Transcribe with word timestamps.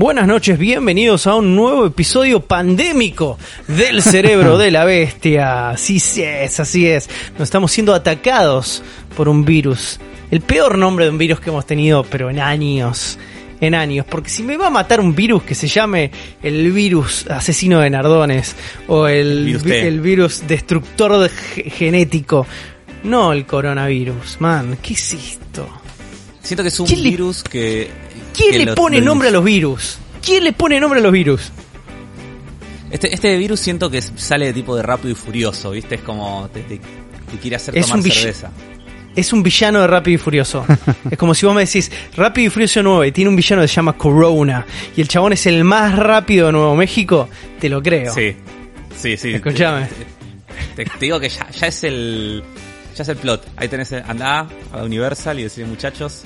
Buenas 0.00 0.26
noches, 0.26 0.58
bienvenidos 0.58 1.26
a 1.26 1.34
un 1.34 1.54
nuevo 1.54 1.84
episodio 1.84 2.40
pandémico 2.40 3.36
del 3.68 4.00
cerebro 4.00 4.56
de 4.56 4.70
la 4.70 4.86
bestia. 4.86 5.68
Así 5.68 5.96
es, 6.16 6.58
así 6.58 6.86
es. 6.86 7.10
Nos 7.34 7.42
estamos 7.42 7.70
siendo 7.70 7.92
atacados 7.92 8.82
por 9.14 9.28
un 9.28 9.44
virus. 9.44 10.00
El 10.30 10.40
peor 10.40 10.78
nombre 10.78 11.04
de 11.04 11.10
un 11.10 11.18
virus 11.18 11.40
que 11.40 11.50
hemos 11.50 11.66
tenido, 11.66 12.02
pero 12.04 12.30
en 12.30 12.40
años. 12.40 13.18
En 13.60 13.74
años. 13.74 14.06
Porque 14.08 14.30
si 14.30 14.42
me 14.42 14.56
va 14.56 14.68
a 14.68 14.70
matar 14.70 15.00
un 15.00 15.14
virus 15.14 15.42
que 15.42 15.54
se 15.54 15.68
llame 15.68 16.10
el 16.42 16.72
virus 16.72 17.26
asesino 17.26 17.78
de 17.80 17.90
Nardones 17.90 18.56
o 18.88 19.06
el, 19.06 19.44
Virus 19.44 19.64
vi- 19.64 19.70
T. 19.70 19.86
el 19.86 20.00
virus 20.00 20.46
destructor 20.48 21.18
de 21.18 21.28
ge- 21.28 21.68
genético, 21.68 22.46
no 23.04 23.34
el 23.34 23.44
coronavirus, 23.44 24.40
man. 24.40 24.78
¿Qué 24.80 24.94
es 24.94 25.12
esto? 25.12 25.68
Siento 26.42 26.62
que 26.62 26.68
es 26.70 26.80
un 26.80 26.86
¿Quién 26.86 27.02
le- 27.04 27.10
virus 27.10 27.42
que. 27.42 27.90
¿Quién 28.34 28.64
le 28.64 28.72
pone 28.74 29.00
nombre 29.00 29.28
a 29.28 29.30
los 29.30 29.44
virus? 29.44 29.98
¿Quién 30.24 30.44
le 30.44 30.52
pone 30.52 30.78
nombre 30.80 31.00
a 31.00 31.02
los 31.02 31.12
virus? 31.12 31.50
Este, 32.90 33.14
este 33.14 33.36
virus 33.36 33.60
siento 33.60 33.90
que 33.90 34.02
sale 34.02 34.46
de 34.46 34.52
tipo 34.52 34.74
de 34.76 34.82
rápido 34.82 35.10
y 35.12 35.14
furioso, 35.14 35.70
¿viste? 35.70 35.96
Es 35.96 36.00
como. 36.02 36.48
Te, 36.52 36.60
te- 36.62 36.78
te 37.30 37.38
quiere 37.40 37.56
hacer 37.56 37.76
Es 37.78 37.86
tomar 37.86 37.98
un 38.04 38.10
cerveza. 38.10 38.50
Es 39.14 39.32
un 39.32 39.42
villano 39.42 39.80
de 39.80 39.86
Rápido 39.88 40.14
y 40.14 40.18
Furioso. 40.18 40.64
es 41.10 41.18
como 41.18 41.34
si 41.34 41.44
vos 41.46 41.54
me 41.54 41.64
decís, 41.64 41.90
Rápido 42.16 42.46
y 42.46 42.50
Furioso 42.50 42.82
9 42.82 43.08
y 43.08 43.12
tiene 43.12 43.28
un 43.28 43.36
villano 43.36 43.62
que 43.62 43.68
se 43.68 43.74
llama 43.74 43.92
Corona 43.94 44.64
y 44.96 45.00
el 45.00 45.08
chabón 45.08 45.32
es 45.32 45.46
el 45.46 45.64
más 45.64 45.96
rápido 45.96 46.46
de 46.46 46.52
Nuevo 46.52 46.76
México, 46.76 47.28
te 47.60 47.68
lo 47.68 47.82
creo. 47.82 48.12
Sí. 48.14 48.36
Sí, 48.96 49.16
sí. 49.16 49.34
Escuchame. 49.34 49.88
Te, 50.76 50.84
te 50.84 50.90
digo 51.00 51.18
que 51.20 51.28
ya, 51.28 51.48
ya 51.50 51.66
es 51.68 51.84
el. 51.84 52.42
Ya 52.96 53.02
es 53.02 53.08
el 53.08 53.16
plot. 53.16 53.46
Ahí 53.56 53.68
tenés. 53.68 53.92
Andá 53.92 54.46
a 54.72 54.82
Universal 54.84 55.38
y 55.40 55.44
decirle, 55.44 55.70
muchachos. 55.70 56.22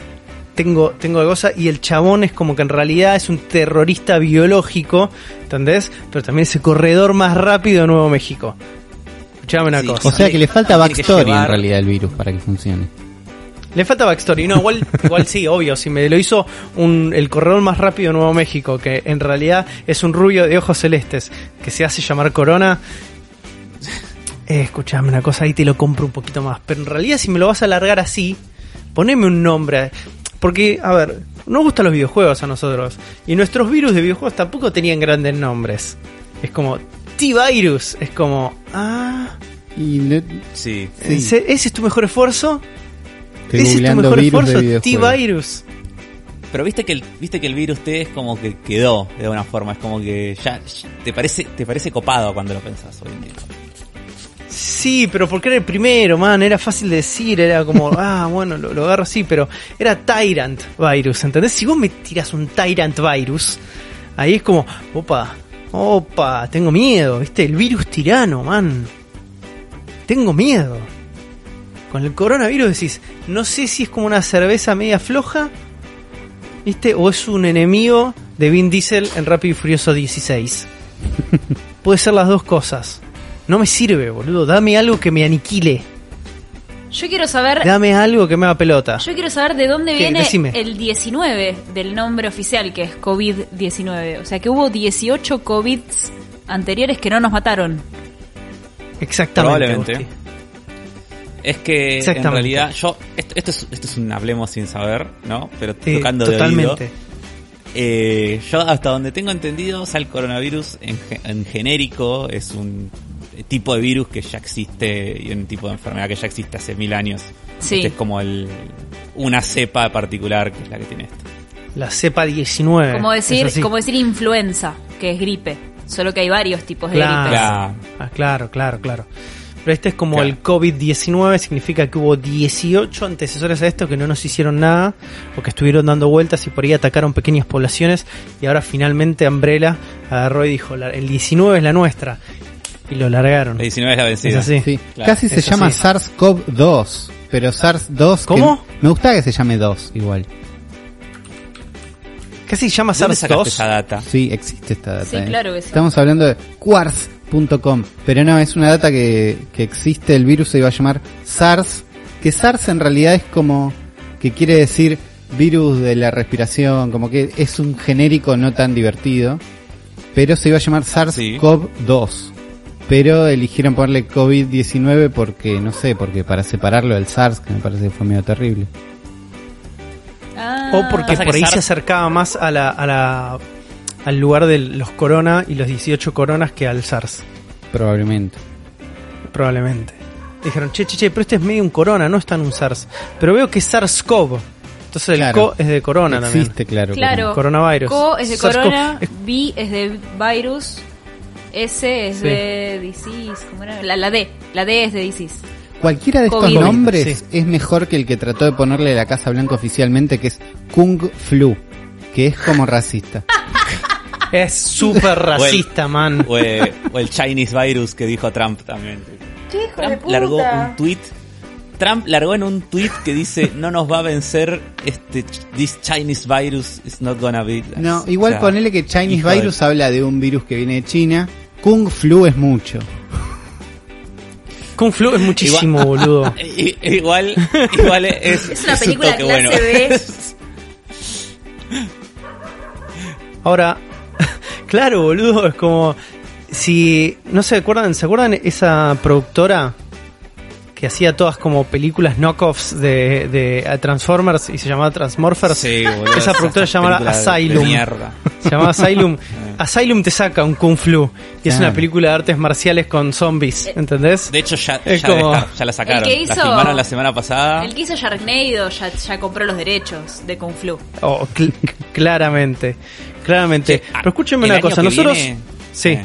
Tengo, 0.55 0.91
tengo 0.91 1.21
de 1.21 1.27
cosa 1.27 1.51
y 1.57 1.67
el 1.69 1.81
chabón 1.81 2.23
es 2.23 2.33
como 2.33 2.55
que 2.55 2.63
en 2.63 2.69
realidad 2.69 3.17
es 3.17 3.29
un 3.29 3.39
terrorista 3.39 4.19
biológico, 4.19 5.11
¿entendés? 5.43 5.91
Pero 6.13 6.23
también 6.23 6.45
es 6.45 6.55
el 6.55 6.63
corredor 6.63 7.13
más 7.13 7.37
rápido 7.37 7.81
de 7.83 7.87
Nuevo 7.89 8.09
México. 8.09 8.55
Escuchame 9.35 9.69
una 9.69 9.81
Sí. 9.81 9.87
cosa. 9.89 10.09
O 10.09 10.13
sea 10.13 10.31
que 10.31 10.39
le 10.39 10.47
falta 10.47 10.77
backstory 10.77 11.31
en 11.31 11.47
realidad 11.47 11.79
al 11.79 11.85
virus 11.87 12.13
para 12.13 12.33
que 12.33 12.39
funcione. 12.39 12.87
Le 13.75 13.85
falta 13.85 14.05
backstory, 14.05 14.47
no, 14.47 14.59
igual, 14.59 14.87
igual 15.03 15.27
sí, 15.27 15.49
obvio, 15.49 15.75
si 15.75 15.91
me 15.91 16.09
lo 16.09 16.17
hizo 16.17 16.47
un, 16.77 17.13
el 17.13 17.29
corredor 17.29 17.61
más 17.61 17.77
rápido 17.79 18.11
de 18.13 18.19
Nuevo 18.19 18.33
México, 18.33 18.79
que 18.79 19.03
en 19.05 19.19
realidad 19.19 19.67
es 19.89 20.05
un 20.05 20.13
rubio 20.13 20.47
de 20.47 20.57
ojos 20.57 20.79
celestes, 20.79 21.33
que 21.65 21.73
se 21.73 21.85
hace 21.85 22.01
llamar 22.01 22.31
Corona. 22.33 22.79
Eh, 24.47 24.61
escuchame 24.61 25.09
una 25.09 25.23
cosa, 25.23 25.45
ahí 25.45 25.55
te 25.55 25.65
lo 25.65 25.77
compro 25.77 26.07
un 26.07 26.13
poquito 26.13 26.41
más. 26.43 26.61
Pero 26.65 26.81
en 26.81 26.87
realidad 26.87 27.19
si 27.19 27.31
me 27.31 27.39
lo 27.41 27.49
vas 27.49 27.63
a 27.63 27.65
alargar 27.65 27.99
así, 27.99 28.37
poneme 28.95 29.27
un 29.27 29.43
nombre. 29.43 29.91
Porque, 30.45 30.79
a 30.83 30.93
ver, 30.93 31.21
nos 31.47 31.63
gustan 31.65 31.85
los 31.85 31.93
videojuegos 31.95 32.43
a 32.43 32.47
nosotros. 32.47 32.99
Y 33.27 33.35
nuestros 33.35 33.71
virus 33.71 33.95
de 33.95 34.03
videojuegos 34.03 34.35
tampoco 34.37 34.71
tenían 34.75 35.01
grandes 35.01 35.35
nombres. 35.35 35.97
Es 36.43 36.51
como 36.51 36.77
T-Virus, 37.17 37.97
es 37.99 38.11
como... 38.11 38.53
Ah, 38.75 39.39
Y 39.79 40.01
le- 40.01 40.23
Sí. 40.53 40.91
Sí. 41.03 41.15
¿ese 41.15 41.45
¿ese 41.51 41.69
es 41.69 41.73
tu 41.73 41.81
mejor 41.81 42.05
esfuerzo? 42.05 42.61
estoy 43.45 43.61
¿Ese 43.61 43.71
es 43.87 43.91
tu 43.91 43.97
mejor 44.03 44.21
virus 44.21 44.27
esfuerzo? 44.43 44.53
de 44.53 44.61
videojuegos. 44.67 45.11
T-Virus. 45.15 45.65
Pero 46.53 46.63
viste 46.65 46.85
que 46.85 46.93
el, 46.93 47.05
viste 47.23 47.41
que 47.41 47.47
el 47.47 47.55
virus 47.55 47.79
T 47.81 48.03
es 48.03 48.09
como 48.09 48.39
que 48.39 48.59
quedó 48.59 49.09
de 49.17 49.23
alguna 49.25 49.45
forma. 49.45 49.73
Es 49.73 49.79
como 49.79 49.99
que 49.99 50.37
ya. 50.45 50.61
Te 51.05 51.15
parece, 51.15 51.45
te 51.57 51.65
parece 51.65 51.91
copado 51.91 52.35
cuando 52.35 52.53
lo 52.53 52.61
pensás 52.61 53.01
hoy 53.01 53.13
en 53.13 53.23
día. 53.23 53.33
Sí, 54.55 55.09
pero 55.11 55.29
porque 55.29 55.49
era 55.49 55.57
el 55.57 55.65
primero, 55.65 56.17
man, 56.17 56.41
era 56.41 56.59
fácil 56.59 56.89
de 56.89 56.97
decir, 56.97 57.41
era 57.41 57.65
como, 57.65 57.91
ah, 57.99 58.29
bueno, 58.31 58.57
lo, 58.57 58.73
lo 58.73 58.85
agarro 58.85 59.03
así, 59.03 59.25
pero 59.25 59.49
era 59.77 59.97
Tyrant 59.97 60.61
Virus, 60.79 61.25
¿entendés? 61.25 61.53
Si 61.53 61.67
vos 61.67 61.77
me 61.77 61.89
tiras 61.89 62.33
un 62.33 62.47
Tyrant 62.47 62.99
Virus, 63.01 63.59
ahí 64.17 64.35
es 64.35 64.43
como, 64.43 64.65
opa, 64.95 65.35
opa, 65.73 66.49
tengo 66.49 66.71
miedo, 66.71 67.19
¿viste? 67.19 67.45
El 67.45 67.57
virus 67.57 67.89
tirano, 67.89 68.45
man. 68.45 68.87
Tengo 70.07 70.33
miedo. 70.33 70.79
Con 71.91 72.05
el 72.05 72.15
coronavirus 72.15 72.69
decís, 72.69 73.01
no 73.27 73.45
sé 73.45 73.67
si 73.67 73.85
es 73.85 73.89
como 73.89 74.07
una 74.07 74.23
cerveza 74.23 74.77
media 74.77 75.01
floja, 75.01 75.51
¿viste? 76.65 76.95
O 76.95 77.11
es 77.11 77.27
un 77.27 77.45
enemigo 77.45 78.15
de 78.39 78.51
Vin 78.51 78.71
Diesel 78.71 79.11
en 79.17 79.27
Rápido 79.27 79.53
y 79.53 79.55
Furioso 79.55 79.93
16. 79.93 80.69
Puede 81.83 81.99
ser 81.99 82.15
las 82.15 82.29
dos 82.29 82.45
cosas. 82.45 83.01
No 83.49 83.59
me 83.59 83.67
sirve, 83.67 84.11
boludo. 84.11 84.47
Dame 84.47 84.77
algo 84.79 84.99
que 84.99 85.11
me 85.11 85.25
aniquile. 85.25 85.83
Yo 86.91 87.09
quiero 87.09 87.27
saber, 87.27 87.65
Dame 87.65 87.93
algo 87.93 88.29
que 88.29 88.37
me 88.37 88.47
haga 88.47 88.57
pelota. 88.57 88.99
yo 88.99 89.15
quiero 89.15 89.29
saber 89.29 89.57
de 89.57 89.67
dónde 89.67 89.93
¿Qué? 89.93 89.99
viene 89.99 90.21
Decime. 90.21 90.53
el 90.55 90.79
19 90.79 91.57
del 91.75 91.93
nombre 91.95 92.29
oficial 92.29 92.73
que 92.73 92.83
es 92.83 93.01
COVID-19. 93.01 94.21
O 94.21 94.25
sea 94.25 94.39
que 94.39 94.49
hubo 94.49 94.71
18 94.71 95.43
COVIDs 95.43 96.13
anteriores 96.47 96.99
que 96.99 97.11
no 97.11 97.19
nos 97.19 97.33
mataron. 97.33 97.83
Exactamente. 99.01 99.59
Probablemente. 99.67 100.07
Es 101.43 101.59
que 101.59 101.93
en 101.95 101.99
Exactamente. 101.99 102.31
realidad 102.31 102.71
yo 102.73 102.97
esto, 103.17 103.35
esto 103.37 103.51
es 103.51 103.67
esto 103.71 103.87
es 103.89 103.97
un 103.99 104.13
hablemos 104.13 104.51
sin 104.51 104.67
saber, 104.67 105.09
¿no? 105.25 105.51
Pero 105.61 105.75
Sí, 105.85 105.97
tocando 105.97 106.25
de 106.25 106.33
totalmente. 106.33 106.85
oído. 106.85 106.95
Eh, 107.75 108.41
yo 108.53 108.61
hasta 108.61 108.91
donde 108.91 109.11
tengo 109.11 109.33
entendido, 109.33 109.83
o 109.83 109.87
sea, 109.87 109.99
el 109.99 110.07
coronavirus 110.07 110.79
en 110.81 111.45
genérico 111.45 112.29
es 112.31 112.53
un 112.53 112.89
tipo 113.49 113.75
de 113.75 113.81
virus 113.81 114.09
que 114.09 114.21
ya 114.23 114.39
existe 114.39 115.21
y 115.21 115.33
un 115.33 115.47
tipo 115.47 115.67
de 115.67 115.75
enfermedad 115.75 116.09
que 116.09 116.15
ya 116.15 116.27
existe 116.27 116.57
hace 116.57 116.75
mil 116.75 116.93
años. 116.95 117.23
Sí. 117.59 117.77
Este 117.77 117.89
es 117.89 117.95
como 117.95 118.21
el 118.21 118.49
una 119.17 119.41
cepa 119.43 119.91
particular 119.91 120.53
que 120.53 120.63
es 120.63 120.69
la 120.69 120.79
que 120.79 120.85
tiene 120.85 121.05
esto. 121.05 121.17
La 121.77 121.91
cepa 121.91 122.25
19. 122.25 122.93
Como 122.93 123.11
decir, 123.13 123.49
como 123.61 123.77
decir 123.77 123.95
influenza, 123.95 124.75
que 125.01 125.11
es 125.11 125.19
gripe. 125.21 125.57
Solo 125.87 126.15
que 126.15 126.21
hay 126.21 126.29
varios 126.29 126.63
tipos 126.65 126.91
de 126.91 126.97
Claro. 126.99 127.23
gripes. 127.25 127.39
Claro. 127.41 127.75
Ah, 127.99 128.11
claro, 128.15 128.51
claro, 128.51 128.81
claro. 128.81 129.07
Pero 129.65 129.73
este 129.73 129.89
es 129.91 129.95
como 129.95 130.17
Claro. 130.17 130.29
el 130.29 130.43
COVID-19, 130.43 131.39
significa 131.39 131.91
que 131.91 131.97
hubo 131.99 132.17
18 132.17 133.07
antecesores 133.07 133.63
a 133.63 133.67
esto 133.67 133.89
que 133.89 133.97
no 133.97 134.07
nos 134.07 134.23
hicieron 134.25 134.61
nada, 134.61 134.95
o 135.39 135.43
que 135.43 135.49
estuvieron 135.51 135.87
dando 135.87 136.09
vueltas 136.09 136.47
y 136.47 136.51
por 136.51 136.65
ahí 136.65 136.75
atacaron 136.75 137.13
pequeñas 137.15 137.47
poblaciones, 137.47 138.07
y 138.43 138.47
ahora 138.47 138.61
finalmente 138.61 139.27
Umbrella 139.27 139.77
agarró 140.11 140.45
y 140.45 140.51
dijo, 140.51 140.77
"La- 140.77 140.91
el 140.91 141.09
19 141.09 141.57
es 141.59 141.65
la 141.65 141.73
nuestra, 141.73 142.19
y 142.91 142.95
lo 142.97 143.09
largaron. 143.09 143.57
La 143.57 143.63
19 143.63 143.93
es 143.93 143.99
la 143.99 144.05
vencida. 144.05 144.31
Es 144.33 144.37
así. 144.37 144.61
Sí. 144.65 144.79
Claro, 144.95 145.13
Casi 145.13 145.29
se 145.29 145.41
llama 145.41 145.67
así. 145.67 145.81
SARS-CoV-2, 145.83 147.11
pero 147.31 147.51
SARS-2... 147.51 148.19
que- 148.21 148.25
¿Cómo? 148.27 148.65
Me 148.81 148.89
gusta 148.91 149.13
que 149.13 149.23
se 149.23 149.33
llame 149.33 149.57
2 149.57 149.93
igual. 149.95 150.27
Casi 152.49 152.69
se 152.69 152.77
llama 152.77 152.93
¿Dónde 152.93 153.17
sacaste 153.17 153.43
SARS-2. 153.45 153.47
esa 153.47 153.67
data? 153.67 154.03
Sí, 154.03 154.29
existe 154.31 154.75
esta 154.75 154.93
data. 154.95 155.05
Sí, 155.07 155.17
¿eh? 155.17 155.25
claro 155.27 155.55
que 155.55 155.63
sí. 155.63 155.69
Estamos 155.69 155.97
hablando 155.99 156.27
de 156.27 156.37
quartz.com, 156.59 157.85
pero 158.05 158.23
no, 158.23 158.39
es 158.39 158.55
una 158.55 158.69
data 158.71 158.91
que, 158.91 159.39
que 159.53 159.63
existe, 159.63 160.15
el 160.15 160.25
virus 160.27 160.51
se 160.51 160.59
iba 160.59 160.69
a 160.69 160.71
llamar 160.71 161.01
SARS, 161.25 161.85
que 162.23 162.31
SARS 162.31 162.69
en 162.69 162.81
realidad 162.81 163.15
es 163.15 163.23
como 163.25 163.73
que 164.21 164.31
quiere 164.33 164.57
decir 164.57 164.99
virus 165.39 165.81
de 165.81 165.97
la 165.97 166.11
respiración, 166.11 166.91
como 166.93 167.11
que 167.11 167.31
es 167.37 167.59
un 167.59 167.77
genérico 167.79 168.37
no 168.37 168.53
tan 168.53 168.75
divertido, 168.75 169.39
pero 170.15 170.37
se 170.37 170.51
iba 170.51 170.59
a 170.59 170.61
llamar 170.61 170.85
SARS-CoV-2. 170.85 172.31
Pero 172.89 173.27
eligieron 173.27 173.75
ponerle 173.75 174.07
COVID-19 174.07 175.11
porque, 175.11 175.59
no 175.61 175.73
sé, 175.73 175.97
porque 175.97 176.23
para 176.25 176.43
separarlo 176.43 176.95
del 176.95 177.07
SARS, 177.07 177.41
que 177.41 177.53
me 177.53 177.61
parece 177.61 177.85
que 177.85 177.91
fue 177.91 178.07
medio 178.07 178.23
terrible. 178.23 178.67
Ah. 180.37 180.71
O 180.75 180.91
porque 180.91 181.17
por 181.17 181.35
ahí 181.35 181.43
SARS- 181.43 181.51
se 181.53 181.59
acercaba 181.61 182.09
más 182.09 182.37
a 182.37 182.51
la, 182.51 182.69
a 182.71 182.87
la, 182.87 183.39
al 184.05 184.19
lugar 184.19 184.47
de 184.47 184.59
los 184.59 184.91
corona 184.91 185.45
y 185.47 185.55
los 185.55 185.67
18 185.67 186.13
coronas 186.13 186.53
que 186.53 186.67
al 186.69 186.83
SARS, 186.83 187.23
Probablemente. 187.73 188.37
probablemente. 189.33 189.95
Dijeron, 190.45 190.71
che, 190.73 190.85
che, 190.85 190.97
che, 190.99 191.11
pero 191.11 191.23
este 191.23 191.37
es 191.37 191.43
medio 191.43 191.63
un 191.63 191.71
corona, 191.71 192.07
no 192.09 192.19
es 192.19 192.27
tan 192.27 192.43
un 192.43 192.53
SARS. 192.53 192.87
Pero 193.19 193.33
veo 193.33 193.49
que 193.49 193.61
es 193.61 193.73
SARS-CoV. 193.73 194.39
Entonces 194.87 195.09
el 195.09 195.17
Claro. 195.17 195.35
CO 195.51 195.55
es 195.57 195.67
de 195.69 195.81
corona 195.83 196.21
también. 196.21 196.43
Existe, 196.43 196.67
claro. 196.67 196.95
Claro. 196.95 197.35
Coronavirus. 197.35 197.89
Co 197.91 198.19
es 198.19 198.29
de 198.29 198.39
corona, 198.39 198.99
Es- 199.01 199.09
B 199.25 199.53
es 199.57 199.71
de 199.71 199.99
virus, 200.19 200.79
S 201.55 202.09
es 202.09 202.17
Sí. 202.19 202.23
de 202.25 202.79
disease, 202.83 203.47
¿cómo 203.51 203.63
era? 203.65 203.83
La, 203.83 203.97
la 203.97 204.11
D, 204.11 204.29
la 204.53 204.65
D 204.65 204.85
es 204.85 204.93
de 204.93 205.01
disease. 205.01 205.35
Cualquiera 205.81 206.21
de 206.21 206.27
estos 206.27 206.45
COVID. 206.45 206.59
nombres 206.61 207.19
Sí. 207.31 207.39
es 207.39 207.47
mejor 207.47 207.87
que 207.89 207.97
el 207.97 208.07
que 208.07 208.17
trató 208.17 208.45
de 208.47 208.53
ponerle 208.53 208.95
la 208.95 209.07
Casa 209.07 209.31
Blanca 209.31 209.55
oficialmente, 209.55 210.19
que 210.19 210.29
es 210.29 210.41
Kung 210.73 211.01
Flu, 211.11 211.57
que 212.15 212.27
es 212.29 212.39
como 212.39 212.67
racista. 212.67 213.25
Es 214.33 214.53
súper 214.55 215.17
racista, 215.17 215.87
man. 215.87 216.25
O, 216.27 216.35
o 216.35 216.99
el 216.99 217.09
Chinese 217.09 217.57
virus 217.57 217.95
que 217.95 218.05
dijo 218.05 218.33
Trump 218.33 218.63
también. 218.63 218.99
Trump 219.77 220.03
largó 220.09 220.39
un 220.39 220.75
tweet. 220.77 220.99
Trump 221.79 222.05
largó 222.09 222.35
en 222.35 222.43
un 222.43 222.61
tweet 222.63 222.91
que 223.05 223.15
dice 223.15 223.53
no 223.55 223.71
nos 223.71 223.91
va 223.91 224.01
a 224.01 224.03
vencer 224.03 224.61
este 224.85 225.25
this 225.57 225.79
Chinese 225.83 226.27
virus 226.27 226.81
is 226.85 227.01
not 227.01 227.21
gonna 227.21 227.45
be. 227.45 227.63
No, 227.77 228.03
igual 228.09 228.33
O 228.33 228.35
sea, 228.37 228.41
ponele 228.41 228.73
que 228.73 228.85
Chinese 228.87 229.15
hijo 229.15 229.29
de- 229.29 229.37
Virus 229.37 229.63
habla 229.63 229.91
de 229.91 230.03
un 230.03 230.19
virus 230.19 230.43
que 230.45 230.57
viene 230.57 230.75
de 230.75 230.85
China. 230.85 231.29
Kung 231.65 231.89
Flu 231.89 232.27
es 232.27 232.37
mucho. 232.37 232.79
Kung 234.77 234.93
Flu 234.93 235.15
es 235.15 235.21
muchísimo, 235.23 235.83
boludo. 235.87 236.35
Igual, 236.83 237.35
igual 237.73 238.05
es. 238.05 238.51
Es 238.51 238.65
una 238.65 238.75
un 238.75 238.79
película 238.81 239.11
toque 239.13 239.25
clase 239.25 239.49
bueno. 239.49 239.51
B. 239.51 240.01
Ahora, 243.45 243.79
claro, 244.67 245.05
boludo, 245.05 245.47
es 245.47 245.55
como 245.55 245.97
si 246.51 247.17
no 247.33 247.43
se 247.43 247.57
acuerdan, 247.57 247.95
¿se 247.95 248.05
acuerdan 248.05 248.35
esa 248.45 248.99
productora 249.03 249.73
que 250.85 250.89
hacía 250.89 251.17
todas 251.17 251.39
como 251.39 251.65
películas 251.65 252.19
knockoffs 252.19 252.79
de, 252.79 253.27
de 253.29 253.79
Transformers 253.79 254.51
y 254.51 254.59
se 254.59 254.69
llamaba 254.69 254.91
Transmorphers? 254.91 255.57
Sí, 255.57 255.83
boludo, 255.83 256.15
esa 256.15 256.35
productora 256.35 256.67
se 256.67 256.75
llamaba 256.75 256.97
Asylum. 256.99 257.67
Se 258.41 258.51
llamaba 258.51 258.69
Asylum. 258.69 259.17
Asylum 259.57 260.03
te 260.03 260.11
saca 260.11 260.45
un 260.45 260.55
Kung 260.55 260.77
Flu 260.77 261.11
y 261.43 261.49
es 261.49 261.59
una 261.59 261.73
película 261.73 262.11
de 262.11 262.15
artes 262.17 262.37
marciales 262.37 262.87
con 262.87 263.15
zombies, 263.15 263.71
¿entendés? 263.75 264.31
De 264.31 264.41
hecho 264.41 264.57
ya, 264.57 264.79
ya, 264.85 265.47
ya 265.57 265.65
la 265.65 265.73
sacaron. 265.73 266.03
El 266.03 266.09
que 266.11 266.21
hizo, 266.21 266.35
la 266.35 266.43
filmaron 266.43 266.77
la 266.77 266.85
semana 266.85 267.15
pasada. 267.15 267.65
El 267.65 267.75
que 267.75 267.81
hizo 267.81 267.95
Sharknado 267.97 268.69
ya, 268.69 268.93
ya 268.93 269.19
compró 269.19 269.47
los 269.47 269.57
derechos 269.57 270.27
de 270.27 270.37
Kung 270.37 270.55
Flu. 270.55 270.79
Oh, 271.01 271.27
cl 271.35 271.51
claramente. 271.95 272.77
Claramente. 273.25 273.83
Pero 273.91 274.11
escúchenme 274.11 274.45
una 274.45 274.61
cosa, 274.61 274.83
nosotros... 274.83 275.17
Viene, 275.17 275.39
sí. 275.73 275.89
eh, 275.89 276.05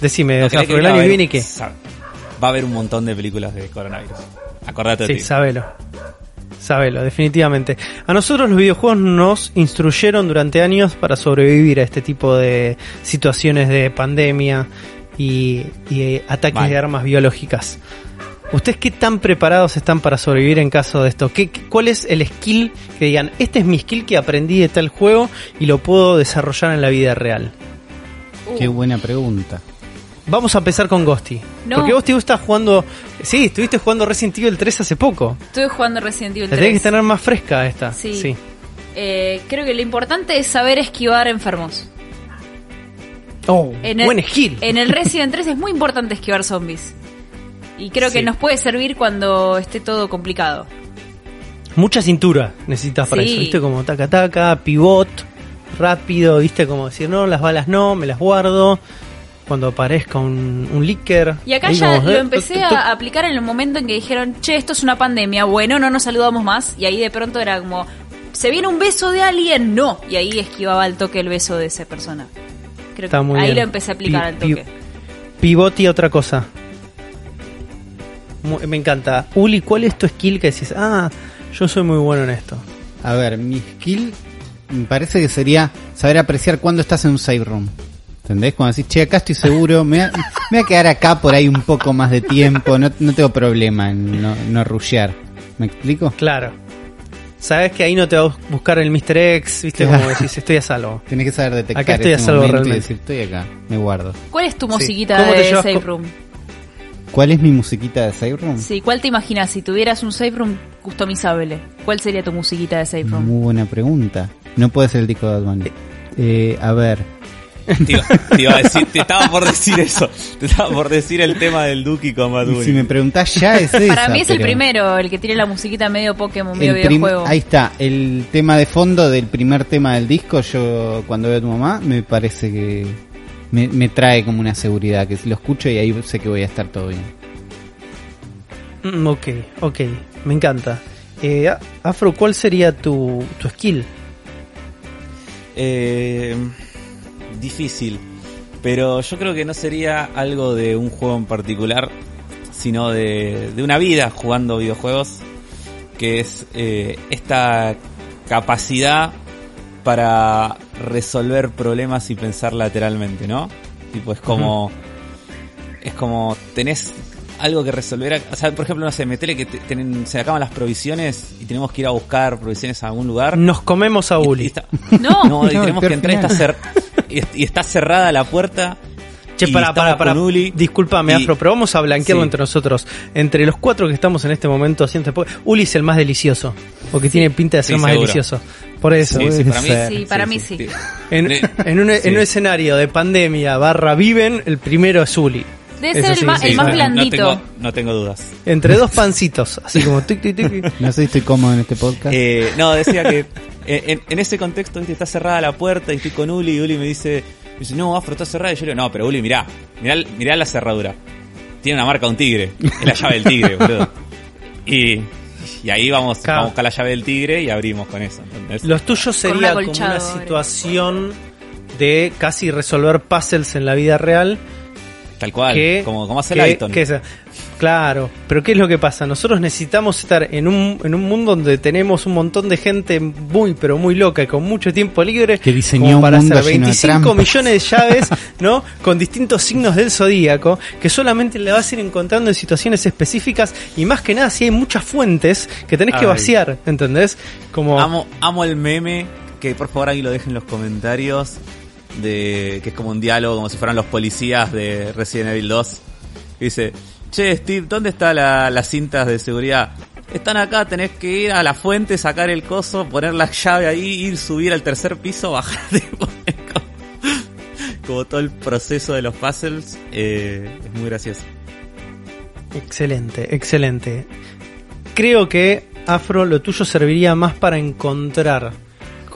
Decime, 0.00 0.40
no, 0.40 0.46
o 0.46 0.48
sea, 0.48 0.60
¿querés 0.60 0.70
por 0.70 0.80
el 0.80 0.86
año 0.86 1.02
que 1.02 1.08
viene, 1.08 1.28
¿qué? 1.28 1.42
Va 2.46 2.50
a 2.50 2.52
haber 2.52 2.64
un 2.64 2.74
montón 2.74 3.04
de 3.04 3.16
películas 3.16 3.52
de 3.56 3.66
coronavirus. 3.66 4.18
Acordate 4.66 5.02
de 5.02 5.14
Sí, 5.14 5.18
ti. 5.18 5.20
sabelo. 5.26 5.64
Sabelo, 6.60 7.02
definitivamente. 7.02 7.76
A 8.06 8.12
nosotros 8.14 8.48
los 8.48 8.56
videojuegos 8.56 8.98
nos 8.98 9.50
instruyeron 9.56 10.28
durante 10.28 10.62
años 10.62 10.94
para 10.94 11.16
sobrevivir 11.16 11.80
a 11.80 11.82
este 11.82 12.02
tipo 12.02 12.36
de 12.36 12.76
situaciones 13.02 13.68
de 13.68 13.90
pandemia 13.90 14.68
y, 15.18 15.64
y, 15.90 16.22
ataques 16.28 16.54
Vale. 16.54 16.70
de 16.70 16.78
armas 16.78 17.02
biológicas. 17.02 17.80
¿Ustedes 18.52 18.76
qué 18.78 18.92
tan 18.92 19.18
preparados 19.18 19.76
están 19.76 19.98
para 19.98 20.16
sobrevivir 20.16 20.60
en 20.60 20.70
caso 20.70 21.02
de 21.02 21.08
esto? 21.08 21.32
¿Qué, 21.32 21.50
qué- 21.50 21.62
¿Cuál 21.68 21.88
es 21.88 22.04
el 22.08 22.24
skill 22.24 22.70
que 23.00 23.06
digan, 23.06 23.32
este 23.40 23.58
es 23.58 23.64
mi 23.64 23.80
skill 23.80 24.06
que 24.06 24.16
aprendí 24.16 24.60
de 24.60 24.68
tal 24.68 24.86
juego 24.88 25.28
y 25.58 25.66
lo 25.66 25.78
puedo 25.78 26.16
desarrollar 26.16 26.72
en 26.74 26.80
la 26.80 26.90
vida 26.90 27.16
real? 27.16 27.50
Uh, 28.46 28.56
Qué 28.56 28.68
buena 28.68 28.98
pregunta. 28.98 29.60
Vamos 30.28 30.54
a 30.54 30.58
empezar 30.58 30.88
con 30.88 31.04
Ghosty. 31.04 31.40
No. 31.66 31.76
Porque 31.76 31.92
Ghosty 31.92 32.12
vos 32.12 32.20
estás 32.20 32.40
jugando... 32.40 32.84
Sí, 33.22 33.46
estuviste 33.46 33.78
jugando 33.78 34.04
Resident 34.06 34.38
Evil 34.38 34.58
3 34.58 34.80
hace 34.80 34.96
poco. 34.96 35.36
Estuve 35.40 35.68
jugando 35.68 36.00
Resident 36.00 36.36
Evil 36.36 36.50
La 36.50 36.56
3. 36.56 36.60
tenés 36.66 36.82
que 36.82 36.88
tener 36.88 37.02
más 37.02 37.20
fresca 37.20 37.66
esta. 37.66 37.92
Sí. 37.92 38.14
sí. 38.20 38.36
Eh, 38.96 39.40
creo 39.48 39.64
que 39.64 39.74
lo 39.74 39.82
importante 39.82 40.38
es 40.38 40.46
saber 40.46 40.78
esquivar 40.78 41.28
enfermos. 41.28 41.88
Oh, 43.46 43.72
En 43.82 44.00
el, 44.00 44.06
buen 44.06 44.22
skill. 44.24 44.58
En 44.60 44.76
el 44.78 44.88
Resident 44.88 45.32
3 45.32 45.46
es 45.48 45.56
muy 45.56 45.70
importante 45.70 46.14
esquivar 46.14 46.42
zombies. 46.42 46.94
Y 47.78 47.90
creo 47.90 48.10
que 48.10 48.22
nos 48.22 48.36
puede 48.36 48.56
servir 48.56 48.96
cuando 48.96 49.58
esté 49.58 49.80
todo 49.80 50.08
complicado. 50.08 50.66
Mucha 51.76 52.00
cintura 52.02 52.54
necesitas 52.66 53.06
para 53.08 53.22
Sí. 53.22 53.28
eso, 53.32 53.40
¿viste? 53.40 53.60
Como 53.60 53.84
taca 53.84 54.08
taca, 54.08 54.56
pivot, 54.64 55.08
rápido, 55.78 56.38
¿viste? 56.38 56.66
Como 56.66 56.86
decir, 56.86 57.08
no, 57.08 57.26
las 57.26 57.40
balas 57.40 57.68
no, 57.68 57.94
me 57.94 58.06
las 58.06 58.18
guardo. 58.18 58.78
Cuando 59.48 59.68
aparezca 59.68 60.18
un, 60.18 60.68
un 60.72 60.84
leaker. 60.86 61.36
Y 61.46 61.52
acá 61.52 61.70
ya 61.70 61.96
como, 61.98 62.08
lo 62.10 62.16
eh, 62.16 62.20
empecé 62.20 62.62
a 62.64 62.90
aplicar 62.90 63.24
en 63.26 63.32
el 63.32 63.40
momento 63.42 63.78
en 63.78 63.86
que 63.86 63.94
dijeron, 63.94 64.34
che, 64.40 64.56
esto 64.56 64.72
es 64.72 64.82
una 64.82 64.98
pandemia, 64.98 65.44
bueno, 65.44 65.78
no 65.78 65.88
nos 65.90 66.02
saludamos 66.02 66.42
más. 66.42 66.74
Y 66.78 66.84
ahí 66.86 66.98
de 66.98 67.10
pronto 67.10 67.38
era 67.38 67.60
como, 67.60 67.86
¿se 68.32 68.50
viene 68.50 68.66
un 68.66 68.78
beso 68.80 69.12
de 69.12 69.22
alguien? 69.22 69.74
No. 69.76 70.00
Y 70.10 70.16
ahí 70.16 70.38
esquivaba 70.40 70.82
al 70.82 70.96
toque 70.96 71.20
el 71.20 71.28
beso 71.28 71.56
de 71.56 71.66
esa 71.66 71.84
persona. 71.84 72.26
Creo 72.96 73.06
Está 73.06 73.18
que 73.18 73.24
muy 73.24 73.38
ahí 73.38 73.46
bien. 73.46 73.56
lo 73.56 73.62
empecé 73.62 73.92
a 73.92 73.94
aplicar 73.94 74.22
Pi- 74.22 74.26
al 74.28 74.34
pi- 74.34 74.54
toque. 74.56 74.64
Pivot 75.40 75.80
y 75.80 75.86
otra 75.86 76.10
cosa. 76.10 76.44
Me 78.66 78.76
encanta. 78.76 79.26
Uli, 79.34 79.60
¿cuál 79.60 79.84
es 79.84 79.98
tu 79.98 80.06
skill 80.08 80.40
que 80.40 80.50
decís? 80.50 80.72
Ah, 80.76 81.10
yo 81.52 81.68
soy 81.68 81.82
muy 81.82 81.98
bueno 81.98 82.24
en 82.24 82.30
esto. 82.30 82.56
A 83.02 83.14
ver, 83.14 83.38
mi 83.38 83.58
skill 83.60 84.12
me 84.70 84.84
parece 84.86 85.20
que 85.20 85.28
sería 85.28 85.70
saber 85.94 86.18
apreciar 86.18 86.58
cuando 86.58 86.80
estás 86.82 87.04
en 87.04 87.12
un 87.12 87.18
save 87.18 87.44
room. 87.44 87.68
¿Entendés? 88.26 88.54
Cuando 88.54 88.74
decís, 88.74 88.88
che, 88.88 89.02
acá 89.02 89.18
estoy 89.18 89.36
seguro, 89.36 89.84
me, 89.84 89.98
voy 89.98 90.06
a- 90.06 90.12
me 90.50 90.58
voy 90.58 90.64
a 90.64 90.66
quedar 90.66 90.86
acá 90.88 91.20
por 91.20 91.34
ahí 91.34 91.46
un 91.46 91.62
poco 91.62 91.92
más 91.92 92.10
de 92.10 92.20
tiempo, 92.20 92.76
no, 92.78 92.90
no 92.98 93.12
tengo 93.12 93.28
problema 93.28 93.90
en 93.90 94.20
no, 94.20 94.34
no 94.50 94.64
rushear. 94.64 95.14
¿Me 95.58 95.66
explico? 95.66 96.10
Claro. 96.16 96.52
Sabes 97.38 97.70
que 97.72 97.84
ahí 97.84 97.94
no 97.94 98.08
te 98.08 98.16
va 98.16 98.24
a 98.26 98.36
buscar 98.50 98.78
el 98.80 98.90
Mr. 98.90 99.16
X, 99.16 99.62
¿viste? 99.64 99.84
Claro. 99.86 99.98
Como 99.98 100.08
decís, 100.10 100.36
estoy 100.36 100.56
a 100.56 100.62
salvo. 100.62 101.02
Tenés 101.08 101.26
que 101.26 101.32
saber 101.32 101.54
detectar 101.54 101.82
Acá 101.82 101.94
estoy 101.94 102.12
a 102.14 102.18
salvo 102.18 102.40
momento 102.42 102.56
y 102.56 102.58
realmente. 102.64 102.80
decir, 102.80 102.96
estoy 102.96 103.20
acá, 103.22 103.46
me 103.68 103.76
guardo. 103.76 104.12
¿Cuál 104.30 104.46
es 104.46 104.56
tu 104.56 104.66
musiquita 104.66 105.18
¿Cómo 105.18 105.32
te 105.34 105.42
de 105.42 105.74
con- 105.74 105.82
Room? 105.82 106.02
¿Cuál 107.12 107.30
es 107.30 107.40
mi 107.40 107.50
musiquita 107.52 108.06
de 108.06 108.12
save 108.12 108.36
room? 108.36 108.58
Sí, 108.58 108.80
¿cuál 108.80 109.00
te 109.00 109.08
imaginas 109.08 109.48
si 109.50 109.62
tuvieras 109.62 110.02
un 110.02 110.12
Save 110.12 110.32
Room 110.32 110.58
customizable? 110.82 111.60
¿Cuál 111.84 112.00
sería 112.00 112.22
tu 112.22 112.32
musiquita 112.32 112.78
de 112.78 112.86
Save 112.86 113.04
Room? 113.04 113.24
Muy 113.26 113.42
buena 113.44 113.64
pregunta. 113.64 114.28
No 114.56 114.68
puede 114.70 114.88
ser 114.88 115.02
el 115.02 115.06
disco 115.06 115.26
de 115.28 115.32
Bad 115.34 115.42
Bunny. 115.42 115.70
Eh, 116.18 116.58
a 116.60 116.72
ver, 116.72 116.98
Te, 117.66 117.92
iba, 117.92 118.02
te 118.36 118.42
iba 118.42 118.54
a 118.56 118.62
decir, 118.62 118.86
te 118.92 119.00
estaba 119.00 119.28
por 119.28 119.44
decir 119.44 119.78
eso. 119.80 120.08
Te 120.38 120.46
estaba 120.46 120.70
por 120.70 120.88
decir 120.88 121.20
el 121.20 121.38
tema 121.38 121.64
del 121.64 121.82
Duki 121.84 122.12
con 122.14 122.32
Bad 122.32 122.46
Bunny. 122.46 122.64
si 122.64 122.72
me 122.72 122.84
preguntás 122.84 123.34
ya 123.34 123.56
es 123.58 123.74
esa. 123.74 123.94
Para 123.94 124.08
mí 124.08 124.20
es 124.20 124.30
el 124.30 124.36
pero- 124.36 124.46
primero, 124.46 124.98
el 124.98 125.10
que 125.10 125.18
tiene 125.18 125.34
la 125.36 125.46
musiquita 125.46 125.88
medio 125.88 126.14
Pokémon, 126.14 126.56
medio 126.56 126.76
El 126.76 126.88
videojuego. 126.88 127.26
ahí 127.26 127.38
está, 127.38 127.72
el 127.78 128.26
tema 128.30 128.56
de 128.56 128.66
fondo 128.66 129.10
del 129.10 129.26
primer 129.26 129.64
tema 129.64 129.94
del 129.96 130.06
disco, 130.06 130.40
yo 130.42 131.02
cuando 131.06 131.28
veo 131.28 131.38
a 131.38 131.40
tu 131.40 131.48
mamá, 131.48 131.80
me 131.82 132.02
parece 132.02 132.52
que 132.52 132.86
me, 133.50 133.68
me 133.68 133.88
trae 133.88 134.24
como 134.24 134.40
una 134.40 134.54
seguridad, 134.54 135.06
que 135.08 135.18
lo 135.24 135.34
escucho 135.34 135.68
y 135.68 135.78
ahí 135.78 135.94
sé 136.04 136.18
que 136.20 136.28
voy 136.28 136.42
a 136.42 136.46
estar 136.46 136.66
todo 136.68 136.88
bien. 136.88 137.02
Mm, 138.84 139.06
ok, 139.08 139.26
ok. 139.60 139.80
Me 140.24 140.34
encanta. 140.34 140.80
Eh, 141.22 141.50
Afro, 141.82 142.12
¿cuál 142.14 142.34
sería 142.34 142.70
tu, 142.76 143.24
tu 143.40 143.48
skill? 143.48 143.84
Eh, 145.56 146.36
difícil. 147.40 147.98
Pero 148.62 149.00
yo 149.00 149.18
creo 149.18 149.34
que 149.34 149.44
no 149.44 149.54
sería 149.54 150.04
algo 150.14 150.54
de 150.54 150.76
un 150.76 150.90
juego 150.90 151.16
en 151.16 151.26
particular, 151.26 151.90
sino 152.52 152.90
de, 152.90 153.52
de 153.54 153.62
una 153.62 153.78
vida 153.78 154.10
jugando 154.10 154.58
videojuegos, 154.58 155.18
que 155.98 156.20
es 156.20 156.46
eh, 156.54 156.98
esta 157.10 157.76
capacidad 158.28 159.12
para 159.84 160.56
resolver 160.84 161.50
problemas 161.50 162.10
y 162.10 162.16
pensar 162.16 162.52
lateralmente, 162.52 163.28
¿no? 163.28 163.48
Tipo, 163.92 164.12
es 164.12 164.20
como... 164.20 164.70
Es 165.82 165.94
como 165.94 166.36
tenés 166.54 166.92
algo 167.38 167.62
que 167.62 167.70
resolver. 167.70 168.20
O 168.32 168.36
sea, 168.36 168.50
por 168.52 168.64
ejemplo, 168.64 168.84
no 168.84 168.90
sé, 168.90 169.06
metele 169.06 169.36
que 169.36 169.46
te- 169.46 170.06
se 170.06 170.18
acaban 170.18 170.40
las 170.40 170.50
provisiones 170.50 171.36
y 171.40 171.44
tenemos 171.44 171.70
que 171.70 171.82
ir 171.82 171.86
a 171.86 171.90
buscar 171.90 172.40
provisiones 172.40 172.82
a 172.82 172.88
algún 172.88 173.06
lugar. 173.06 173.38
Nos 173.38 173.62
comemos 173.62 174.10
a 174.10 174.18
Uli. 174.18 174.44
y 174.44 174.46
está- 174.48 174.64
No, 175.00 175.22
no, 175.28 175.46
y 175.46 175.50
tenemos 175.50 175.84
que 175.84 175.94
entrar 175.94 176.28
final. 176.28 176.36
cer- 176.36 176.56
y, 177.18 177.22
y 177.34 177.44
está 177.44 177.62
cerrada 177.62 178.12
la 178.12 178.24
puerta. 178.24 178.76
Che, 179.36 179.48
para, 179.48 179.74
para, 179.74 179.98
para. 179.98 180.14
Disculpame, 180.54 181.12
y- 181.12 181.16
Afro, 181.16 181.36
pero 181.36 181.50
vamos 181.50 181.74
a 181.74 181.82
blanquearlo 181.82 182.22
Sí. 182.22 182.26
entre 182.26 182.38
nosotros. 182.38 182.86
Entre 183.14 183.44
los 183.44 183.56
cuatro 183.58 183.86
que 183.86 183.92
estamos 183.92 184.24
en 184.24 184.30
este 184.30 184.48
momento 184.48 184.84
haciendo 184.84 185.10
este 185.10 185.36
Uli 185.44 185.64
es 185.64 185.74
el 185.76 185.82
más 185.82 185.98
delicioso. 185.98 186.54
Porque 186.90 187.10
tiene 187.10 187.28
pinta 187.28 187.58
de 187.58 187.62
ser 187.62 187.76
Sí, 187.76 187.82
más 187.82 187.90
seguro. 187.90 188.06
delicioso. 188.06 188.40
Por 188.80 188.94
eso. 188.94 189.18
Sí, 189.30 189.44
para 189.44 189.60
mí. 189.60 189.68
Sí, 189.88 190.06
para 190.08 190.26
mí 190.26 190.40
sí. 190.40 190.66
En, 191.10 191.30
en 191.30 191.80
un, 191.80 191.90
en 191.90 192.14
un 192.14 192.18
escenario 192.20 192.76
de 192.76 192.88
pandemia 192.88 193.58
barra 193.58 193.94
viven, 193.94 194.42
el 194.46 194.56
primero 194.56 195.02
es 195.02 195.18
Uli. 195.18 195.44
Debe 195.80 195.90
Eso 195.98 196.00
ser 196.02 196.10
el, 196.12 196.18
sí, 196.18 196.24
más, 196.24 196.40
sí, 196.40 196.46
el 196.48 196.56
más 196.56 196.66
No- 196.66 196.70
no 196.72 196.76
blandito. 196.76 197.16
tengo, 197.16 197.42
no 197.60 197.72
tengo 197.72 197.92
dudas. 197.92 198.26
Entre 198.46 198.76
dos 198.76 198.90
pancitos, 198.90 199.60
así 199.64 199.82
como 199.82 200.02
tic, 200.02 200.20
tic, 200.22 200.36
tic. 200.36 200.80
No 200.80 200.88
sé 200.92 201.02
si 201.02 201.04
estoy 201.04 201.20
cómodo 201.22 201.54
en 201.54 201.60
este 201.60 201.76
podcast. 201.76 202.14
Eh, 202.14 202.52
no, 202.56 202.72
decía 202.72 203.02
que 203.04 203.26
en, 203.66 204.00
en 204.08 204.18
ese 204.18 204.38
contexto 204.38 204.78
¿viste? 204.80 204.92
está 204.94 205.06
cerrada 205.06 205.40
la 205.40 205.52
puerta 205.52 205.92
y 205.92 205.96
estoy 205.96 206.12
con 206.12 206.30
Uli 206.30 206.56
y 206.56 206.60
Uli 206.60 206.78
me 206.78 206.84
dice, 206.86 207.22
me 207.54 207.60
dice 207.60 207.74
no, 207.74 207.96
Afro 207.96 208.12
está 208.12 208.24
cerrada. 208.24 208.52
Y 208.52 208.56
yo 208.56 208.66
le 208.66 208.72
digo, 208.72 208.82
no, 208.82 208.90
pero 208.92 209.06
Uli, 209.06 209.20
mirá, 209.20 209.44
mirá, 209.82 209.96
mirá 210.16 210.34
la 210.36 210.46
cerradura. 210.46 210.94
Tiene 211.62 211.78
una 211.80 211.86
marca 211.86 212.06
de 212.06 212.10
un 212.10 212.16
tigre. 212.16 212.52
Es 212.62 212.84
la 212.84 212.94
llave 212.94 213.14
del 213.14 213.24
tigre, 213.24 213.56
boludo. 213.60 213.88
Y, 214.66 215.00
y 215.64 215.70
ahí 215.70 215.90
vamos, 215.90 216.18
Claro. 216.18 216.38
vamos 216.38 216.46
a 216.46 216.50
buscar 216.52 216.64
la 216.64 216.70
llave 216.70 216.90
del 216.90 217.04
tigre 217.04 217.42
y 217.42 217.50
abrimos 217.50 217.86
con 217.88 218.02
eso. 218.02 218.22
¿entendés? 218.22 218.64
Los 218.64 218.82
tuyos 218.82 219.14
sería 219.16 219.52
como 219.54 219.70
una 219.72 220.00
situación 220.00 221.12
de 221.78 222.12
casi 222.18 222.50
resolver 222.50 223.00
puzzles 223.00 223.54
en 223.56 223.64
la 223.66 223.74
vida 223.74 223.98
real. 223.98 224.38
Tal 225.18 225.32
cual, 225.32 225.54
que, 225.54 225.82
como, 225.84 226.06
como 226.06 226.20
hace 226.20 226.34
que- 226.34 226.40
Lighton. 226.40 226.70
que 226.72 227.00
claro, 227.58 228.10
pero 228.28 228.42
¿qué 228.42 228.52
es 228.52 228.58
lo 228.58 228.68
que 228.68 228.76
pasa? 228.78 229.06
Nosotros 229.06 229.40
necesitamos 229.40 229.98
estar 230.00 230.28
en 230.34 230.46
un, 230.46 230.78
en 230.84 230.94
un 230.94 231.02
mundo 231.02 231.34
donde 231.34 231.56
tenemos 231.58 232.04
un 232.04 232.12
montón 232.14 232.48
de 232.50 232.56
gente 232.58 233.00
muy, 233.00 233.54
pero 233.54 233.78
muy 233.78 233.94
loca 233.94 234.22
y 234.22 234.26
con 234.26 234.42
mucho 234.42 234.72
tiempo 234.74 235.02
libre. 235.02 235.38
Que 235.38 235.52
diseñó 235.52 235.84
como 235.84 235.96
un 235.96 236.02
para 236.02 236.18
mundo 236.18 236.34
hacer 236.38 236.52
lleno 236.52 236.66
de 236.66 236.72
25 236.72 237.02
trampas. 237.02 237.16
millones 237.16 237.52
de 237.52 237.58
llaves, 237.76 238.08
¿no? 238.40 238.62
Con 238.82 238.98
distintos 238.98 239.42
signos 239.42 239.74
del 239.76 239.90
zodíaco, 239.90 240.58
que 240.80 240.88
solamente 240.90 241.38
le 241.38 241.50
vas 241.52 241.70
a 241.72 241.74
ir 241.74 241.80
encontrando 241.80 242.30
en 242.30 242.34
situaciones 242.34 242.84
específicas 242.84 243.54
y 243.76 243.86
más 243.86 244.02
que 244.02 244.14
nada 244.14 244.28
si 244.28 244.44
hay 244.44 244.50
muchas 244.50 244.84
fuentes 244.84 245.48
que 245.66 245.78
tenés 245.78 245.96
que 245.96 246.04
vaciar, 246.06 246.58
¿entendés? 246.66 247.16
Como... 247.52 247.80
Amo, 247.80 248.06
amo 248.20 248.44
el 248.44 248.56
meme, 248.56 249.06
que 249.40 249.54
por 249.54 249.68
favor 249.68 249.88
ahí 249.88 250.02
lo 250.02 250.10
dejen 250.10 250.28
en 250.30 250.34
los 250.34 250.44
comentarios, 250.44 251.34
de 252.02 252.60
que 252.62 252.70
es 252.70 252.74
como 252.74 252.90
un 252.90 253.00
diálogo, 253.00 253.36
como 253.36 253.48
si 253.48 253.56
fueran 253.56 253.76
los 253.76 253.86
policías 253.86 254.52
de 254.52 254.92
Resident 254.92 255.30
Evil 255.30 255.48
2. 255.48 255.80
Que 256.38 256.44
dice, 256.44 256.72
che 257.10 257.36
Steve, 257.36 257.66
¿dónde 257.68 257.90
están 257.90 258.16
la- 258.16 258.50
las 258.50 258.68
cintas 258.68 259.06
de 259.06 259.18
seguridad? 259.18 259.70
Están 260.12 260.36
acá, 260.36 260.64
tenés 260.66 260.92
que 260.92 261.08
ir 261.24 261.32
a 261.32 261.42
la 261.42 261.52
fuente, 261.54 261.98
sacar 261.98 262.30
el 262.30 262.42
coso, 262.44 262.88
poner 262.88 263.12
la 263.14 263.30
llave 263.30 263.66
ahí, 263.66 264.04
ir, 264.06 264.16
subir 264.16 264.52
al 264.52 264.62
tercer 264.62 264.96
piso, 264.98 265.32
bajar. 265.32 265.60
tipo, 265.70 266.06
es 266.26 266.34
como- 266.34 266.66
como 267.86 268.04
todo 268.04 268.20
el 268.20 268.30
proceso 268.30 268.94
de 268.94 269.02
los 269.02 269.14
puzzles 269.14 269.78
eh, 269.92 270.58
es 270.64 270.72
muy 270.78 270.88
gracioso. 270.88 271.22
Excelente, 272.54 273.34
excelente. 273.34 274.06
Creo 274.94 275.28
que 275.28 275.64
Afro, 275.86 276.24
lo 276.24 276.40
tuyo 276.40 276.64
serviría 276.64 277.14
más 277.14 277.34
para 277.34 277.58
encontrar 277.58 278.52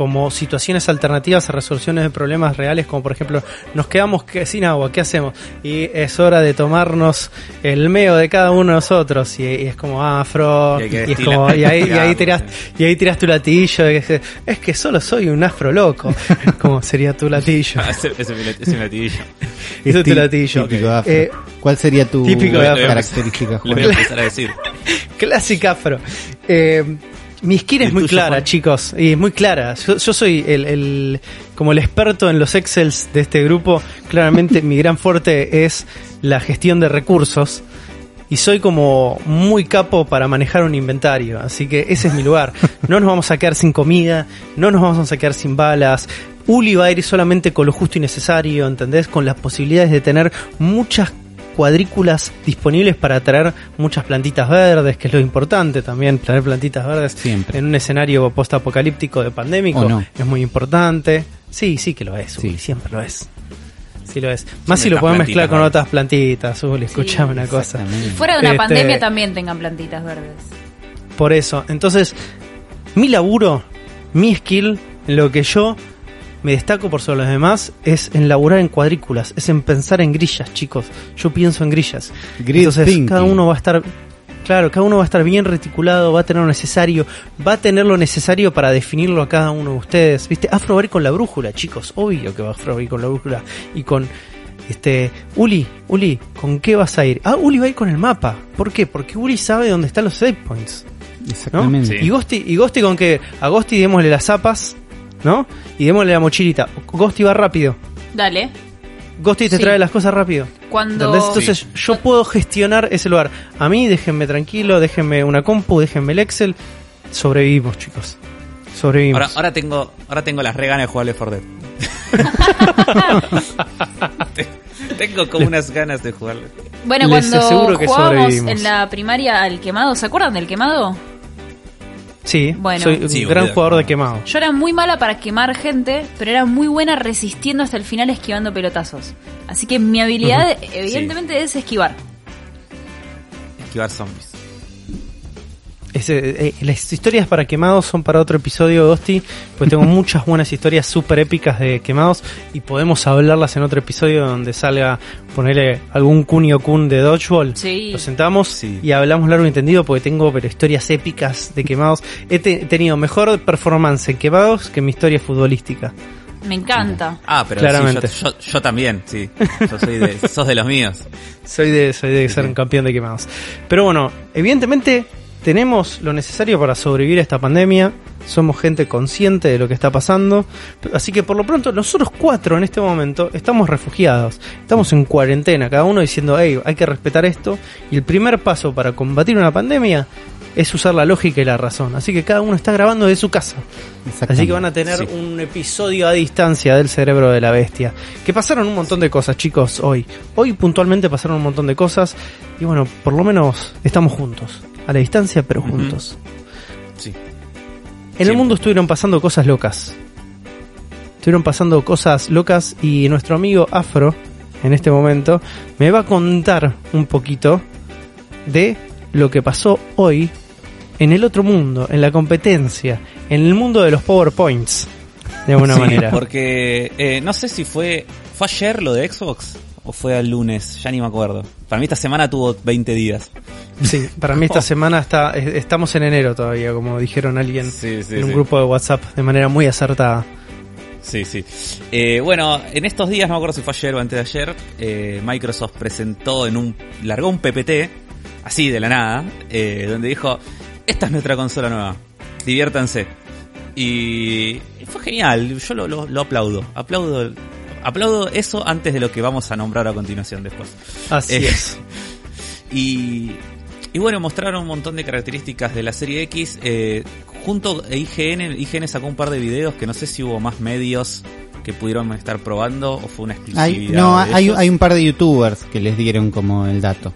como 0.00 0.30
situaciones 0.30 0.88
alternativas 0.88 1.50
a 1.50 1.52
resoluciones 1.52 2.04
de 2.04 2.08
problemas 2.08 2.56
reales, 2.56 2.86
como 2.86 3.02
por 3.02 3.12
ejemplo, 3.12 3.42
nos 3.74 3.86
quedamos 3.86 4.24
sin 4.46 4.64
agua, 4.64 4.90
¿qué 4.90 5.02
hacemos? 5.02 5.34
Y 5.62 5.90
es 5.92 6.18
hora 6.18 6.40
de 6.40 6.54
tomarnos 6.54 7.30
el 7.62 7.90
meo 7.90 8.16
de 8.16 8.30
cada 8.30 8.50
uno 8.50 8.72
de 8.72 8.76
nosotros, 8.76 9.38
y, 9.38 9.44
es 9.44 9.76
como 9.76 10.02
afro, 10.02 10.80
y, 10.80 10.96
es 10.96 11.20
como, 11.20 11.52
y 11.54 11.66
ahí, 11.66 11.86
y 11.86 11.92
ahí 11.92 12.14
tiras, 12.14 12.42
y 12.78 12.84
ahí 12.84 12.96
tiras 12.96 13.18
tu 13.18 13.26
latillo, 13.26 13.88
es 13.88 14.58
que 14.64 14.72
solo 14.72 15.02
soy 15.02 15.28
un 15.28 15.44
afro 15.44 15.70
loco, 15.70 16.14
como 16.58 16.80
sería 16.80 17.14
tu 17.14 17.28
latillo. 17.28 17.82
ese, 17.82 18.12
ese, 18.16 18.32
es 18.58 18.68
un 18.68 18.78
latillo. 18.78 19.20
Eso 19.84 19.98
es 19.98 20.04
tu 20.04 20.14
latillo. 20.14 20.66
Eh, 21.04 21.30
¿Cuál 21.60 21.76
sería 21.76 22.06
tu 22.06 22.24
característica? 22.24 23.60
Le 23.64 23.74
voy 23.74 23.82
a 23.82 23.88
empezar 23.88 24.18
a 24.18 24.22
decir. 24.22 24.50
Clásica 25.18 25.72
afro. 25.72 25.98
Eh, 26.48 26.84
mi 27.42 27.58
skill 27.58 27.82
es 27.82 27.92
muy 27.92 28.06
clara, 28.06 28.44
chicos, 28.44 28.94
y 28.96 29.12
es 29.12 29.18
muy 29.18 29.32
clara. 29.32 29.74
Yo, 29.74 29.98
soy 29.98 30.44
el, 30.46 31.20
como 31.54 31.72
el 31.72 31.78
experto 31.78 32.28
en 32.28 32.38
los 32.38 32.54
Excels 32.54 33.08
de 33.12 33.20
este 33.20 33.42
grupo. 33.44 33.82
Claramente 34.08 34.62
mi 34.62 34.76
gran 34.76 34.98
fuerte 34.98 35.64
es 35.64 35.86
la 36.22 36.40
gestión 36.40 36.80
de 36.80 36.88
recursos 36.88 37.62
y 38.28 38.36
soy 38.36 38.60
como 38.60 39.20
muy 39.26 39.64
capo 39.64 40.04
para 40.06 40.28
manejar 40.28 40.62
un 40.62 40.74
inventario, 40.74 41.40
así 41.40 41.66
que 41.66 41.86
ese 41.88 42.08
es 42.08 42.14
mi 42.14 42.22
lugar. 42.22 42.52
No 42.86 43.00
nos 43.00 43.08
vamos 43.08 43.30
a 43.30 43.38
quedar 43.38 43.56
sin 43.56 43.72
comida, 43.72 44.26
no 44.56 44.70
nos 44.70 44.80
vamos 44.80 45.10
a 45.10 45.16
quedar 45.16 45.34
sin 45.34 45.56
balas. 45.56 46.08
Uli 46.46 46.74
va 46.74 46.86
a 46.86 46.90
ir 46.92 47.02
solamente 47.02 47.52
con 47.52 47.66
lo 47.66 47.72
justo 47.72 47.98
y 47.98 48.00
necesario, 48.00 48.66
¿entendés? 48.66 49.08
Con 49.08 49.24
las 49.24 49.34
posibilidades 49.34 49.90
de 49.90 50.00
tener 50.00 50.32
muchas 50.58 51.12
cuadrículas 51.56 52.32
disponibles 52.46 52.96
para 52.96 53.20
traer 53.20 53.52
muchas 53.78 54.04
plantitas 54.04 54.48
verdes, 54.48 54.96
que 54.96 55.08
es 55.08 55.14
lo 55.14 55.20
importante 55.20 55.82
también, 55.82 56.18
traer 56.18 56.42
plantitas 56.42 56.86
verdes 56.86 57.12
Siempre. 57.12 57.58
en 57.58 57.66
un 57.66 57.74
escenario 57.74 58.30
post-apocalíptico 58.30 59.22
de 59.22 59.30
pandémico 59.30 60.02
es 60.18 60.26
muy 60.26 60.42
importante. 60.42 61.24
Sí, 61.50 61.76
sí 61.78 61.94
que 61.94 62.04
lo 62.04 62.16
es, 62.16 62.38
siempre 62.58 62.92
lo 62.92 63.00
es. 63.00 63.28
Sí 64.04 64.20
lo 64.20 64.30
es. 64.30 64.46
Más 64.66 64.80
si 64.80 64.90
lo 64.90 64.98
pueden 64.98 65.18
mezclar 65.18 65.48
con 65.48 65.60
otras 65.60 65.88
plantitas, 65.88 66.62
Uli, 66.64 66.86
escuchame 66.86 67.32
una 67.32 67.46
cosa. 67.46 67.78
Fuera 68.16 68.34
de 68.34 68.40
una 68.40 68.50
este, 68.50 68.58
pandemia 68.58 68.98
también 68.98 69.34
tengan 69.34 69.58
plantitas 69.58 70.02
verdes. 70.04 70.34
Por 71.16 71.32
eso, 71.32 71.64
entonces, 71.68 72.14
mi 72.94 73.08
laburo, 73.08 73.62
mi 74.14 74.34
skill, 74.34 74.78
lo 75.06 75.30
que 75.30 75.42
yo 75.42 75.76
me 76.42 76.52
destaco 76.52 76.90
por 76.90 77.00
sobre 77.00 77.18
los 77.18 77.28
demás 77.28 77.72
es 77.84 78.10
en 78.14 78.28
laburar 78.28 78.58
en 78.58 78.68
cuadrículas, 78.68 79.34
es 79.36 79.48
en 79.48 79.62
pensar 79.62 80.00
en 80.00 80.12
grillas, 80.12 80.52
chicos. 80.54 80.86
Yo 81.16 81.30
pienso 81.32 81.64
en 81.64 81.70
grillas. 81.70 82.12
Entonces, 82.38 82.98
cada 83.06 83.22
uno 83.22 83.46
va 83.46 83.54
a 83.54 83.56
estar 83.56 83.82
Claro, 84.44 84.70
cada 84.70 84.84
uno 84.84 84.96
va 84.96 85.02
a 85.02 85.04
estar 85.04 85.22
bien 85.22 85.44
reticulado, 85.44 86.12
va 86.12 86.20
a 86.20 86.22
tener 86.24 86.40
lo 86.40 86.48
necesario, 86.48 87.06
va 87.46 87.52
a 87.52 87.56
tener 87.58 87.86
lo 87.86 87.96
necesario 87.96 88.52
para 88.52 88.72
definirlo 88.72 89.22
a 89.22 89.28
cada 89.28 89.50
uno 89.50 89.72
de 89.72 89.76
ustedes. 89.76 90.28
¿Viste? 90.28 90.48
Afro 90.50 90.74
va 90.74 90.80
a 90.80 90.84
ir 90.84 90.90
con 90.90 91.02
la 91.02 91.10
brújula, 91.10 91.52
chicos. 91.52 91.92
Obvio 91.94 92.34
que 92.34 92.42
va 92.42 92.50
Afro 92.50 92.76
a 92.76 92.82
ir 92.82 92.88
con 92.88 93.00
la 93.00 93.08
brújula. 93.08 93.42
Y 93.74 93.84
con 93.84 94.08
este. 94.68 95.10
Uli, 95.36 95.66
Uli, 95.88 96.18
¿con 96.40 96.58
qué 96.58 96.74
vas 96.74 96.98
a 96.98 97.06
ir? 97.06 97.20
Ah, 97.22 97.36
Uli 97.36 97.58
va 97.58 97.66
a 97.66 97.68
ir 97.68 97.74
con 97.74 97.88
el 97.88 97.98
mapa. 97.98 98.34
¿Por 98.56 98.72
qué? 98.72 98.86
Porque 98.86 99.16
Uli 99.16 99.36
sabe 99.36 99.68
dónde 99.68 99.86
están 99.86 100.04
los 100.04 100.14
save 100.14 100.32
points. 100.32 100.84
Exactamente. 101.28 102.02
Y 102.02 102.08
Gosti, 102.08 102.42
y 102.46 102.56
Gosti 102.56 102.80
con 102.80 102.96
que 102.96 103.20
a 103.40 103.48
Gosti 103.48 103.78
démosle 103.78 104.10
las 104.10 104.24
zapas 104.24 104.76
¿no? 105.24 105.46
Y 105.78 105.86
démosle 105.86 106.12
la 106.12 106.20
mochilita. 106.20 106.68
Ghosty 106.92 107.22
va 107.22 107.34
rápido. 107.34 107.76
Dale. 108.14 108.50
Ghosty 109.22 109.48
te 109.48 109.58
trae 109.58 109.78
las 109.78 109.90
cosas 109.90 110.14
rápido. 110.14 110.46
Cuando... 110.70 111.14
Entonces 111.14 111.66
yo 111.74 111.96
puedo 111.96 112.24
gestionar 112.24 112.88
ese 112.90 113.08
lugar. 113.08 113.30
A 113.58 113.68
mí 113.68 113.86
déjenme 113.86 114.26
tranquilo, 114.26 114.80
déjenme 114.80 115.24
una 115.24 115.42
compu, 115.42 115.80
déjenme 115.80 116.12
el 116.12 116.20
Excel. 116.20 116.54
Sobrevivimos, 117.10 117.76
chicos. 117.78 118.16
Sobrevivimos. 118.74 119.20
Ahora, 119.20 119.32
ahora 119.36 119.52
tengo 119.52 119.92
ahora 120.08 120.24
tengo 120.24 120.42
las 120.42 120.56
reganas 120.56 120.84
de 120.84 120.86
jugarle 120.86 121.14
for 121.14 121.30
Dead. 121.30 121.42
tengo 124.98 125.28
como 125.28 125.46
unas 125.46 125.70
ganas 125.70 126.02
de 126.02 126.12
jugarle. 126.12 126.46
Bueno, 126.84 127.08
cuando 127.08 127.40
jugábamos 127.76 128.34
en 128.34 128.62
la 128.62 128.88
primaria 128.88 129.42
al 129.42 129.60
quemado, 129.60 129.94
¿se 129.94 130.06
acuerdan 130.06 130.34
del 130.34 130.46
quemado? 130.46 130.96
Sí, 132.24 132.54
bueno, 132.56 132.80
soy 132.80 133.24
un 133.24 133.28
gran 133.28 133.48
jugador 133.48 133.76
de 133.76 133.86
quemado. 133.86 134.24
Yo 134.24 134.38
era 134.38 134.52
muy 134.52 134.72
mala 134.72 134.98
para 134.98 135.18
quemar 135.18 135.54
gente, 135.56 136.06
pero 136.18 136.30
era 136.30 136.44
muy 136.44 136.68
buena 136.68 136.96
resistiendo 136.96 137.62
hasta 137.62 137.76
el 137.76 137.84
final 137.84 138.10
esquivando 138.10 138.52
pelotazos. 138.52 139.14
Así 139.48 139.66
que 139.66 139.78
mi 139.78 140.00
habilidad, 140.00 140.56
evidentemente, 140.72 141.42
es 141.42 141.56
esquivar. 141.56 141.94
Esquivar 143.64 143.90
zombies. 143.90 144.29
Eh, 145.92 146.54
las 146.60 146.92
historias 146.92 147.26
para 147.26 147.44
quemados 147.44 147.86
son 147.86 148.02
para 148.02 148.20
otro 148.20 148.36
episodio, 148.36 148.84
Dosti, 148.86 149.22
porque 149.58 149.70
tengo 149.70 149.82
muchas 149.84 150.24
buenas 150.24 150.52
historias 150.52 150.86
súper 150.86 151.18
épicas 151.18 151.58
de 151.58 151.80
quemados 151.80 152.22
y 152.52 152.60
podemos 152.60 153.06
hablarlas 153.06 153.56
en 153.56 153.62
otro 153.62 153.80
episodio 153.80 154.26
donde 154.26 154.52
salga 154.52 154.98
ponerle 155.34 155.80
algún 155.92 156.22
Kunio 156.24 156.60
Kun 156.60 156.88
de 156.88 156.98
Dodgeball. 156.98 157.56
Sí. 157.56 157.90
Lo 157.92 157.98
sentamos 157.98 158.62
y 158.64 158.92
hablamos 158.92 159.28
largo 159.28 159.44
y 159.44 159.48
entendido 159.48 159.84
porque 159.84 160.02
tengo 160.02 160.32
pero 160.32 160.46
historias 160.46 160.88
épicas 160.90 161.52
de 161.54 161.64
quemados. 161.64 162.02
He 162.28 162.38
tenido 162.38 162.96
mejor 162.96 163.40
performance 163.40 164.08
en 164.08 164.16
quemados 164.16 164.70
que 164.70 164.80
mi 164.80 164.90
historia 164.90 165.18
futbolística. 165.18 165.92
Me 166.46 166.54
encanta. 166.54 167.18
Ah, 167.26 167.44
pero 167.46 167.60
Claramente. 167.60 168.08
yo, 168.40 168.62
también, 168.62 169.02
sí. 169.04 169.28
Yo 169.70 169.78
soy 169.78 169.98
de, 169.98 170.18
sos 170.28 170.46
de 170.46 170.54
los 170.54 170.66
míos. 170.66 171.06
Soy 171.44 171.70
de, 171.70 171.92
soy 171.92 172.10
de 172.10 172.28
ser 172.28 172.46
un 172.46 172.54
campeón 172.54 172.86
de 172.86 172.92
quemados. 172.92 173.28
Pero 173.68 173.84
bueno, 173.84 174.10
evidentemente 174.32 175.04
tenemos 175.42 176.00
lo 176.02 176.12
necesario 176.12 176.60
para 176.60 176.74
sobrevivir 176.74 177.18
a 177.18 177.22
esta 177.22 177.38
pandemia, 177.38 177.92
somos 178.26 178.58
gente 178.58 178.86
consciente 178.86 179.48
de 179.48 179.58
lo 179.58 179.66
que 179.66 179.74
está 179.74 179.90
pasando, 179.90 180.44
así 180.92 181.12
que 181.12 181.22
por 181.22 181.36
lo 181.36 181.44
pronto 181.44 181.72
nosotros 181.72 182.10
cuatro 182.10 182.58
en 182.58 182.64
este 182.64 182.80
momento 182.80 183.30
estamos 183.32 183.68
refugiados, 183.68 184.40
estamos 184.60 184.92
en 184.92 185.04
cuarentena, 185.04 185.70
cada 185.70 185.84
uno 185.84 186.00
diciendo, 186.00 186.38
hey, 186.38 186.60
hay 186.64 186.74
que 186.74 186.86
respetar 186.86 187.24
esto, 187.24 187.58
y 187.90 187.96
el 187.96 188.02
primer 188.02 188.38
paso 188.38 188.74
para 188.74 188.92
combatir 188.92 189.36
una 189.36 189.50
pandemia 189.50 190.06
es 190.56 190.74
usar 190.74 190.94
la 190.94 191.04
lógica 191.04 191.40
y 191.40 191.44
la 191.44 191.56
razón, 191.56 191.94
así 191.94 192.12
que 192.12 192.22
cada 192.22 192.42
uno 192.42 192.54
está 192.54 192.72
grabando 192.72 193.06
de 193.06 193.16
su 193.16 193.30
casa, 193.30 193.56
así 194.28 194.46
que 194.46 194.52
van 194.52 194.66
a 194.66 194.72
tener 194.72 195.02
un 195.04 195.40
episodio 195.40 196.06
a 196.06 196.12
distancia 196.12 196.76
del 196.76 196.88
cerebro 196.88 197.30
de 197.30 197.40
la 197.40 197.50
bestia, 197.50 197.94
que 198.26 198.34
pasaron 198.34 198.66
un 198.66 198.74
montón 198.74 199.00
de 199.00 199.08
cosas 199.08 199.36
chicos 199.36 199.80
hoy, 199.80 200.04
hoy 200.34 200.52
puntualmente 200.52 201.08
pasaron 201.08 201.38
un 201.38 201.44
montón 201.44 201.66
de 201.66 201.74
cosas, 201.74 202.14
y 202.60 202.64
bueno, 202.64 202.86
por 203.02 203.14
lo 203.14 203.24
menos 203.24 203.74
estamos 203.82 204.12
juntos 204.12 204.60
a 204.90 204.92
la 204.92 204.98
distancia, 204.98 205.44
pero 205.44 205.62
juntos. 205.62 206.18
Sí. 206.96 207.12
En 208.18 208.28
el 208.28 208.36
mundo 208.36 208.56
estuvieron 208.56 208.88
pasando 208.88 209.20
cosas 209.20 209.46
locas. 209.46 209.94
Estuvieron 211.16 211.44
pasando 211.44 211.84
cosas 211.84 212.28
locas 212.28 212.74
y 212.82 213.08
nuestro 213.08 213.36
amigo 213.36 213.68
Afro, 213.70 214.16
en 214.64 214.72
este 214.72 214.90
momento, 214.90 215.40
me 215.78 215.92
va 215.92 216.00
a 216.00 216.06
contar 216.06 216.74
un 216.92 217.06
poquito 217.06 217.60
de 218.46 218.76
lo 219.12 219.30
que 219.30 219.42
pasó 219.42 219.78
hoy 219.94 220.28
en 220.98 221.12
el 221.12 221.22
otro 221.22 221.44
mundo, 221.44 221.86
en 221.88 222.00
la 222.00 222.10
competencia, 222.10 223.00
en 223.28 223.46
el 223.46 223.54
mundo 223.54 223.82
de 223.82 223.92
los 223.92 224.02
PowerPoints, 224.02 224.88
de 225.46 225.52
alguna 225.52 225.76
manera. 225.76 226.10
Porque 226.10 226.90
eh, 226.98 227.20
no 227.20 227.32
sé 227.32 227.48
si 227.48 227.64
fue, 227.64 228.06
fue 228.36 228.48
ayer 228.48 228.82
lo 228.82 228.92
de 228.92 229.08
Xbox 229.08 229.56
o 229.84 229.92
fue 229.92 230.18
el 230.18 230.30
lunes, 230.30 230.82
ya 230.82 230.90
ni 230.90 231.00
me 231.00 231.06
acuerdo. 231.06 231.42
Para 231.68 231.80
mí 231.80 231.84
esta 231.84 231.96
semana 231.96 232.28
tuvo 232.28 232.56
20 232.62 232.94
días. 232.94 233.30
Sí, 233.82 234.08
para 234.18 234.36
mí 234.36 234.46
esta 234.46 234.60
semana 234.62 234.98
está 234.98 235.30
estamos 235.32 235.94
en 235.94 236.02
enero 236.02 236.34
todavía, 236.34 236.72
como 236.72 236.98
dijeron 236.98 237.38
alguien 237.38 237.70
en 237.82 238.24
un 238.24 238.32
grupo 238.32 238.58
de 238.58 238.64
WhatsApp 238.64 239.02
de 239.14 239.22
manera 239.22 239.48
muy 239.48 239.66
acertada. 239.66 240.24
Sí, 241.02 241.24
sí. 241.24 241.44
Eh, 241.90 242.20
bueno, 242.20 242.60
en 242.72 242.84
estos 242.84 243.08
días, 243.08 243.28
no 243.28 243.34
me 243.34 243.38
acuerdo 243.38 243.54
si 243.54 243.62
fue 243.62 243.72
ayer 243.72 243.94
o 243.94 244.00
antes 244.00 244.16
de 244.16 244.20
ayer, 244.20 244.56
eh, 244.78 245.22
Microsoft 245.24 245.72
presentó 245.78 246.46
en 246.46 246.56
un, 246.56 246.76
largó 247.02 247.28
un 247.28 247.38
PPT, 247.38 247.90
así 248.44 248.68
de 248.70 248.80
la 248.80 248.88
nada, 248.88 249.24
eh, 249.48 249.86
donde 249.88 250.08
dijo, 250.08 250.38
esta 250.86 251.06
es 251.06 251.12
nuestra 251.12 251.36
consola 251.36 251.70
nueva, 251.70 251.96
diviértanse. 252.44 253.06
Y 253.74 254.60
fue 254.86 255.02
genial, 255.02 255.58
yo 255.58 255.74
lo, 255.74 256.06
lo 256.06 256.20
aplaudo, 256.20 256.64
aplaudo 256.74 257.32
aplaudo 257.82 258.28
eso 258.28 258.66
antes 258.66 258.92
de 258.92 259.00
lo 259.00 259.10
que 259.10 259.22
vamos 259.22 259.50
a 259.50 259.56
nombrar 259.56 259.88
a 259.88 259.92
continuación 259.92 260.42
después. 260.42 260.68
Así 261.10 261.34
eh, 261.34 261.48
es. 261.48 261.78
Y, 262.72 263.32
y 263.92 263.98
bueno, 263.98 264.20
mostraron 264.20 264.62
un 264.62 264.68
montón 264.68 264.94
de 264.94 265.02
características 265.02 265.74
de 265.74 265.82
la 265.82 265.92
serie 265.92 266.22
X. 266.22 266.60
Eh, 266.62 267.02
junto 267.44 267.82
a 267.82 267.94
IGN, 267.94 268.60
IGN 268.60 268.86
sacó 268.86 269.08
un 269.08 269.16
par 269.16 269.30
de 269.30 269.40
videos 269.40 269.74
que 269.74 269.86
no 269.86 269.94
sé 269.94 270.06
si 270.06 270.22
hubo 270.22 270.38
más 270.38 270.60
medios 270.60 271.24
que 271.64 271.72
pudieron 271.72 272.12
estar 272.12 272.38
probando 272.38 272.94
o 272.94 273.08
fue 273.08 273.24
una 273.24 273.34
exclusividad. 273.34 273.64
Hay, 273.64 273.88
no, 273.88 274.18
hay, 274.18 274.50
hay, 274.50 274.68
un 274.68 274.78
par 274.78 274.94
de 274.94 275.04
youtubers 275.04 275.64
que 275.64 275.80
les 275.80 275.96
dieron 275.96 276.30
como 276.30 276.66
el 276.66 276.80
dato. 276.80 277.12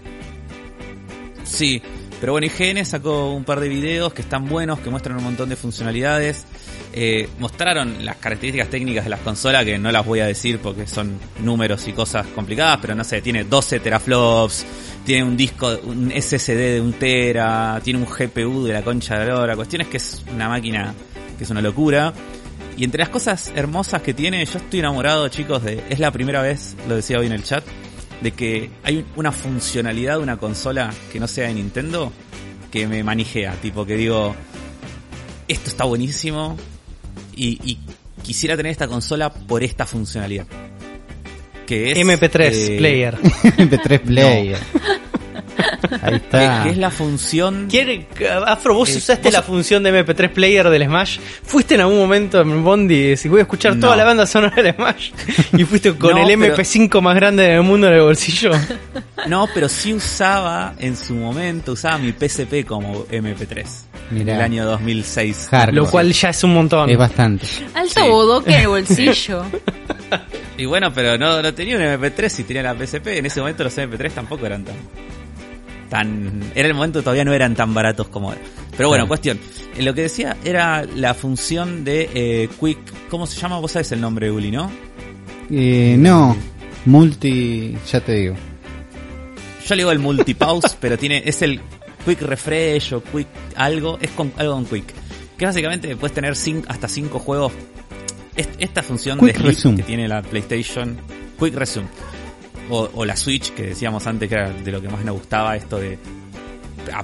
Sí, 1.43 1.81
Pero 2.19 2.31
bueno, 2.31 2.47
IGN 2.47 2.85
sacó 2.85 3.31
un 3.31 3.43
par 3.43 3.59
de 3.59 3.67
videos 3.67 4.13
que 4.13 4.21
están 4.21 4.47
buenos, 4.47 4.79
que 4.79 4.89
muestran 4.89 5.17
un 5.17 5.23
montón 5.23 5.49
de 5.49 5.55
funcionalidades. 5.55 6.45
Eh, 6.93 7.27
mostraron 7.39 8.05
las 8.05 8.15
características 8.17 8.69
técnicas 8.69 9.03
de 9.03 9.09
las 9.09 9.19
consolas, 9.19 9.65
que 9.65 9.77
no 9.77 9.91
las 9.91 10.05
voy 10.05 10.21
a 10.21 10.25
decir 10.25 10.59
porque 10.59 10.87
son 10.87 11.19
números 11.43 11.87
y 11.87 11.93
cosas 11.93 12.25
complicadas, 12.27 12.79
pero 12.81 12.95
no 12.95 13.03
sé, 13.03 13.21
tiene 13.21 13.43
12 13.43 13.81
teraflops, 13.81 14.65
tiene 15.05 15.25
un 15.25 15.35
disco, 15.35 15.77
un 15.83 16.11
SSD 16.11 16.75
de 16.75 16.81
un 16.81 16.93
tera, 16.93 17.79
tiene 17.83 17.99
un 17.99 18.05
GPU 18.05 18.63
de 18.63 18.73
la 18.73 18.81
concha 18.81 19.19
de 19.19 19.25
la 19.47 19.55
Cuestión 19.55 19.81
es 19.81 19.87
que 19.87 19.97
es 19.97 20.23
una 20.33 20.47
máquina 20.47 20.93
que 21.37 21.43
es 21.43 21.49
una 21.49 21.61
locura. 21.61 22.13
Y 22.77 22.83
entre 22.83 22.99
las 22.99 23.09
cosas 23.09 23.51
hermosas 23.55 24.01
que 24.01 24.13
tiene, 24.13 24.45
yo 24.45 24.57
estoy 24.57 24.79
enamorado, 24.79 25.27
chicos, 25.29 25.63
de. 25.63 25.83
Es 25.89 25.99
la 25.99 26.11
primera 26.11 26.41
vez, 26.41 26.75
lo 26.87 26.95
decía 26.95 27.19
hoy 27.19 27.27
en 27.27 27.31
el 27.31 27.43
chat, 27.43 27.63
de 28.21 28.31
que 28.31 28.69
hay 28.83 29.05
una 29.15 29.31
funcionalidad 29.31 30.17
de 30.17 30.23
una 30.23 30.37
consola 30.37 30.93
que 31.11 31.19
no 31.19 31.27
sea 31.27 31.47
de 31.47 31.55
Nintendo 31.55 32.11
que 32.71 32.87
me 32.87 33.03
manijea. 33.03 33.53
Tipo, 33.61 33.85
que 33.85 33.95
digo, 33.95 34.35
esto 35.47 35.69
está 35.69 35.85
buenísimo 35.85 36.57
y, 37.35 37.79
quisiera 38.23 38.57
tener 38.57 38.71
esta 38.71 38.87
consola 38.87 39.31
por 39.31 39.63
esta 39.63 39.85
funcionalidad. 39.85 40.47
Que 41.67 41.91
es. 41.91 41.97
MP3 41.97 42.51
eh, 42.51 42.75
Player. 42.77 43.17
MP3 43.21 44.01
Player. 44.01 44.59
Ahí 46.01 46.15
está. 46.15 46.63
Que, 46.63 46.69
es 46.69 46.77
la 46.77 46.91
función. 46.91 47.67
¿Quiere, 47.69 48.07
Afro, 48.45 48.75
vos 48.75 48.89
eh, 48.91 48.97
usaste 48.97 49.31
la 49.31 49.41
función 49.41 49.83
de 49.83 50.05
MP3 50.05 50.29
Player 50.31 50.69
del 50.69 50.85
Smash. 50.85 51.19
¿Fuiste 51.43 51.75
en 51.75 51.81
algún 51.81 51.97
momento 51.97 52.41
en 52.41 52.63
Bondi 52.63 53.15
y 53.23 53.27
voy 53.27 53.39
a 53.39 53.43
escuchar 53.43 53.79
toda 53.79 53.95
la 53.95 54.03
banda 54.03 54.25
sonora 54.25 54.61
del 54.61 54.75
Smash? 54.75 55.11
¿Y 55.57 55.63
fuiste 55.63 55.95
con 55.95 56.17
el 56.17 56.27
MP5 56.27 57.01
más 57.01 57.15
grande 57.15 57.43
del 57.43 57.63
mundo 57.63 57.87
en 57.87 57.93
el 57.93 58.01
bolsillo? 58.01 58.51
No, 59.27 59.47
pero 59.53 59.69
sí 59.69 59.93
usaba 59.93 60.75
en 60.79 60.95
su 60.95 61.15
momento, 61.15 61.73
usaba 61.73 61.97
mi 61.97 62.11
PSP 62.11 62.65
como 62.65 63.05
MP3. 63.07 63.65
En 64.11 64.29
el 64.29 64.41
año 64.41 64.65
2006. 64.65 65.49
Lo 65.71 65.89
cual 65.89 66.11
ya 66.13 66.29
es 66.29 66.43
un 66.43 66.53
montón. 66.53 66.89
Es 66.89 66.97
bastante. 66.97 67.47
Alto 67.73 68.03
sí. 68.03 68.09
bodoque 68.09 68.53
en 68.53 68.61
el 68.61 68.67
bolsillo. 68.67 69.43
Y 70.57 70.65
bueno, 70.65 70.93
pero 70.93 71.17
no, 71.17 71.41
no 71.41 71.53
tenía 71.53 71.75
un 71.75 71.81
MP3 71.81 72.39
y 72.39 72.43
tenía 72.43 72.63
la 72.63 72.75
PSP. 72.75 73.07
En 73.07 73.25
ese 73.25 73.39
momento 73.39 73.63
los 73.63 73.77
MP3 73.77 74.11
tampoco 74.11 74.45
eran 74.45 74.63
tan 74.63 74.75
tan. 75.89 76.41
Era 76.55 76.67
el 76.67 76.73
momento 76.73 77.01
todavía 77.01 77.25
no 77.25 77.33
eran 77.33 77.55
tan 77.55 77.73
baratos 77.73 78.07
como 78.07 78.29
ahora. 78.29 78.41
Pero 78.75 78.89
bueno, 78.89 79.07
cuestión. 79.07 79.39
Eh, 79.75 79.83
lo 79.83 79.93
que 79.93 80.03
decía 80.03 80.37
era 80.43 80.83
la 80.83 81.13
función 81.13 81.83
de 81.83 82.09
eh, 82.13 82.49
Quick. 82.59 83.09
¿Cómo 83.09 83.25
se 83.25 83.39
llama? 83.39 83.59
Vos 83.59 83.71
sabés 83.71 83.91
el 83.91 84.01
nombre, 84.01 84.31
Uli, 84.31 84.51
¿no? 84.51 84.71
Eh, 85.49 85.95
no. 85.97 86.35
Multi. 86.85 87.75
Ya 87.91 87.99
te 88.01 88.13
digo. 88.13 88.35
Yo 89.65 89.75
le 89.75 89.81
digo 89.81 89.91
el 89.91 89.99
multipause, 89.99 90.77
pero 90.79 90.97
tiene. 90.97 91.23
Es 91.25 91.41
el 91.41 91.59
Quick 92.05 92.21
Refresh 92.21 92.93
o 92.93 93.03
Quick 93.03 93.27
algo. 93.55 93.97
Es 94.01 94.11
con 94.11 94.31
algo 94.37 94.53
con 94.53 94.65
Quick. 94.65 94.93
Que 95.37 95.45
básicamente 95.45 95.95
puedes 95.95 96.13
tener 96.13 96.33
hasta 96.67 96.87
5 96.87 97.19
juegos. 97.19 97.51
Esta 98.35 98.83
función 98.83 99.17
de 99.19 99.33
que 99.33 99.83
tiene 99.83 100.07
la 100.07 100.21
PlayStation. 100.21 100.97
Quick 101.39 101.55
Resume 101.55 101.87
o, 102.69 103.05
la 103.05 103.15
Switch, 103.15 103.51
que 103.51 103.63
decíamos 103.63 104.05
antes 104.07 104.29
que 104.29 104.35
era 104.35 104.49
de 104.49 104.71
lo 104.71 104.81
que 104.81 104.89
más 104.89 105.03
me 105.03 105.11
gustaba, 105.11 105.55
esto 105.55 105.77
de 105.77 105.97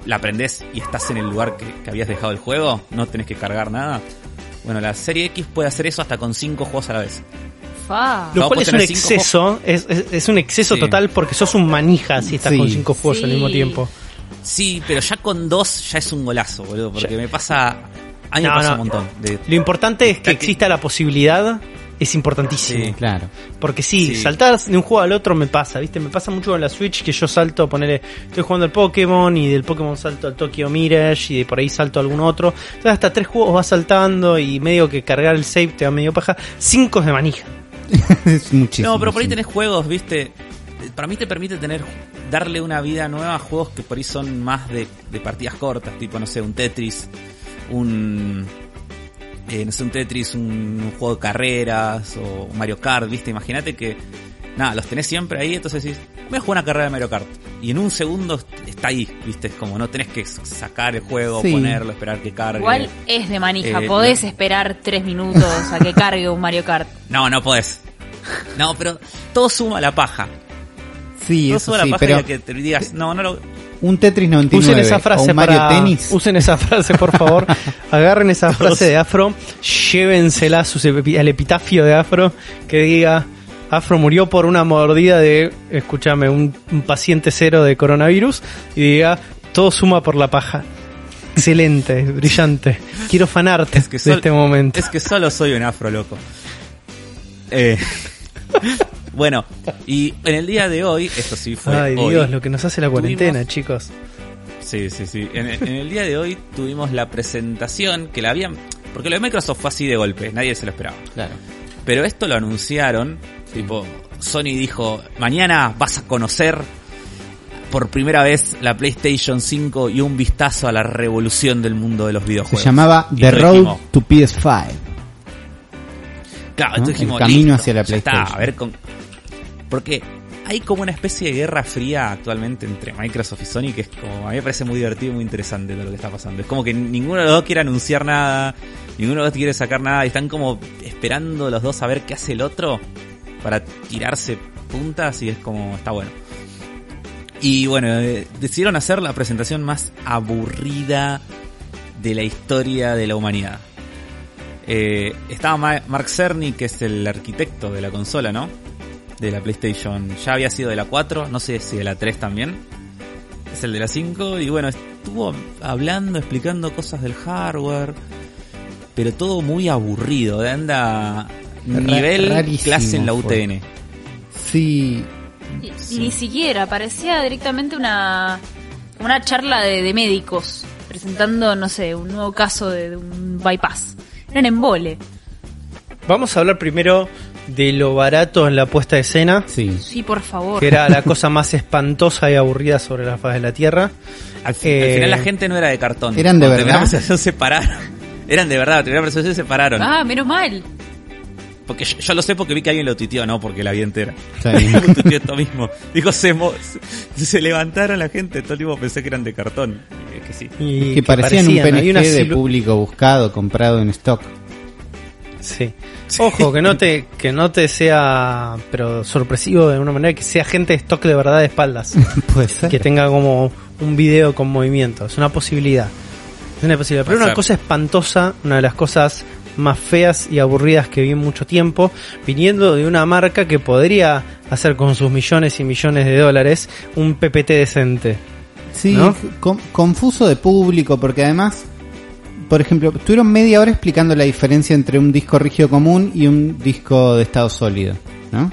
la 0.06 0.15
aprendés 0.15 0.63
y 0.74 0.80
estás 0.80 1.10
en 1.10 1.18
el 1.18 1.25
lugar 1.25 1.58
que, 1.58 1.89
habías 1.89 2.08
dejado 2.08 2.32
el 2.32 2.38
juego, 2.38 2.82
no 2.91 3.08
tenés 3.08 3.27
que 3.27 3.36
cargar 3.36 3.72
nada. 3.72 4.01
Bueno, 4.63 4.80
la 4.80 4.94
serie 4.94 5.25
X 5.25 5.46
puede 5.53 5.68
hacer 5.68 5.88
eso 5.88 6.01
hasta 6.01 6.18
con 6.18 6.34
5 6.34 6.65
juegos 6.65 6.89
a 6.89 6.94
la 6.94 7.00
vez. 7.00 7.24
Lo 8.36 8.48
cual 8.48 8.62
es 8.62 8.72
un 8.72 8.80
exceso, 8.80 9.60
es, 9.65 9.86
es, 9.89 10.30
un 10.30 10.38
exceso 10.38 10.77
total 10.77 11.10
porque 11.10 11.34
sos 11.34 11.56
un 11.56 11.68
manija 11.68 12.22
si 12.22 12.36
estás 12.36 12.53
con 12.53 12.70
5 12.70 12.94
juegos 12.94 13.24
al 13.24 13.32
mismo 13.32 13.50
tiempo. 13.50 13.89
Sí, 14.44 14.82
pero 14.88 15.01
ya 15.01 15.18
con 15.18 15.50
2 15.50 15.91
ya 15.91 16.00
es 16.00 16.13
un 16.13 16.25
golazo, 16.25 16.63
boludo, 16.63 16.91
porque 16.91 17.18
me 17.18 17.27
pasa... 17.27 17.77
A 18.34 18.38
mí 18.38 18.44
me 18.44 18.50
pasa 18.50 18.74
un 18.74 18.77
montón. 18.77 19.10
Lo 19.48 19.56
importante 19.56 20.10
es 20.10 20.20
que 20.20 20.32
exista 20.32 20.70
la 20.70 20.80
posibilidad 20.80 21.60
es 22.01 22.15
importantísimo. 22.15 22.96
claro. 22.96 23.29
Porque 23.60 23.84
sí, 23.84 24.15
saltar 24.15 24.59
de 24.59 24.75
un 24.75 24.81
juego 24.81 25.01
al 25.01 25.11
otro 25.11 25.35
me 25.35 25.46
pasa, 25.46 25.79
¿viste? 25.79 26.00
Me 26.00 26.09
pasa 26.09 26.31
mucho 26.31 26.51
con 26.51 26.59
la 26.59 26.68
Switch 26.68 27.03
que 27.03 27.11
yo 27.11 27.27
salto, 27.27 27.70
ponerle, 27.70 28.01
estoy 28.27 28.42
jugando 28.42 28.66
al 28.66 28.72
Pokémon 28.72 29.37
y 29.37 29.48
del 29.48 29.64
Pokémon 29.64 29.96
salto 29.96 30.25
al 30.25 30.35
Tokyo 30.35 30.68
Mirage 30.68 31.35
y 31.35 31.37
de 31.40 31.46
por 31.46 31.59
ahí 31.59 31.70
salto 31.70 32.00
a 32.00 32.01
algún 32.01 32.20
otro. 32.20 32.55
Entonces 32.70 32.92
hasta 32.92 33.14
tres 33.14 33.27
juegos 33.27 33.53
vas 33.53 33.68
saltando 33.68 34.40
y 34.40 34.59
medio 34.59 34.90
que 34.90 35.03
cargar 35.03 35.35
el 35.35 35.44
save 35.44 35.68
te 35.68 35.85
da 35.85 35.92
medio 35.92 36.11
paja. 36.11 36.35
Cinco 36.57 37.01
es 37.01 37.05
de 37.05 37.11
manija. 37.11 37.46
es 38.25 38.51
muchísimo. 38.51 38.90
No, 38.90 39.00
pero 39.00 39.14
por 39.14 39.22
ahí 39.22 39.27
tenés 39.27 39.46
juegos, 39.46 39.87
¿viste? 39.87 40.31
Para 40.96 41.07
mí 41.07 41.18
te 41.18 41.27
permite 41.27 41.57
tener 41.57 41.83
darle 42.31 42.61
una 42.61 42.81
vida 42.81 43.07
nueva 43.09 43.35
a 43.35 43.40
juegos 43.40 43.70
que 43.70 43.83
por 43.83 44.00
ahí 44.00 44.03
son 44.03 44.44
más 44.44 44.70
de, 44.70 44.87
de 45.11 45.20
partidas 45.20 45.53
cortas, 45.53 45.96
tipo, 46.00 46.18
no 46.18 46.25
sé, 46.25 46.42
un 46.42 46.53
Tetris, 46.53 47.07
un 47.70 48.48
eh, 49.50 49.66
no 49.66 49.72
sé, 49.72 49.84
un 49.84 49.90
Tetris, 49.90 50.36
un, 50.36 50.94
juego 50.98 51.16
de 51.16 51.22
carreras 51.22 52.18
o 52.18 52.46
un 52.46 52.58
Mario 52.58 52.80
Kart, 52.80 53.10
¿viste? 53.10 53.32
Imagínate 53.32 53.75
que, 53.75 53.98
nada, 54.58 54.75
los 54.75 54.86
tenés 54.86 55.08
siempre 55.08 55.42
ahí, 55.42 55.56
entonces 55.56 55.84
decís, 55.84 56.00
voy 56.30 56.38
a 56.38 56.42
jugar 56.42 56.60
una 56.60 56.66
carrera 56.66 56.86
de 56.86 56.92
Mario 56.92 57.10
Kart. 57.10 57.27
Y 57.62 57.72
en 57.72 57.77
un 57.77 57.92
segundo 57.92 58.40
está 58.66 58.88
ahí, 58.88 59.08
¿viste? 59.25 59.48
Es 59.48 59.54
como 59.54 59.77
no 59.77 59.90
tenés 59.90 60.08
que 60.08 60.25
sacar 60.25 60.96
el 60.96 61.01
juego, 61.01 61.42
ponerlo, 61.42 61.92
esperar 61.92 62.22
que 62.22 62.32
cargue. 62.32 62.60
Igual 62.60 62.90
es 63.08 63.30
de 63.30 63.40
manija, 63.40 63.82
eh, 63.82 63.88
podés 63.88 64.24
esperar 64.24 64.77
tres 64.82 65.04
minutos 65.04 65.72
a 65.72 65.80
que 65.80 65.94
cargue 65.94 66.30
un 66.30 66.40
Mario 66.40 66.64
Kart. 66.64 66.88
No, 67.10 67.30
no 67.30 67.44
podés. 67.44 67.82
No, 68.58 68.74
pero 68.75 68.98
todo 69.34 69.50
suma 69.50 69.82
la 69.82 69.94
paja. 69.94 70.30
Sí, 71.27 71.50
todo 71.50 71.60
suma 71.60 71.77
la 71.77 71.86
paja 71.86 71.98
pero... 72.00 72.25
que 72.25 72.40
te 72.40 72.54
digas, 72.54 72.94
no, 72.94 73.14
no 73.14 73.22
lo 73.22 73.40
un 73.81 73.98
Tetris 73.98 74.29
99 74.29 74.72
usen 74.72 74.79
esa 74.79 75.00
frase 75.00 75.33
Mario 75.33 75.67
Tennis. 75.67 76.09
Usen 76.11 76.35
esa 76.35 76.57
frase, 76.57 76.94
por 76.96 77.15
favor. 77.17 77.46
Agarren 77.91 78.29
esa 78.29 78.53
frase 78.53 78.85
de 78.85 78.98
Afro, 78.98 79.33
llévensela 79.91 80.63
al 81.20 81.27
epitafio 81.27 81.83
de 81.83 81.94
Afro 81.94 82.31
que 82.67 82.83
diga 82.83 83.25
Afro 83.70 83.98
murió 83.98 84.27
por 84.27 84.46
una 84.46 84.63
mordida 84.63 85.20
de, 85.20 85.51
escúchame, 85.72 86.29
un, 86.29 86.53
paciente 86.85 87.31
cero 87.31 87.63
de 87.63 87.77
coronavirus 87.77 88.44
y 88.75 88.81
diga 88.81 89.17
todo 89.53 89.72
suma 89.72 90.03
por 90.03 90.15
la 90.15 90.29
paja. 90.29 90.63
Excelente, 91.35 92.03
brillante. 92.03 92.77
Quiero 93.09 93.25
fanarte 93.27 93.79
es 93.79 93.87
que 93.87 93.98
de 93.98 94.13
este 94.13 94.31
momento. 94.31 94.79
Es 94.79 94.89
que 94.89 95.00
solo 95.00 95.31
soy 95.31 95.53
un 95.53 95.63
afro 95.63 95.89
loco. 95.89 96.17
Eh, 97.50 97.77
bueno, 99.14 99.46
y 99.86 100.14
en 100.24 100.36
el 100.36 100.48
día 100.48 100.70
de 100.70 100.84
hoy, 100.84 101.06
esto 101.06 101.36
sí 101.36 101.56
fue. 101.56 101.76
Ay, 101.76 101.96
Dios, 101.96 102.30
lo 102.30 102.42
que 102.42 102.50
nos 102.50 102.64
hace 102.64 102.82
la 102.82 102.90
cuarentena, 102.90 103.46
chicos. 103.46 103.90
Sí, 104.62 104.90
sí, 104.90 105.06
sí. 105.06 105.28
En, 105.34 105.48
el 105.48 105.90
día 105.90 106.04
de 106.04 106.18
hoy 106.18 106.38
tuvimos 106.56 106.92
la 106.92 107.10
presentación 107.10 108.08
que 108.08 108.22
la 108.22 108.30
habían. 108.30 108.56
Porque 108.94 109.10
lo 109.10 109.16
de 109.16 109.20
Microsoft 109.22 109.60
fue 109.60 109.70
así 109.70 109.88
de 109.88 109.96
golpe, 109.96 110.32
nadie 110.32 110.56
se 110.56 110.66
lo 110.66 110.72
esperaba. 110.72 110.98
Claro. 111.14 111.34
Pero 111.86 112.06
esto 112.06 112.28
lo 112.28 112.36
anunciaron, 112.36 113.18
tipo, 113.54 113.86
Sony 114.20 114.44
dijo: 114.44 115.02
Mañana 115.18 115.74
vas 115.78 115.98
a 115.98 116.04
conocer 116.04 116.60
por 117.72 117.88
primera 117.88 118.22
vez 118.22 118.58
la 118.62 118.78
PlayStation 118.78 119.42
5 119.42 119.90
y 119.90 120.02
un 120.02 120.18
vistazo 120.18 120.68
a 120.68 120.72
la 120.72 120.84
revolución 120.84 121.62
del 121.62 121.74
mundo 121.74 122.06
de 122.06 122.14
los 122.14 122.26
videojuegos. 122.26 122.60
Se 122.60 122.66
llamaba 122.66 123.08
The 123.16 123.32
Road 123.32 123.78
to 123.92 124.02
PS5. 124.02 124.66
Claro, 126.56 126.76
entonces 126.76 127.00
dijimos, 127.00 127.22
el 127.22 127.28
camino 127.28 127.56
hacia 127.56 127.74
la 127.74 127.84
PlayStation. 127.84 128.28
a 128.36 128.38
ver 128.38 128.56
con, 128.56 128.72
porque 129.72 130.03
hay 130.46 130.60
como 130.60 130.84
una 130.84 130.92
especie 130.92 131.29
de 131.29 131.38
guerra 131.38 131.64
fría 131.64 132.12
actualmente 132.12 132.66
entre 132.66 132.94
Microsoft 132.94 133.42
y 133.42 133.46
Sony 133.46 133.74
que 133.74 133.81
es 133.81 133.88
como, 133.88 134.27
a 134.27 134.31
mí 134.31 134.36
me 134.36 134.42
parece 134.42 134.66
muy 134.66 134.75
divertido 134.75 135.14
y 135.14 135.16
muy 135.16 135.24
interesante 135.24 135.74
todo 135.74 135.86
lo 135.86 135.90
que 135.90 135.96
está 135.96 136.10
pasando. 136.10 136.42
Es 136.42 136.48
como 136.48 136.64
que 136.64 136.74
ninguno 136.74 137.22
de 137.22 137.24
los 137.24 137.36
dos 137.36 137.44
quiere 137.44 137.62
anunciar 137.62 138.05
nada, 138.05 138.53
ninguno 138.98 139.22
de 139.22 139.25
los 139.25 139.34
dos 139.34 139.38
quiere 139.38 139.53
sacar 139.53 139.79
nada 139.81 140.03
y 140.03 140.07
están 140.07 140.27
como 140.27 140.60
esperando 140.84 141.50
los 141.50 141.64
dos 141.64 141.81
a 141.81 141.88
ver 141.88 142.01
qué 142.01 142.14
hace 142.14 142.34
el 142.34 142.42
otro 142.42 142.81
para 143.42 143.64
tirarse 143.64 144.38
puntas 144.70 145.22
y 145.22 145.29
es 145.29 145.38
como, 145.38 145.74
está 145.75 145.92
bueno. 145.92 146.12
Y 147.40 147.66
bueno, 147.66 147.88
eh, 147.88 148.27
decidieron 148.40 148.75
hacer 148.75 149.01
la 149.01 149.14
presentación 149.14 149.64
más 149.64 149.94
aburrida 150.05 151.22
de 152.01 152.14
la 152.14 152.24
historia 152.24 152.94
de 152.96 153.07
la 153.07 153.16
humanidad. 153.16 153.60
Eh, 154.68 155.16
estaba 155.29 155.81
Mark 155.88 156.10
Cerny, 156.10 156.51
que 156.51 156.66
es 156.66 156.81
el 156.81 157.07
arquitecto 157.07 157.72
de 157.72 157.81
la 157.81 157.90
consola, 157.90 158.31
¿no? 158.31 158.50
De 159.22 159.31
la 159.31 159.40
PlayStation. 159.40 160.10
Ya 160.25 160.34
había 160.34 160.50
sido 160.50 160.72
de 160.72 160.75
la 160.75 160.86
4, 160.86 161.27
no 161.29 161.40
sé 161.40 161.60
si 161.60 161.77
de 161.77 161.84
la 161.84 161.96
3 161.96 162.18
también. 162.18 162.57
Es 163.53 163.64
el 163.64 163.72
de 163.72 163.79
la 163.79 163.88
5 163.88 164.40
y 164.40 164.50
bueno, 164.50 164.68
estuvo 164.68 165.34
hablando, 165.62 166.18
explicando 166.18 166.74
cosas 166.74 167.01
del 167.01 167.14
hardware, 167.14 167.94
pero 168.96 169.14
todo 169.14 169.42
muy 169.42 169.70
aburrido, 169.70 170.42
de 170.42 170.50
anda 170.50 171.27
nivel 171.66 172.29
clase 172.64 172.98
en 172.98 173.05
la 173.05 173.14
UTN. 173.14 173.62
Sí. 174.51 175.05
Y, 175.62 176.00
ni 176.00 176.12
siquiera, 176.12 176.66
parecía 176.66 177.22
directamente 177.22 177.75
una, 177.75 178.40
una 179.00 179.22
charla 179.22 179.62
de, 179.62 179.84
de 179.84 179.94
médicos 179.94 180.66
presentando, 180.88 181.55
no 181.55 181.70
sé, 181.70 181.94
un 181.94 182.07
nuevo 182.07 182.31
caso 182.31 182.70
de, 182.70 182.92
de 182.92 182.98
un 182.98 183.40
bypass. 183.44 183.98
Era 184.31 184.40
en 184.40 184.46
embole. 184.48 184.98
Vamos 186.07 186.36
a 186.36 186.40
hablar 186.40 186.57
primero 186.57 187.07
de 187.55 187.74
lo 187.74 187.96
barato 187.96 188.48
en 188.48 188.55
la 188.55 188.66
puesta 188.66 188.96
de 188.96 189.01
escena. 189.01 189.44
Sí. 189.48 189.77
Sí, 189.81 190.03
por 190.03 190.22
favor. 190.22 190.59
Que 190.59 190.68
era 190.68 190.90
la 190.90 191.01
cosa 191.01 191.29
más 191.29 191.53
espantosa 191.53 192.31
y 192.31 192.35
aburrida 192.35 192.79
sobre 192.79 193.05
la 193.05 193.18
faz 193.18 193.33
de 193.33 193.40
la 193.40 193.53
Tierra. 193.53 193.92
Al, 194.44 194.55
final 194.55 195.09
la 195.09 195.18
gente 195.20 195.48
no 195.48 195.57
era 195.57 195.68
de 195.68 195.77
cartón. 195.77 196.18
Eran 196.18 196.40
de 196.40 196.48
verdad. 196.48 196.85
se 196.85 197.18
separaron. 197.18 198.01
Eran 198.27 198.48
de 198.48 198.57
verdad, 198.57 198.77
la 198.77 198.83
primera 198.83 199.01
presentación 199.01 199.35
se 199.35 199.42
separaron. 199.42 199.81
Ah, 199.81 200.03
menos 200.03 200.25
mal. 200.25 200.64
Porque 201.68 201.85
yo, 201.85 202.14
lo 202.14 202.22
sé 202.22 202.35
porque 202.35 202.53
vi 202.53 202.61
que 202.61 202.70
alguien 202.70 202.85
lo 202.85 202.96
tuiteó, 202.96 203.25
no 203.25 203.40
porque 203.40 203.64
la 203.64 203.72
vi 203.72 203.81
entera. 203.81 204.14
Sí. 204.42 204.50
esto 205.16 205.35
mismo. 205.35 205.70
Dijo, 205.94 206.11
se, 206.11 206.35
se 207.16 207.42
levantaron 207.42 208.00
la 208.00 208.09
gente, 208.09 208.42
todo 208.42 208.53
el 208.53 208.59
tiempo 208.59 208.77
pensé 208.77 209.01
que 209.01 209.09
eran 209.09 209.24
de 209.24 209.33
cartón. 209.33 209.81
que 210.25 210.33
sí. 210.33 210.50
Y 210.59 210.96
que, 210.96 211.03
parecían, 211.03 211.48
un 211.48 211.59
PNG 211.61 211.94
de 211.94 212.25
público 212.25 212.75
buscado, 212.75 213.31
comprado 213.31 213.81
en 213.81 213.90
stock. 213.90 214.22
Sí. 215.40 215.74
Ojo, 216.20 216.52
que 216.52 216.62
no 216.62 216.78
te, 216.78 217.06
que 217.18 217.32
no 217.32 217.52
te 217.52 217.68
sea, 217.68 218.56
pero 218.70 219.04
sorpresivo 219.04 219.68
de 219.68 219.74
alguna 219.74 219.92
manera, 219.92 220.14
que 220.14 220.24
sea 220.24 220.44
gente 220.44 220.74
de 220.74 220.78
stock 220.78 221.04
de 221.04 221.16
verdad 221.16 221.40
de 221.40 221.46
espaldas. 221.46 221.96
Puede 222.34 222.48
ser. 222.48 222.70
Que 222.70 222.80
tenga 222.80 223.08
como 223.08 223.52
un 223.80 223.96
video 223.96 224.34
con 224.36 224.50
movimiento. 224.50 225.06
Es 225.06 225.18
una 225.18 225.30
posibilidad. 225.30 225.88
Es 226.58 226.64
una 226.64 226.78
posibilidad. 226.78 227.06
Pero 227.06 227.24
una 227.24 227.34
cosa 227.34 227.54
espantosa, 227.54 228.34
una 228.44 228.58
de 228.58 228.62
las 228.62 228.74
cosas 228.74 229.26
más 229.58 229.78
feas 229.78 230.28
y 230.32 230.40
aburridas 230.40 230.88
que 230.88 231.02
vi 231.02 231.12
en 231.12 231.18
mucho 231.18 231.46
tiempo, 231.46 231.92
viniendo 232.26 232.76
de 232.76 232.88
una 232.88 233.06
marca 233.06 233.48
que 233.48 233.60
podría 233.60 234.24
hacer 234.50 234.76
con 234.76 234.96
sus 234.96 235.12
millones 235.12 235.60
y 235.60 235.64
millones 235.64 236.06
de 236.06 236.18
dólares 236.18 236.70
un 236.96 237.16
PPT 237.16 237.50
decente. 237.50 238.18
Sí, 238.74 238.98
confuso 239.72 240.28
de 240.28 240.38
público, 240.38 240.98
porque 240.98 241.26
además, 241.26 241.66
por 242.51 242.59
ejemplo, 242.59 242.92
tuvieron 242.92 243.31
media 243.31 243.61
hora 243.61 243.72
explicando 243.72 244.14
la 244.14 244.25
diferencia 244.25 244.74
entre 244.74 245.00
un 245.00 245.14
disco 245.14 245.40
rígido 245.40 245.70
común 245.70 246.11
y 246.14 246.27
un 246.27 246.57
disco 246.57 247.16
de 247.16 247.24
estado 247.24 247.48
sólido, 247.48 247.96
¿no? 248.33 248.51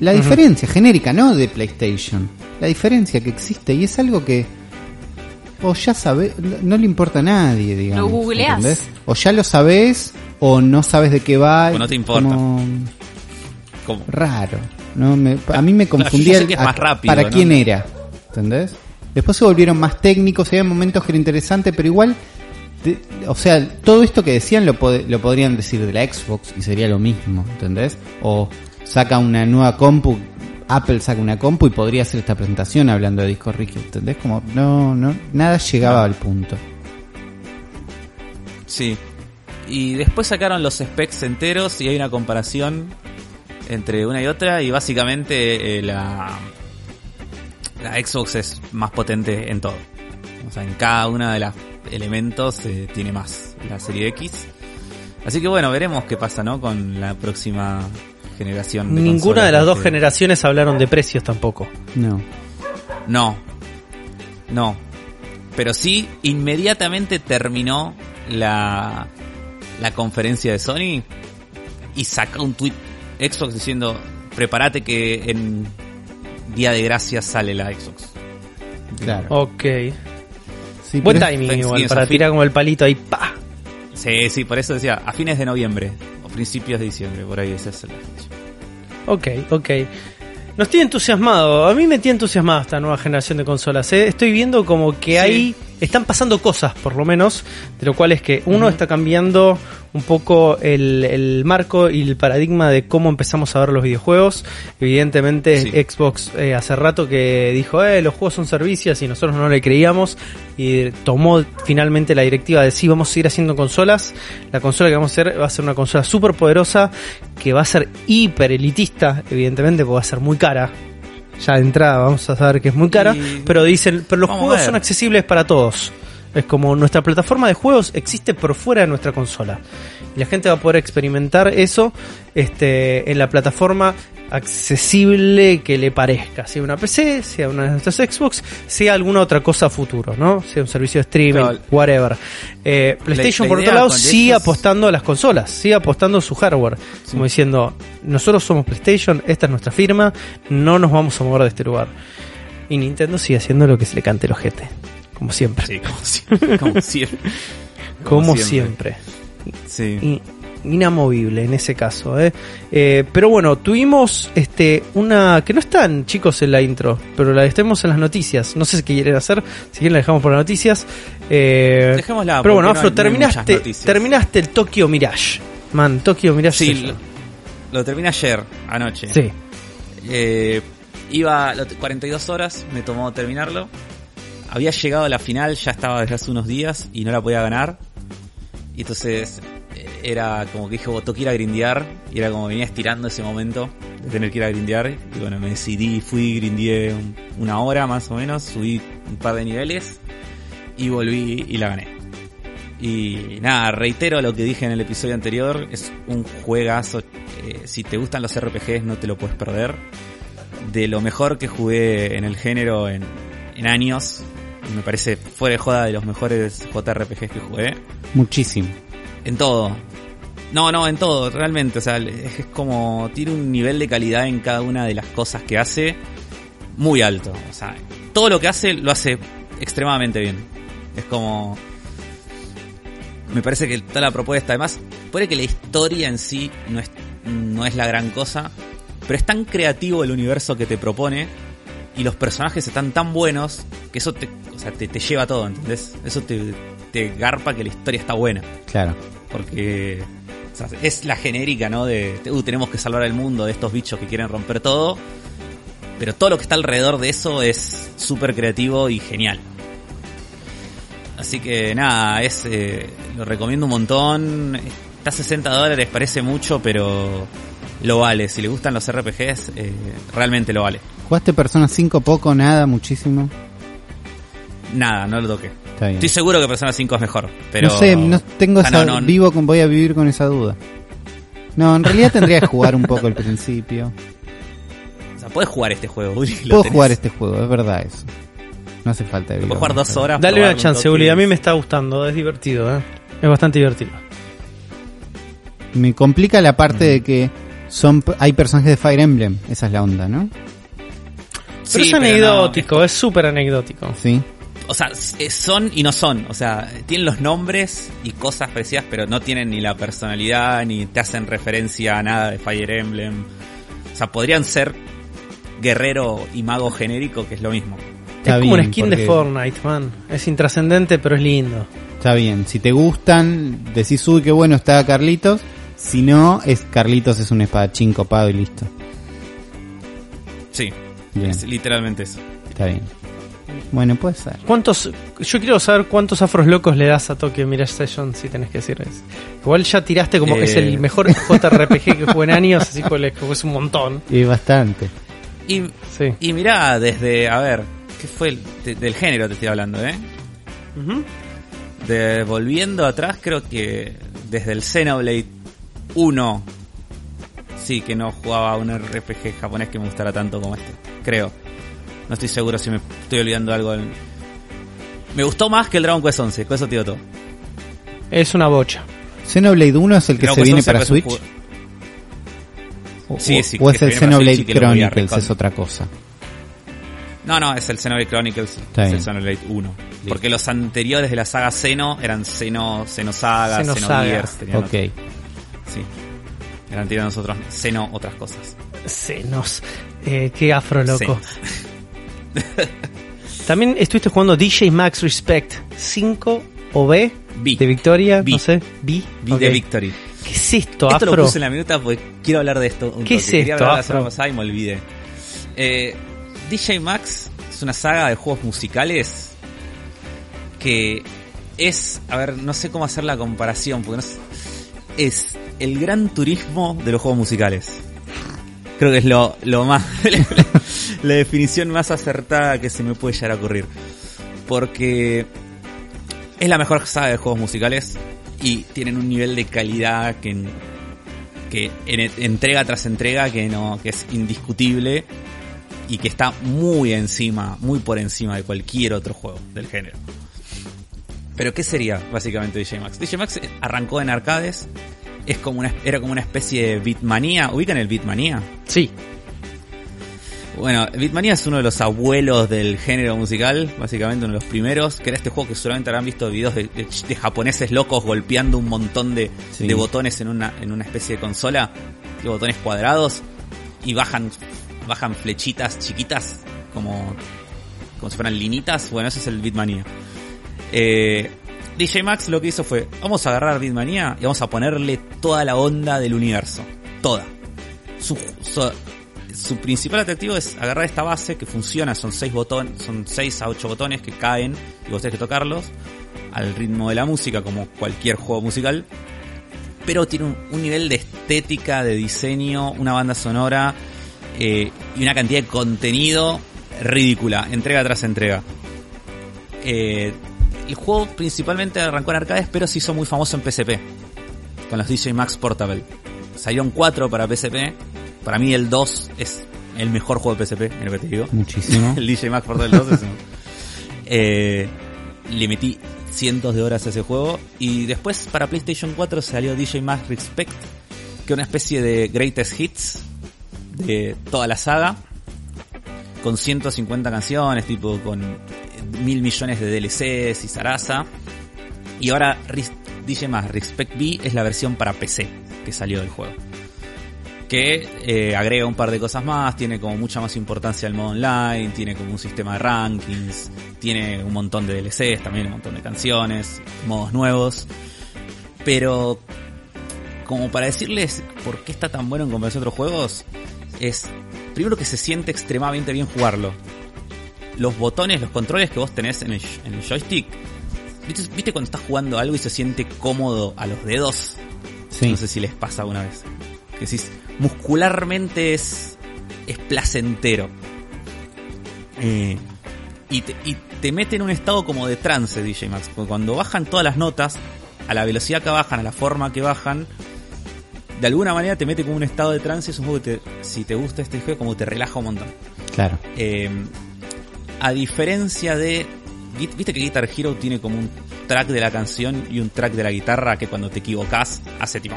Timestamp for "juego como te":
584.20-584.64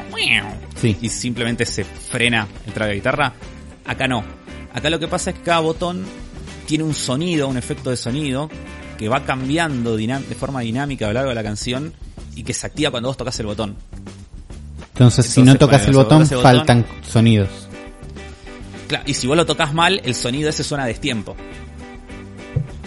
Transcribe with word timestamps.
Sí. 0.76 0.96
Y 1.02 1.08
simplemente 1.10 1.66
se 1.66 1.84
frena 1.84 2.48
el 2.66 2.72
track 2.72 2.86
de 2.86 2.94
la 2.94 2.94
guitarra. 2.94 3.32
Acá 3.84 4.08
no. 4.08 4.24
Acá 4.72 4.88
lo 4.88 4.98
que 4.98 5.08
pasa 5.08 5.30
es 5.30 5.36
que 5.36 5.42
cada 5.42 5.60
botón 5.60 6.04
tiene 6.66 6.84
un 6.84 6.94
sonido, 6.94 7.48
un 7.48 7.58
efecto 7.58 7.90
de 7.90 7.96
sonido 7.96 8.48
que 8.96 9.08
va 9.08 9.24
cambiando 9.24 9.96
de 9.96 10.34
forma 10.38 10.60
dinámica 10.60 11.06
a 11.06 11.08
lo 11.08 11.14
largo 11.14 11.30
de 11.30 11.34
la 11.34 11.42
canción 11.42 11.92
y 12.36 12.42
que 12.42 12.54
se 12.54 12.66
activa 12.66 12.90
cuando 12.90 13.08
vos 13.08 13.16
tocas 13.16 13.38
el 13.40 13.46
botón. 13.46 13.76
Entonces, 14.94 15.26
si 15.26 15.42
no 15.42 15.56
tocas 15.56 15.86
el 15.86 15.94
botón, 15.94 16.26
faltan 16.26 16.86
sonidos. 17.06 17.48
Claro, 18.86 19.04
y 19.06 19.14
si 19.14 19.26
vos 19.26 19.36
lo 19.36 19.46
tocas 19.46 19.72
mal, 19.72 20.00
el 20.04 20.14
sonido 20.14 20.50
ese 20.50 20.62
suena 20.62 20.84
a 20.84 20.86
destiempo. 20.86 21.36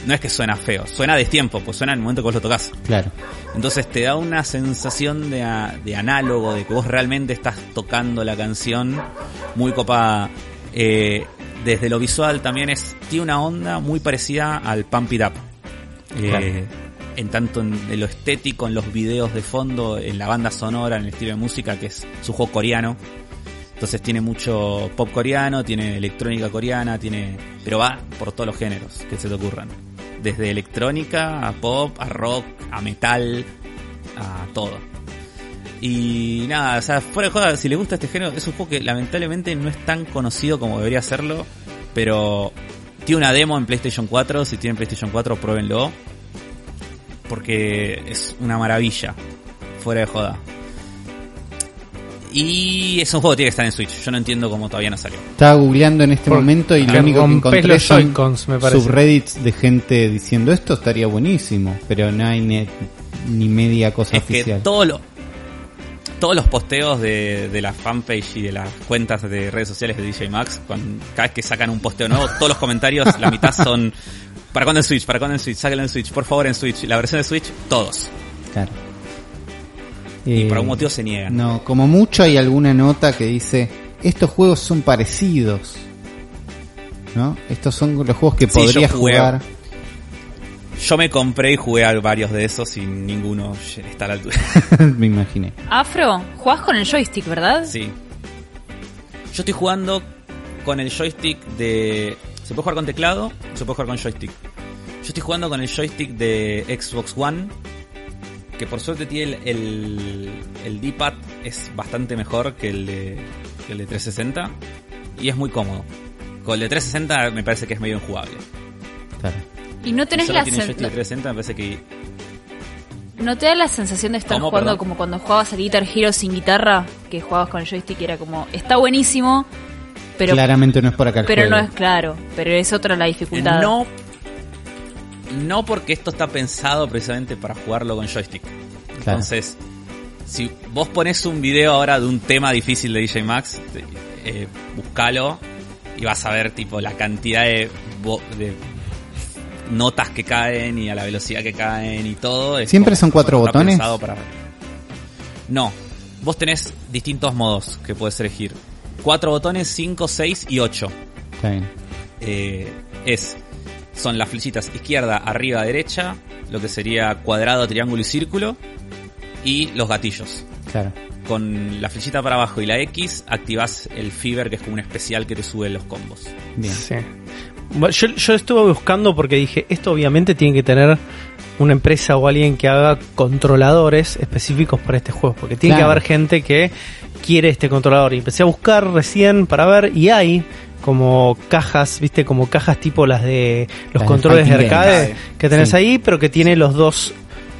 No 0.05 0.13
es 0.13 0.19
que 0.19 0.29
suena 0.29 0.55
feo, 0.55 0.85
suena 0.85 1.13
a 1.13 1.17
destiempo, 1.17 1.61
pues 1.61 1.77
suena 1.77 1.93
en 1.93 1.99
el 1.99 2.03
momento 2.03 2.21
que 2.21 2.25
vos 2.25 2.33
lo 2.35 2.41
tocas. 2.41 2.71
Claro. 2.85 3.11
Entonces 3.55 3.89
te 3.89 4.01
da 4.01 4.15
una 4.15 4.43
sensación 4.43 5.29
de, 5.29 5.45
de 5.83 5.95
análogo, 5.95 6.53
de 6.53 6.65
que 6.65 6.73
vos 6.73 6.87
realmente 6.87 7.33
estás 7.33 7.55
tocando 7.73 8.23
la 8.23 8.35
canción 8.35 9.01
muy 9.55 9.71
copada. 9.71 10.29
Eh, 10.73 11.25
desde 11.63 11.89
lo 11.89 11.99
visual 11.99 12.41
también 12.41 12.69
es 12.69 12.95
tiene 13.09 13.23
una 13.23 13.41
onda 13.41 13.79
muy 13.79 13.99
parecida 13.99 14.57
al 14.57 14.85
Pump 14.85 15.13
It 15.13 15.21
Up. 15.21 15.33
Eh, 16.17 16.65
en 17.15 17.29
tanto 17.29 17.61
en, 17.61 17.99
lo 17.99 18.05
estético, 18.05 18.67
en 18.67 18.73
los 18.73 18.91
videos 18.91 19.33
de 19.33 19.41
fondo, 19.41 19.97
en 19.97 20.17
la 20.17 20.27
banda 20.27 20.51
sonora, 20.51 20.97
en 20.97 21.03
el 21.03 21.09
estilo 21.09 21.31
de 21.31 21.37
música, 21.37 21.79
que 21.79 21.87
es 21.87 22.05
su 22.21 22.33
juego 22.33 22.51
coreano. 22.51 22.97
Entonces 23.73 24.01
tiene 24.01 24.21
mucho 24.21 24.89
pop 24.95 25.11
coreano, 25.11 25.63
tiene 25.63 25.97
electrónica 25.97 26.49
coreana, 26.49 26.97
tiene. 26.97 27.37
pero 27.63 27.79
va 27.79 27.99
por 28.17 28.31
todos 28.31 28.47
los 28.47 28.57
géneros 28.57 29.05
que 29.09 29.17
se 29.17 29.27
te 29.27 29.33
ocurran. 29.33 29.67
Desde 30.23 30.49
electrónica 30.49 31.47
a 31.47 31.51
pop, 31.51 31.95
a 31.99 32.09
rock, 32.09 32.45
a 32.71 32.81
metal, 32.81 33.45
a 34.17 34.47
todo. 34.53 34.79
Y 35.81 36.45
nada, 36.47 36.79
o 36.79 36.81
sea, 36.81 37.01
fuera 37.01 37.27
de 37.27 37.33
joda, 37.33 37.57
si 37.57 37.69
le 37.69 37.75
gusta 37.75 37.95
este 37.95 38.07
género, 38.07 38.31
es 38.35 38.47
un 38.47 38.53
juego 38.53 38.69
que 38.69 38.79
lamentablemente 38.79 39.53
no 39.55 39.69
es 39.69 39.77
tan 39.85 40.05
conocido 40.05 40.57
como 40.57 40.77
debería 40.77 41.01
serlo, 41.01 41.45
pero 41.93 42.53
tiene 43.03 43.17
una 43.17 43.33
demo 43.33 43.57
en 43.57 43.65
PlayStation 43.65 44.07
4, 44.07 44.45
si 44.45 44.57
tienen 44.57 44.77
PlayStation 44.77 45.11
4 45.11 45.35
pruébenlo 45.35 45.91
porque 47.33 48.03
es 48.05 48.35
una 48.39 48.59
maravilla. 48.59 49.15
Fuera 49.79 50.01
de 50.01 50.05
joda. 50.05 50.37
Y 52.33 52.99
es 53.01 53.13
un 53.13 53.21
juego 53.21 53.33
que 53.33 53.37
tiene 53.37 53.47
que 53.47 53.49
estar 53.51 53.65
en 53.65 53.71
Switch. 53.71 54.03
Yo 54.03 54.11
no 54.11 54.17
entiendo 54.17 54.49
cómo 54.49 54.67
todavía 54.67 54.89
no 54.89 54.97
salió. 54.97 55.19
Estaba 55.19 55.53
googleando 55.53 56.03
en 56.03 56.13
este 56.13 56.29
momento 56.29 56.75
y 56.75 56.85
lo 56.85 56.99
único 56.99 57.25
que 57.25 57.33
encontré 57.33 57.79
son 57.79 58.13
subreddits 58.13 59.43
de 59.43 59.51
gente 59.51 60.09
diciendo 60.09 60.51
esto 60.51 60.73
estaría 60.73 61.07
buenísimo, 61.07 61.77
pero 61.87 62.11
no 62.11 62.27
hay 62.27 62.41
ni, 62.41 63.47
media 63.47 63.93
cosa 63.93 64.17
es 64.17 64.23
oficial. 64.23 64.57
Que 64.57 64.63
todo 64.63 64.83
lo, 64.85 65.01
todos 66.19 66.35
los 66.35 66.47
posteos 66.47 66.99
de, 66.99 67.49
de, 67.49 67.61
la 67.61 67.71
fanpage 67.71 68.37
y 68.37 68.41
de 68.41 68.51
las 68.51 68.69
cuentas 68.87 69.21
de 69.21 69.51
redes 69.51 69.67
sociales 69.67 69.97
de 69.97 70.03
DJ 70.03 70.29
Max, 70.29 70.59
cada 71.15 71.27
vez 71.27 71.31
que 71.31 71.41
sacan 71.43 71.69
un 71.69 71.79
posteo 71.79 72.09
nuevo, 72.09 72.27
todos 72.39 72.49
los 72.49 72.57
comentarios, 72.57 73.07
la 73.19 73.29
mitad 73.29 73.53
son 73.53 73.93
¿Para 74.53 74.65
cuándo 74.65 74.79
en 74.79 74.83
Switch? 74.83 75.05
¿Para 75.05 75.17
cuándo 75.17 75.33
en 75.33 75.39
Switch? 75.39 75.57
Sáquenlo 75.57 75.83
en 75.83 75.89
Switch, 75.89 76.11
por 76.11 76.25
favor 76.25 76.45
en 76.45 76.53
Switch. 76.53 76.83
La 76.83 76.95
versión 76.95 77.19
de 77.19 77.23
Switch, 77.23 77.51
todos. 77.67 78.07
Claro. 78.53 78.71
Y 80.25 80.45
por 80.45 80.57
algún 80.57 80.69
motivo 80.69 80.89
se 80.89 81.03
niegan. 81.03 81.35
No, 81.35 81.63
como 81.63 81.87
mucho 81.87 82.23
hay 82.23 82.37
alguna 82.37 82.73
nota 82.73 83.15
que 83.15 83.25
dice, 83.25 83.69
estos 84.03 84.29
juegos 84.29 84.59
son 84.59 84.81
parecidos. 84.81 85.75
¿No? 87.15 87.37
Estos 87.49 87.75
son 87.75 87.95
los 87.95 88.17
juegos 88.17 88.35
que 88.35 88.47
podrías 88.47 88.91
jugar. 88.91 89.41
Yo 90.81 90.97
me 90.97 91.09
compré 91.09 91.53
y 91.53 91.55
jugué 91.55 91.85
a 91.85 91.97
varios 91.99 92.31
de 92.31 92.43
esos 92.43 92.75
y 92.77 92.81
ninguno 92.81 93.55
está 93.77 94.05
a 94.05 94.07
la 94.09 94.13
altura. 94.15 94.35
me 94.97 95.05
imaginé. 95.05 95.53
Afro, 95.69 96.21
jugás 96.37 96.61
con 96.61 96.75
el 96.75 96.85
joystick, 96.85 97.25
¿verdad? 97.27 97.65
Sí. 97.65 97.91
Yo 99.33 99.41
estoy 99.41 99.53
jugando 99.53 100.01
con 100.65 100.79
el 100.79 100.89
joystick 100.89 101.39
de 101.57 102.17
se 102.43 102.53
puede 102.53 102.63
jugar 102.63 102.75
con 102.75 102.85
teclado, 102.85 103.31
se 103.53 103.65
puede 103.65 103.75
jugar 103.75 103.87
con 103.87 103.97
joystick. 103.97 104.31
Yo 104.31 105.07
estoy 105.07 105.21
jugando 105.21 105.49
con 105.49 105.61
el 105.61 105.67
joystick 105.67 106.11
de 106.11 106.79
Xbox 106.79 107.13
One, 107.15 107.47
que 108.63 108.69
por 108.69 108.79
suerte 108.79 109.05
tiene 109.05 109.39
el, 109.43 110.31
el, 110.63 110.79
D-pad 110.79 111.15
es 111.43 111.69
bastante 111.75 112.15
mejor 112.15 112.53
que 112.53 112.69
el, 112.69 112.85
de, 112.85 113.17
el 113.67 113.77
de 113.77 113.85
360 113.85 114.51
y 115.19 115.27
es 115.27 115.35
muy 115.35 115.49
cómodo. 115.49 115.83
Con 116.45 116.53
el 116.53 116.61
de 116.61 116.69
360 116.69 117.31
me 117.31 117.43
parece 117.43 117.67
que 117.67 117.73
es 117.73 117.81
medio 117.81 117.95
injugable. 117.95 118.31
Claro. 119.19 119.35
Y 119.83 119.91
no 119.91 120.05
tenés 120.05 120.29
la 120.29 120.45
sensación. 120.45 120.67
de 120.67 120.73
360 120.75 121.29
me 121.29 121.35
parece 121.35 121.55
que. 121.55 121.79
¿No 123.17 123.37
te 123.37 123.47
da 123.47 123.55
la 123.55 123.67
sensación 123.67 124.13
de 124.13 124.19
estar 124.19 124.39
jugando 124.39 124.77
como 124.77 124.95
cuando 124.95 125.19
jugabas 125.19 125.51
al 125.51 125.59
Guitar 125.59 125.83
Hero 125.83 126.13
sin 126.13 126.33
guitarra? 126.33 126.85
Que 127.11 127.19
jugabas 127.19 127.49
con 127.49 127.59
el 127.59 127.67
joystick 127.67 127.99
y 127.99 128.05
era 128.05 128.17
como, 128.17 128.47
está 128.53 128.77
buenísimo, 128.77 129.45
pero, 130.17 130.35
Claramente 130.35 130.81
no 130.81 130.87
es 130.87 130.95
por 130.95 131.09
acá. 131.09 131.25
pero 131.27 131.49
no 131.49 131.57
es 131.57 131.69
claro, 131.71 132.15
pero 132.37 132.51
es 132.51 132.71
otra 132.71 132.95
la 132.95 133.05
dificultad. 133.05 133.61
No, 133.61 133.85
no 135.33 135.65
porque 135.65 135.93
esto 135.93 136.11
está 136.11 136.27
pensado 136.27 136.87
precisamente 136.87 137.35
para 137.35 137.55
jugarlo 137.55 137.95
con 137.95 138.07
joystick. 138.07 138.43
Entonces, 138.97 139.57
si 140.25 140.49
vos 140.71 140.87
pones 140.87 141.25
un 141.25 141.41
video 141.41 141.73
ahora 141.73 141.99
de 141.99 142.07
un 142.07 142.19
tema 142.19 142.51
difícil 142.51 142.93
de 142.93 143.01
DJ 143.01 143.23
Max, 143.23 143.59
eh, 144.25 144.47
buscalo 144.75 145.39
y 145.97 146.05
vas 146.05 146.25
a 146.25 146.31
ver 146.31 146.51
tipo 146.51 146.79
la 146.79 146.93
cantidad 146.93 147.43
de, 147.43 147.69
de 148.37 148.53
notas 149.71 150.09
que 150.09 150.23
caen 150.23 150.77
y 150.77 150.89
a 150.89 150.95
la 150.95 151.03
velocidad 151.03 151.43
que 151.43 151.53
caen 151.53 152.05
y 152.07 152.15
todo. 152.15 152.65
¿Siempre 152.65 152.95
son 152.95 153.11
cuatro 153.11 153.39
botones? 153.39 153.79
Para... 153.99 154.15
No, 155.49 155.71
vos 156.21 156.37
tenés 156.37 156.73
distintos 156.91 157.33
modos 157.33 157.79
que 157.85 157.95
puedes 157.95 158.19
elegir 158.19 158.53
cuatro 159.03 159.31
botones, 159.31 159.67
5, 159.67 160.07
6 160.07 160.47
y 160.49 160.59
8. 160.59 160.87
Eh, 162.21 162.71
es, 163.05 163.35
son 163.93 164.17
las 164.17 164.29
flechitas 164.29 164.71
izquierda, 164.73 165.17
arriba, 165.17 165.63
derecha, 165.63 166.15
lo 166.51 166.59
que 166.59 166.67
sería 166.67 167.15
cuadrado, 167.15 167.67
triángulo 167.67 168.01
y 168.01 168.05
círculo, 168.05 168.55
y 169.43 169.67
los 169.75 169.87
gatillos. 169.87 170.45
Claro. 170.71 170.91
Con 171.27 171.81
la 171.81 171.89
flechita 171.89 172.21
para 172.21 172.35
abajo 172.35 172.61
y 172.61 172.65
la 172.65 172.79
X 172.79 173.23
activas 173.27 173.87
el 173.95 174.11
Fiber, 174.11 174.49
que 174.49 174.57
es 174.57 174.61
como 174.61 174.73
un 174.73 174.79
especial 174.79 175.25
que 175.25 175.35
te 175.35 175.43
sube 175.43 175.69
los 175.69 175.83
combos. 175.83 176.27
Bien. 176.57 176.73
Sí. 176.73 176.95
Yo, 177.91 178.07
yo 178.07 178.33
estuve 178.33 178.61
buscando 178.67 179.15
porque 179.15 179.35
dije, 179.35 179.65
esto 179.69 179.91
obviamente 179.91 180.35
tiene 180.35 180.53
que 180.53 180.63
tener 180.63 180.97
una 181.59 181.73
empresa 181.73 182.17
o 182.17 182.27
alguien 182.27 182.57
que 182.57 182.67
haga 182.67 182.99
controladores 183.15 184.17
específicos 184.17 184.79
para 184.79 184.97
este 184.97 185.11
juego, 185.11 185.35
porque 185.39 185.55
tiene 185.55 185.77
que 185.77 185.81
haber 185.81 186.01
gente 186.01 186.41
que 186.41 186.71
quiere 187.25 187.49
este 187.49 187.69
controlador. 187.69 188.13
Y 188.13 188.17
empecé 188.17 188.43
a 188.43 188.45
buscar 188.45 188.91
recién 188.91 189.47
para 189.47 189.65
ver 189.65 189.95
y 189.95 190.09
hay 190.09 190.43
como 190.83 191.37
cajas, 191.47 192.01
viste, 192.01 192.25
como 192.25 192.49
cajas 192.49 192.77
tipo 192.77 193.07
las 193.07 193.23
de 193.23 193.69
los 193.93 194.03
controles 194.03 194.49
de 194.49 194.53
arcade 194.53 195.15
que 195.37 195.47
tenés 195.47 195.73
ahí, 195.73 195.97
pero 195.97 196.19
que 196.19 196.27
tiene 196.27 196.57
los 196.57 196.73
dos 196.73 197.13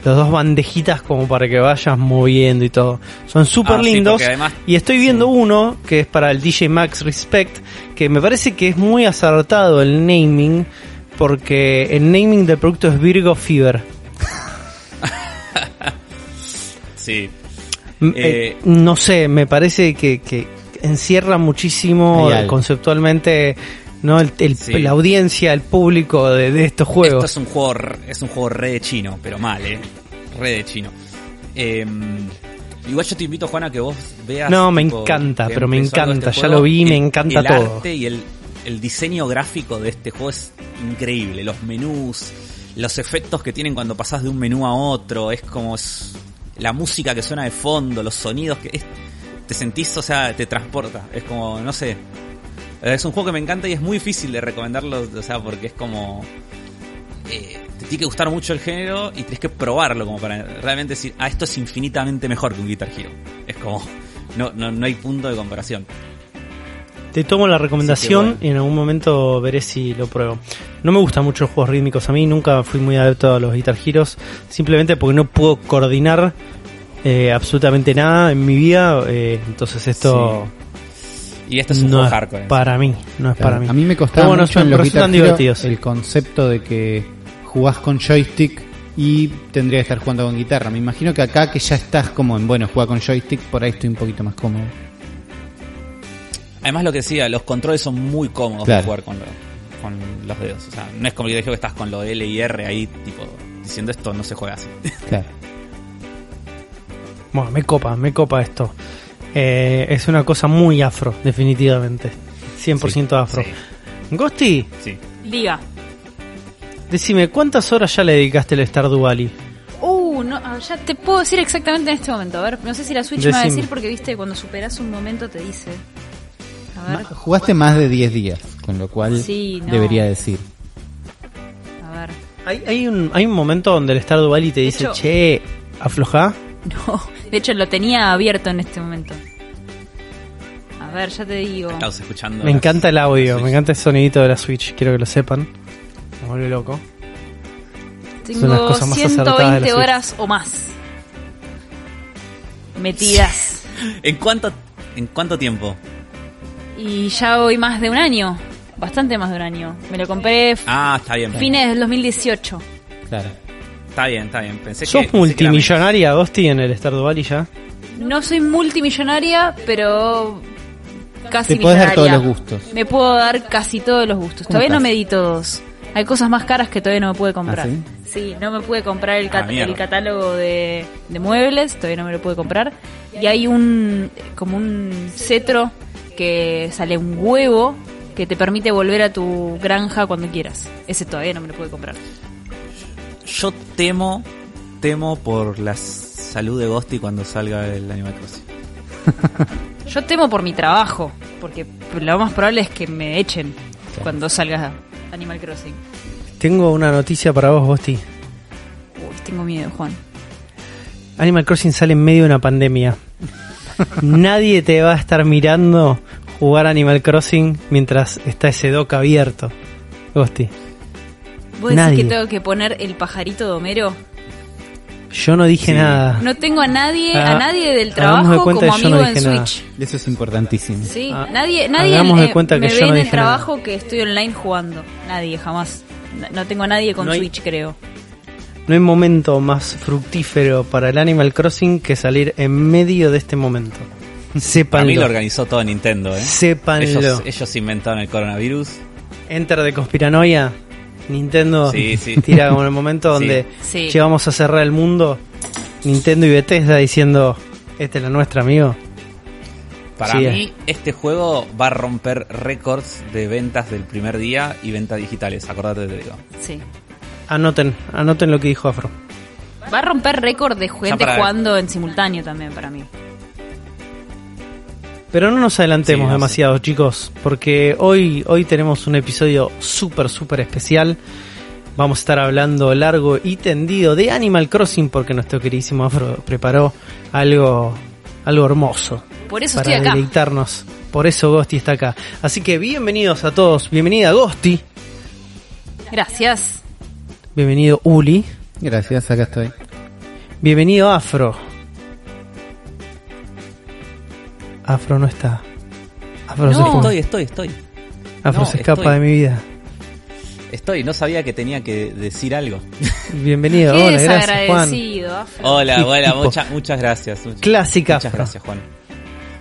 los 0.03 0.17
dos 0.17 0.29
bandejitas 0.29 1.01
como 1.01 1.29
para 1.29 1.47
que 1.47 1.59
vayas 1.59 1.97
moviendo 1.97 2.65
y 2.65 2.69
todo. 2.69 2.99
Son 3.25 3.45
súper 3.45 3.77
ah, 3.77 3.81
lindos. 3.81 4.21
y 4.67 4.75
estoy 4.75 4.97
viendo 4.97 5.27
uno 5.27 5.77
que 5.87 6.01
es 6.01 6.07
para 6.07 6.31
el 6.31 6.41
DJ 6.41 6.67
Max 6.67 7.05
Respect, 7.05 7.59
que 7.95 8.09
me 8.09 8.19
parece 8.19 8.51
que 8.51 8.67
es 8.67 8.75
muy 8.75 9.05
acertado 9.05 9.81
el 9.81 10.01
naming, 10.01 10.65
porque 11.17 11.83
el 11.91 12.11
naming 12.11 12.45
del 12.45 12.57
producto 12.57 12.89
es 12.89 12.99
Virgo 12.99 13.35
Fever. 13.35 13.81
sí, 16.97 17.29
eh, 18.01 18.57
no 18.65 18.95
sé, 18.95 19.27
me 19.27 19.47
parece 19.47 19.93
que, 19.93 20.47
encierra 20.83 21.37
muchísimo 21.39 22.29
conceptualmente 22.47 23.55
no 24.03 24.19
el, 24.19 24.33
la 24.83 24.91
audiencia, 24.91 25.53
el 25.53 25.61
público 25.61 26.29
de, 26.29 26.65
estos 26.65 26.87
juegos. 26.87 27.23
Esto 27.23 27.41
es 27.41 27.47
un 27.47 27.53
juego, 27.53 27.79
es 28.05 28.21
un 28.21 28.27
juego 28.27 28.49
re 28.49 28.71
de 28.73 28.81
chino, 28.81 29.17
pero 29.23 29.39
mal, 29.39 29.65
eh. 29.65 29.79
Re 30.37 30.51
de 30.51 30.65
chino. 30.65 30.91
Em, 31.55 32.27
igual 32.89 33.05
yo 33.05 33.15
te 33.15 33.23
invito, 33.23 33.47
Juana, 33.47 33.67
a 33.67 33.71
que 33.71 33.79
vos 33.79 33.95
veas. 34.27 34.51
No, 34.51 34.71
me 34.71 34.81
encanta, 34.81 35.47
pero 35.47 35.69
me 35.69 35.77
encanta. 35.77 36.29
Este 36.29 36.41
ya 36.41 36.47
lo 36.49 36.61
vi, 36.61 36.83
me 36.85 36.97
encanta 36.97 37.39
el 37.39 37.45
todo. 37.45 37.75
Arte 37.77 37.95
y 37.95 38.05
el, 38.05 38.21
el 38.65 38.81
diseño 38.81 39.25
gráfico 39.25 39.79
de 39.79 39.89
este 39.89 40.11
juego 40.11 40.31
es 40.31 40.51
increíble. 40.85 41.43
Los 41.45 41.63
menús, 41.63 42.33
los 42.75 42.97
efectos 42.97 43.41
que 43.41 43.53
tienen 43.53 43.73
cuando 43.73 43.95
pasas 43.95 44.21
de 44.21 44.29
un 44.29 44.37
menú 44.37 44.65
a 44.65 44.73
otro, 44.73 45.31
es 45.31 45.41
como 45.43 45.75
es, 45.75 46.13
la 46.57 46.73
música 46.73 47.15
que 47.15 47.21
suena 47.21 47.45
de 47.45 47.51
fondo, 47.51 48.03
los 48.03 48.15
sonidos 48.15 48.57
que 48.57 48.81
te 49.47 49.53
sentís, 49.53 49.95
o 49.97 50.01
sea, 50.01 50.35
te 50.35 50.45
transporta. 50.45 51.07
Es 51.13 51.23
como, 51.23 51.59
no 51.59 51.73
sé, 51.73 51.97
es 52.81 53.05
un 53.05 53.11
juego 53.11 53.27
que 53.27 53.33
me 53.33 53.39
encanta 53.39 53.67
y 53.67 53.73
es 53.73 53.81
muy 53.81 53.97
difícil 53.97 54.31
de 54.31 54.41
recomendarlo, 54.41 55.07
o 55.15 55.21
sea, 55.21 55.39
porque 55.39 55.67
es 55.67 55.73
como... 55.73 56.23
Eh, 57.29 57.59
te 57.79 57.85
tiene 57.85 57.99
que 57.99 58.05
gustar 58.05 58.29
mucho 58.29 58.53
el 58.53 58.59
género 58.59 59.09
y 59.11 59.23
tienes 59.23 59.39
que 59.39 59.49
probarlo 59.49 60.05
como 60.05 60.19
para 60.19 60.43
realmente 60.43 60.91
decir, 60.91 61.13
ah, 61.17 61.27
esto 61.27 61.45
es 61.45 61.57
infinitamente 61.57 62.27
mejor 62.27 62.53
que 62.53 62.61
un 62.61 62.67
Guitar 62.67 62.89
Hero. 62.95 63.09
Es 63.47 63.55
como, 63.57 63.81
no, 64.37 64.51
no, 64.53 64.71
no 64.71 64.85
hay 64.85 64.95
punto 64.95 65.29
de 65.29 65.35
comparación. 65.35 65.85
Te 67.13 67.23
tomo 67.23 67.47
la 67.47 67.57
recomendación 67.57 68.37
y 68.41 68.47
en 68.47 68.57
algún 68.57 68.73
momento 68.73 69.39
veré 69.39 69.61
si 69.61 69.93
lo 69.93 70.07
pruebo. 70.07 70.39
No 70.81 70.91
me 70.91 70.99
gustan 70.99 71.23
mucho 71.23 71.43
los 71.43 71.51
juegos 71.51 71.69
rítmicos 71.69 72.09
a 72.09 72.11
mí, 72.11 72.25
nunca 72.25 72.63
fui 72.63 72.79
muy 72.79 72.95
adepto 72.95 73.35
a 73.35 73.39
los 73.39 73.53
Guitar 73.53 73.77
Heroes, 73.85 74.17
simplemente 74.49 74.97
porque 74.97 75.13
no 75.13 75.25
puedo 75.25 75.57
coordinar 75.57 76.33
eh, 77.03 77.31
absolutamente 77.31 77.93
nada 77.93 78.31
en 78.31 78.45
mi 78.45 78.55
vida, 78.55 79.03
eh, 79.07 79.39
entonces 79.47 79.87
esto... 79.87 80.47
Y 81.49 81.59
este 81.59 81.73
es 81.73 81.79
un 81.83 81.89
juego 81.89 82.07
hardcore. 82.07 82.45
Para 82.45 82.77
mí, 82.77 82.95
no 83.19 83.31
es 83.31 83.37
para 83.37 83.59
mí. 83.59 83.67
A 83.67 83.73
mí 83.73 83.83
me 83.83 83.95
costaba 83.95 84.35
mucho 84.35 84.61
en 84.61 84.69
los 84.69 84.91
divertidos. 85.11 85.65
el 85.65 85.79
concepto 85.79 86.47
de 86.47 86.61
que 86.61 87.03
jugás 87.43 87.77
con 87.77 87.99
joystick 87.99 88.61
y 88.95 89.27
tendría 89.51 89.79
que 89.79 89.83
estar 89.83 89.99
jugando 89.99 90.25
con 90.25 90.37
guitarra. 90.37 90.69
Me 90.69 90.77
imagino 90.77 91.13
que 91.13 91.21
acá 91.21 91.51
que 91.51 91.59
ya 91.59 91.75
estás 91.75 92.09
como 92.09 92.37
en, 92.37 92.47
bueno, 92.47 92.69
juega 92.73 92.87
con 92.87 92.99
joystick, 92.99 93.39
por 93.41 93.63
ahí 93.63 93.71
estoy 93.71 93.89
un 93.89 93.95
poquito 93.95 94.23
más 94.23 94.35
cómodo. 94.35 94.63
Además 96.61 96.83
lo 96.85 96.91
que 96.93 96.99
decía, 96.99 97.27
los 97.27 97.43
controles 97.43 97.81
son 97.81 97.99
muy 97.99 98.29
cómodos 98.29 98.67
para 98.67 98.81
jugar 98.81 99.03
con, 99.03 99.17
con 99.81 99.97
los 100.25 100.39
dedos. 100.39 100.67
O 100.69 100.71
sea, 100.71 100.89
no 100.97 101.07
es 101.07 101.13
como 101.13 101.27
que 101.27 101.43
que 101.43 101.53
estás 101.53 101.73
con 101.73 101.91
lo 101.91 102.03
L 102.03 102.25
y 102.25 102.39
R 102.39 102.65
ahí, 102.65 102.87
tipo, 103.03 103.23
diciendo 103.61 103.91
esto 103.91 104.13
no 104.13 104.23
se 104.23 104.33
juega 104.33 104.55
así. 104.55 104.67
Claro. 105.09 105.25
Bueno, 107.33 107.51
me 107.51 107.63
copa, 107.63 107.95
me 107.95 108.13
copa 108.13 108.41
esto. 108.41 108.73
Eh, 109.33 109.87
es 109.89 110.07
una 110.07 110.23
cosa 110.23 110.47
muy 110.47 110.81
afro, 110.81 111.13
definitivamente. 111.23 112.11
100% 112.63 113.21
afro. 113.21 113.43
Gosti. 114.11 114.65
Sí. 114.81 114.97
Diga. 115.23 115.59
Decime, 116.91 117.29
¿cuántas 117.29 117.71
horas 117.71 117.95
ya 117.95 118.03
le 118.03 118.13
dedicaste 118.13 118.53
al 118.53 118.67
Stardew 118.67 118.99
Valley? 118.99 119.31
Uh, 119.81 120.23
no, 120.23 120.37
ah, 120.37 120.59
ya 120.59 120.77
te 120.77 120.93
puedo 120.93 121.19
decir 121.19 121.39
exactamente 121.39 121.89
en 121.89 121.97
este 121.97 122.11
momento. 122.11 122.37
A 122.37 122.41
ver, 122.41 122.59
no 122.63 122.73
sé 122.75 122.83
si 122.83 122.93
la 122.93 123.03
Switch 123.03 123.25
me 123.25 123.31
va 123.31 123.41
a 123.41 123.45
decir 123.45 123.65
porque, 123.67 123.87
viste, 123.87 124.15
cuando 124.15 124.35
superas 124.35 124.79
un 124.79 124.91
momento 124.91 125.27
te 125.27 125.39
dice. 125.39 125.71
A 126.79 126.97
ver. 126.97 127.05
Jugaste 127.05 127.55
más 127.55 127.75
de 127.75 127.89
10 127.89 128.13
días, 128.13 128.39
con 128.63 128.77
lo 128.77 128.87
cual 128.87 129.23
debería 129.25 130.03
decir. 130.03 130.37
A 131.83 131.99
ver. 131.99 132.09
Hay, 132.45 132.63
hay, 132.67 132.87
un, 132.87 133.09
hay 133.13 133.25
un 133.25 133.31
momento 133.31 133.71
donde 133.71 133.93
el 133.93 134.01
Stardew 134.01 134.29
Valley 134.29 134.51
te 134.51 134.61
dice, 134.61 134.87
che, 134.93 135.41
afloja. 135.79 136.33
No, 136.87 137.01
de 137.29 137.37
hecho 137.37 137.53
lo 137.53 137.67
tenía 137.67 138.13
abierto 138.13 138.49
en 138.49 138.61
este 138.61 138.79
momento. 138.79 139.13
A 140.79 140.91
ver, 140.91 141.09
ya 141.09 141.25
te 141.25 141.35
digo. 141.35 141.71
escuchando. 141.81 142.43
Me 142.43 142.51
encanta 142.51 142.89
el 142.89 142.97
audio, 142.97 143.39
me 143.39 143.49
encanta 143.49 143.71
el 143.71 143.77
sonidito 143.77 144.21
de 144.21 144.27
la 144.29 144.37
Switch, 144.37 144.75
quiero 144.75 144.93
que 144.93 144.99
lo 144.99 145.05
sepan. 145.05 145.47
Me 146.21 146.27
vuelve 146.27 146.49
loco. 146.49 146.79
Tengo 148.25 148.73
120 148.73 149.73
horas 149.73 150.15
o 150.17 150.27
más. 150.27 150.67
Metidas. 152.79 153.63
¿En 154.03 154.15
cuánto, 154.15 154.51
¿En 154.95 155.07
cuánto 155.07 155.37
tiempo? 155.37 155.75
Y 156.77 157.09
ya 157.09 157.37
voy 157.39 157.57
más 157.57 157.81
de 157.81 157.89
un 157.89 157.97
año. 157.97 158.37
Bastante 158.77 159.17
más 159.17 159.29
de 159.29 159.35
un 159.35 159.41
año. 159.41 159.75
Me 159.91 159.97
lo 159.97 160.07
compré. 160.07 160.55
Ah, 160.67 160.97
está 160.99 161.15
bien. 161.15 161.33
Fines 161.33 161.69
del 161.69 161.79
2018. 161.79 162.61
Claro. 163.09 163.29
Está 163.93 164.07
bien, 164.07 164.23
está 164.23 164.41
bien. 164.41 164.57
Pensé 164.57 164.87
¿Sos 164.87 165.13
multimillonaria, 165.13 166.09
Agosti, 166.09 166.47
en 166.47 166.59
el 166.59 166.75
Stardew 166.75 167.03
Valley 167.03 167.21
ya? 167.21 167.45
No 167.99 168.23
soy 168.23 168.41
multimillonaria, 168.41 169.53
pero 169.67 170.41
casi 171.29 171.57
Te 171.57 171.61
puedes 171.61 171.77
dar 171.77 171.93
todos 171.93 172.09
los 172.09 172.23
gustos. 172.23 172.73
Me 172.73 172.85
puedo 172.85 173.13
dar 173.13 173.47
casi 173.47 173.81
todos 173.81 174.07
los 174.07 174.17
gustos. 174.17 174.47
Todavía 174.47 174.69
no 174.69 174.79
me 174.79 174.93
di 174.93 175.05
todos. 175.05 175.61
Hay 175.93 176.05
cosas 176.05 176.27
más 176.27 176.43
caras 176.45 176.69
que 176.69 176.81
todavía 176.81 177.01
no 177.01 177.13
me 177.13 177.19
pude 177.19 177.33
comprar. 177.33 177.67
¿Ah, 177.67 178.03
sí? 178.03 178.35
no 178.41 178.49
me 178.49 178.61
pude 178.61 178.81
comprar 178.81 179.19
el, 179.19 179.29
ah, 179.31 179.45
el 179.47 179.75
catálogo 179.75 180.33
de, 180.33 180.87
de, 181.09 181.19
muebles, 181.19 181.75
todavía 181.75 181.97
no 181.97 182.05
me 182.05 182.13
lo 182.13 182.19
pude 182.19 182.35
comprar. 182.35 182.73
Y 183.21 183.27
hay 183.27 183.45
un 183.45 184.09
como 184.33 184.57
un 184.57 185.11
cetro 185.15 185.69
que 186.17 186.71
sale 186.71 186.97
un 186.97 187.19
huevo 187.19 187.75
que 188.15 188.25
te 188.25 188.35
permite 188.35 188.71
volver 188.71 189.03
a 189.03 189.13
tu 189.13 189.59
granja 189.61 190.07
cuando 190.07 190.29
quieras. 190.29 190.67
Ese 190.87 191.05
todavía 191.05 191.35
no 191.35 191.41
me 191.41 191.49
lo 191.49 191.53
pude 191.53 191.69
comprar 191.69 191.93
yo 193.25 193.51
temo, 193.75 194.23
temo 194.81 195.15
por 195.15 195.59
la 195.59 195.75
salud 195.75 196.59
de 196.59 196.67
Ghosty 196.67 196.99
cuando 196.99 197.23
salga 197.25 197.67
el 197.67 197.91
Animal 197.91 198.13
Crossing. 198.15 198.43
yo 199.87 200.03
temo 200.03 200.29
por 200.29 200.43
mi 200.43 200.53
trabajo, 200.53 201.11
porque 201.39 201.65
lo 201.99 202.19
más 202.19 202.33
probable 202.33 202.61
es 202.61 202.69
que 202.69 202.87
me 202.87 203.19
echen 203.19 203.53
cuando 204.01 204.29
salga 204.29 204.71
Animal 205.11 205.39
Crossing. 205.39 205.73
Tengo 206.39 206.71
una 206.71 206.91
noticia 206.91 207.31
para 207.31 207.51
vos, 207.51 207.65
Ghosty. 207.65 207.93
Uy, 207.93 209.15
tengo 209.23 209.43
miedo, 209.43 209.69
Juan. 209.77 209.91
Animal 211.17 211.45
Crossing 211.45 211.71
sale 211.71 211.93
en 211.93 212.03
medio 212.03 212.23
de 212.23 212.27
una 212.27 212.39
pandemia. 212.39 212.97
Nadie 214.01 214.61
te 214.61 214.81
va 214.81 214.93
a 214.93 214.97
estar 214.97 215.23
mirando 215.25 215.99
jugar 216.39 216.67
Animal 216.67 217.01
Crossing 217.01 217.57
mientras 217.69 218.19
está 218.25 218.49
ese 218.49 218.69
dock 218.71 218.93
abierto. 218.93 219.51
Ghosty. 220.13 220.49
¿Vos 221.63 221.75
decís 221.75 221.95
que 221.95 222.03
tengo 222.03 222.27
que 222.27 222.41
poner 222.41 222.75
el 222.79 222.95
pajarito 222.95 223.45
de 223.45 223.51
Homero? 223.53 223.95
Yo 225.13 225.37
no 225.37 225.45
dije 225.45 225.73
nada. 225.73 226.19
No 226.21 226.35
tengo 226.35 226.61
a 226.61 226.67
nadie, 226.67 227.15
a 227.15 227.33
ah, 227.33 227.39
nadie 227.39 227.73
del 227.73 227.93
trabajo 227.93 228.43
como 228.43 228.73
amigo 228.73 228.99
en 228.99 229.21
Switch. 229.21 229.63
Eso 229.79 229.97
es 229.97 230.07
importantísimo. 230.07 230.83
Sí, 230.83 231.11
ah, 231.13 231.27
nadie, 231.31 231.69
nadie 231.69 231.99
eh, 231.99 232.31
cuenta 232.33 232.57
me 232.57 232.67
ve 232.67 232.79
en 232.79 232.97
el 232.97 233.09
trabajo 233.09 233.63
que 233.63 233.75
estoy 233.75 234.01
online 234.01 234.33
jugando. 234.33 234.83
Nadie, 235.07 235.37
jamás. 235.37 235.83
No 236.33 236.45
tengo 236.45 236.63
a 236.63 236.67
nadie 236.67 236.93
con 236.93 237.07
Switch, 237.13 237.41
creo. 237.41 237.75
No 238.67 238.73
hay 238.73 238.79
momento 238.79 239.39
más 239.39 239.75
fructífero 239.75 240.63
para 240.63 240.89
el 240.89 240.97
Animal 240.97 241.33
Crossing 241.33 241.79
que 241.79 241.95
salir 241.95 242.33
en 242.37 242.51
medio 242.51 243.11
de 243.11 243.19
este 243.19 243.35
momento. 243.35 243.77
Sépanlo. 244.37 244.83
A 244.83 244.87
mí 244.87 244.95
lo 244.95 245.05
organizó 245.05 245.45
todo 245.45 245.63
Nintendo, 245.63 246.15
¿eh? 246.15 246.21
Sépanlo. 246.21 246.99
Ellos, 246.99 247.21
ellos 247.25 247.55
inventaron 247.55 247.99
el 247.99 248.09
coronavirus. 248.09 248.69
Enter 249.29 249.61
de 249.61 249.73
conspiranoia. 249.73 250.51
Nintendo 251.09 251.71
tira 252.23 252.49
como 252.49 252.61
en 252.61 252.67
el 252.67 252.71
momento 252.73 253.09
donde 253.13 253.45
llevamos 253.71 254.27
a 254.27 254.31
cerrar 254.31 254.61
el 254.61 254.71
mundo. 254.71 255.17
Nintendo 255.83 256.25
y 256.25 256.29
Bethesda 256.29 256.77
diciendo, 256.77 257.35
esta 257.77 257.97
es 257.97 258.03
la 258.03 258.09
nuestra, 258.09 258.41
amigo. 258.41 258.75
Para 259.97 260.15
mí, 260.15 260.51
este 260.65 260.91
juego 260.91 261.45
va 261.59 261.67
a 261.67 261.69
romper 261.69 262.27
récords 262.29 263.03
de 263.13 263.27
ventas 263.27 263.69
del 263.69 263.83
primer 263.83 264.17
día 264.17 264.55
y 264.63 264.71
ventas 264.71 264.97
digitales. 264.97 265.49
Acordate, 265.49 265.87
te 265.87 265.97
digo. 265.97 266.15
Sí. 266.39 266.59
Anoten, 267.27 267.75
anoten 267.93 268.31
lo 268.31 268.39
que 268.39 268.47
dijo 268.47 268.67
Afro. 268.67 268.89
Va 269.73 269.79
a 269.79 269.81
romper 269.81 270.21
récord 270.21 270.57
de 270.57 270.69
gente 270.69 271.05
jugando 271.05 271.57
en 271.57 271.69
simultáneo 271.69 272.23
también 272.23 272.51
para 272.53 272.69
mí. 272.69 272.83
Pero 275.13 275.29
no 275.29 275.39
nos 275.39 275.59
adelantemos 275.59 276.11
demasiado, 276.11 276.57
chicos, 276.57 277.11
porque 277.21 277.75
hoy, 277.77 278.23
hoy 278.25 278.45
tenemos 278.45 278.87
un 278.87 278.95
episodio 278.95 279.51
súper, 279.59 280.09
súper 280.09 280.39
especial. 280.39 280.97
Vamos 281.77 281.99
a 281.99 282.01
estar 282.01 282.17
hablando 282.17 282.73
largo 282.73 283.19
y 283.23 283.35
tendido 283.35 283.95
de 283.95 284.09
Animal 284.09 284.49
Crossing 284.49 284.89
porque 284.89 285.13
nuestro 285.13 285.39
queridísimo 285.39 285.85
Afro 285.85 286.15
preparó 286.25 286.73
algo, 287.11 287.75
algo 288.25 288.45
hermoso. 288.47 289.03
Por 289.29 289.43
eso 289.43 289.59
estoy 289.59 289.75
acá. 289.75 289.93
deleitarnos. 289.93 290.65
Por 290.91 291.05
eso 291.05 291.31
Gosti 291.31 291.57
está 291.57 291.73
acá. 291.73 291.95
Así 292.23 292.41
que 292.41 292.57
bienvenidos 292.57 293.23
a 293.23 293.29
todos. 293.29 293.69
Bienvenida 293.69 294.13
Gosti. 294.13 294.59
Gracias. 295.91 296.63
Bienvenido 297.35 297.81
Uli. 297.83 298.25
Gracias, 298.61 299.11
acá 299.11 299.23
estoy. 299.23 299.51
Bienvenido 300.41 300.89
Afro. 300.89 301.52
Afro 304.65 304.99
no 304.99 305.07
está. 305.07 305.41
Afro 306.27 306.51
no, 306.51 306.53
se 306.53 306.77
estoy, 306.77 306.97
estoy, 306.97 307.23
estoy. 307.23 307.51
Afro 308.23 308.45
se 308.45 308.57
escapa 308.57 308.93
de 308.93 308.99
mi 308.99 309.11
vida. 309.11 309.39
Estoy, 310.51 310.83
no 310.83 310.93
sabía 310.93 311.23
que 311.23 311.33
tenía 311.33 311.61
que 311.61 311.93
decir 311.93 312.35
algo. 312.35 312.59
Bienvenido, 313.13 313.73
hola, 313.73 314.01
gracias 314.01 314.47
Juan. 314.47 314.69
Afro. 315.09 315.49
Hola, 315.49 315.85
hola, 315.85 316.15
muchas 316.51 316.79
gracias. 316.79 317.21
Clásica. 317.39 317.95
Muchas 317.95 318.13
gracias 318.13 318.43
Juan. 318.43 318.59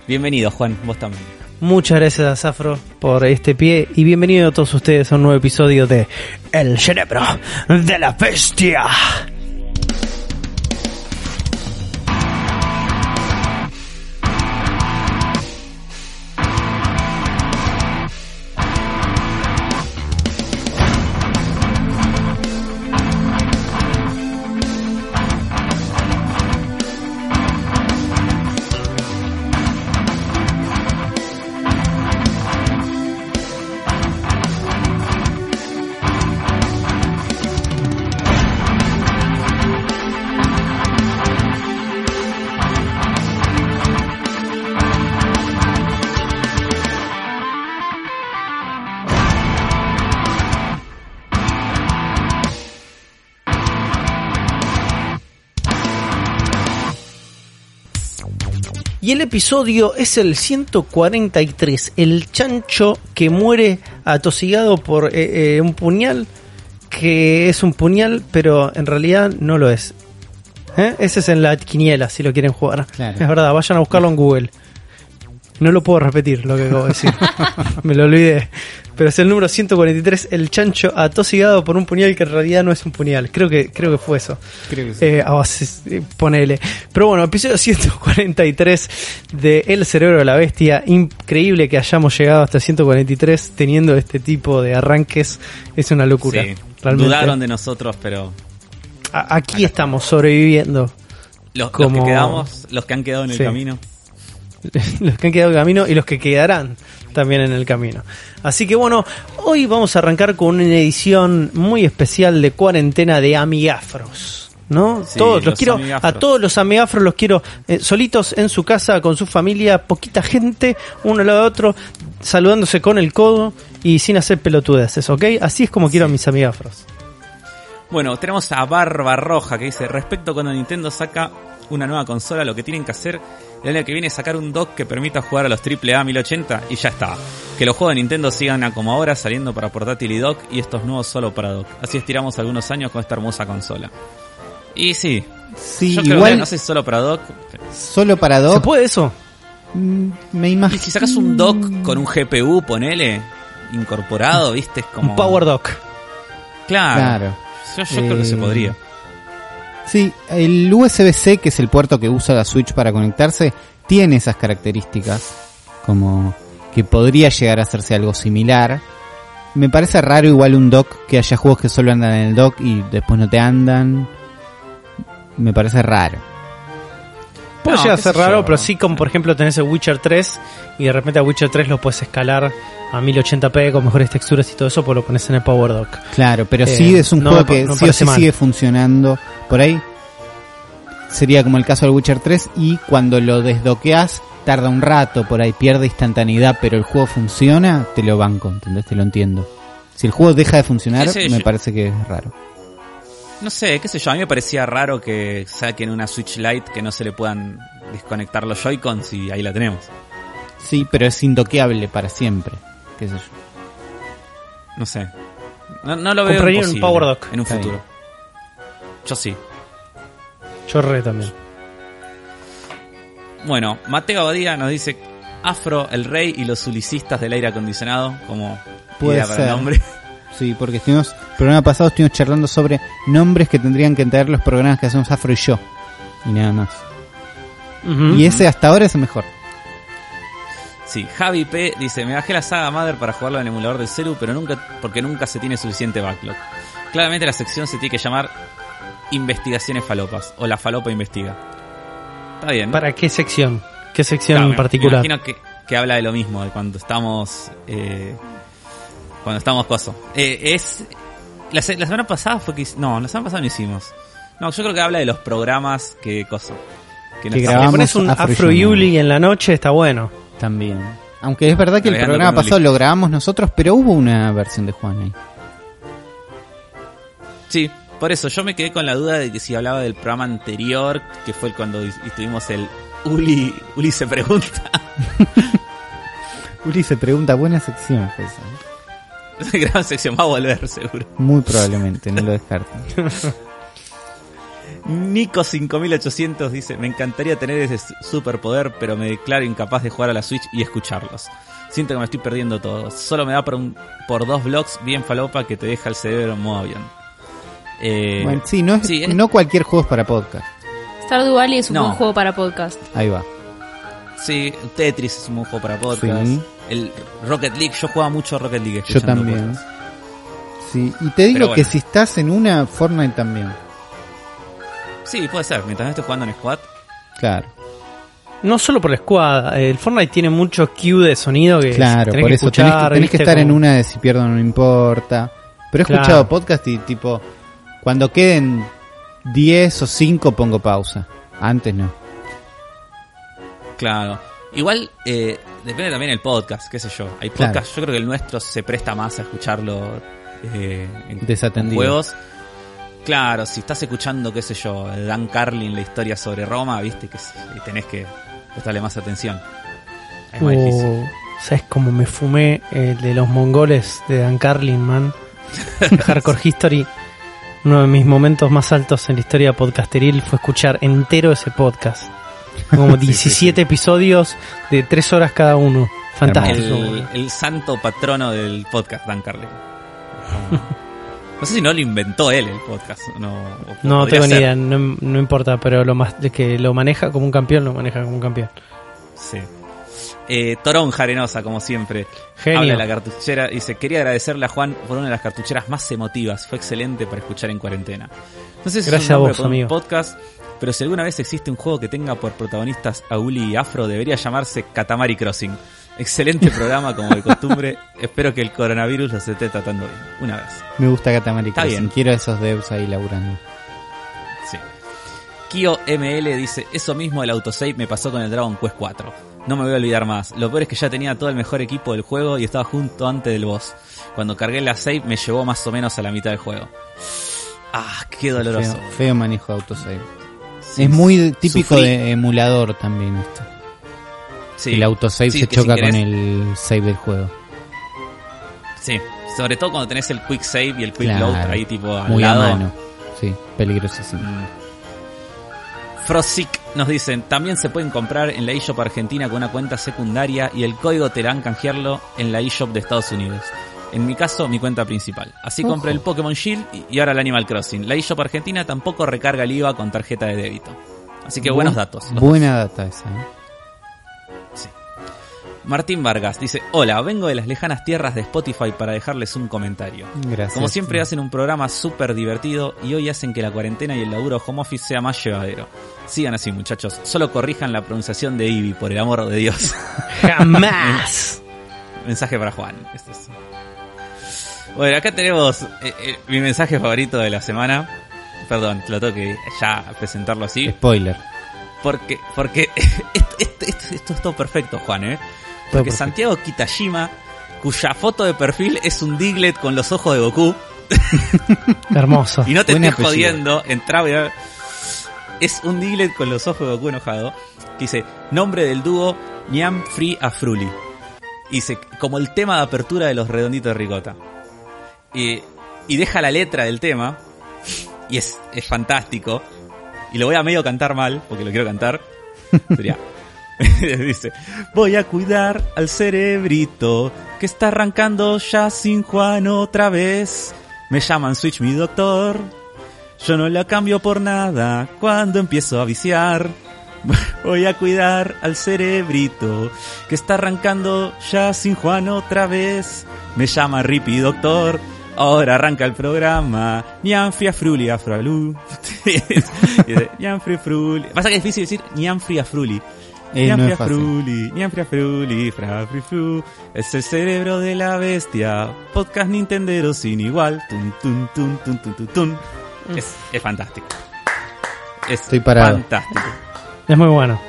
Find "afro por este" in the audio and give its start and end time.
2.43-3.55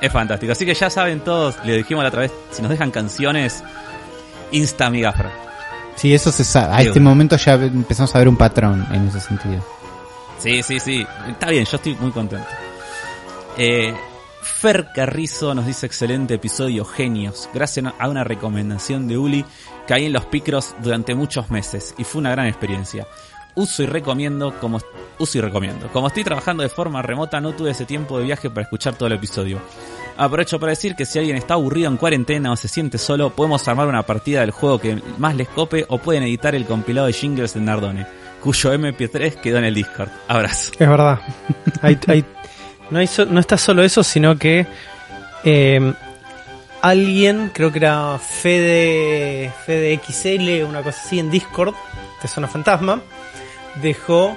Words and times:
Es 0.00 0.12
fantástico. 0.12 0.52
Así 0.52 0.66
que 0.66 0.74
ya 0.74 0.90
saben 0.90 1.20
todos, 1.20 1.56
le 1.64 1.78
dijimos 1.78 2.02
la 2.04 2.08
otra 2.08 2.20
vez, 2.20 2.32
si 2.50 2.60
nos 2.62 2.70
dejan 2.70 2.90
canciones, 2.90 3.62
Insta 4.52 4.86
Amigafra. 4.86 5.30
Sí, 5.96 6.14
eso 6.14 6.32
se 6.32 6.44
sabe. 6.44 6.74
A 6.74 6.80
este 6.82 7.00
momento 7.00 7.36
ya 7.36 7.54
empezamos 7.54 8.14
a 8.14 8.18
ver 8.18 8.28
un 8.28 8.36
patrón 8.36 8.86
en 8.90 9.08
ese 9.08 9.20
sentido. 9.20 9.62
Sí, 10.38 10.62
sí, 10.62 10.80
sí. 10.80 11.06
Está 11.28 11.48
bien, 11.50 11.64
yo 11.66 11.76
estoy 11.76 11.94
muy 11.96 12.10
contento. 12.10 12.46
Eh, 13.58 13.94
Fer 14.42 14.88
Carrizo 14.94 15.54
nos 15.54 15.66
dice 15.66 15.86
excelente 15.86 16.34
episodio, 16.34 16.84
genios. 16.84 17.48
Gracias 17.52 17.92
a 17.98 18.08
una 18.08 18.24
recomendación 18.24 19.06
de 19.06 19.18
Uli, 19.18 19.44
caí 19.86 20.06
en 20.06 20.12
los 20.12 20.26
picros 20.26 20.74
durante 20.82 21.14
muchos 21.14 21.50
meses 21.50 21.94
y 21.98 22.04
fue 22.04 22.20
una 22.20 22.30
gran 22.30 22.46
experiencia. 22.46 23.06
uso 23.56 23.82
y 23.82 23.86
recomiendo 23.86 24.54
como 24.60 24.78
uso 25.18 25.38
y 25.38 25.40
recomiendo. 25.40 25.88
Como 25.92 26.06
estoy 26.06 26.24
trabajando 26.24 26.62
de 26.62 26.68
forma 26.68 27.02
remota, 27.02 27.40
no 27.40 27.52
tuve 27.52 27.70
ese 27.70 27.84
tiempo 27.84 28.18
de 28.18 28.24
viaje 28.24 28.48
para 28.48 28.62
escuchar 28.62 28.94
todo 28.94 29.08
el 29.08 29.14
episodio. 29.14 29.60
Aprovecho 30.16 30.60
para 30.60 30.70
decir 30.70 30.94
que 30.94 31.04
si 31.04 31.18
alguien 31.18 31.36
está 31.36 31.54
aburrido 31.54 31.88
en 31.88 31.96
cuarentena 31.96 32.52
o 32.52 32.56
se 32.56 32.68
siente 32.68 32.98
solo, 32.98 33.30
podemos 33.30 33.66
armar 33.68 33.88
una 33.88 34.04
partida 34.04 34.40
del 34.40 34.50
juego 34.50 34.78
que 34.78 35.02
más 35.18 35.34
les 35.34 35.48
cope 35.48 35.84
o 35.88 35.98
pueden 35.98 36.22
editar 36.22 36.54
el 36.54 36.66
compilado 36.66 37.06
de 37.06 37.12
jingles 37.12 37.54
de 37.54 37.60
Nardone, 37.60 38.06
cuyo 38.40 38.72
MP3 38.72 39.40
quedó 39.40 39.58
en 39.58 39.64
el 39.64 39.74
Discord. 39.74 40.10
Abrazo. 40.28 40.72
Es 40.78 40.88
verdad. 40.88 41.20
no, 41.74 41.88
hay 42.06 42.24
no 42.90 43.40
está 43.40 43.56
solo 43.56 43.82
eso, 43.82 44.02
sino 44.02 44.36
que 44.36 44.66
eh, 45.44 45.92
alguien, 46.82 47.50
creo 47.52 47.72
que 47.72 47.78
era 47.78 48.18
Fede, 48.18 49.52
Fede 49.64 50.00
XL, 50.04 50.64
una 50.64 50.82
cosa 50.82 51.00
así 51.04 51.18
en 51.18 51.30
Discord, 51.30 51.74
de 52.22 52.28
Zona 52.28 52.48
Fantasma, 52.48 53.00
dejó 53.76 54.36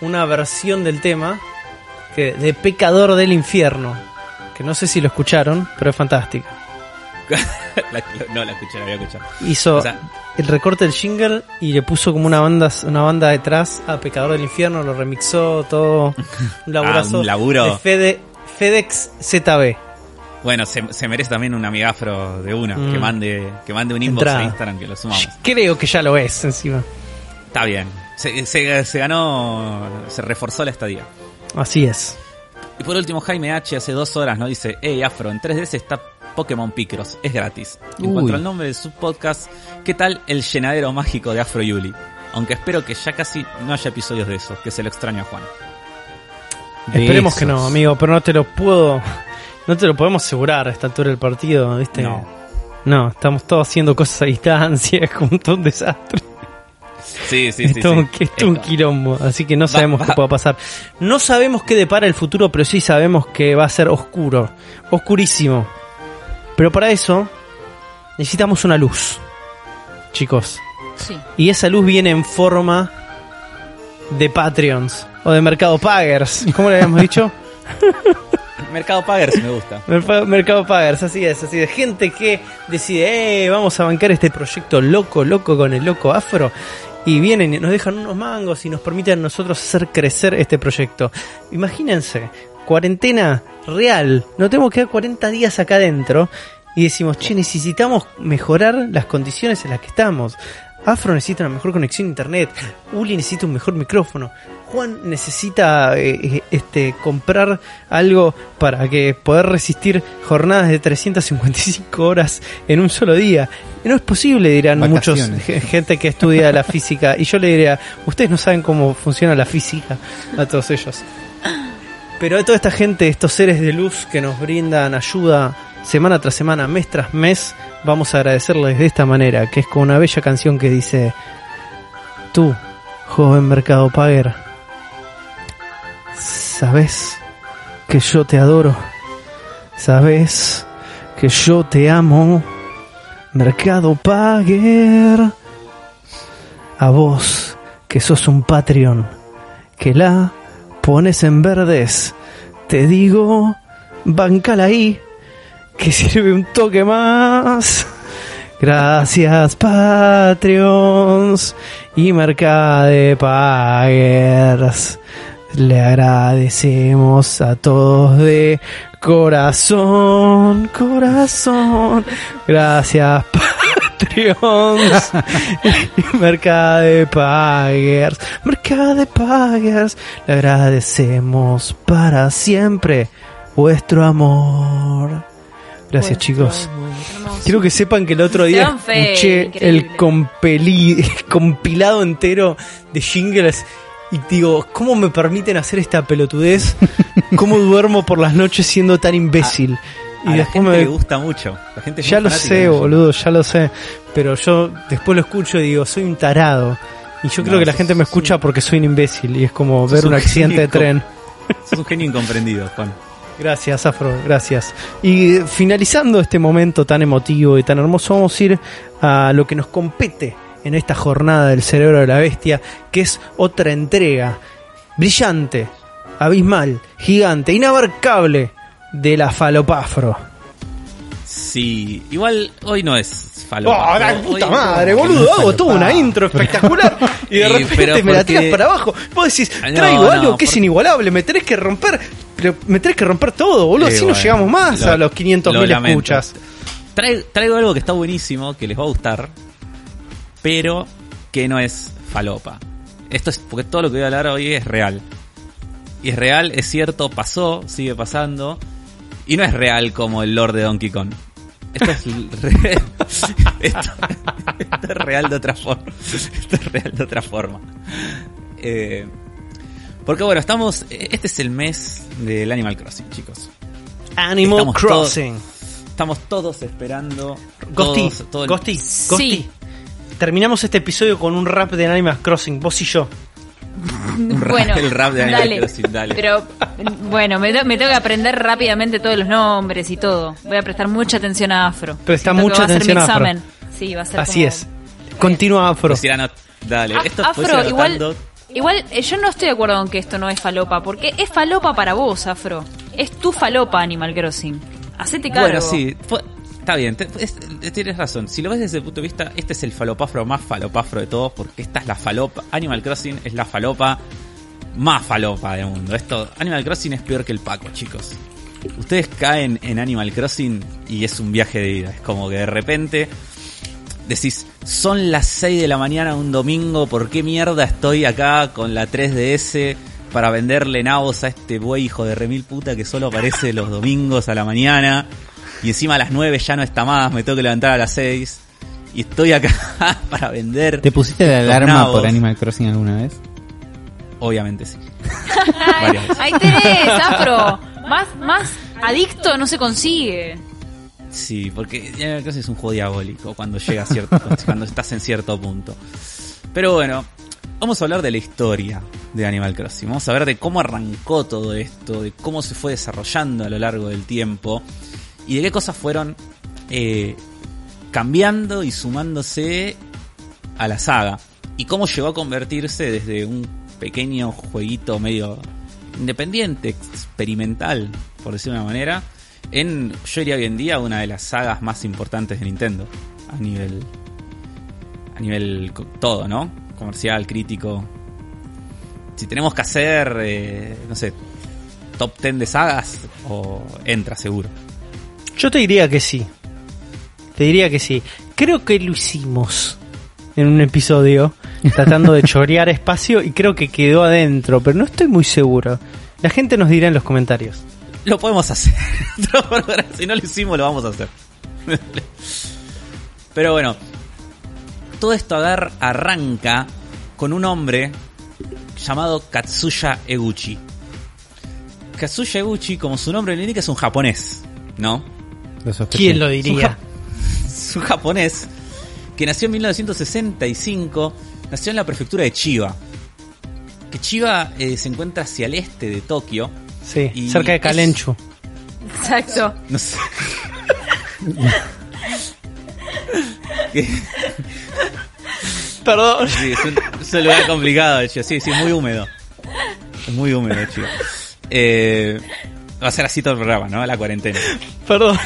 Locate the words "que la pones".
149.78-151.22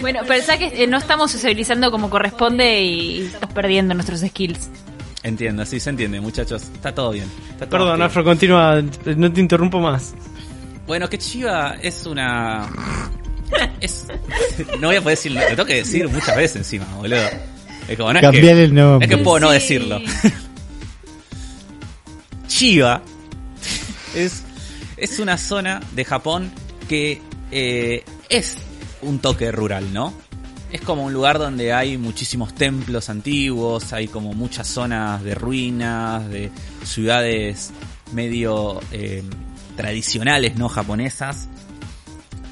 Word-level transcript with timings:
Bueno, 0.00 0.20
pensá 0.26 0.58
que 0.58 0.82
eh, 0.82 0.86
no 0.86 0.98
estamos 0.98 1.30
socializando 1.30 1.90
como 1.90 2.10
corresponde 2.10 2.82
y 2.82 3.22
estamos 3.22 3.54
perdiendo 3.54 3.94
nuestros 3.94 4.20
skills. 4.20 4.68
Entiendo, 5.22 5.64
sí 5.64 5.80
se 5.80 5.90
entiende, 5.90 6.20
muchachos. 6.20 6.62
Está 6.74 6.94
todo 6.94 7.10
bien. 7.10 7.28
Perdón, 7.58 8.00
Afro, 8.02 8.22
continúa. 8.22 8.82
No 9.16 9.32
te 9.32 9.40
interrumpo 9.40 9.80
más. 9.80 10.14
Bueno, 10.86 11.08
que 11.08 11.18
Chiva 11.18 11.76
es 11.82 12.06
una. 12.06 12.68
Es. 13.80 14.06
No 14.78 14.88
voy 14.88 14.96
a 14.96 15.02
poder 15.02 15.18
decirlo. 15.18 15.40
Lo 15.40 15.46
tengo 15.48 15.64
que 15.64 15.74
decir 15.76 16.08
muchas 16.08 16.36
veces 16.36 16.56
encima, 16.56 16.86
boludo. 16.96 17.28
Es 17.88 17.96
como, 17.96 18.12
no 18.12 18.18
es 18.20 18.30
que, 18.30 18.50
el 18.50 18.74
nombre. 18.74 19.06
Es 19.06 19.16
que 19.16 19.22
puedo 19.22 19.40
no 19.40 19.50
decirlo. 19.50 20.00
Chiva 22.46 23.02
es, 24.14 24.44
es 24.96 25.18
una 25.18 25.38
zona 25.38 25.80
de 25.94 26.04
Japón 26.04 26.50
que 26.88 27.20
eh, 27.50 28.04
es 28.28 28.58
un 29.02 29.18
toque 29.18 29.52
rural, 29.52 29.92
¿no? 29.92 30.12
es 30.72 30.80
como 30.80 31.04
un 31.04 31.12
lugar 31.12 31.38
donde 31.38 31.72
hay 31.72 31.96
muchísimos 31.96 32.54
templos 32.54 33.08
antiguos, 33.08 33.92
hay 33.92 34.08
como 34.08 34.34
muchas 34.34 34.66
zonas 34.66 35.22
de 35.22 35.34
ruinas, 35.34 36.28
de 36.28 36.50
ciudades 36.84 37.72
medio 38.12 38.80
eh, 38.92 39.22
tradicionales, 39.76 40.56
no 40.56 40.68
japonesas. 40.68 41.48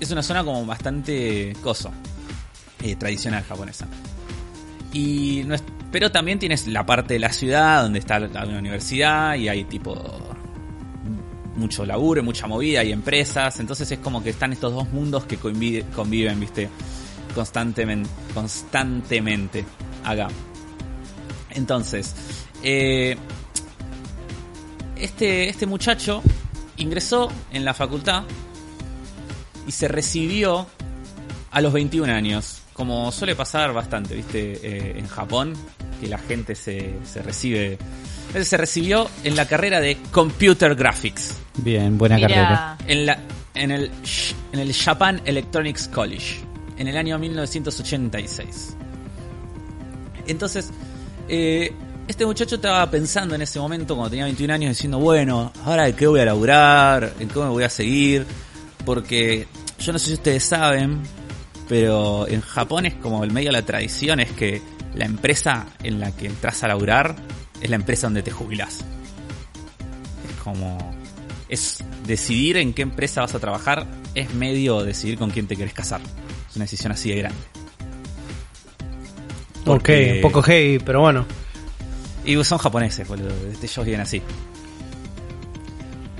Es 0.00 0.10
una 0.10 0.22
zona 0.22 0.44
como 0.44 0.64
bastante 0.64 1.54
coso, 1.62 1.92
eh, 2.82 2.96
tradicional 2.96 3.44
japonesa. 3.44 3.86
Y 4.92 5.42
no 5.46 5.56
pero 5.90 6.10
también 6.10 6.40
tienes 6.40 6.66
la 6.66 6.84
parte 6.84 7.14
de 7.14 7.20
la 7.20 7.32
ciudad 7.32 7.82
donde 7.82 8.00
está 8.00 8.18
la, 8.18 8.44
universidad 8.46 9.36
y 9.36 9.48
hay 9.48 9.62
tipo 9.62 9.94
mucho 11.56 11.84
laburo, 11.84 12.22
mucha 12.22 12.46
movida 12.46 12.82
y 12.84 12.92
empresas. 12.92 13.60
Entonces 13.60 13.90
es 13.90 13.98
como 13.98 14.22
que 14.22 14.30
están 14.30 14.52
estos 14.52 14.72
dos 14.72 14.88
mundos 14.90 15.24
que 15.24 15.36
conviven, 15.36 16.40
¿viste? 16.40 16.68
constantemente, 17.34 18.08
constantemente 18.32 19.64
acá. 20.04 20.28
Entonces, 21.50 22.14
eh, 22.62 23.16
este, 24.96 25.48
este 25.48 25.66
muchacho 25.66 26.22
ingresó 26.76 27.30
en 27.52 27.64
la 27.64 27.74
facultad 27.74 28.24
y 29.66 29.72
se 29.72 29.88
recibió 29.88 30.66
a 31.50 31.60
los 31.60 31.72
21 31.72 32.12
años, 32.12 32.62
como 32.72 33.12
suele 33.12 33.34
pasar 33.34 33.72
bastante, 33.72 34.14
viste, 34.14 34.60
eh, 34.62 34.98
en 34.98 35.06
Japón, 35.06 35.54
que 36.00 36.08
la 36.08 36.18
gente 36.18 36.54
se, 36.54 36.94
se 37.04 37.22
recibe. 37.22 37.78
Él 38.34 38.44
se 38.44 38.56
recibió 38.56 39.08
en 39.22 39.36
la 39.36 39.46
carrera 39.46 39.80
de 39.80 39.96
Computer 40.10 40.74
Graphics. 40.74 41.36
Bien, 41.58 41.96
buena 41.96 42.20
carrera. 42.20 42.76
En, 42.86 43.06
la, 43.06 43.18
en, 43.54 43.70
el, 43.70 43.90
en 44.52 44.58
el 44.58 44.74
Japan 44.74 45.22
Electronics 45.24 45.88
College 45.88 46.40
en 46.76 46.88
el 46.88 46.96
año 46.96 47.18
1986. 47.18 48.76
Entonces, 50.26 50.70
eh, 51.28 51.72
este 52.08 52.26
muchacho 52.26 52.56
estaba 52.56 52.90
pensando 52.90 53.34
en 53.34 53.42
ese 53.42 53.58
momento, 53.58 53.94
cuando 53.94 54.10
tenía 54.10 54.24
21 54.24 54.52
años, 54.52 54.70
diciendo, 54.70 54.98
bueno, 54.98 55.52
ahora 55.64 55.84
de 55.84 55.94
qué 55.94 56.06
voy 56.06 56.20
a 56.20 56.24
laburar, 56.24 57.14
en 57.18 57.28
qué 57.28 57.38
me 57.38 57.48
voy 57.48 57.64
a 57.64 57.70
seguir, 57.70 58.26
porque 58.84 59.46
yo 59.78 59.92
no 59.92 59.98
sé 59.98 60.06
si 60.08 60.12
ustedes 60.14 60.44
saben, 60.44 61.02
pero 61.68 62.26
en 62.28 62.40
Japón 62.40 62.86
es 62.86 62.94
como 62.94 63.24
el 63.24 63.30
medio 63.30 63.48
de 63.48 63.52
la 63.52 63.62
tradición, 63.62 64.20
es 64.20 64.32
que 64.32 64.60
la 64.94 65.06
empresa 65.06 65.66
en 65.82 66.00
la 66.00 66.10
que 66.12 66.26
entras 66.26 66.62
a 66.62 66.68
laburar 66.68 67.16
es 67.64 67.70
la 67.70 67.76
empresa 67.76 68.06
donde 68.06 68.22
te 68.22 68.30
jubilás. 68.30 68.84
como 70.44 70.94
es 71.48 71.82
decidir 72.06 72.58
en 72.58 72.74
qué 72.74 72.82
empresa 72.82 73.22
vas 73.22 73.34
a 73.34 73.38
trabajar, 73.38 73.86
es 74.14 74.34
medio 74.34 74.82
decidir 74.82 75.18
con 75.18 75.30
quién 75.30 75.46
te 75.46 75.56
querés 75.56 75.72
casar. 75.72 76.02
Es 76.48 76.56
una 76.56 76.66
decisión 76.66 76.92
así 76.92 77.08
de 77.08 77.16
grande. 77.16 77.38
ok, 79.64 79.88
un 80.16 80.20
poco 80.20 80.42
heavy, 80.42 80.78
pero 80.78 81.00
bueno. 81.00 81.24
Y 82.26 82.42
son 82.44 82.58
japoneses, 82.58 83.08
boludo. 83.08 83.30
Ellos 83.62 83.84
viven 83.84 84.00
así. 84.00 84.20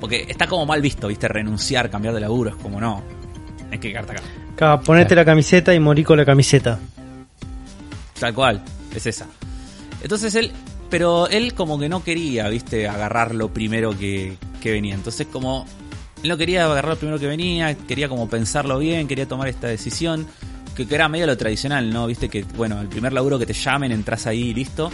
Porque 0.00 0.24
está 0.26 0.46
como 0.46 0.64
mal 0.64 0.80
visto, 0.80 1.08
¿viste? 1.08 1.28
Renunciar, 1.28 1.90
cambiar 1.90 2.14
de 2.14 2.20
laburo. 2.20 2.50
Es 2.50 2.56
como 2.56 2.80
no. 2.80 3.02
Hay 3.70 3.78
que 3.78 3.90
quedarte 3.90 4.14
acá. 4.56 4.80
ponete 4.80 5.14
la 5.14 5.26
camiseta 5.26 5.74
y 5.74 5.80
morí 5.80 6.04
con 6.04 6.16
la 6.16 6.24
camiseta. 6.24 6.78
Tal 8.18 8.32
cual, 8.32 8.62
es 8.94 9.06
esa. 9.06 9.26
Entonces 10.02 10.34
él. 10.36 10.50
Pero 10.94 11.26
él 11.26 11.54
como 11.54 11.76
que 11.76 11.88
no 11.88 12.04
quería, 12.04 12.48
¿viste? 12.48 12.86
Agarrar 12.86 13.34
lo 13.34 13.52
primero 13.52 13.98
que, 13.98 14.36
que 14.62 14.70
venía. 14.70 14.94
Entonces 14.94 15.26
como. 15.26 15.66
Él 16.22 16.28
no 16.28 16.36
quería 16.36 16.66
agarrar 16.66 16.90
lo 16.90 16.96
primero 16.96 17.18
que 17.18 17.26
venía, 17.26 17.76
quería 17.76 18.08
como 18.08 18.28
pensarlo 18.28 18.78
bien, 18.78 19.08
quería 19.08 19.26
tomar 19.26 19.48
esta 19.48 19.66
decisión. 19.66 20.24
Que, 20.76 20.86
que 20.86 20.94
era 20.94 21.08
medio 21.08 21.26
lo 21.26 21.36
tradicional, 21.36 21.92
¿no? 21.92 22.06
Viste 22.06 22.28
que, 22.28 22.44
bueno, 22.44 22.80
el 22.80 22.86
primer 22.86 23.12
laburo 23.12 23.40
que 23.40 23.44
te 23.44 23.54
llamen, 23.54 23.90
entras 23.90 24.28
ahí 24.28 24.50
y 24.50 24.54
listo. 24.54 24.88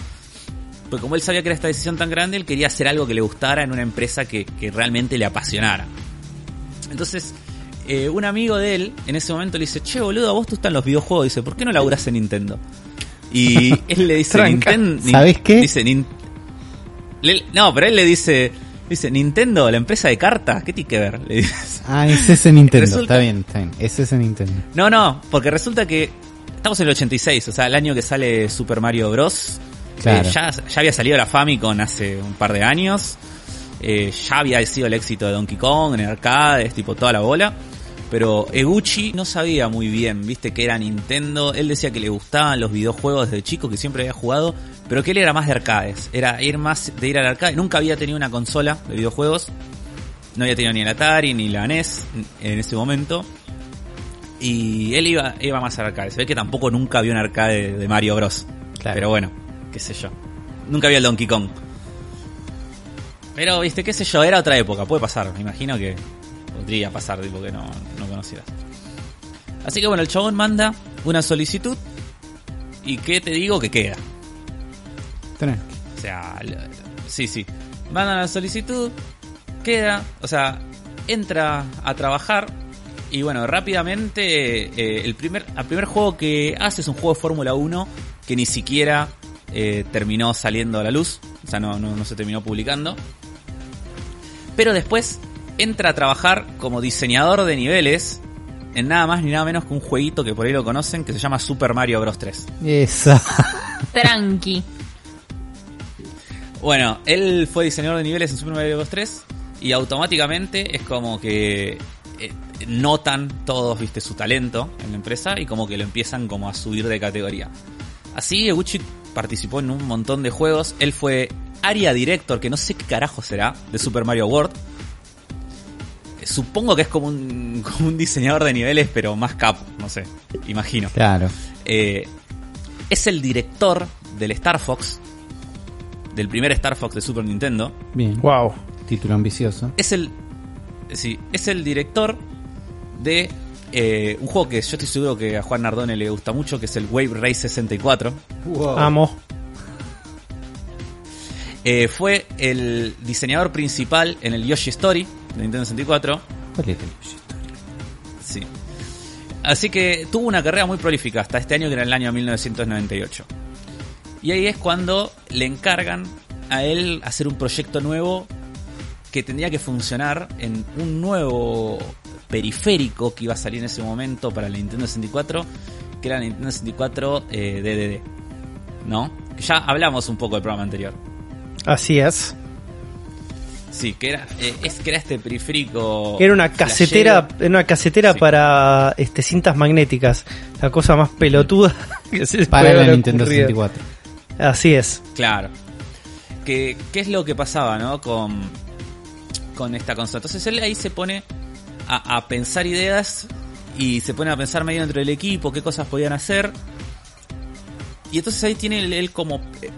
Porque 0.88 1.02
como 1.02 1.16
él 1.16 1.20
sabía 1.20 1.42
que 1.42 1.50
era 1.50 1.54
esta 1.54 1.68
decisión 1.68 1.98
tan 1.98 2.08
grande, 2.08 2.38
él 2.38 2.46
quería 2.46 2.68
hacer 2.68 2.88
algo 2.88 3.06
que 3.06 3.12
le 3.12 3.20
gustara 3.20 3.62
en 3.62 3.70
una 3.70 3.82
empresa 3.82 4.24
que, 4.24 4.46
realmente 4.72 5.18
le 5.18 5.26
apasionara. 5.26 5.84
Entonces, 6.90 7.34
eh, 7.86 8.08
un 8.08 8.24
amigo 8.24 8.56
de 8.56 8.74
él 8.74 8.92
en 9.06 9.16
ese 9.16 9.34
momento 9.34 9.58
le 9.58 9.64
dice, 9.64 9.82
che, 9.82 10.00
boludo, 10.00 10.32
vos 10.32 10.46
tú 10.46 10.54
estás 10.54 10.70
en 10.70 10.74
los 10.76 10.84
videojuegos. 10.86 11.24
Dice, 11.24 11.42
¿por 11.42 11.56
qué 11.56 11.66
no 11.66 11.72
laburas 11.72 12.06
en 12.06 12.14
Nintendo? 12.14 12.58
Y 13.32 13.72
él 13.88 14.08
le 14.08 14.16
dice, 14.16 14.42
Nintendo... 14.42 15.02
¿Sabes 15.10 15.38
qué? 15.40 15.60
Dice, 15.60 15.84
no, 17.52 17.74
pero 17.74 17.86
él 17.86 17.96
le 17.96 18.04
dice, 18.04 18.52
dice, 18.88 19.10
Nintendo, 19.10 19.70
la 19.70 19.76
empresa 19.76 20.08
de 20.08 20.16
cartas, 20.16 20.64
¿qué 20.64 20.72
tiene 20.72 20.88
que 20.88 20.98
ver? 20.98 21.20
Le 21.26 21.36
dice. 21.36 21.82
Ah, 21.86 22.06
es 22.08 22.28
ese 22.28 22.52
Nintendo, 22.52 23.00
está 23.00 23.18
bien, 23.18 23.44
está 23.46 23.58
bien, 23.58 23.70
es 23.78 23.98
ese 23.98 24.16
Nintendo. 24.16 24.52
No, 24.74 24.90
no, 24.90 25.20
porque 25.30 25.50
resulta 25.50 25.86
que 25.86 26.10
estamos 26.56 26.78
en 26.80 26.86
el 26.86 26.92
86, 26.92 27.48
o 27.48 27.52
sea, 27.52 27.66
el 27.66 27.74
año 27.74 27.94
que 27.94 28.02
sale 28.02 28.48
Super 28.48 28.80
Mario 28.80 29.10
Bros. 29.10 29.60
Eh, 30.04 30.22
ya, 30.32 30.50
había 30.76 30.92
salido 30.92 31.16
la 31.18 31.26
Famicom 31.26 31.78
hace 31.80 32.16
un 32.16 32.32
par 32.34 32.52
de 32.52 32.62
años. 32.62 33.16
Eh, 33.82 34.10
ya 34.10 34.38
había 34.38 34.64
sido 34.66 34.86
el 34.86 34.94
éxito 34.94 35.26
de 35.26 35.32
Donkey 35.32 35.56
Kong 35.56 35.94
en 35.94 36.00
el 36.00 36.06
arcade, 36.10 36.68
tipo 36.70 36.94
toda 36.94 37.12
la 37.12 37.20
bola. 37.20 37.54
Pero 38.10 38.48
Eguchi 38.52 39.12
no 39.12 39.24
sabía 39.24 39.68
muy 39.68 39.86
bien, 39.86 40.26
viste, 40.26 40.52
que 40.52 40.64
era 40.64 40.76
Nintendo. 40.76 41.54
Él 41.54 41.68
decía 41.68 41.92
que 41.92 42.00
le 42.00 42.08
gustaban 42.08 42.58
los 42.58 42.72
videojuegos 42.72 43.30
desde 43.30 43.42
chico, 43.42 43.70
que 43.70 43.76
siempre 43.76 44.02
había 44.02 44.12
jugado, 44.12 44.54
pero 44.88 45.04
que 45.04 45.12
él 45.12 45.18
era 45.18 45.32
más 45.32 45.46
de 45.46 45.52
arcades. 45.52 46.10
Era 46.12 46.42
ir 46.42 46.58
más 46.58 46.92
de 47.00 47.08
ir 47.08 47.18
al 47.18 47.26
arcade. 47.26 47.54
Nunca 47.54 47.78
había 47.78 47.96
tenido 47.96 48.16
una 48.16 48.28
consola 48.28 48.78
de 48.88 48.96
videojuegos. 48.96 49.48
No 50.34 50.44
había 50.44 50.56
tenido 50.56 50.72
ni 50.72 50.80
el 50.80 50.88
Atari 50.88 51.34
ni 51.34 51.48
la 51.48 51.68
NES 51.68 52.04
en 52.42 52.58
ese 52.58 52.74
momento. 52.74 53.24
Y 54.40 54.94
él 54.94 55.06
iba, 55.06 55.36
iba 55.40 55.60
más 55.60 55.78
al 55.78 55.86
arcade. 55.86 56.10
Se 56.10 56.16
ve 56.16 56.26
que 56.26 56.34
tampoco 56.34 56.68
nunca 56.70 57.00
vio 57.02 57.12
un 57.12 57.18
arcade 57.18 57.76
de 57.76 57.88
Mario 57.88 58.16
Bros. 58.16 58.44
Pero 58.82 59.08
bueno, 59.08 59.30
qué 59.72 59.78
sé 59.78 59.94
yo. 59.94 60.10
Nunca 60.68 60.88
vi 60.88 60.96
el 60.96 61.02
Donkey 61.04 61.28
Kong. 61.28 61.48
Pero, 63.36 63.60
viste, 63.60 63.84
qué 63.84 63.92
sé 63.92 64.04
yo, 64.04 64.24
era 64.24 64.38
otra 64.38 64.58
época, 64.58 64.84
puede 64.84 65.00
pasar. 65.00 65.32
Me 65.32 65.40
imagino 65.40 65.78
que 65.78 65.94
podría 66.60 66.90
pasar, 66.90 67.20
tipo 67.20 67.40
que 67.40 67.50
no, 67.50 67.64
no 67.98 68.06
conocieras. 68.06 68.46
Así 69.64 69.80
que 69.80 69.86
bueno, 69.86 70.02
el 70.02 70.08
chabón 70.08 70.34
manda 70.34 70.74
una 71.04 71.22
solicitud. 71.22 71.76
¿Y 72.84 72.96
qué 72.98 73.20
te 73.20 73.30
digo 73.30 73.60
que 73.60 73.70
queda? 73.70 73.96
O 75.96 76.00
sea, 76.00 76.40
sí, 77.06 77.26
sí. 77.26 77.46
Manda 77.92 78.16
la 78.16 78.28
solicitud, 78.28 78.90
queda, 79.64 80.02
o 80.22 80.28
sea, 80.28 80.60
entra 81.06 81.64
a 81.82 81.94
trabajar. 81.94 82.46
Y 83.10 83.22
bueno, 83.22 83.46
rápidamente, 83.46 84.66
eh, 84.66 85.04
el, 85.04 85.14
primer, 85.14 85.44
el 85.56 85.64
primer 85.64 85.84
juego 85.86 86.16
que 86.16 86.56
hace 86.58 86.82
es 86.82 86.88
un 86.88 86.94
juego 86.94 87.14
de 87.14 87.20
Fórmula 87.20 87.54
1 87.54 87.88
que 88.26 88.36
ni 88.36 88.46
siquiera 88.46 89.08
eh, 89.52 89.84
terminó 89.90 90.32
saliendo 90.32 90.78
a 90.78 90.84
la 90.84 90.90
luz, 90.90 91.18
o 91.44 91.50
sea, 91.50 91.58
no, 91.58 91.78
no, 91.78 92.04
se 92.04 92.14
terminó 92.14 92.40
publicando. 92.42 92.94
Pero 94.56 94.72
después 94.72 95.18
entra 95.62 95.90
a 95.90 95.94
trabajar 95.94 96.46
como 96.58 96.80
diseñador 96.80 97.44
de 97.44 97.56
niveles 97.56 98.20
en 98.74 98.88
nada 98.88 99.06
más 99.06 99.22
ni 99.22 99.30
nada 99.30 99.44
menos 99.44 99.64
que 99.64 99.74
un 99.74 99.80
jueguito 99.80 100.22
que 100.24 100.34
por 100.34 100.46
ahí 100.46 100.52
lo 100.52 100.64
conocen 100.64 101.04
que 101.04 101.12
se 101.12 101.18
llama 101.18 101.38
Super 101.38 101.74
Mario 101.74 102.00
Bros. 102.00 102.18
3. 102.18 102.46
Esa. 102.64 103.22
Tranqui. 103.92 104.62
Bueno, 106.62 106.98
él 107.06 107.48
fue 107.50 107.64
diseñador 107.64 107.98
de 107.98 108.04
niveles 108.04 108.30
en 108.30 108.36
Super 108.36 108.54
Mario 108.54 108.76
Bros. 108.76 108.88
3 108.88 109.22
y 109.60 109.72
automáticamente 109.72 110.76
es 110.76 110.82
como 110.82 111.20
que 111.20 111.78
eh, 112.18 112.32
notan 112.66 113.28
todos, 113.44 113.78
viste, 113.78 114.00
su 114.00 114.14
talento 114.14 114.70
en 114.84 114.90
la 114.90 114.96
empresa 114.96 115.38
y 115.38 115.46
como 115.46 115.66
que 115.66 115.76
lo 115.76 115.84
empiezan 115.84 116.28
como 116.28 116.48
a 116.48 116.54
subir 116.54 116.86
de 116.86 117.00
categoría. 117.00 117.48
Así, 118.14 118.48
Eguchi 118.48 118.80
participó 119.14 119.60
en 119.60 119.70
un 119.70 119.86
montón 119.86 120.22
de 120.22 120.30
juegos. 120.30 120.74
Él 120.78 120.92
fue 120.92 121.28
área 121.62 121.92
director, 121.92 122.40
que 122.40 122.50
no 122.50 122.56
sé 122.56 122.74
qué 122.74 122.84
carajo 122.84 123.22
será, 123.22 123.54
de 123.72 123.78
Super 123.78 124.04
Mario 124.04 124.26
World. 124.26 124.52
Supongo 126.24 126.76
que 126.76 126.82
es 126.82 126.88
como 126.88 127.08
un, 127.08 127.62
como 127.76 127.88
un 127.88 127.98
diseñador 127.98 128.44
de 128.44 128.52
niveles, 128.52 128.88
pero 128.92 129.16
más 129.16 129.34
capo, 129.34 129.64
no 129.78 129.88
sé, 129.88 130.04
imagino. 130.46 130.88
Claro. 130.90 131.28
Eh, 131.64 132.06
es 132.88 133.06
el 133.06 133.22
director 133.22 133.86
del 134.18 134.30
Star 134.32 134.58
Fox, 134.58 135.00
del 136.14 136.28
primer 136.28 136.52
Star 136.52 136.76
Fox 136.76 136.94
de 136.94 137.00
Super 137.00 137.24
Nintendo. 137.24 137.72
Bien. 137.94 138.20
Wow. 138.20 138.52
Título 138.88 139.14
ambicioso. 139.14 139.72
Es 139.76 139.92
el, 139.92 140.10
sí, 140.92 141.18
es 141.32 141.46
el 141.48 141.62
director 141.62 142.16
de 143.02 143.30
eh, 143.72 144.18
un 144.20 144.26
juego 144.26 144.48
que 144.48 144.60
yo 144.60 144.76
estoy 144.76 144.88
seguro 144.88 145.16
que 145.16 145.36
a 145.36 145.42
Juan 145.42 145.62
Nardone 145.62 145.96
le 145.96 146.10
gusta 146.10 146.32
mucho, 146.32 146.58
que 146.58 146.66
es 146.66 146.76
el 146.76 146.86
Wave 146.90 147.14
Race 147.14 147.48
64. 147.48 148.12
Amo. 148.76 149.16
Eh, 151.62 151.88
fue 151.88 152.26
el 152.38 152.94
diseñador 153.04 153.52
principal 153.52 154.16
en 154.22 154.32
el 154.32 154.44
Yoshi 154.44 154.70
Story 154.70 155.06
de 155.34 155.42
Nintendo 155.42 155.64
64. 155.64 156.20
¿Cuál 156.54 156.68
es 156.68 156.78
el 156.78 156.86
Yoshi 156.86 157.16
Story? 157.16 157.40
Sí. 158.24 158.40
Así 159.42 159.70
que 159.70 160.06
tuvo 160.10 160.26
una 160.28 160.42
carrera 160.42 160.66
muy 160.66 160.76
prolífica 160.76 161.22
hasta 161.22 161.38
este 161.38 161.54
año, 161.54 161.68
que 161.68 161.74
era 161.74 161.82
el 161.82 161.92
año 161.92 162.12
1998. 162.12 163.24
Y 164.22 164.32
ahí 164.32 164.46
es 164.46 164.56
cuando 164.56 165.12
le 165.30 165.46
encargan 165.46 166.04
a 166.50 166.62
él 166.64 167.00
hacer 167.04 167.26
un 167.26 167.36
proyecto 167.36 167.80
nuevo 167.80 168.26
que 169.10 169.22
tendría 169.22 169.50
que 169.50 169.58
funcionar 169.58 170.28
en 170.38 170.64
un 170.76 171.00
nuevo 171.00 171.78
periférico 172.28 173.14
que 173.14 173.24
iba 173.24 173.34
a 173.34 173.36
salir 173.36 173.60
en 173.60 173.66
ese 173.66 173.82
momento 173.82 174.30
para 174.30 174.48
la 174.48 174.56
Nintendo 174.56 174.86
64, 174.86 175.44
que 176.00 176.08
era 176.08 176.18
la 176.18 176.24
Nintendo 176.24 176.50
64 176.50 177.24
eh, 177.30 178.00
DDD. 178.02 178.88
¿No? 178.88 179.10
Ya 179.38 179.58
hablamos 179.58 180.08
un 180.08 180.16
poco 180.16 180.36
del 180.36 180.42
programa 180.42 180.62
anterior. 180.62 180.92
Así 181.66 181.98
es. 181.98 182.34
Sí, 183.80 183.94
que 183.94 184.10
era, 184.10 184.26
eh, 184.40 184.54
es 184.62 184.74
que 184.74 184.90
era 184.90 184.98
este 184.98 185.18
periférico. 185.18 186.18
Era 186.20 186.34
una 186.34 186.52
casetera, 186.52 187.26
era 187.38 187.48
una 187.48 187.64
casetera 187.64 188.12
para 188.12 188.94
este 188.98 189.22
cintas 189.22 189.56
magnéticas. 189.56 190.26
La 190.60 190.70
cosa 190.70 190.96
más 190.96 191.08
pelotuda 191.08 191.74
que 192.10 192.26
se 192.26 192.44
para 192.44 192.74
la 192.74 192.92
Nintendo 192.92 193.24
64. 193.24 193.82
Así 194.38 194.74
es. 194.74 195.02
Claro. 195.14 195.48
¿Qué, 196.44 196.76
¿Qué 196.92 197.00
es 197.00 197.08
lo 197.08 197.24
que 197.24 197.34
pasaba, 197.34 197.78
no? 197.78 198.02
Con, 198.02 198.42
con 199.54 199.74
esta 199.74 199.94
consola. 199.94 200.18
Entonces 200.18 200.46
él 200.46 200.58
ahí 200.58 200.74
se 200.74 200.90
pone 200.90 201.22
a, 201.86 202.28
pensar 202.28 202.66
ideas 202.66 203.26
y 203.78 204.00
se 204.00 204.12
pone 204.12 204.30
a 204.30 204.36
pensar 204.36 204.62
medio 204.62 204.80
dentro 204.80 205.00
del 205.00 205.08
equipo, 205.08 205.52
qué 205.52 205.62
cosas 205.62 205.86
podían 205.86 206.12
hacer. 206.12 206.52
Y 208.12 208.18
entonces 208.18 208.44
ahí 208.44 208.54
tiene 208.54 208.98
él, 208.98 209.10
como 209.10 209.36
eh, 209.62 209.70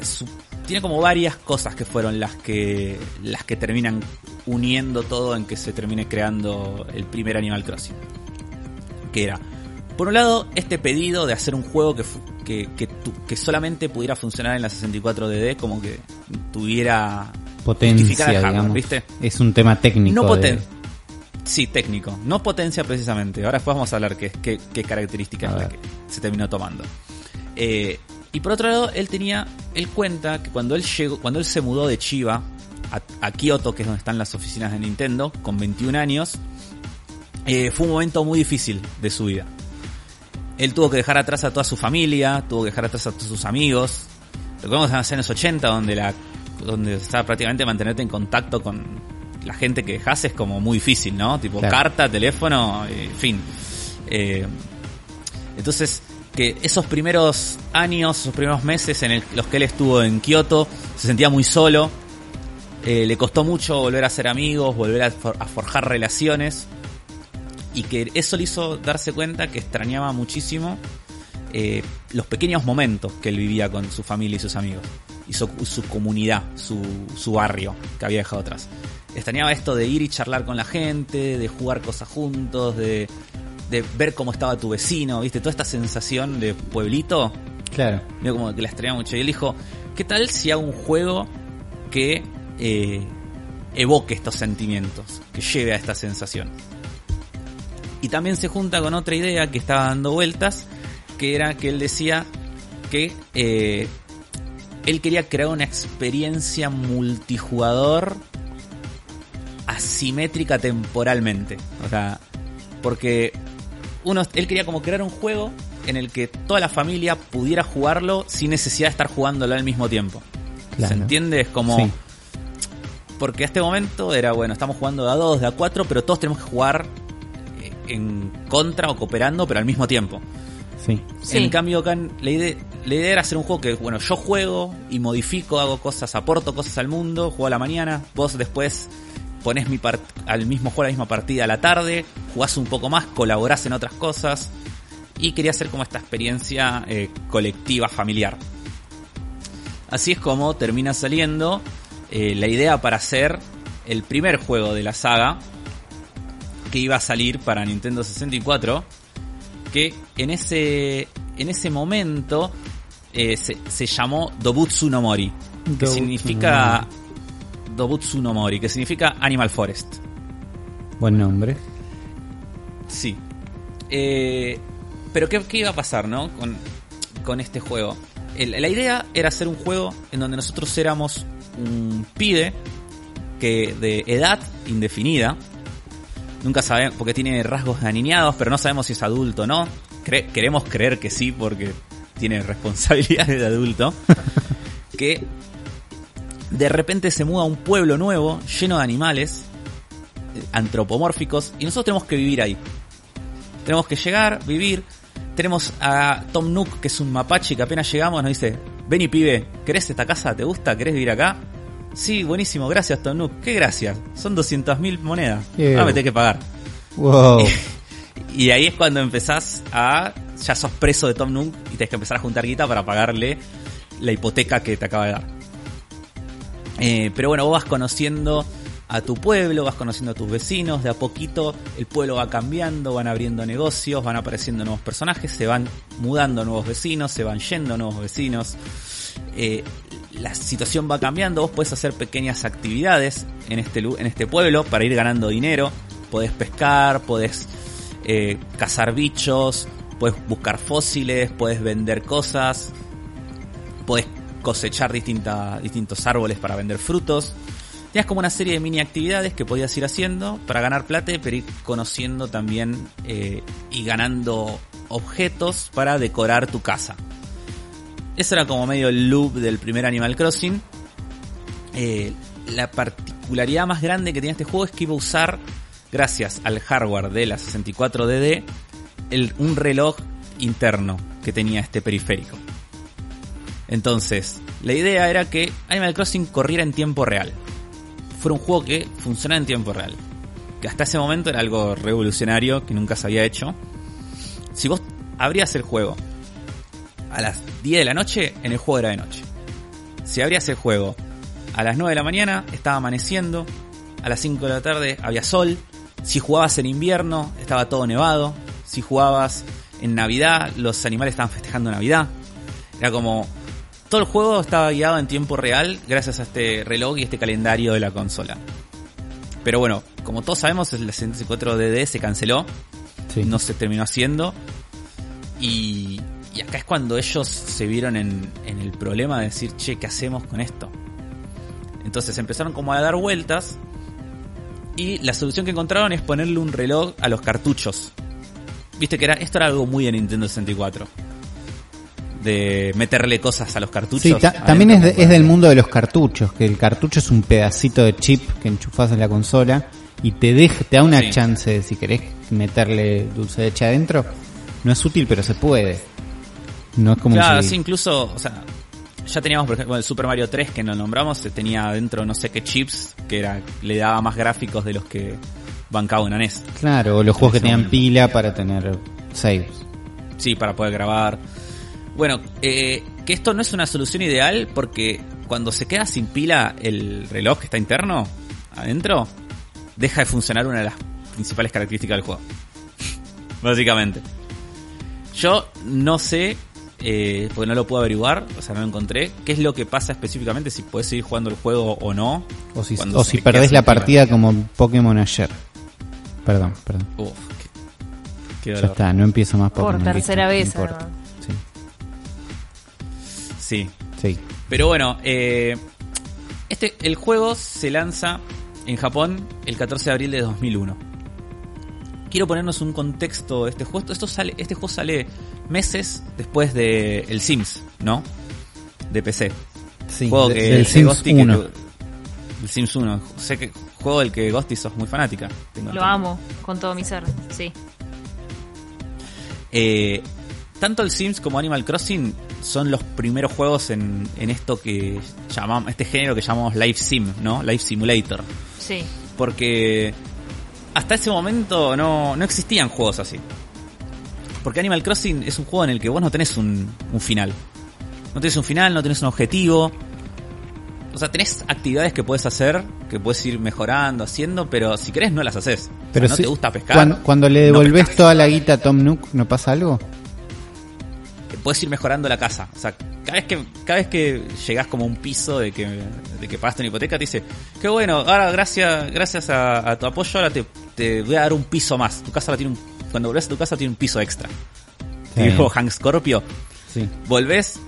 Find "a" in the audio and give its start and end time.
23.92-23.96, 33.20-33.30, 41.44-41.50, 43.06-43.12, 64.04-64.10, 65.02-65.10, 95.72-95.76, 123.44-123.46, 125.12-125.14, 125.46-125.52, 137.46-137.50, 141.44-141.46, 156.96-157.00, 175.70-175.74, 197.42-197.46, 205.80-206.24, 219.72-220.14, 222.16-222.20, 228.88-229.00, 230.12-230.14, 230.90-230.94, 274.92-274.96, 297.10-297.22, 301.54-301.64, 304.02-304.10, 316.18-316.22, 332.72-332.80, 336.98-337.10, 343.56-343.60, 458.54-458.58, 464.84-464.86, 469.30-469.76, 471.16-471.22, 473.26-473.28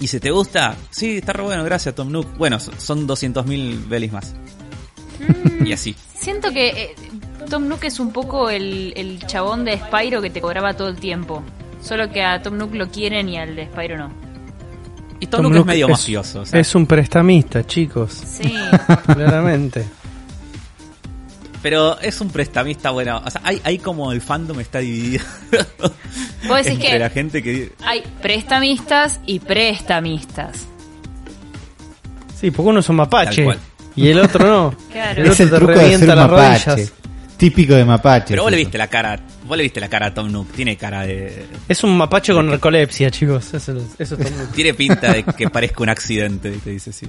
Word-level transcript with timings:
y 0.00 0.06
si 0.08 0.20
te 0.20 0.30
gusta, 0.30 0.76
sí, 0.90 1.18
está 1.18 1.32
re 1.32 1.42
bueno, 1.42 1.64
gracias 1.64 1.94
Tom 1.94 2.10
Nook. 2.10 2.36
Bueno, 2.36 2.58
son 2.60 3.06
200.000 3.06 3.88
belis 3.88 4.12
más. 4.12 4.34
Mm. 5.18 5.66
y 5.66 5.72
así. 5.72 5.94
Siento 6.14 6.50
que 6.50 6.68
eh, 6.68 6.94
Tom 7.48 7.68
Nook 7.68 7.84
es 7.84 8.00
un 8.00 8.12
poco 8.12 8.50
el, 8.50 8.92
el 8.96 9.24
chabón 9.26 9.64
de 9.64 9.78
Spyro 9.78 10.20
que 10.20 10.30
te 10.30 10.40
cobraba 10.40 10.74
todo 10.74 10.88
el 10.88 10.96
tiempo. 10.96 11.42
Solo 11.84 12.10
que 12.10 12.22
a 12.22 12.40
Tom 12.40 12.56
Nook 12.56 12.74
lo 12.74 12.88
quieren 12.88 13.28
y 13.28 13.36
al 13.38 13.54
de 13.54 13.66
Spyro 13.66 13.98
no. 13.98 14.10
Y 15.20 15.26
Tom, 15.26 15.42
Nook, 15.42 15.56
es 15.56 15.64
medio 15.66 15.88
mafioso. 15.88 16.42
Es 16.50 16.74
un 16.74 16.86
prestamista, 16.86 17.66
chicos. 17.66 18.10
Sí. 18.12 18.54
Claramente. 19.06 19.84
Pero 21.62 21.98
es 22.00 22.20
un 22.20 22.30
prestamista, 22.30 22.90
bueno, 22.90 23.22
o 23.24 23.30
sea, 23.30 23.40
hay, 23.44 23.60
hay 23.64 23.78
como 23.78 24.12
el 24.12 24.22
fandom 24.22 24.60
está 24.60 24.78
dividido. 24.78 25.24
Vos 26.48 26.64
decís 26.64 26.78
que 26.78 26.98
la 26.98 27.10
gente 27.10 27.42
que 27.42 27.72
hay 27.84 28.02
prestamistas 28.20 29.20
y 29.26 29.40
prestamistas. 29.40 30.66
Sí, 32.38 32.50
porque 32.50 32.68
uno 32.70 32.82
son 32.82 32.96
mapache 32.96 33.46
y 33.96 34.08
el 34.08 34.18
otro 34.20 34.46
no. 34.46 34.74
Claro. 34.90 35.22
El 35.22 35.30
otro 35.30 35.48
te 35.50 35.58
revienta 35.58 36.14
las 36.14 36.30
rodillas. 36.30 36.92
Típico 37.36 37.74
de 37.74 37.84
mapache. 37.84 38.28
Pero 38.28 38.42
vos 38.42 38.50
le 38.50 38.58
viste 38.58 38.78
la 38.78 38.88
cara, 38.88 39.18
vos 39.44 39.56
le 39.56 39.64
viste 39.64 39.80
la 39.80 39.88
cara 39.88 40.06
a 40.06 40.14
Tom 40.14 40.30
Nook, 40.30 40.52
tiene 40.52 40.76
cara 40.76 41.02
de... 41.02 41.46
Es 41.68 41.82
un 41.82 41.96
mapache 41.96 42.32
con 42.32 42.46
narcolepsia, 42.46 43.10
chicos, 43.10 43.52
eso, 43.54 43.76
es 43.98 44.08
Tom 44.08 44.18
Nook. 44.18 44.52
tiene 44.54 44.74
pinta 44.74 45.12
de 45.12 45.24
que 45.24 45.50
parezca 45.50 45.82
un 45.82 45.88
accidente, 45.88 46.52
te 46.52 46.70
dice 46.70 46.92
sí. 46.92 47.06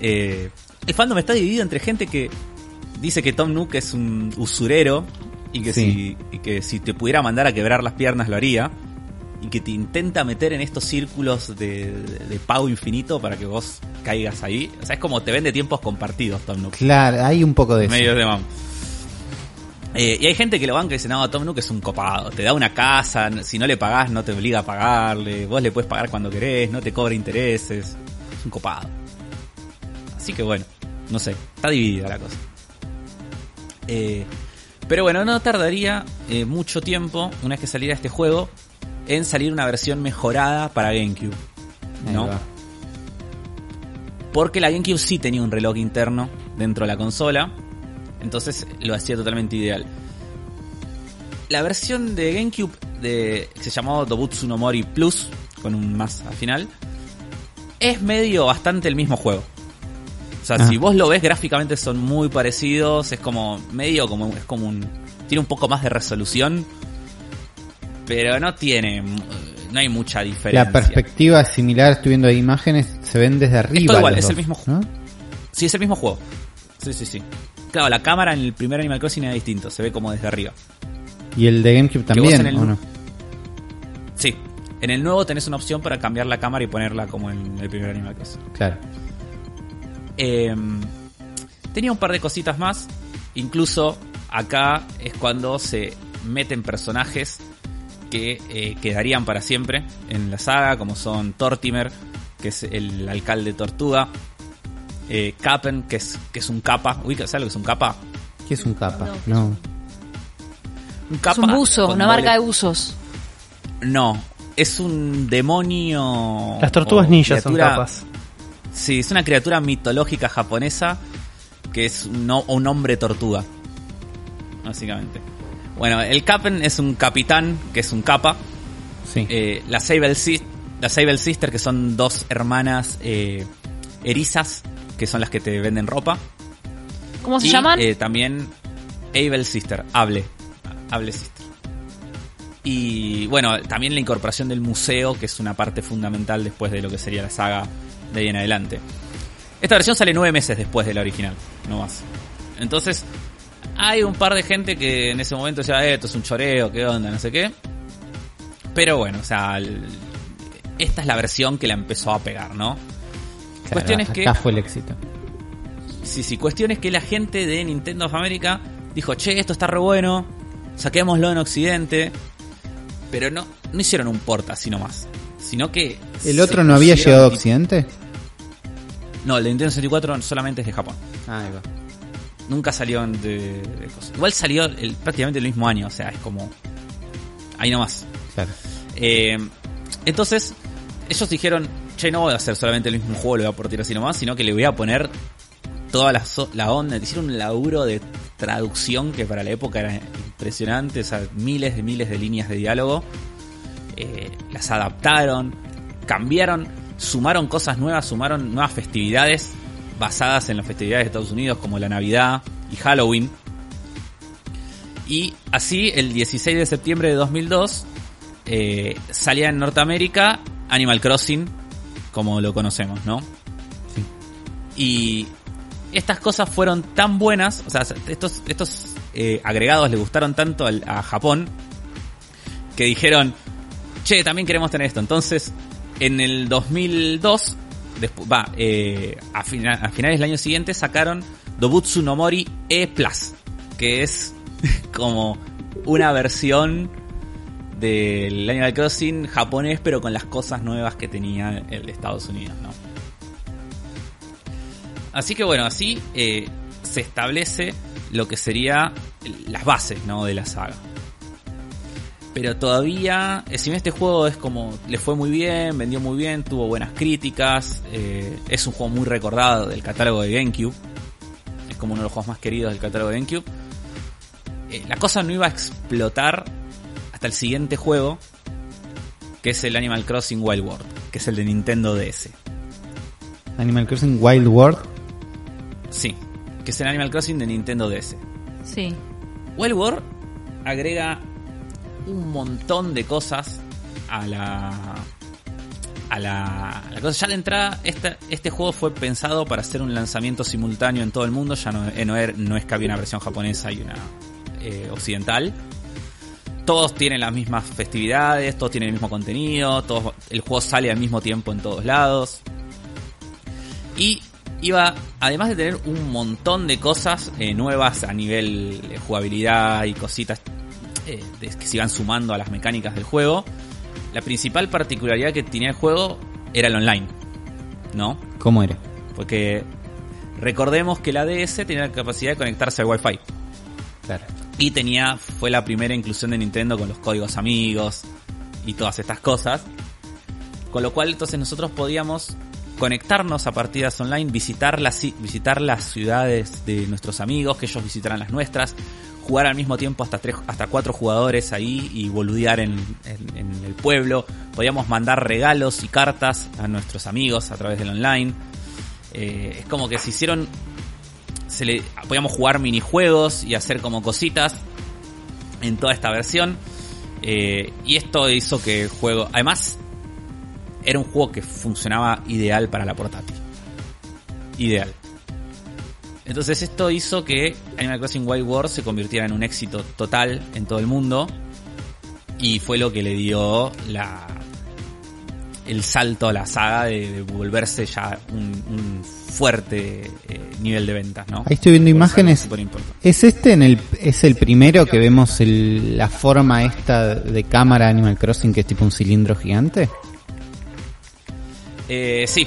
Eh, 0.00 0.50
el 0.86 0.94
fandom 0.94 1.18
está 1.18 1.32
dividido 1.32 1.62
entre 1.62 1.78
gente 1.78 2.06
que 2.06 2.30
dice 3.00 3.22
que 3.22 3.32
Tom 3.32 3.52
Nook 3.52 3.74
es 3.74 3.92
un 3.92 4.32
usurero 4.36 5.06
y 5.52 5.62
que, 5.62 5.72
si, 5.72 6.16
y 6.30 6.38
que 6.38 6.62
si 6.62 6.80
te 6.80 6.94
pudiera 6.94 7.20
mandar 7.22 7.46
a 7.46 7.52
quebrar 7.52 7.82
las 7.82 7.92
piernas 7.92 8.28
lo 8.28 8.36
haría 8.36 8.70
y 9.42 9.48
que 9.48 9.60
te 9.60 9.72
intenta 9.72 10.24
meter 10.24 10.52
en 10.52 10.60
estos 10.60 10.84
círculos 10.84 11.56
de, 11.58 11.92
de, 11.92 12.38
pago 12.38 12.68
infinito 12.68 13.20
para 13.20 13.36
que 13.36 13.44
vos 13.44 13.80
caigas 14.04 14.42
ahí. 14.44 14.70
O 14.80 14.86
sea, 14.86 14.94
es 14.94 15.00
como 15.00 15.20
te 15.20 15.32
vende 15.32 15.52
tiempos 15.52 15.80
compartidos, 15.80 16.40
Tom 16.42 16.62
Nook. 16.62 16.76
Claro, 16.76 17.24
hay 17.24 17.42
un 17.42 17.52
poco 17.52 17.76
de 17.76 17.88
Medio 17.88 18.14
de 18.14 18.24
eh, 19.94 20.18
y 20.20 20.26
hay 20.26 20.34
gente 20.34 20.58
que 20.58 20.66
lo 20.66 20.74
banca 20.74 20.94
y 20.94 20.98
dice, 20.98 21.08
no, 21.08 21.28
Tom 21.28 21.44
Nook 21.44 21.58
es 21.58 21.70
un 21.70 21.80
copado, 21.80 22.30
te 22.30 22.42
da 22.42 22.54
una 22.54 22.72
casa, 22.72 23.30
si 23.42 23.58
no 23.58 23.66
le 23.66 23.76
pagás 23.76 24.10
no 24.10 24.24
te 24.24 24.32
obliga 24.32 24.60
a 24.60 24.62
pagarle, 24.62 25.44
vos 25.46 25.60
le 25.60 25.70
puedes 25.70 25.88
pagar 25.88 26.08
cuando 26.08 26.30
querés, 26.30 26.70
no 26.70 26.80
te 26.80 26.92
cobra 26.92 27.14
intereses, 27.14 27.88
es 27.90 28.44
un 28.44 28.50
copado. 28.50 28.88
Así 30.16 30.32
que 30.32 30.42
bueno, 30.42 30.64
no 31.10 31.18
sé, 31.18 31.36
está 31.56 31.68
dividida 31.68 32.08
la 32.08 32.18
cosa. 32.18 32.36
Eh, 33.86 34.24
pero 34.88 35.02
bueno, 35.02 35.24
no 35.24 35.40
tardaría 35.40 36.04
eh, 36.30 36.46
mucho 36.46 36.80
tiempo, 36.80 37.30
una 37.42 37.54
vez 37.54 37.60
que 37.60 37.66
saliera 37.66 37.94
este 37.94 38.08
juego, 38.08 38.48
en 39.08 39.24
salir 39.26 39.52
una 39.52 39.66
versión 39.66 40.00
mejorada 40.00 40.70
para 40.70 40.92
GameCube. 40.92 41.34
¿No? 42.12 42.28
Porque 44.32 44.60
la 44.60 44.70
GameCube 44.70 44.98
sí 44.98 45.18
tenía 45.18 45.42
un 45.42 45.50
reloj 45.50 45.76
interno 45.76 46.30
dentro 46.56 46.86
de 46.86 46.92
la 46.92 46.96
consola 46.96 47.52
entonces 48.22 48.66
lo 48.80 48.94
hacía 48.94 49.16
totalmente 49.16 49.56
ideal. 49.56 49.84
La 51.48 51.62
versión 51.62 52.14
de 52.14 52.32
GameCube 52.32 52.72
de, 53.02 53.48
se 53.60 53.70
llamó 53.70 54.04
Dobutsu 54.06 54.46
no 54.46 54.56
Mori 54.56 54.82
Plus, 54.82 55.28
con 55.60 55.74
un 55.74 55.96
más 55.96 56.22
al 56.26 56.34
final, 56.34 56.68
es 57.78 58.00
medio 58.00 58.46
bastante 58.46 58.88
el 58.88 58.96
mismo 58.96 59.16
juego. 59.16 59.42
O 60.42 60.44
sea, 60.44 60.66
si 60.66 60.76
ah. 60.76 60.78
vos 60.78 60.94
lo 60.94 61.08
ves 61.08 61.22
gráficamente 61.22 61.76
son 61.76 61.98
muy 61.98 62.28
parecidos, 62.28 63.12
es 63.12 63.20
como 63.20 63.60
medio 63.72 64.08
como 64.08 64.28
es 64.28 64.44
como 64.44 64.66
un 64.66 64.84
tiene 65.28 65.40
un 65.40 65.46
poco 65.46 65.68
más 65.68 65.82
de 65.82 65.88
resolución, 65.88 66.64
pero 68.06 68.40
no 68.40 68.54
tiene 68.54 69.02
no 69.72 69.78
hay 69.78 69.88
mucha 69.88 70.22
diferencia. 70.22 70.64
La 70.64 70.72
perspectiva 70.72 71.40
es 71.40 71.48
similar, 71.48 71.92
estoy 71.92 72.10
viendo 72.10 72.30
imágenes, 72.30 72.86
se 73.02 73.18
ven 73.18 73.38
desde 73.38 73.58
arriba. 73.58 73.94
Es 73.94 73.98
igual, 73.98 74.18
es 74.18 74.30
el 74.30 74.36
mismo 74.36 74.54
juego. 74.54 74.80
Sí, 75.52 75.66
es 75.66 75.74
el 75.74 75.80
mismo 75.80 75.96
juego. 75.96 76.18
Sí, 76.82 76.92
sí, 76.92 77.06
sí. 77.06 77.22
Claro, 77.72 77.88
la 77.88 78.02
cámara 78.02 78.34
en 78.34 78.40
el 78.40 78.52
primer 78.52 78.80
Animal 78.80 79.00
Crossing 79.00 79.24
era 79.24 79.32
distinto, 79.32 79.70
se 79.70 79.82
ve 79.82 79.90
como 79.90 80.12
desde 80.12 80.28
arriba. 80.28 80.52
¿Y 81.36 81.46
el 81.46 81.62
de 81.62 81.74
GameCube 81.74 82.04
también? 82.04 82.46
el... 82.46 82.56
¿o 82.56 82.64
no? 82.64 82.78
Sí. 84.14 84.36
En 84.80 84.90
el 84.90 85.02
nuevo 85.02 85.24
tenés 85.24 85.46
una 85.46 85.56
opción 85.56 85.80
para 85.80 85.98
cambiar 85.98 86.26
la 86.26 86.38
cámara 86.38 86.64
y 86.64 86.66
ponerla 86.66 87.06
como 87.06 87.30
en 87.30 87.58
el 87.58 87.70
primer 87.70 87.90
Animal 87.90 88.14
Crossing. 88.14 88.42
Claro. 88.52 88.76
Em, 90.16 90.80
tenía 91.72 91.90
un 91.90 91.98
par 91.98 92.12
de 92.12 92.20
cositas 92.20 92.58
más. 92.58 92.88
Incluso 93.34 93.96
acá 94.28 94.82
es 94.98 95.14
cuando 95.14 95.58
se 95.58 95.94
meten 96.26 96.62
personajes 96.62 97.40
que 98.10 98.38
eh, 98.50 98.76
quedarían 98.82 99.24
para 99.24 99.40
siempre 99.40 99.84
en 100.10 100.30
la 100.30 100.38
saga, 100.38 100.76
como 100.76 100.94
son 100.94 101.32
Tortimer, 101.32 101.90
que 102.42 102.48
es 102.48 102.64
el 102.64 103.08
alcalde 103.08 103.54
tortuga, 103.54 104.08
eh, 105.08 105.34
Capen, 105.40 105.84
que 105.84 105.96
es, 105.96 106.18
que 106.32 106.38
es 106.38 106.48
un 106.48 106.60
capa. 106.60 106.94
¿sabes 106.94 107.32
lo 107.34 107.40
que 107.40 107.46
es 107.46 107.56
un 107.56 107.62
capa? 107.62 107.96
¿Qué 108.48 108.54
es 108.54 108.64
un 108.64 108.74
capa? 108.74 109.08
No. 109.26 109.56
Un 111.10 111.18
capa. 111.18 111.32
Es 111.32 111.38
un 111.38 111.54
buzo, 111.54 111.92
una 111.92 112.06
marca 112.06 112.32
de 112.32 112.38
buzos. 112.38 112.94
No. 113.80 114.20
es 114.56 114.80
un 114.80 115.28
demonio. 115.28 116.58
Las 116.60 116.72
tortugas 116.72 117.08
ninjas 117.08 117.42
son 117.42 117.56
capas. 117.56 118.04
Sí, 118.72 119.00
es 119.00 119.10
una 119.10 119.22
criatura 119.22 119.60
mitológica 119.60 120.28
japonesa 120.28 120.98
que 121.72 121.86
es 121.86 122.06
un, 122.06 122.30
un 122.46 122.66
hombre 122.66 122.96
tortuga. 122.96 123.44
Básicamente. 124.64 125.20
Bueno, 125.76 126.00
el 126.00 126.22
Capen 126.22 126.62
es 126.62 126.78
un 126.78 126.94
capitán, 126.94 127.58
que 127.72 127.80
es 127.80 127.92
un 127.92 128.02
capa. 128.02 128.36
Sí. 129.12 129.26
Eh, 129.28 129.62
la, 129.68 129.80
Sable, 129.80 130.14
la 130.80 130.88
Sable 130.88 131.18
Sister, 131.18 131.50
que 131.50 131.58
son 131.58 131.96
dos 131.96 132.26
hermanas 132.28 132.98
eh, 133.02 133.46
erizas, 134.04 134.62
que 135.02 135.08
son 135.08 135.20
las 135.20 135.30
que 135.30 135.40
te 135.40 135.58
venden 135.58 135.88
ropa. 135.88 136.16
¿Cómo 137.24 137.40
se 137.40 137.48
llaman? 137.48 137.80
Eh, 137.80 137.96
también 137.96 138.46
Able 139.12 139.42
Sister, 139.42 139.84
Hable. 139.92 140.24
Hable 140.92 141.10
Sister. 141.10 141.44
Y 142.62 143.26
bueno, 143.26 143.60
también 143.62 143.94
la 143.94 144.00
incorporación 144.00 144.46
del 144.46 144.60
museo, 144.60 145.18
que 145.18 145.26
es 145.26 145.40
una 145.40 145.54
parte 145.54 145.82
fundamental 145.82 146.44
después 146.44 146.70
de 146.70 146.80
lo 146.80 146.88
que 146.88 146.98
sería 146.98 147.20
la 147.20 147.30
saga 147.30 147.66
de 148.14 148.20
ahí 148.20 148.28
en 148.28 148.36
adelante. 148.36 148.78
Esta 149.60 149.74
versión 149.74 149.96
sale 149.96 150.14
nueve 150.14 150.30
meses 150.30 150.56
después 150.56 150.86
de 150.86 150.94
la 150.94 151.00
original, 151.00 151.34
no 151.68 151.80
más. 151.80 152.02
Entonces, 152.60 153.04
hay 153.76 154.04
un 154.04 154.14
par 154.14 154.34
de 154.34 154.44
gente 154.44 154.76
que 154.76 155.10
en 155.10 155.18
ese 155.18 155.34
momento 155.34 155.62
decía, 155.62 155.84
eh, 155.84 155.94
esto 155.94 156.06
es 156.06 156.14
un 156.14 156.22
choreo, 156.22 156.70
qué 156.70 156.86
onda, 156.86 157.10
no 157.10 157.18
sé 157.18 157.32
qué. 157.32 157.50
Pero 158.72 158.98
bueno, 158.98 159.18
o 159.20 159.24
sea, 159.24 159.58
esta 160.78 161.00
es 161.00 161.06
la 161.08 161.16
versión 161.16 161.58
que 161.58 161.66
la 161.66 161.74
empezó 161.74 162.12
a 162.12 162.20
pegar, 162.20 162.54
¿no? 162.54 162.78
Cuestiones 163.72 164.08
que... 164.10 164.22
Acá 164.22 164.34
fue 164.34 164.52
el 164.52 164.58
éxito. 164.58 164.94
Sí, 166.02 166.22
sí, 166.22 166.36
cuestiones 166.36 166.78
que 166.78 166.90
la 166.90 167.00
gente 167.00 167.46
de 167.46 167.64
Nintendo 167.64 168.06
of 168.06 168.14
America 168.14 168.60
dijo, 168.94 169.14
che, 169.14 169.38
esto 169.38 169.52
está 169.52 169.66
re 169.66 169.78
bueno, 169.78 170.26
saquémoslo 170.76 171.30
en 171.30 171.38
Occidente. 171.38 172.12
Pero 173.10 173.30
no, 173.30 173.46
no 173.72 173.80
hicieron 173.80 174.08
un 174.08 174.18
port 174.18 174.50
así 174.50 174.70
nomás. 174.70 175.06
Sino 175.38 175.70
que... 175.70 175.98
¿El 176.24 176.40
otro 176.40 176.64
no 176.64 176.74
había 176.74 176.94
llegado 176.94 177.24
a 177.24 177.28
Occidente? 177.28 177.86
No, 179.24 179.38
el 179.38 179.44
de 179.44 179.50
Nintendo 179.50 179.70
64 179.70 180.22
solamente 180.22 180.62
es 180.62 180.66
de 180.66 180.72
Japón. 180.72 180.94
Ah, 181.28 181.40
ahí 181.40 181.52
va. 181.52 181.62
Nunca 182.48 182.72
salió 182.72 183.06
de, 183.06 183.62
cosas. 183.94 184.12
Igual 184.14 184.32
salió 184.32 184.64
el, 184.64 184.94
prácticamente 184.94 185.38
el 185.38 185.44
mismo 185.44 185.68
año, 185.68 185.86
o 185.86 185.90
sea, 185.90 186.08
es 186.08 186.18
como... 186.18 186.50
Ahí 187.58 187.70
nomás. 187.70 188.04
Claro. 188.34 188.50
Eh, 188.96 189.38
entonces, 190.04 190.54
ellos 191.08 191.28
dijeron, 191.28 191.68
che, 192.02 192.10
no 192.10 192.22
voy 192.22 192.32
a 192.32 192.36
hacer 192.36 192.56
solamente 192.56 192.88
el 192.88 192.96
mismo 192.98 193.14
juego, 193.14 193.36
lo 193.36 193.42
voy 193.44 193.52
a 193.52 193.56
portar 193.56 193.80
así 193.80 193.94
nomás, 193.94 194.16
sino 194.16 194.34
que 194.34 194.42
le 194.42 194.52
voy 194.52 194.64
a 194.64 194.72
poner 194.72 195.08
toda 195.92 196.12
la, 196.12 196.22
la 196.54 196.72
onda. 196.72 196.96
Hicieron 196.96 197.26
un 197.26 197.38
laburo 197.38 197.84
de 197.84 198.00
traducción 198.36 199.12
que 199.12 199.24
para 199.24 199.44
la 199.44 199.50
época 199.50 199.78
era 199.78 199.94
impresionante, 199.94 201.02
o 201.02 201.04
miles 201.36 201.76
de 201.76 201.82
miles 201.84 202.10
de 202.10 202.18
líneas 202.18 202.48
de 202.48 202.56
diálogo. 202.56 203.04
Eh, 203.96 204.32
las 204.50 204.70
adaptaron, 204.72 205.54
cambiaron, 206.04 206.66
sumaron 206.96 207.46
cosas 207.46 207.78
nuevas, 207.78 208.04
sumaron 208.04 208.52
nuevas 208.52 208.72
festividades 208.72 209.52
basadas 210.00 210.48
en 210.48 210.56
las 210.56 210.66
festividades 210.66 211.04
de 211.04 211.06
Estados 211.06 211.30
Unidos 211.30 211.58
como 211.58 211.78
la 211.78 211.88
Navidad 211.88 212.42
y 212.72 212.76
Halloween. 212.76 213.30
Y 215.06 215.34
así, 215.52 215.92
el 215.94 216.12
16 216.12 216.56
de 216.58 216.66
septiembre 216.66 217.10
de 217.10 217.14
2002, 217.14 217.84
eh, 218.46 218.96
salía 219.10 219.50
en 219.50 219.58
Norteamérica 219.58 220.40
Animal 220.68 221.00
Crossing, 221.00 221.61
como 222.12 222.40
lo 222.40 222.54
conocemos, 222.54 223.04
¿no? 223.04 223.20
Sí. 223.94 224.04
Y 224.76 225.26
estas 225.92 226.20
cosas 226.20 226.48
fueron 226.48 226.82
tan 226.82 227.18
buenas, 227.18 227.64
o 227.66 227.70
sea, 227.70 227.84
estos, 228.08 228.42
estos 228.46 228.94
eh, 229.14 229.40
agregados 229.44 229.90
le 229.90 229.96
gustaron 229.96 230.34
tanto 230.34 230.66
a 230.86 231.02
Japón, 231.02 231.48
que 232.76 232.84
dijeron, 232.84 233.34
che, 234.04 234.24
también 234.24 234.46
queremos 234.46 234.70
tener 234.70 234.86
esto. 234.86 235.00
Entonces, 235.00 235.52
en 236.00 236.20
el 236.20 236.48
2002 236.48 237.56
va, 238.30 238.50
eh, 238.56 239.16
a, 239.32 239.44
finales 239.44 240.18
del 240.18 240.22
año 240.22 240.38
siguiente 240.38 240.74
sacaron 240.74 241.22
Dobutsu 241.58 242.02
no 242.02 242.16
Mori 242.16 242.48
E 242.68 242.86
Plus, 242.86 243.34
que 243.78 244.02
es 244.02 244.34
como 244.94 245.38
una 245.84 246.12
versión 246.12 246.90
del 247.82 248.48
Animal 248.48 248.72
Crossing 248.74 249.26
japonés, 249.26 249.80
pero 249.80 250.00
con 250.00 250.12
las 250.12 250.24
cosas 250.24 250.62
nuevas 250.62 250.94
que 250.94 251.08
tenía 251.08 251.64
el 251.68 251.84
de 251.84 251.90
Estados 251.90 252.28
Unidos, 252.28 252.54
¿no? 252.62 252.70
Así 255.12 255.34
que 255.34 255.42
bueno, 255.42 255.64
así 255.64 255.98
eh, 256.14 256.46
se 256.84 257.00
establece 257.00 257.74
lo 258.12 258.28
que 258.28 258.36
sería 258.36 258.92
las 259.48 259.64
bases, 259.64 259.98
¿no? 260.06 260.24
De 260.24 260.32
la 260.32 260.46
saga. 260.46 260.74
Pero 262.32 262.56
todavía, 262.56 263.44
eh, 263.50 263.58
si 263.58 263.70
bien 263.70 263.78
este 263.78 263.90
juego 263.90 264.28
es 264.28 264.36
como, 264.36 264.78
le 264.88 264.98
fue 264.98 265.16
muy 265.16 265.30
bien, 265.30 265.76
vendió 265.76 265.98
muy 265.98 266.16
bien, 266.16 266.44
tuvo 266.44 266.68
buenas 266.68 266.92
críticas, 266.92 267.82
eh, 267.92 268.38
es 268.48 268.64
un 268.68 268.74
juego 268.74 268.94
muy 268.94 269.04
recordado 269.04 269.66
del 269.66 269.82
catálogo 269.82 270.22
de 270.22 270.32
GameCube, 270.32 270.72
es 271.68 271.76
como 271.76 271.94
uno 271.94 272.02
de 272.02 272.04
los 272.04 272.12
juegos 272.12 272.28
más 272.28 272.38
queridos 272.38 272.72
del 272.72 272.80
catálogo 272.80 273.10
de 273.10 273.16
GameCube, 273.16 273.44
la 274.88 274.96
cosa 274.96 275.22
no 275.22 275.32
iba 275.32 275.46
a 275.46 275.50
explotar 275.50 276.61
hasta 277.22 277.28
el 277.28 277.34
siguiente 277.34 277.76
juego, 277.76 278.18
que 279.42 279.50
es 279.50 279.62
el 279.62 279.76
Animal 279.76 280.04
Crossing 280.04 280.40
Wild 280.42 280.64
World, 280.64 280.84
que 281.12 281.18
es 281.18 281.28
el 281.28 281.36
de 281.36 281.44
Nintendo 281.44 281.94
DS. 281.94 282.30
Animal 283.58 283.86
Crossing 283.86 284.18
Wild 284.20 284.48
World. 284.48 284.78
Sí, 285.90 286.16
que 286.64 286.72
es 286.72 286.80
el 286.80 286.88
Animal 286.88 287.10
Crossing 287.10 287.38
de 287.38 287.46
Nintendo 287.46 287.88
DS. 287.88 288.16
Sí. 288.64 288.92
Wild 289.56 289.74
World 289.74 290.02
agrega 290.64 291.20
un 292.08 292.32
montón 292.32 292.92
de 292.92 293.04
cosas 293.04 293.60
a 294.08 294.26
la 294.26 294.72
a 296.10 296.18
la, 296.18 296.82
la, 296.90 297.00
cosa. 297.00 297.26
Ya 297.26 297.28
de 297.28 297.34
entrada, 297.34 297.80
este, 297.84 298.16
este 298.30 298.50
juego 298.50 298.72
fue 298.72 298.92
pensado 298.92 299.44
para 299.44 299.62
hacer 299.62 299.80
un 299.80 299.94
lanzamiento 299.94 300.42
simultáneo 300.42 301.04
en 301.04 301.12
todo 301.12 301.24
el 301.24 301.30
mundo. 301.30 301.54
Ya 301.54 301.70
no, 301.70 301.84
no, 302.04 302.16
er, 302.16 302.36
no 302.36 302.56
es 302.56 302.64
que 302.64 302.74
había 302.74 302.88
una 302.88 302.96
versión 302.96 303.20
japonesa 303.20 303.70
y 303.70 303.80
una 303.80 303.94
eh, 304.60 304.88
occidental. 304.90 305.54
Todos 306.64 306.94
tienen 306.94 307.20
las 307.20 307.32
mismas 307.32 307.64
festividades, 307.64 308.56
todos 308.56 308.70
tienen 308.72 308.88
el 308.88 308.92
mismo 308.94 309.08
contenido, 309.08 309.82
todos, 309.82 310.14
el 310.30 310.40
juego 310.40 310.60
sale 310.60 310.90
al 310.90 310.98
mismo 310.98 311.20
tiempo 311.20 311.52
en 311.52 311.58
todos 311.58 311.84
lados. 311.84 312.40
Y 313.96 314.22
iba, 314.60 314.94
además 315.20 315.48
de 315.50 315.56
tener 315.56 315.78
un 315.84 316.10
montón 316.10 316.66
de 316.66 316.78
cosas 316.78 317.32
eh, 317.38 317.52
nuevas 317.52 318.04
a 318.04 318.12
nivel 318.12 318.80
de 318.88 318.98
jugabilidad 318.98 319.84
y 319.84 319.94
cositas 319.94 320.40
eh, 321.06 321.22
que 321.40 321.66
se 321.66 321.76
iban 321.76 321.90
sumando 321.90 322.32
a 322.32 322.38
las 322.38 322.50
mecánicas 322.50 322.94
del 322.94 323.04
juego, 323.04 323.44
la 324.14 324.22
principal 324.22 324.68
particularidad 324.68 325.32
que 325.32 325.42
tenía 325.42 325.70
el 325.70 325.74
juego 325.74 326.18
era 326.54 326.68
el 326.68 326.76
online. 326.76 327.06
¿No? 327.94 328.18
¿Cómo 328.38 328.62
era? 328.62 328.78
Porque 329.16 329.64
recordemos 330.40 331.00
que 331.00 331.12
la 331.12 331.26
DS 331.26 331.56
tenía 331.66 331.88
la 331.88 331.92
capacidad 331.92 332.32
de 332.32 332.36
conectarse 332.36 332.82
al 332.82 332.88
Wi-Fi. 332.88 333.18
Claro. 334.06 334.24
Y 334.58 334.70
tenía, 334.70 335.16
fue 335.16 335.50
la 335.50 335.64
primera 335.64 335.94
inclusión 335.94 336.30
de 336.30 336.38
Nintendo 336.38 336.78
con 336.78 336.88
los 336.88 336.98
códigos 336.98 337.36
amigos 337.36 338.02
y 338.66 338.74
todas 338.74 338.98
estas 338.98 339.20
cosas. 339.20 339.62
Con 340.70 340.82
lo 340.82 340.92
cual 340.92 341.10
entonces 341.10 341.38
nosotros 341.38 341.70
podíamos 341.70 342.36
conectarnos 342.78 343.46
a 343.46 343.52
partidas 343.52 344.00
online, 344.00 344.30
visitar 344.30 344.80
las, 344.80 345.00
visitar 345.20 345.60
las 345.60 345.84
ciudades 345.84 346.64
de 346.66 346.86
nuestros 346.86 347.20
amigos, 347.20 347.56
que 347.56 347.66
ellos 347.66 347.84
visitaran 347.84 348.18
las 348.18 348.30
nuestras, 348.30 348.74
jugar 349.22 349.46
al 349.46 349.54
mismo 349.54 349.76
tiempo 349.76 350.02
hasta 350.02 350.18
tres, 350.18 350.36
hasta 350.46 350.66
cuatro 350.66 350.92
jugadores 350.92 351.52
ahí 351.52 351.90
y 351.94 352.08
boludear 352.08 352.60
en, 352.60 352.76
el 353.04 353.74
pueblo. 353.74 354.26
Podíamos 354.54 354.88
mandar 354.88 355.26
regalos 355.26 355.84
y 355.84 355.88
cartas 355.88 356.48
a 356.58 356.68
nuestros 356.68 357.06
amigos 357.06 357.50
a 357.50 357.56
través 357.56 357.78
del 357.78 357.90
online. 357.90 358.32
Eh, 359.14 359.58
es 359.60 359.66
como 359.66 359.88
que 359.88 359.98
se 359.98 360.10
hicieron, 360.10 360.48
se 361.52 361.64
le, 361.64 361.82
podíamos 362.08 362.32
jugar 362.32 362.58
minijuegos 362.58 363.44
y 363.44 363.54
hacer 363.54 363.80
como 363.80 364.02
cositas 364.02 364.54
en 365.60 365.76
toda 365.76 365.92
esta 365.92 366.10
versión. 366.10 366.56
Eh, 367.22 367.72
y 367.84 367.96
esto 367.96 368.28
hizo 368.30 368.60
que 368.62 368.82
el 368.82 368.88
juego, 368.88 369.28
además, 369.32 369.76
era 370.84 370.98
un 370.98 371.04
juego 371.04 371.30
que 371.30 371.42
funcionaba 371.42 372.22
ideal 372.26 372.68
para 372.68 372.84
la 372.84 372.94
portátil. 372.94 373.36
Ideal. 374.58 374.92
Entonces 376.24 376.62
esto 376.62 376.90
hizo 376.90 377.24
que 377.24 377.54
Animal 377.76 377.98
Crossing 377.98 378.26
Wild 378.26 378.46
World 378.46 378.70
se 378.70 378.82
convirtiera 378.82 379.26
en 379.26 379.32
un 379.32 379.42
éxito 379.42 379.84
total 379.96 380.40
en 380.54 380.66
todo 380.66 380.78
el 380.78 380.86
mundo 380.86 381.26
y 382.38 382.58
fue 382.58 382.78
lo 382.78 382.92
que 382.92 383.02
le 383.02 383.14
dio 383.14 383.72
la 383.88 384.26
el 385.66 385.82
salto 385.82 386.28
a 386.28 386.32
la 386.32 386.46
saga 386.46 386.84
de, 386.84 387.22
volverse 387.22 387.86
ya 387.86 388.18
un, 388.32 389.02
fuerte 389.32 390.10
eh, 390.28 390.40
nivel 390.60 390.86
de 390.86 390.92
ventas, 390.92 391.26
¿no? 391.28 391.38
Ahí 391.46 391.54
estoy 391.54 391.72
viendo 391.72 391.90
imágenes. 391.90 392.48
¿Es 393.02 393.24
este 393.24 393.54
en 393.54 393.62
el 393.62 393.78
es 394.00 394.24
el 394.24 394.36
primero 394.36 394.86
que 394.86 394.98
vemos 394.98 395.38
la 395.40 396.08
forma 396.08 396.64
esta 396.64 397.14
de 397.14 397.44
cámara 397.44 397.88
Animal 397.88 398.18
Crossing 398.18 398.52
que 398.52 398.60
es 398.60 398.66
tipo 398.66 398.84
un 398.84 398.92
cilindro 398.92 399.34
gigante? 399.34 399.88
Eh, 401.88 402.24
sí, 402.28 402.46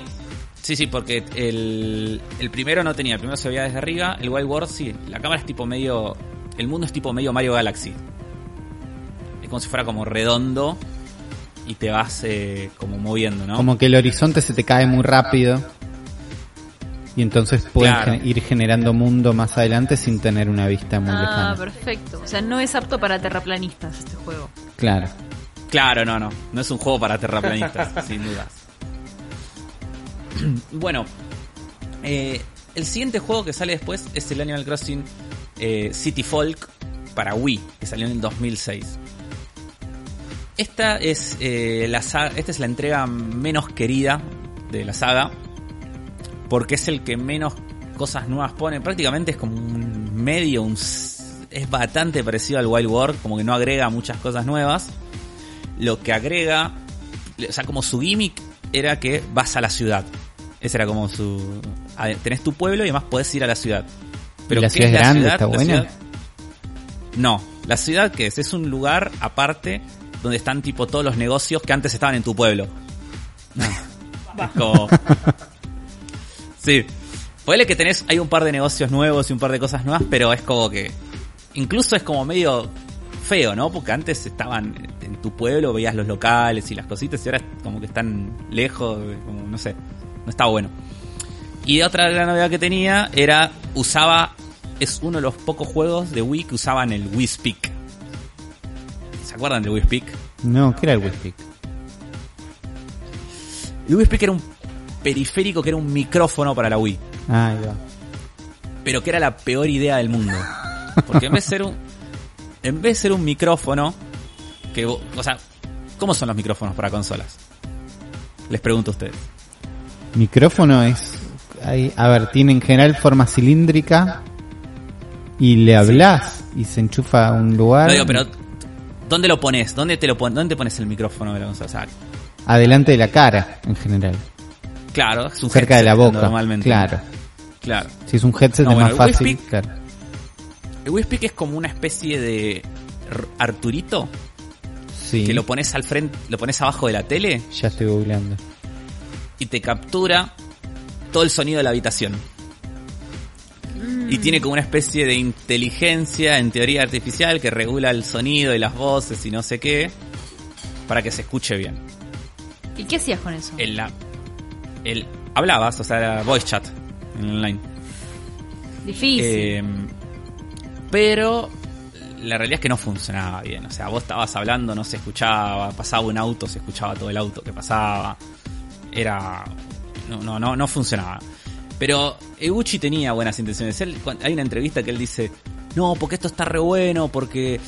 Sí, 0.65 0.75
sí, 0.75 0.87
porque 0.87 1.23
el, 1.35 2.19
el 2.39 2.49
primero 2.49 2.83
no 2.83 2.95
tenía, 2.95 3.13
el 3.13 3.19
primero 3.19 3.37
se 3.37 3.49
veía 3.49 3.65
desde 3.65 3.77
arriba, 3.77 4.17
el 4.19 4.29
Wild 4.29 4.49
World 4.49 4.67
sí, 4.67 4.95
la 5.09 5.19
cámara 5.19 5.39
es 5.39 5.45
tipo 5.45 5.67
medio, 5.67 6.17
el 6.57 6.67
mundo 6.67 6.87
es 6.87 6.91
tipo 6.91 7.13
medio 7.13 7.31
Mario 7.31 7.53
Galaxy. 7.53 7.93
Es 9.43 9.47
como 9.47 9.59
si 9.59 9.69
fuera 9.69 9.85
como 9.85 10.05
redondo 10.05 10.75
y 11.67 11.75
te 11.75 11.91
vas 11.91 12.23
eh, 12.23 12.71
como 12.77 12.97
moviendo, 12.97 13.45
¿no? 13.45 13.57
Como 13.57 13.77
que 13.77 13.85
el 13.85 13.93
horizonte 13.93 14.41
se 14.41 14.53
te 14.53 14.63
cae 14.63 14.87
muy 14.87 15.03
rápido 15.03 15.61
y 17.15 17.21
entonces 17.21 17.67
puedes 17.71 18.23
ir 18.25 18.41
generando 18.41 18.93
mundo 18.93 19.33
más 19.33 19.57
adelante 19.57 19.95
sin 19.95 20.19
tener 20.19 20.49
una 20.49 20.67
vista 20.67 20.99
muy 20.99 21.11
lejana. 21.11 21.51
Ah, 21.51 21.55
perfecto. 21.55 22.21
O 22.23 22.27
sea, 22.27 22.41
no 22.41 22.59
es 22.59 22.75
apto 22.75 22.99
para 22.99 23.19
terraplanistas 23.19 23.99
este 23.99 24.15
juego. 24.17 24.49
Claro. 24.75 25.07
Claro, 25.69 26.05
no, 26.05 26.19
no. 26.19 26.29
No 26.51 26.61
es 26.61 26.69
un 26.71 26.77
juego 26.77 26.99
para 26.99 27.17
terraplanistas, 27.17 28.05
sin 28.07 28.23
dudas. 28.23 28.47
bueno, 30.73 31.05
eh, 32.03 32.41
el 32.75 32.85
siguiente 32.85 33.19
juego 33.19 33.45
que 33.45 33.53
sale 33.53 33.73
después 33.73 34.05
es 34.13 34.29
el 34.31 34.41
Animal 34.41 34.65
Crossing 34.65 35.03
eh, 35.59 35.91
City 35.93 36.23
Folk 36.23 36.69
para 37.15 37.33
Wii, 37.33 37.61
que 37.79 37.85
salió 37.85 38.05
en 38.05 38.13
el 38.13 38.21
2006. 38.21 38.99
Esta 40.57 40.97
es, 40.97 41.37
eh, 41.39 41.87
la 41.89 41.99
esta 41.99 42.51
es 42.51 42.59
la 42.59 42.65
entrega 42.65 43.07
menos 43.07 43.69
querida 43.69 44.21
de 44.71 44.85
la 44.85 44.93
saga, 44.93 45.31
porque 46.49 46.75
es 46.75 46.87
el 46.87 47.03
que 47.03 47.17
menos 47.17 47.53
cosas 47.97 48.27
nuevas 48.27 48.53
pone. 48.53 48.81
Prácticamente 48.81 49.31
es 49.31 49.37
como 49.37 49.55
un 49.55 50.15
medio, 50.15 50.61
un, 50.63 50.73
es 50.73 51.69
bastante 51.69 52.23
parecido 52.23 52.59
al 52.59 52.67
Wild 52.67 52.87
World, 52.87 53.21
como 53.21 53.37
que 53.37 53.43
no 53.43 53.53
agrega 53.53 53.89
muchas 53.89 54.17
cosas 54.17 54.45
nuevas. 54.45 54.89
Lo 55.79 55.99
que 56.01 56.13
agrega, 56.13 56.73
o 57.47 57.51
sea, 57.51 57.63
como 57.63 57.81
su 57.81 57.99
gimmick 57.99 58.41
era 58.71 58.99
que 58.99 59.23
vas 59.33 59.55
a 59.55 59.61
la 59.61 59.69
ciudad. 59.69 60.05
Ese 60.61 60.77
era 60.77 60.85
como 60.85 61.07
su... 61.09 61.61
Tenés 62.23 62.43
tu 62.43 62.53
pueblo 62.53 62.83
y 62.83 62.87
además 62.87 63.03
podés 63.03 63.33
ir 63.35 63.43
a 63.43 63.47
la 63.47 63.55
ciudad. 63.55 63.85
Pero 64.47 64.61
la 64.61 64.69
ciudad 64.69 64.89
es 64.89 64.93
grande, 64.93 65.27
está 65.27 65.45
buena. 65.45 65.87
No, 67.17 67.41
la 67.67 67.77
ciudad 67.77 68.11
que 68.11 68.27
es, 68.27 68.37
es 68.37 68.53
un 68.53 68.69
lugar 68.69 69.11
aparte 69.21 69.81
donde 70.21 70.37
están 70.37 70.61
tipo 70.61 70.87
todos 70.87 71.05
los 71.05 71.17
negocios 71.17 71.61
que 71.61 71.71
antes 71.71 71.93
estaban 71.93 72.15
en 72.15 72.23
tu 72.23 72.35
pueblo. 72.35 72.67
es 74.37 74.51
como... 74.57 74.89
sí. 76.65 76.85
Puede 77.45 77.67
que 77.67 77.75
tenés, 77.75 78.03
hay 78.07 78.17
un 78.17 78.27
par 78.27 78.43
de 78.43 78.51
negocios 78.51 78.89
nuevos 78.89 79.29
y 79.29 79.33
un 79.33 79.39
par 79.39 79.51
de 79.51 79.59
cosas 79.59 79.85
nuevas, 79.85 80.03
pero 80.09 80.33
es 80.33 80.41
como 80.41 80.69
que... 80.69 80.91
Incluso 81.53 81.95
es 81.95 82.03
como 82.03 82.25
medio 82.25 82.67
feo, 83.23 83.55
¿no? 83.55 83.71
Porque 83.71 83.91
antes 83.91 84.25
estaban 84.25 84.75
en 85.01 85.21
tu 85.21 85.35
pueblo, 85.35 85.71
veías 85.71 85.95
los 85.95 86.07
locales 86.07 86.69
y 86.71 86.75
las 86.75 86.85
cositas 86.85 87.23
y 87.25 87.29
ahora 87.29 87.41
como 87.63 87.79
que 87.79 87.85
están 87.85 88.31
lejos, 88.49 88.99
como 89.25 89.47
no 89.47 89.57
sé, 89.57 89.75
no 90.25 90.29
está 90.29 90.45
bueno. 90.45 90.69
Y 91.65 91.81
otra 91.81 92.09
gran 92.09 92.27
novedad 92.27 92.49
que 92.49 92.59
tenía 92.59 93.09
era, 93.13 93.51
usaba, 93.73 94.35
es 94.79 94.99
uno 95.01 95.17
de 95.17 95.21
los 95.21 95.33
pocos 95.33 95.67
juegos 95.67 96.11
de 96.11 96.21
Wii 96.21 96.43
que 96.43 96.55
usaban 96.55 96.91
el 96.91 97.07
Wii 97.07 97.27
Speak. 97.27 97.71
¿Se 99.25 99.33
acuerdan 99.33 99.63
del 99.63 99.71
Wii 99.71 99.83
Speak? 99.83 100.03
No, 100.43 100.75
¿qué 100.75 100.85
era 100.85 100.93
el 100.93 100.99
Wii 100.99 101.09
Speak? 101.09 101.35
El 103.87 103.95
Wii 103.95 104.05
Speak 104.05 104.23
era 104.23 104.31
un 104.31 104.54
periférico 105.05 105.61
que 105.61 105.69
era 105.69 105.77
un 105.77 105.93
micrófono 105.93 106.55
para 106.55 106.67
la 106.67 106.79
Wii. 106.79 106.97
Ah, 107.29 107.53
ya. 107.63 107.75
Pero 108.83 109.03
que 109.03 109.11
era 109.11 109.19
la 109.19 109.37
peor 109.37 109.69
idea 109.69 109.97
del 109.97 110.09
mundo. 110.09 110.33
Porque 111.05 111.27
en 111.27 111.33
vez 111.33 111.43
de 111.45 111.49
ser 111.49 111.61
un, 111.61 111.75
en 112.63 112.81
vez 112.81 112.97
de 112.97 113.01
ser 113.03 113.11
un 113.11 113.23
micrófono, 113.23 113.93
que, 114.73 114.87
o 114.87 114.99
sea, 115.21 115.37
¿cómo 115.99 116.15
son 116.15 116.29
los 116.29 116.35
micrófonos 116.35 116.73
para 116.73 116.89
consolas? 116.89 117.37
Les 118.49 118.59
pregunto 118.59 118.89
a 118.89 118.93
ustedes. 118.93 119.15
Micrófono 120.15 120.81
es, 120.81 121.13
a 121.95 122.07
ver, 122.07 122.31
tiene 122.31 122.53
en 122.53 122.61
general 122.61 122.95
forma 122.95 123.27
cilíndrica 123.27 124.23
y 125.37 125.57
le 125.57 125.75
hablas 125.75 126.45
y 126.55 126.63
se 126.63 126.79
enchufa 126.79 127.27
a 127.27 127.33
un 127.33 127.55
lugar. 127.55 127.95
No 127.95 128.07
pero 128.07 128.25
¿dónde 129.07 129.27
lo 129.27 129.39
pones? 129.39 129.75
¿Dónde 129.75 129.97
te 129.97 130.07
lo 130.07 130.17
pones? 130.17 130.35
¿Dónde 130.35 130.55
pones 130.55 130.79
el 130.79 130.87
micrófono 130.87 131.35
de 131.35 131.41
la 131.41 131.45
consola? 131.45 131.85
adelante 132.47 132.91
de 132.91 132.97
la 132.97 133.07
cara, 133.09 133.59
en 133.67 133.75
general. 133.75 134.15
Claro, 134.95 135.27
es 135.27 135.43
un 135.43 135.49
cerca 135.49 135.75
de 135.75 135.83
la 135.83 135.93
boca, 135.93 136.21
normalmente. 136.21 136.69
Claro. 136.69 137.01
Claro. 137.59 137.89
Si 138.05 138.15
es 138.15 138.23
un 138.23 138.31
headset 138.31 138.65
es 138.65 138.75
más 138.77 138.93
fácil. 138.93 139.37
claro. 139.49 139.67
El 140.85 140.91
Whispeak 140.91 141.23
es 141.23 141.31
como 141.33 141.57
una 141.57 141.67
especie 141.67 142.17
de 142.17 142.61
Arturito. 143.37 144.07
Sí. 144.97 145.25
Que 145.25 145.33
lo 145.33 145.45
pones 145.45 145.75
al 145.75 145.83
frente, 145.83 146.17
lo 146.29 146.37
pones 146.37 146.61
abajo 146.61 146.87
de 146.87 146.93
la 146.93 147.03
tele. 147.03 147.41
Ya 147.59 147.67
estoy 147.67 147.87
googleando. 147.87 148.37
Y 149.37 149.47
te 149.47 149.59
captura 149.59 150.33
todo 151.11 151.23
el 151.23 151.29
sonido 151.29 151.57
de 151.57 151.63
la 151.63 151.71
habitación. 151.71 152.13
Y 154.07 154.19
tiene 154.19 154.39
como 154.39 154.53
una 154.53 154.61
especie 154.61 155.05
de 155.05 155.15
inteligencia 155.15 156.39
en 156.39 156.51
teoría 156.51 156.83
artificial 156.83 157.41
que 157.41 157.49
regula 157.49 157.91
el 157.91 158.05
sonido 158.05 158.55
y 158.55 158.59
las 158.59 158.73
voces 158.73 159.25
y 159.25 159.31
no 159.31 159.43
sé 159.43 159.59
qué 159.59 159.91
para 160.87 161.01
que 161.01 161.11
se 161.11 161.23
escuche 161.23 161.57
bien. 161.57 161.75
¿Y 162.77 162.85
qué 162.85 162.97
hacías 162.97 163.19
con 163.19 163.33
eso? 163.33 163.51
El, 163.57 163.79
el, 164.85 165.05
hablabas, 165.33 165.79
o 165.79 165.83
sea, 165.83 165.97
era 165.97 166.23
voice 166.23 166.45
chat 166.45 166.65
en 167.19 167.29
online. 167.29 167.59
Difícil. 168.85 169.21
Eh, 169.23 169.63
pero 170.91 171.49
la 172.21 172.37
realidad 172.37 172.55
es 172.55 172.61
que 172.61 172.69
no 172.69 172.77
funcionaba 172.77 173.41
bien. 173.41 173.65
O 173.65 173.71
sea, 173.71 173.89
vos 173.89 174.03
estabas 174.03 174.35
hablando, 174.35 174.73
no 174.75 174.83
se 174.83 174.97
escuchaba, 174.97 175.71
pasaba 175.71 176.03
un 176.03 176.17
auto, 176.17 176.47
se 176.47 176.59
escuchaba 176.59 176.93
todo 176.93 177.09
el 177.09 177.17
auto 177.17 177.41
que 177.41 177.51
pasaba. 177.51 178.15
Era. 178.91 179.43
No, 180.09 180.21
no, 180.21 180.39
no, 180.39 180.55
no 180.55 180.67
funcionaba. 180.67 181.19
Pero 181.77 182.17
Eguchi 182.39 182.79
tenía 182.79 183.11
buenas 183.11 183.37
intenciones. 183.39 183.81
hay 183.81 184.33
una 184.33 184.41
entrevista 184.41 184.83
que 184.83 184.91
él 184.91 184.97
dice: 184.97 185.31
No, 185.75 185.95
porque 185.95 186.15
esto 186.15 186.27
está 186.27 186.45
re 186.45 186.59
bueno, 186.59 187.07
porque 187.07 187.59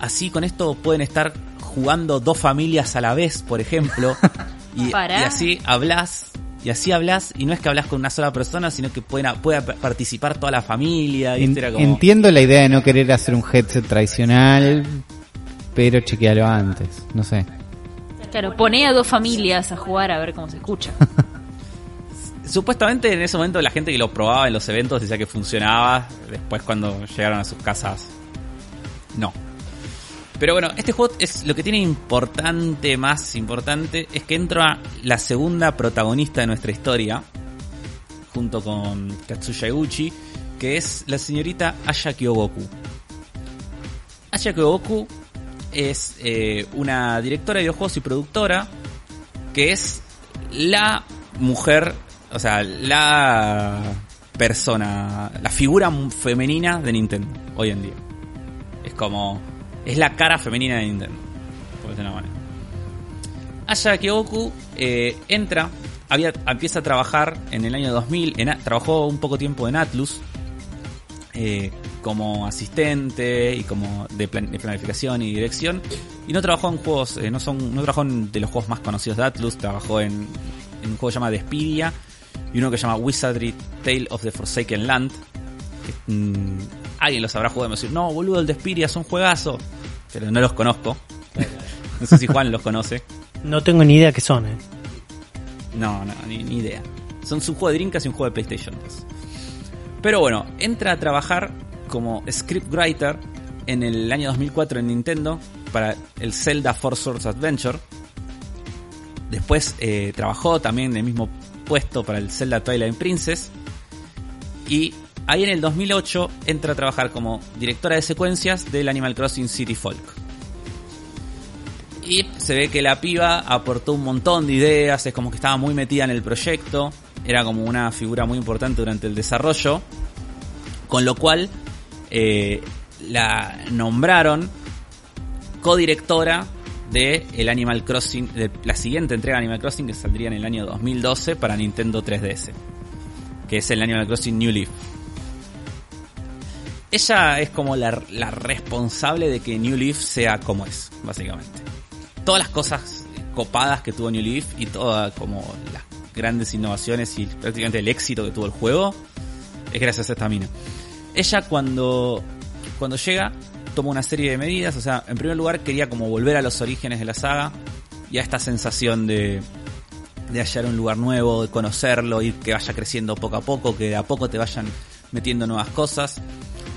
así 0.00 0.30
con 0.30 0.44
esto 0.44 0.74
pueden 0.74 1.00
estar 1.00 1.32
jugando 1.60 2.20
dos 2.20 2.38
familias 2.38 2.96
a 2.96 3.00
la 3.00 3.14
vez, 3.14 3.42
por 3.42 3.60
ejemplo. 3.60 4.16
y, 4.76 4.88
y 4.88 4.92
así 4.92 5.60
hablas 5.64 6.32
y 6.64 6.70
así 6.70 6.92
hablas, 6.92 7.34
y 7.36 7.44
no 7.44 7.52
es 7.52 7.60
que 7.60 7.68
hablas 7.68 7.86
con 7.86 8.00
una 8.00 8.08
sola 8.08 8.32
persona, 8.32 8.70
sino 8.70 8.90
que 8.90 9.02
pueda, 9.02 9.34
participar 9.34 10.38
toda 10.38 10.50
la 10.50 10.62
familia. 10.62 11.36
Entiendo 11.36 12.30
la 12.30 12.40
idea 12.40 12.62
de 12.62 12.70
no 12.70 12.82
querer 12.82 13.12
hacer 13.12 13.34
un 13.34 13.44
headset 13.52 13.86
tradicional, 13.86 14.82
pero 15.74 16.00
chequealo 16.00 16.46
antes, 16.46 17.04
no 17.12 17.22
sé. 17.22 17.44
Claro, 18.30 18.56
pone 18.56 18.86
a 18.86 18.92
dos 18.92 19.06
familias 19.06 19.72
a 19.72 19.76
jugar 19.76 20.10
a 20.10 20.18
ver 20.18 20.32
cómo 20.32 20.48
se 20.48 20.56
escucha. 20.56 20.90
Supuestamente 22.46 23.12
en 23.12 23.20
ese 23.20 23.36
momento 23.36 23.60
la 23.60 23.70
gente 23.70 23.92
que 23.92 23.98
lo 23.98 24.10
probaba 24.12 24.46
en 24.46 24.54
los 24.54 24.66
eventos 24.68 25.02
decía 25.02 25.18
que 25.18 25.26
funcionaba, 25.26 26.08
después 26.30 26.62
cuando 26.62 27.04
llegaron 27.04 27.40
a 27.40 27.44
sus 27.44 27.58
casas, 27.58 28.08
no. 29.18 29.43
Pero 30.38 30.54
bueno, 30.54 30.68
este 30.76 30.92
juego 30.92 31.14
es 31.18 31.46
lo 31.46 31.54
que 31.54 31.62
tiene 31.62 31.78
importante, 31.78 32.96
más 32.96 33.36
importante, 33.36 34.08
es 34.12 34.24
que 34.24 34.34
entra 34.34 34.78
la 35.02 35.18
segunda 35.18 35.76
protagonista 35.76 36.40
de 36.40 36.48
nuestra 36.48 36.72
historia, 36.72 37.22
junto 38.32 38.60
con 38.62 39.16
Katsuya 39.28 39.68
Eguchi, 39.68 40.12
que 40.58 40.76
es 40.76 41.04
la 41.06 41.18
señorita 41.18 41.76
Aya 41.86 42.12
Kyogoku. 42.14 42.62
Aya 44.32 44.52
Kyogoku 44.52 45.06
es 45.70 46.16
eh, 46.20 46.66
una 46.74 47.20
directora 47.20 47.58
de 47.58 47.64
videojuegos 47.64 47.96
y 47.96 48.00
productora, 48.00 48.66
que 49.52 49.70
es 49.70 50.02
la 50.50 51.04
mujer, 51.38 51.94
o 52.32 52.38
sea, 52.40 52.64
la 52.64 53.82
persona, 54.36 55.30
la 55.40 55.50
figura 55.50 55.92
femenina 56.10 56.80
de 56.80 56.92
Nintendo 56.92 57.28
hoy 57.56 57.70
en 57.70 57.82
día. 57.82 57.94
Es 58.84 58.94
como 58.94 59.53
es 59.84 59.98
la 59.98 60.16
cara 60.16 60.38
femenina 60.38 60.76
de 60.76 60.86
Nintendo. 60.86 61.16
Por 61.82 61.90
decirlo 61.90 62.12
manera. 62.12 62.32
Aya 63.66 63.98
Kyoku 63.98 64.52
eh, 64.76 65.16
entra, 65.28 65.70
había, 66.08 66.32
empieza 66.46 66.80
a 66.80 66.82
trabajar 66.82 67.38
en 67.50 67.64
el 67.64 67.74
año 67.74 67.92
2000, 67.92 68.34
en, 68.38 68.58
trabajó 68.62 69.06
un 69.06 69.18
poco 69.18 69.38
tiempo 69.38 69.66
en 69.68 69.76
Atlus 69.76 70.20
eh, 71.32 71.70
como 72.02 72.46
asistente 72.46 73.54
y 73.54 73.64
como 73.64 74.06
de, 74.14 74.28
planificación 74.28 75.22
y 75.22 75.32
dirección 75.32 75.80
y 76.28 76.32
no 76.32 76.42
trabajó 76.42 76.68
en 76.68 76.76
juegos, 76.76 77.16
eh, 77.16 77.30
no 77.30 77.40
son, 77.40 77.74
no 77.74 77.82
trabajó 77.82 78.02
en 78.02 78.30
de 78.30 78.40
los 78.40 78.50
juegos 78.50 78.68
más 78.68 78.80
conocidos 78.80 79.16
de 79.16 79.24
Atlus, 79.24 79.56
trabajó 79.56 80.00
en, 80.00 80.28
un 80.84 80.96
juego 80.98 81.10
llamado 81.10 81.32
Despidia 81.32 81.92
y 82.52 82.58
uno 82.58 82.70
que 82.70 82.76
se 82.76 82.82
llama 82.82 82.96
Wizardry 82.96 83.54
Tale 83.82 84.06
of 84.10 84.22
the 84.22 84.30
Forsaken 84.30 84.86
Land. 84.86 85.12
Alguien 86.98 87.22
los 87.22 87.34
habrá 87.36 87.48
jugado 87.48 87.66
y 87.66 87.70
me 87.70 87.76
decir, 87.76 87.92
no, 87.92 88.12
boludo, 88.12 88.40
el 88.40 88.46
Despidia 88.46 88.86
es 88.86 88.96
un 88.96 89.04
juegazo 89.04 89.58
pero 90.14 90.30
no 90.30 90.40
los 90.40 90.52
conozco. 90.52 90.96
No 92.00 92.06
sé 92.06 92.18
si 92.18 92.26
Juan 92.28 92.52
los 92.52 92.62
conoce. 92.62 93.02
No 93.42 93.62
tengo 93.62 93.84
ni 93.84 93.96
idea 93.96 94.12
qué 94.12 94.20
son, 94.20 94.46
eh. 94.46 94.56
No, 95.76 96.04
no, 96.04 96.12
ni, 96.28 96.36
idea. 96.36 96.82
Son 97.24 97.38
un 97.38 97.54
juego 97.54 97.68
de 97.68 97.74
Dreamcast 97.74 98.06
y 98.06 98.08
un 98.08 98.14
juego 98.14 98.26
de 98.26 98.30
PlayStation 98.32 98.76
2. 98.82 99.06
Pero 100.02 100.20
bueno, 100.20 100.46
entra 100.58 100.92
a 100.92 100.98
trabajar 100.98 101.50
como 101.88 102.22
scriptwriter 102.30 103.18
en 103.66 103.82
el 103.82 104.10
año 104.12 104.28
2004 104.28 104.80
en 104.80 104.86
Nintendo 104.86 105.40
para 105.72 105.96
el 106.20 106.32
Zelda 106.32 106.74
Four 106.74 106.96
Swords 106.96 107.26
Adventure. 107.26 107.78
Después 109.30 109.74
eh, 109.78 110.12
trabajó 110.14 110.60
también 110.60 110.92
en 110.92 110.98
el 110.98 111.02
mismo 111.04 111.28
puesto 111.64 112.04
para 112.04 112.18
el 112.18 112.30
Zelda 112.30 112.62
Twilight 112.62 112.96
Princess. 112.96 113.50
Y 114.68 114.94
Ahí 115.26 115.42
en 115.42 115.50
el 115.50 115.60
2008 115.60 116.30
entra 116.46 116.72
a 116.72 116.76
trabajar 116.76 117.10
como 117.10 117.40
directora 117.58 117.96
de 117.96 118.02
secuencias 118.02 118.70
del 118.70 118.88
Animal 118.88 119.14
Crossing 119.14 119.48
City 119.48 119.74
Folk. 119.74 120.02
Y 122.06 122.26
se 122.36 122.54
ve 122.54 122.68
que 122.68 122.82
la 122.82 123.00
piba 123.00 123.38
aportó 123.38 123.94
un 123.94 124.04
montón 124.04 124.46
de 124.46 124.52
ideas, 124.52 125.06
es 125.06 125.14
como 125.14 125.30
que 125.30 125.36
estaba 125.36 125.56
muy 125.56 125.72
metida 125.72 126.04
en 126.04 126.10
el 126.10 126.22
proyecto, 126.22 126.90
era 127.24 127.42
como 127.44 127.64
una 127.64 127.90
figura 127.92 128.26
muy 128.26 128.36
importante 128.36 128.82
durante 128.82 129.06
el 129.06 129.14
desarrollo, 129.14 129.80
con 130.86 131.06
lo 131.06 131.14
cual 131.14 131.48
eh, 132.10 132.60
la 133.08 133.64
nombraron 133.70 134.50
codirectora 135.62 136.44
de 136.90 137.26
el 137.32 137.48
Animal 137.48 137.84
Crossing, 137.84 138.34
de 138.34 138.50
la 138.64 138.76
siguiente 138.76 139.14
entrega 139.14 139.38
de 139.38 139.44
Animal 139.44 139.60
Crossing 139.60 139.86
que 139.86 139.94
saldría 139.94 140.28
en 140.28 140.34
el 140.34 140.44
año 140.44 140.66
2012 140.66 141.36
para 141.36 141.56
Nintendo 141.56 142.04
3DS, 142.04 142.50
que 143.48 143.56
es 143.56 143.70
el 143.70 143.82
Animal 143.82 144.06
Crossing 144.06 144.38
New 144.38 144.52
Leaf. 144.52 144.68
Ella 146.94 147.40
es 147.40 147.50
como 147.50 147.74
la, 147.74 147.90
responsable 147.90 149.28
de 149.28 149.40
que 149.40 149.58
New 149.58 149.76
Leaf 149.76 150.00
sea 150.00 150.38
como 150.38 150.64
es, 150.64 150.92
básicamente. 151.02 151.58
Todas 152.24 152.40
las 152.40 152.50
cosas 152.50 153.04
copadas 153.34 153.82
que 153.82 153.92
tuvo 153.92 154.12
New 154.12 154.22
Leaf 154.22 154.44
y 154.58 154.66
todas 154.66 155.12
como 155.14 155.40
las 155.72 155.82
grandes 156.14 156.54
innovaciones 156.54 157.18
y 157.18 157.26
prácticamente 157.26 157.80
el 157.80 157.88
éxito 157.88 158.24
que 158.24 158.30
tuvo 158.30 158.46
el 158.46 158.52
juego 158.52 158.94
es 159.72 159.80
gracias 159.80 160.08
a 160.08 160.12
esta 160.12 160.28
mina. 160.28 160.46
Ella 161.16 161.42
cuando, 161.42 162.22
cuando 162.78 162.96
llega 162.96 163.32
toma 163.74 163.90
una 163.90 164.04
serie 164.04 164.30
de 164.30 164.38
medidas, 164.38 164.76
o 164.76 164.80
sea, 164.80 165.02
en 165.08 165.16
primer 165.16 165.36
lugar 165.36 165.64
quería 165.64 165.90
como 165.90 166.08
volver 166.08 166.36
a 166.36 166.42
los 166.42 166.60
orígenes 166.60 167.00
de 167.00 167.06
la 167.06 167.14
saga 167.14 167.50
y 168.08 168.18
a 168.18 168.22
esta 168.22 168.38
sensación 168.38 169.08
de, 169.08 169.42
de 170.30 170.38
hallar 170.38 170.66
un 170.66 170.76
lugar 170.76 170.96
nuevo, 170.96 171.42
de 171.42 171.48
conocerlo, 171.48 172.22
y 172.22 172.30
que 172.30 172.52
vaya 172.52 172.72
creciendo 172.72 173.16
poco 173.16 173.34
a 173.34 173.40
poco, 173.40 173.76
que 173.76 173.96
a 173.96 174.04
poco 174.04 174.30
te 174.30 174.38
vayan 174.38 174.66
metiendo 175.10 175.44
nuevas 175.48 175.70
cosas, 175.70 176.20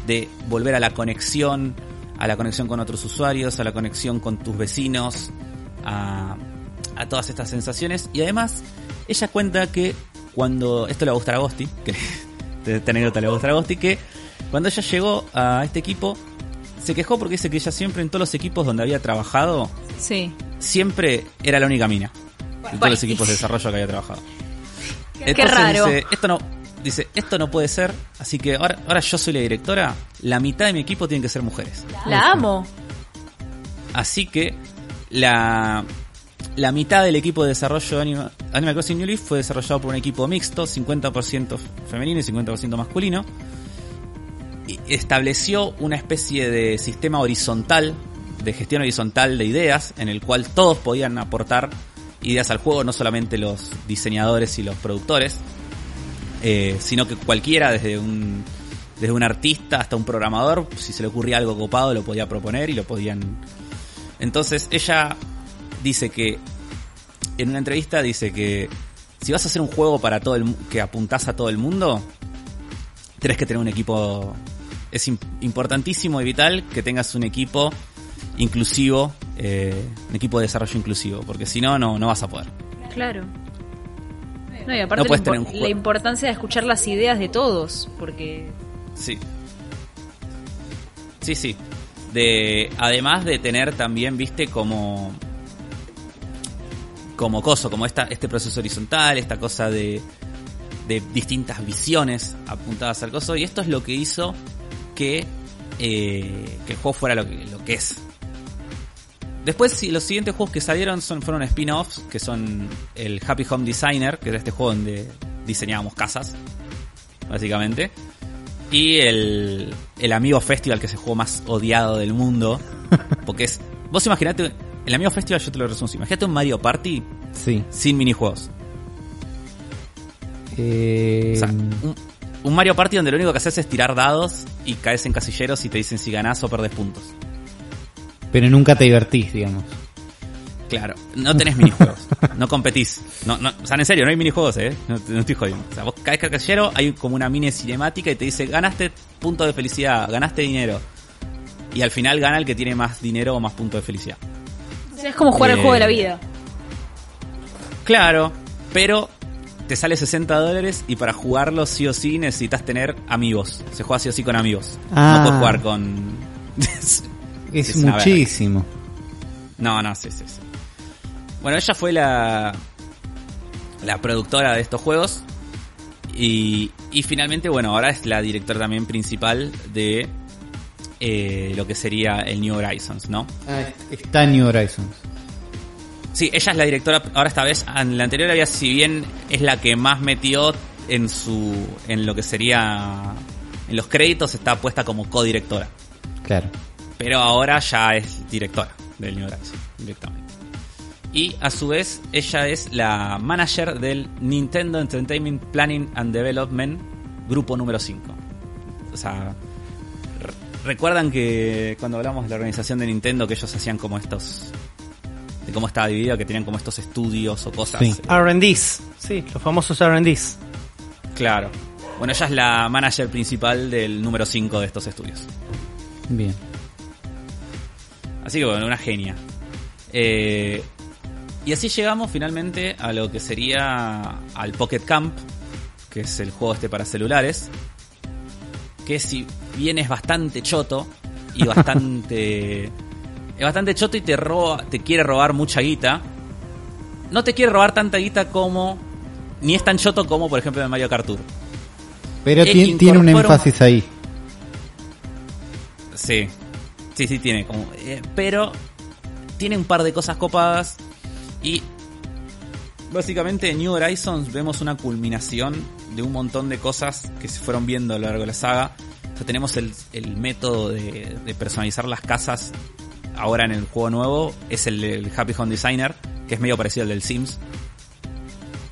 de 0.08 0.28
volver 0.48 0.74
a 0.74 0.80
la 0.80 0.92
conexión, 0.92 1.76
a 2.18 2.28
la 2.28 2.36
conexión 2.38 2.68
con 2.68 2.80
otros 2.80 3.04
usuarios, 3.06 3.60
a 3.60 3.64
la 3.64 3.74
conexión 3.74 4.20
con 4.20 4.38
tus 4.38 4.58
vecinos, 4.58 5.30
a, 5.86 6.36
a 6.96 7.10
todas 7.10 7.30
estas 7.30 7.50
sensaciones. 7.50 8.10
Y 8.14 8.22
además, 8.22 8.64
ella 9.08 9.28
cuenta 9.28 9.68
que 9.68 9.94
cuando, 10.34 10.88
esto 10.88 11.06
le 11.06 11.12
va 11.12 11.16
a 11.16 11.18
gustar 11.18 11.36
a 11.36 11.38
Agosti, 11.38 11.68
que 11.86 11.94
esta 12.66 12.92
anécdota 12.92 13.22
le 13.22 13.28
va 13.28 13.32
a 13.32 13.36
gustar 13.36 13.52
a 13.52 13.54
Agosti, 13.54 13.78
que 13.78 14.00
cuando 14.50 14.70
ella 14.70 14.82
llegó 14.82 15.26
a 15.34 15.64
este 15.64 15.80
equipo, 15.80 16.18
se 16.84 16.96
quejó 16.96 17.20
porque 17.20 17.34
dice 17.34 17.50
que 17.50 17.58
ella 17.58 17.72
siempre 17.72 18.02
en 18.02 18.10
todos 18.10 18.22
los 18.22 18.34
equipos 18.34 18.66
donde 18.66 18.84
había 18.84 19.02
trabajado, 19.02 19.70
sí. 20.00 20.34
siempre 20.60 21.26
era 21.44 21.60
la 21.60 21.66
única 21.66 21.88
mina. 21.88 22.12
En 22.72 22.80
todos 22.80 22.92
los 22.92 23.04
equipos 23.04 23.28
de 23.28 23.34
desarrollo 23.34 23.70
que 23.70 23.76
había 23.76 23.88
trabajado. 23.88 24.22
Qué 25.26 25.46
raro. 25.46 25.86
Dice, 25.86 26.06
esto 26.12 26.28
no, 26.28 26.38
dice, 26.88 27.08
esto 27.16 27.38
no 27.38 27.50
puede 27.50 27.68
ser, 27.68 27.94
así 28.20 28.38
que 28.38 28.56
ahora, 28.56 28.80
ahora 28.88 29.00
yo 29.00 29.18
soy 29.18 29.34
la 29.34 29.40
directora, 29.40 29.96
la 30.22 30.40
mitad 30.40 30.66
de 30.66 30.74
mi 30.74 30.80
equipo 30.80 31.08
tienen 31.08 31.22
que 31.22 31.30
ser 31.30 31.42
mujeres. 31.42 31.86
La 32.06 32.32
amo. 32.32 32.66
Así 33.94 34.26
que 34.26 34.54
la, 35.10 35.84
la 36.56 36.72
mitad 36.72 37.04
del 37.04 37.16
equipo 37.16 37.44
de 37.44 37.50
desarrollo 37.50 37.98
de 37.98 38.02
Animal, 38.02 38.32
Animal 38.54 38.76
Crossing 38.76 38.98
New 38.98 39.08
Leaf 39.08 39.22
fue 39.22 39.40
desarrollado 39.40 39.82
por 39.82 39.90
un 39.90 39.96
equipo 39.96 40.28
mixto, 40.28 40.66
50% 40.66 41.58
femenino 41.90 42.20
y 42.20 42.24
50% 42.24 42.76
masculino 42.76 43.26
estableció 44.88 45.72
una 45.80 45.96
especie 45.96 46.50
de 46.50 46.78
sistema 46.78 47.20
horizontal, 47.20 47.94
de 48.44 48.54
gestión 48.54 48.82
horizontal 48.82 49.38
de 49.38 49.46
ideas, 49.46 49.94
en 49.98 50.10
el 50.10 50.22
cual 50.22 50.48
todos 50.48 50.78
podían 50.78 51.18
aportar 51.18 51.70
ideas 52.22 52.52
al 52.52 52.58
juego, 52.58 52.84
no 52.84 52.94
solamente 52.94 53.38
los 53.38 53.72
diseñadores 53.88 54.60
y 54.60 54.64
los 54.64 54.76
productores, 54.76 55.38
eh, 56.42 56.78
sino 56.80 57.08
que 57.08 57.16
cualquiera, 57.16 57.72
desde 57.72 57.98
un, 57.98 58.44
desde 59.00 59.12
un 59.12 59.24
artista 59.24 59.78
hasta 59.78 59.96
un 59.96 60.04
programador, 60.04 60.68
si 60.78 60.94
se 60.94 61.04
le 61.04 61.08
ocurría 61.08 61.38
algo 61.38 61.58
copado, 61.58 61.94
lo 61.94 62.04
podía 62.04 62.28
proponer 62.28 62.70
y 62.70 62.74
lo 62.74 62.84
podían... 62.84 63.22
Entonces 64.20 64.68
ella 64.72 65.16
dice 65.84 66.10
que, 66.10 66.40
en 67.38 67.50
una 67.50 67.60
entrevista 67.60 68.02
dice 68.02 68.32
que 68.34 68.70
si 69.22 69.32
vas 69.32 69.46
a 69.46 69.48
hacer 69.48 69.62
un 69.62 69.68
juego 69.68 70.00
para 70.00 70.20
todo 70.20 70.36
el 70.36 70.56
que 70.72 70.82
apuntás 70.82 71.28
a 71.28 71.36
todo 71.36 71.50
el 71.50 71.58
mundo, 71.58 72.02
tenés 73.20 73.38
que 73.38 73.46
tener 73.46 73.60
un 73.60 73.68
equipo 73.68 74.36
es 74.92 75.08
importantísimo 75.42 76.22
y 76.22 76.24
vital 76.24 76.64
que 76.74 76.82
tengas 76.82 77.14
un 77.16 77.24
equipo 77.24 77.72
inclusivo, 78.38 79.14
eh, 79.38 79.90
un 80.10 80.16
equipo 80.16 80.40
de 80.40 80.44
desarrollo 80.44 80.78
inclusivo, 80.78 81.22
porque 81.22 81.46
si 81.46 81.62
no, 81.62 81.78
no, 81.78 82.00
no 82.00 82.08
vas 82.08 82.24
a 82.24 82.28
poder. 82.28 82.48
Claro. 82.94 83.24
No, 84.68 84.76
y 84.76 84.81
aparte 84.81 85.07
la, 85.53 85.69
importancia 85.69 86.27
de 86.27 86.34
escuchar 86.34 86.65
las 86.65 86.85
ideas 86.88 87.18
de 87.18 87.30
todos, 87.30 87.89
porque... 87.98 88.52
Sí. 88.95 89.18
Sí, 91.22 91.35
sí. 91.35 91.56
De, 92.14 92.69
además 92.77 93.23
de 93.23 93.39
tener 93.39 93.73
también, 93.76 94.18
viste, 94.18 94.48
como 94.48 95.14
como 97.15 97.41
coso, 97.41 97.69
como 97.69 97.85
esta, 97.85 98.03
este 98.03 98.30
proceso 98.30 98.60
horizontal, 98.60 99.18
esta 99.18 99.38
cosa 99.38 99.69
de, 99.69 100.02
de 100.88 101.02
distintas 101.14 101.65
visiones 101.65 102.35
apuntadas 102.45 103.02
al 103.03 103.11
coso. 103.11 103.35
Y 103.35 103.44
esto 103.44 103.61
es 103.61 103.68
lo 103.68 103.84
que 103.84 103.94
hizo 103.94 104.35
que, 104.95 105.26
eh, 105.80 106.60
que 106.65 106.73
el 106.73 106.80
juego 106.80 106.94
fuera 106.94 107.15
lo 107.15 107.27
que, 107.27 107.45
lo 107.45 107.64
que 107.65 107.73
es. 107.73 107.95
Después, 109.48 109.82
los 109.82 110.03
siguientes 110.03 110.36
juegos 110.36 110.52
que 110.52 110.60
salieron 110.60 111.02
son, 111.02 111.22
fueron 111.22 111.41
spin-offs, 111.44 111.99
que 112.11 112.19
son 112.19 112.68
el 112.95 113.22
Happy 113.26 113.45
Home 113.49 113.64
Designer, 113.64 114.19
que 114.19 114.28
es 114.28 114.36
este 114.36 114.52
juego 114.52 114.74
donde 114.74 115.07
diseñábamos 115.45 115.94
casas, 115.94 116.36
básicamente. 117.30 117.90
Y 118.72 118.98
el, 118.98 119.74
el 119.99 120.11
Amigo 120.11 120.41
Festival, 120.41 120.82
que 120.82 120.88
es 120.88 120.91
el 120.91 120.98
juego 120.98 121.15
más 121.15 121.44
odiado 121.48 121.95
del 121.95 122.11
mundo. 122.11 122.60
Porque 123.26 123.45
es. 123.45 123.61
Vos 123.90 124.06
imaginate. 124.06 124.52
El 124.86 124.94
Amigo 124.94 125.11
Festival, 125.11 125.40
yo 125.40 125.49
te 125.49 125.60
lo 125.60 125.65
resumo. 125.65 125.90
Imagínate 125.94 126.26
un 126.26 126.34
Mario 126.34 126.61
Party 126.61 127.02
sí. 127.32 127.64
sin 127.69 127.95
minijuegos. 127.95 128.49
Eh... 130.57 131.32
O 131.36 131.40
sea, 131.40 131.48
un, 131.48 131.95
un 132.44 132.53
Mario 132.53 132.76
Party 132.76 132.98
donde 132.98 133.11
lo 133.11 133.15
único 133.15 133.32
que 133.32 133.38
haces 133.38 133.57
es 133.60 133.69
tirar 133.69 133.95
dados 133.95 134.44
y 134.65 134.74
caes 134.74 135.06
en 135.06 135.14
casilleros 135.14 135.64
y 135.64 135.69
te 135.69 135.78
dicen 135.78 135.99
si 135.99 136.11
ganás 136.11 136.44
o 136.44 136.49
perdés 136.49 136.72
puntos. 136.72 137.14
Pero 138.32 138.49
nunca 138.49 138.76
te 138.76 138.86
divertís, 138.86 139.34
digamos. 139.34 139.64
Claro, 140.70 140.95
no 141.16 141.36
tenés 141.36 141.56
minijuegos, 141.56 142.08
no 142.38 142.48
competís. 142.48 143.02
No, 143.26 143.38
no, 143.38 143.52
o 143.64 143.66
sea, 143.66 143.78
en 143.78 143.86
serio, 143.86 144.04
no 144.04 144.12
hay 144.12 144.18
minijuegos, 144.18 144.58
¿eh? 144.58 144.76
No, 144.88 144.95
estoy 145.20 145.36
jodiendo. 145.36 145.64
O 145.72 145.74
sea, 145.74 145.84
vos 145.84 145.95
caes 146.04 146.20
casillero, 146.20 146.72
hay 146.74 146.91
como 146.91 147.16
una 147.16 147.30
mini 147.30 147.52
cinemática 147.52 148.12
y 148.12 148.16
te 148.16 148.26
dice, 148.26 148.45
ganaste 148.48 148.91
punto 149.20 149.45
de 149.45 149.54
felicidad, 149.54 150.10
ganaste 150.12 150.41
dinero. 150.41 150.80
Y 151.74 151.82
al 151.82 151.91
final 151.91 152.20
gana 152.20 152.38
el 152.38 152.45
que 152.45 152.56
tiene 152.56 152.76
más 152.76 153.02
dinero 153.02 153.36
o 153.36 153.40
más 153.40 153.54
puntos 153.54 153.82
de 153.82 153.86
felicidad. 153.86 154.18
O 154.94 154.99
sea, 154.99 155.10
es 155.10 155.16
como 155.16 155.32
jugar 155.32 155.52
el 155.52 155.58
juego 155.58 155.74
de 155.74 155.80
la 155.80 155.86
eh, 155.86 155.90
vida. 155.90 156.20
Claro, 157.86 158.34
pero 158.74 159.10
te 159.68 159.76
sale 159.76 159.95
60 159.95 160.38
dólares 160.38 160.84
y 160.88 160.95
para 160.95 161.14
jugarlo 161.14 161.66
sí 161.66 161.88
o 161.88 161.94
sí 161.94 162.20
necesitas 162.20 162.64
tener 162.66 162.95
amigos. 163.08 163.64
Se 163.72 163.84
juega 163.84 163.99
sí 163.99 164.10
o 164.10 164.12
sí 164.12 164.24
con 164.24 164.36
amigos. 164.36 164.78
Ah. 164.94 165.16
No 165.18 165.24
puedes 165.24 165.40
jugar 165.40 165.62
con... 165.62 166.18
es, 167.53 167.76
muchísimo. 167.76 168.65
No, 169.57 169.82
no, 169.82 169.95
sí, 169.95 170.11
sí, 170.11 170.24
sí. 170.28 170.40
Bueno, 171.41 171.57
ella 171.57 171.74
fue 171.74 171.91
la, 171.91 172.53
la 173.86 174.02
productora 174.02 174.53
de 174.53 174.61
estos 174.61 174.82
juegos. 174.82 175.24
Y, 176.15 176.72
y 176.91 177.03
finalmente, 177.03 177.48
bueno, 177.49 177.72
ahora 177.72 177.90
es 177.90 178.06
la 178.06 178.22
directora 178.22 178.60
también 178.60 178.86
principal 178.86 179.52
de 179.74 180.07
eh, 180.99 181.53
lo 181.56 181.68
que 181.68 181.76
sería 181.76 182.22
el 182.22 182.41
New 182.41 182.56
Horizons, 182.56 183.10
¿no? 183.10 183.28
Ah, 183.48 183.64
está 183.91 184.26
New 184.26 184.48
Horizons. 184.48 184.95
Sí, 186.14 186.32
ella 186.34 186.52
es 186.52 186.57
la 186.57 186.64
directora, 186.64 187.03
ahora 187.14 187.30
esta 187.30 187.44
vez, 187.44 187.64
en 187.76 187.95
la 187.95 188.06
anterior 188.06 188.32
había, 188.32 188.48
si 188.48 188.74
bien 188.74 189.06
es 189.30 189.41
la 189.41 189.61
que 189.61 189.76
más 189.76 190.02
metió 190.02 190.56
en 190.88 191.10
su, 191.10 191.53
en 191.88 192.07
lo 192.07 192.15
que 192.15 192.24
sería, 192.24 193.14
en 193.69 193.76
los 193.76 193.86
créditos 193.88 194.34
está 194.34 194.56
puesta 194.56 194.84
como 194.84 195.07
codirectora. 195.07 195.69
Claro. 196.24 196.49
Pero 196.98 197.19
ahora 197.19 197.60
ya 197.60 197.95
es 197.95 198.30
directora 198.30 198.72
del 198.98 199.15
New 199.15 199.28
Horizons, 199.28 199.53
directamente. 199.78 200.34
Y 201.14 201.36
a 201.40 201.49
su 201.49 201.69
vez, 201.69 202.02
ella 202.11 202.48
es 202.48 202.74
la 202.74 203.18
manager 203.19 203.80
del 203.80 204.10
Nintendo 204.19 204.80
Entertainment 204.80 205.44
Planning 205.45 205.90
and 205.95 206.14
Development, 206.14 206.80
grupo 207.30 207.56
número 207.56 207.80
5. 207.80 208.02
O 208.94 208.98
sea, 208.98 209.34
recuerdan 210.65 211.11
que 211.11 211.78
cuando 211.80 211.98
hablamos 211.98 212.26
de 212.26 212.30
la 212.30 212.36
organización 212.36 212.80
de 212.80 212.88
Nintendo, 212.88 213.28
que 213.28 213.36
ellos 213.36 213.53
hacían 213.53 213.78
como 213.78 213.98
estos 213.98 214.52
de 215.45 215.53
cómo 215.53 215.68
estaba 215.68 215.88
dividido, 215.88 216.18
que 216.18 216.26
tenían 216.26 216.44
como 216.44 216.57
estos 216.57 216.78
estudios 216.78 217.45
o 217.48 217.52
cosas. 217.52 217.80
Sí. 217.80 217.95
RDs, 218.07 218.82
sí, 218.98 219.24
los 219.34 219.41
famosos 219.41 219.80
RDs. 219.80 220.38
Claro. 221.15 221.49
Bueno, 221.98 222.14
ella 222.14 222.26
es 222.26 222.32
la 222.32 222.69
manager 222.69 223.07
principal 223.07 223.72
del 223.72 224.02
número 224.02 224.26
5 224.26 224.60
de 224.60 224.65
estos 224.68 224.86
estudios. 224.88 225.24
Bien. 226.10 226.36
Así 228.28 228.40
que 228.40 228.45
bueno, 228.45 228.66
una 228.66 228.76
genia. 228.76 229.16
Eh, 229.94 230.62
y 231.45 231.54
así 231.54 231.70
llegamos 231.70 232.12
finalmente 232.12 232.76
a 232.78 232.91
lo 232.91 233.10
que 233.10 233.22
sería 233.22 234.20
al 234.36 234.52
Pocket 234.52 234.82
Camp, 234.82 235.18
que 235.90 236.02
es 236.02 236.20
el 236.20 236.32
juego 236.32 236.54
este 236.54 236.68
para 236.68 236.84
celulares. 236.84 237.49
Que 238.86 238.99
si 238.99 239.26
bien 239.56 239.78
es 239.78 239.88
bastante 239.88 240.41
choto 240.41 240.88
y 241.36 241.45
bastante 241.45 242.66
Es 242.66 242.72
bastante 243.40 243.74
choto 243.74 243.95
y 243.95 244.02
te 244.02 244.18
roba, 244.18 244.66
te 244.70 244.80
quiere 244.80 245.04
robar 245.04 245.32
mucha 245.32 245.62
guita. 245.62 246.02
No 247.10 247.24
te 247.24 247.34
quiere 247.34 247.54
robar 247.54 247.74
tanta 247.74 247.98
guita 247.98 248.28
como. 248.28 248.78
Ni 249.40 249.56
es 249.56 249.64
tan 249.64 249.78
choto 249.78 250.06
como, 250.06 250.28
por 250.28 250.40
ejemplo, 250.40 250.62
en 250.62 250.70
Mario 250.70 250.90
Kart 250.90 251.06
Tour. 251.06 251.20
Pero 252.26 252.44
tiene, 252.44 252.98
un 252.98 253.08
énfasis 253.08 253.62
ahí. 253.62 253.84
Sí. 255.95 256.28
Sí, 256.98 257.07
sí, 257.07 257.19
tiene. 257.19 257.45
Como, 257.45 257.68
eh, 257.76 258.02
pero 258.15 258.52
tiene 259.38 259.56
un 259.56 259.65
par 259.65 259.84
de 259.84 259.94
cosas 259.94 260.18
copadas. 260.18 260.78
Y 261.44 261.61
básicamente 262.91 263.52
en 263.52 263.60
New 263.60 263.72
Horizons 263.72 264.34
vemos 264.34 264.61
una 264.61 264.76
culminación 264.76 265.53
de 265.95 266.02
un 266.02 266.11
montón 266.11 266.49
de 266.49 266.57
cosas 266.57 267.11
que 267.22 267.28
se 267.28 267.40
fueron 267.40 267.68
viendo 267.68 267.94
a 267.94 267.99
lo 267.99 268.07
largo 268.07 268.22
de 268.22 268.28
la 268.28 268.34
saga. 268.34 268.76
O 269.22 269.26
tenemos 269.26 269.57
el, 269.57 269.74
método 270.18 270.69
de, 270.69 271.36
personalizar 271.38 271.88
las 271.88 272.02
casas 272.02 272.52
ahora 273.15 273.45
en 273.45 273.52
el 273.52 273.65
juego 273.65 273.91
nuevo. 273.91 274.34
Es 274.49 274.65
el, 274.65 274.84
el, 274.84 275.11
Happy 275.15 275.36
Home 275.38 275.52
Designer, 275.52 275.94
que 276.28 276.34
es 276.34 276.41
medio 276.41 276.57
parecido 276.57 276.82
al 276.82 276.90
del 276.90 277.03
Sims. 277.03 277.38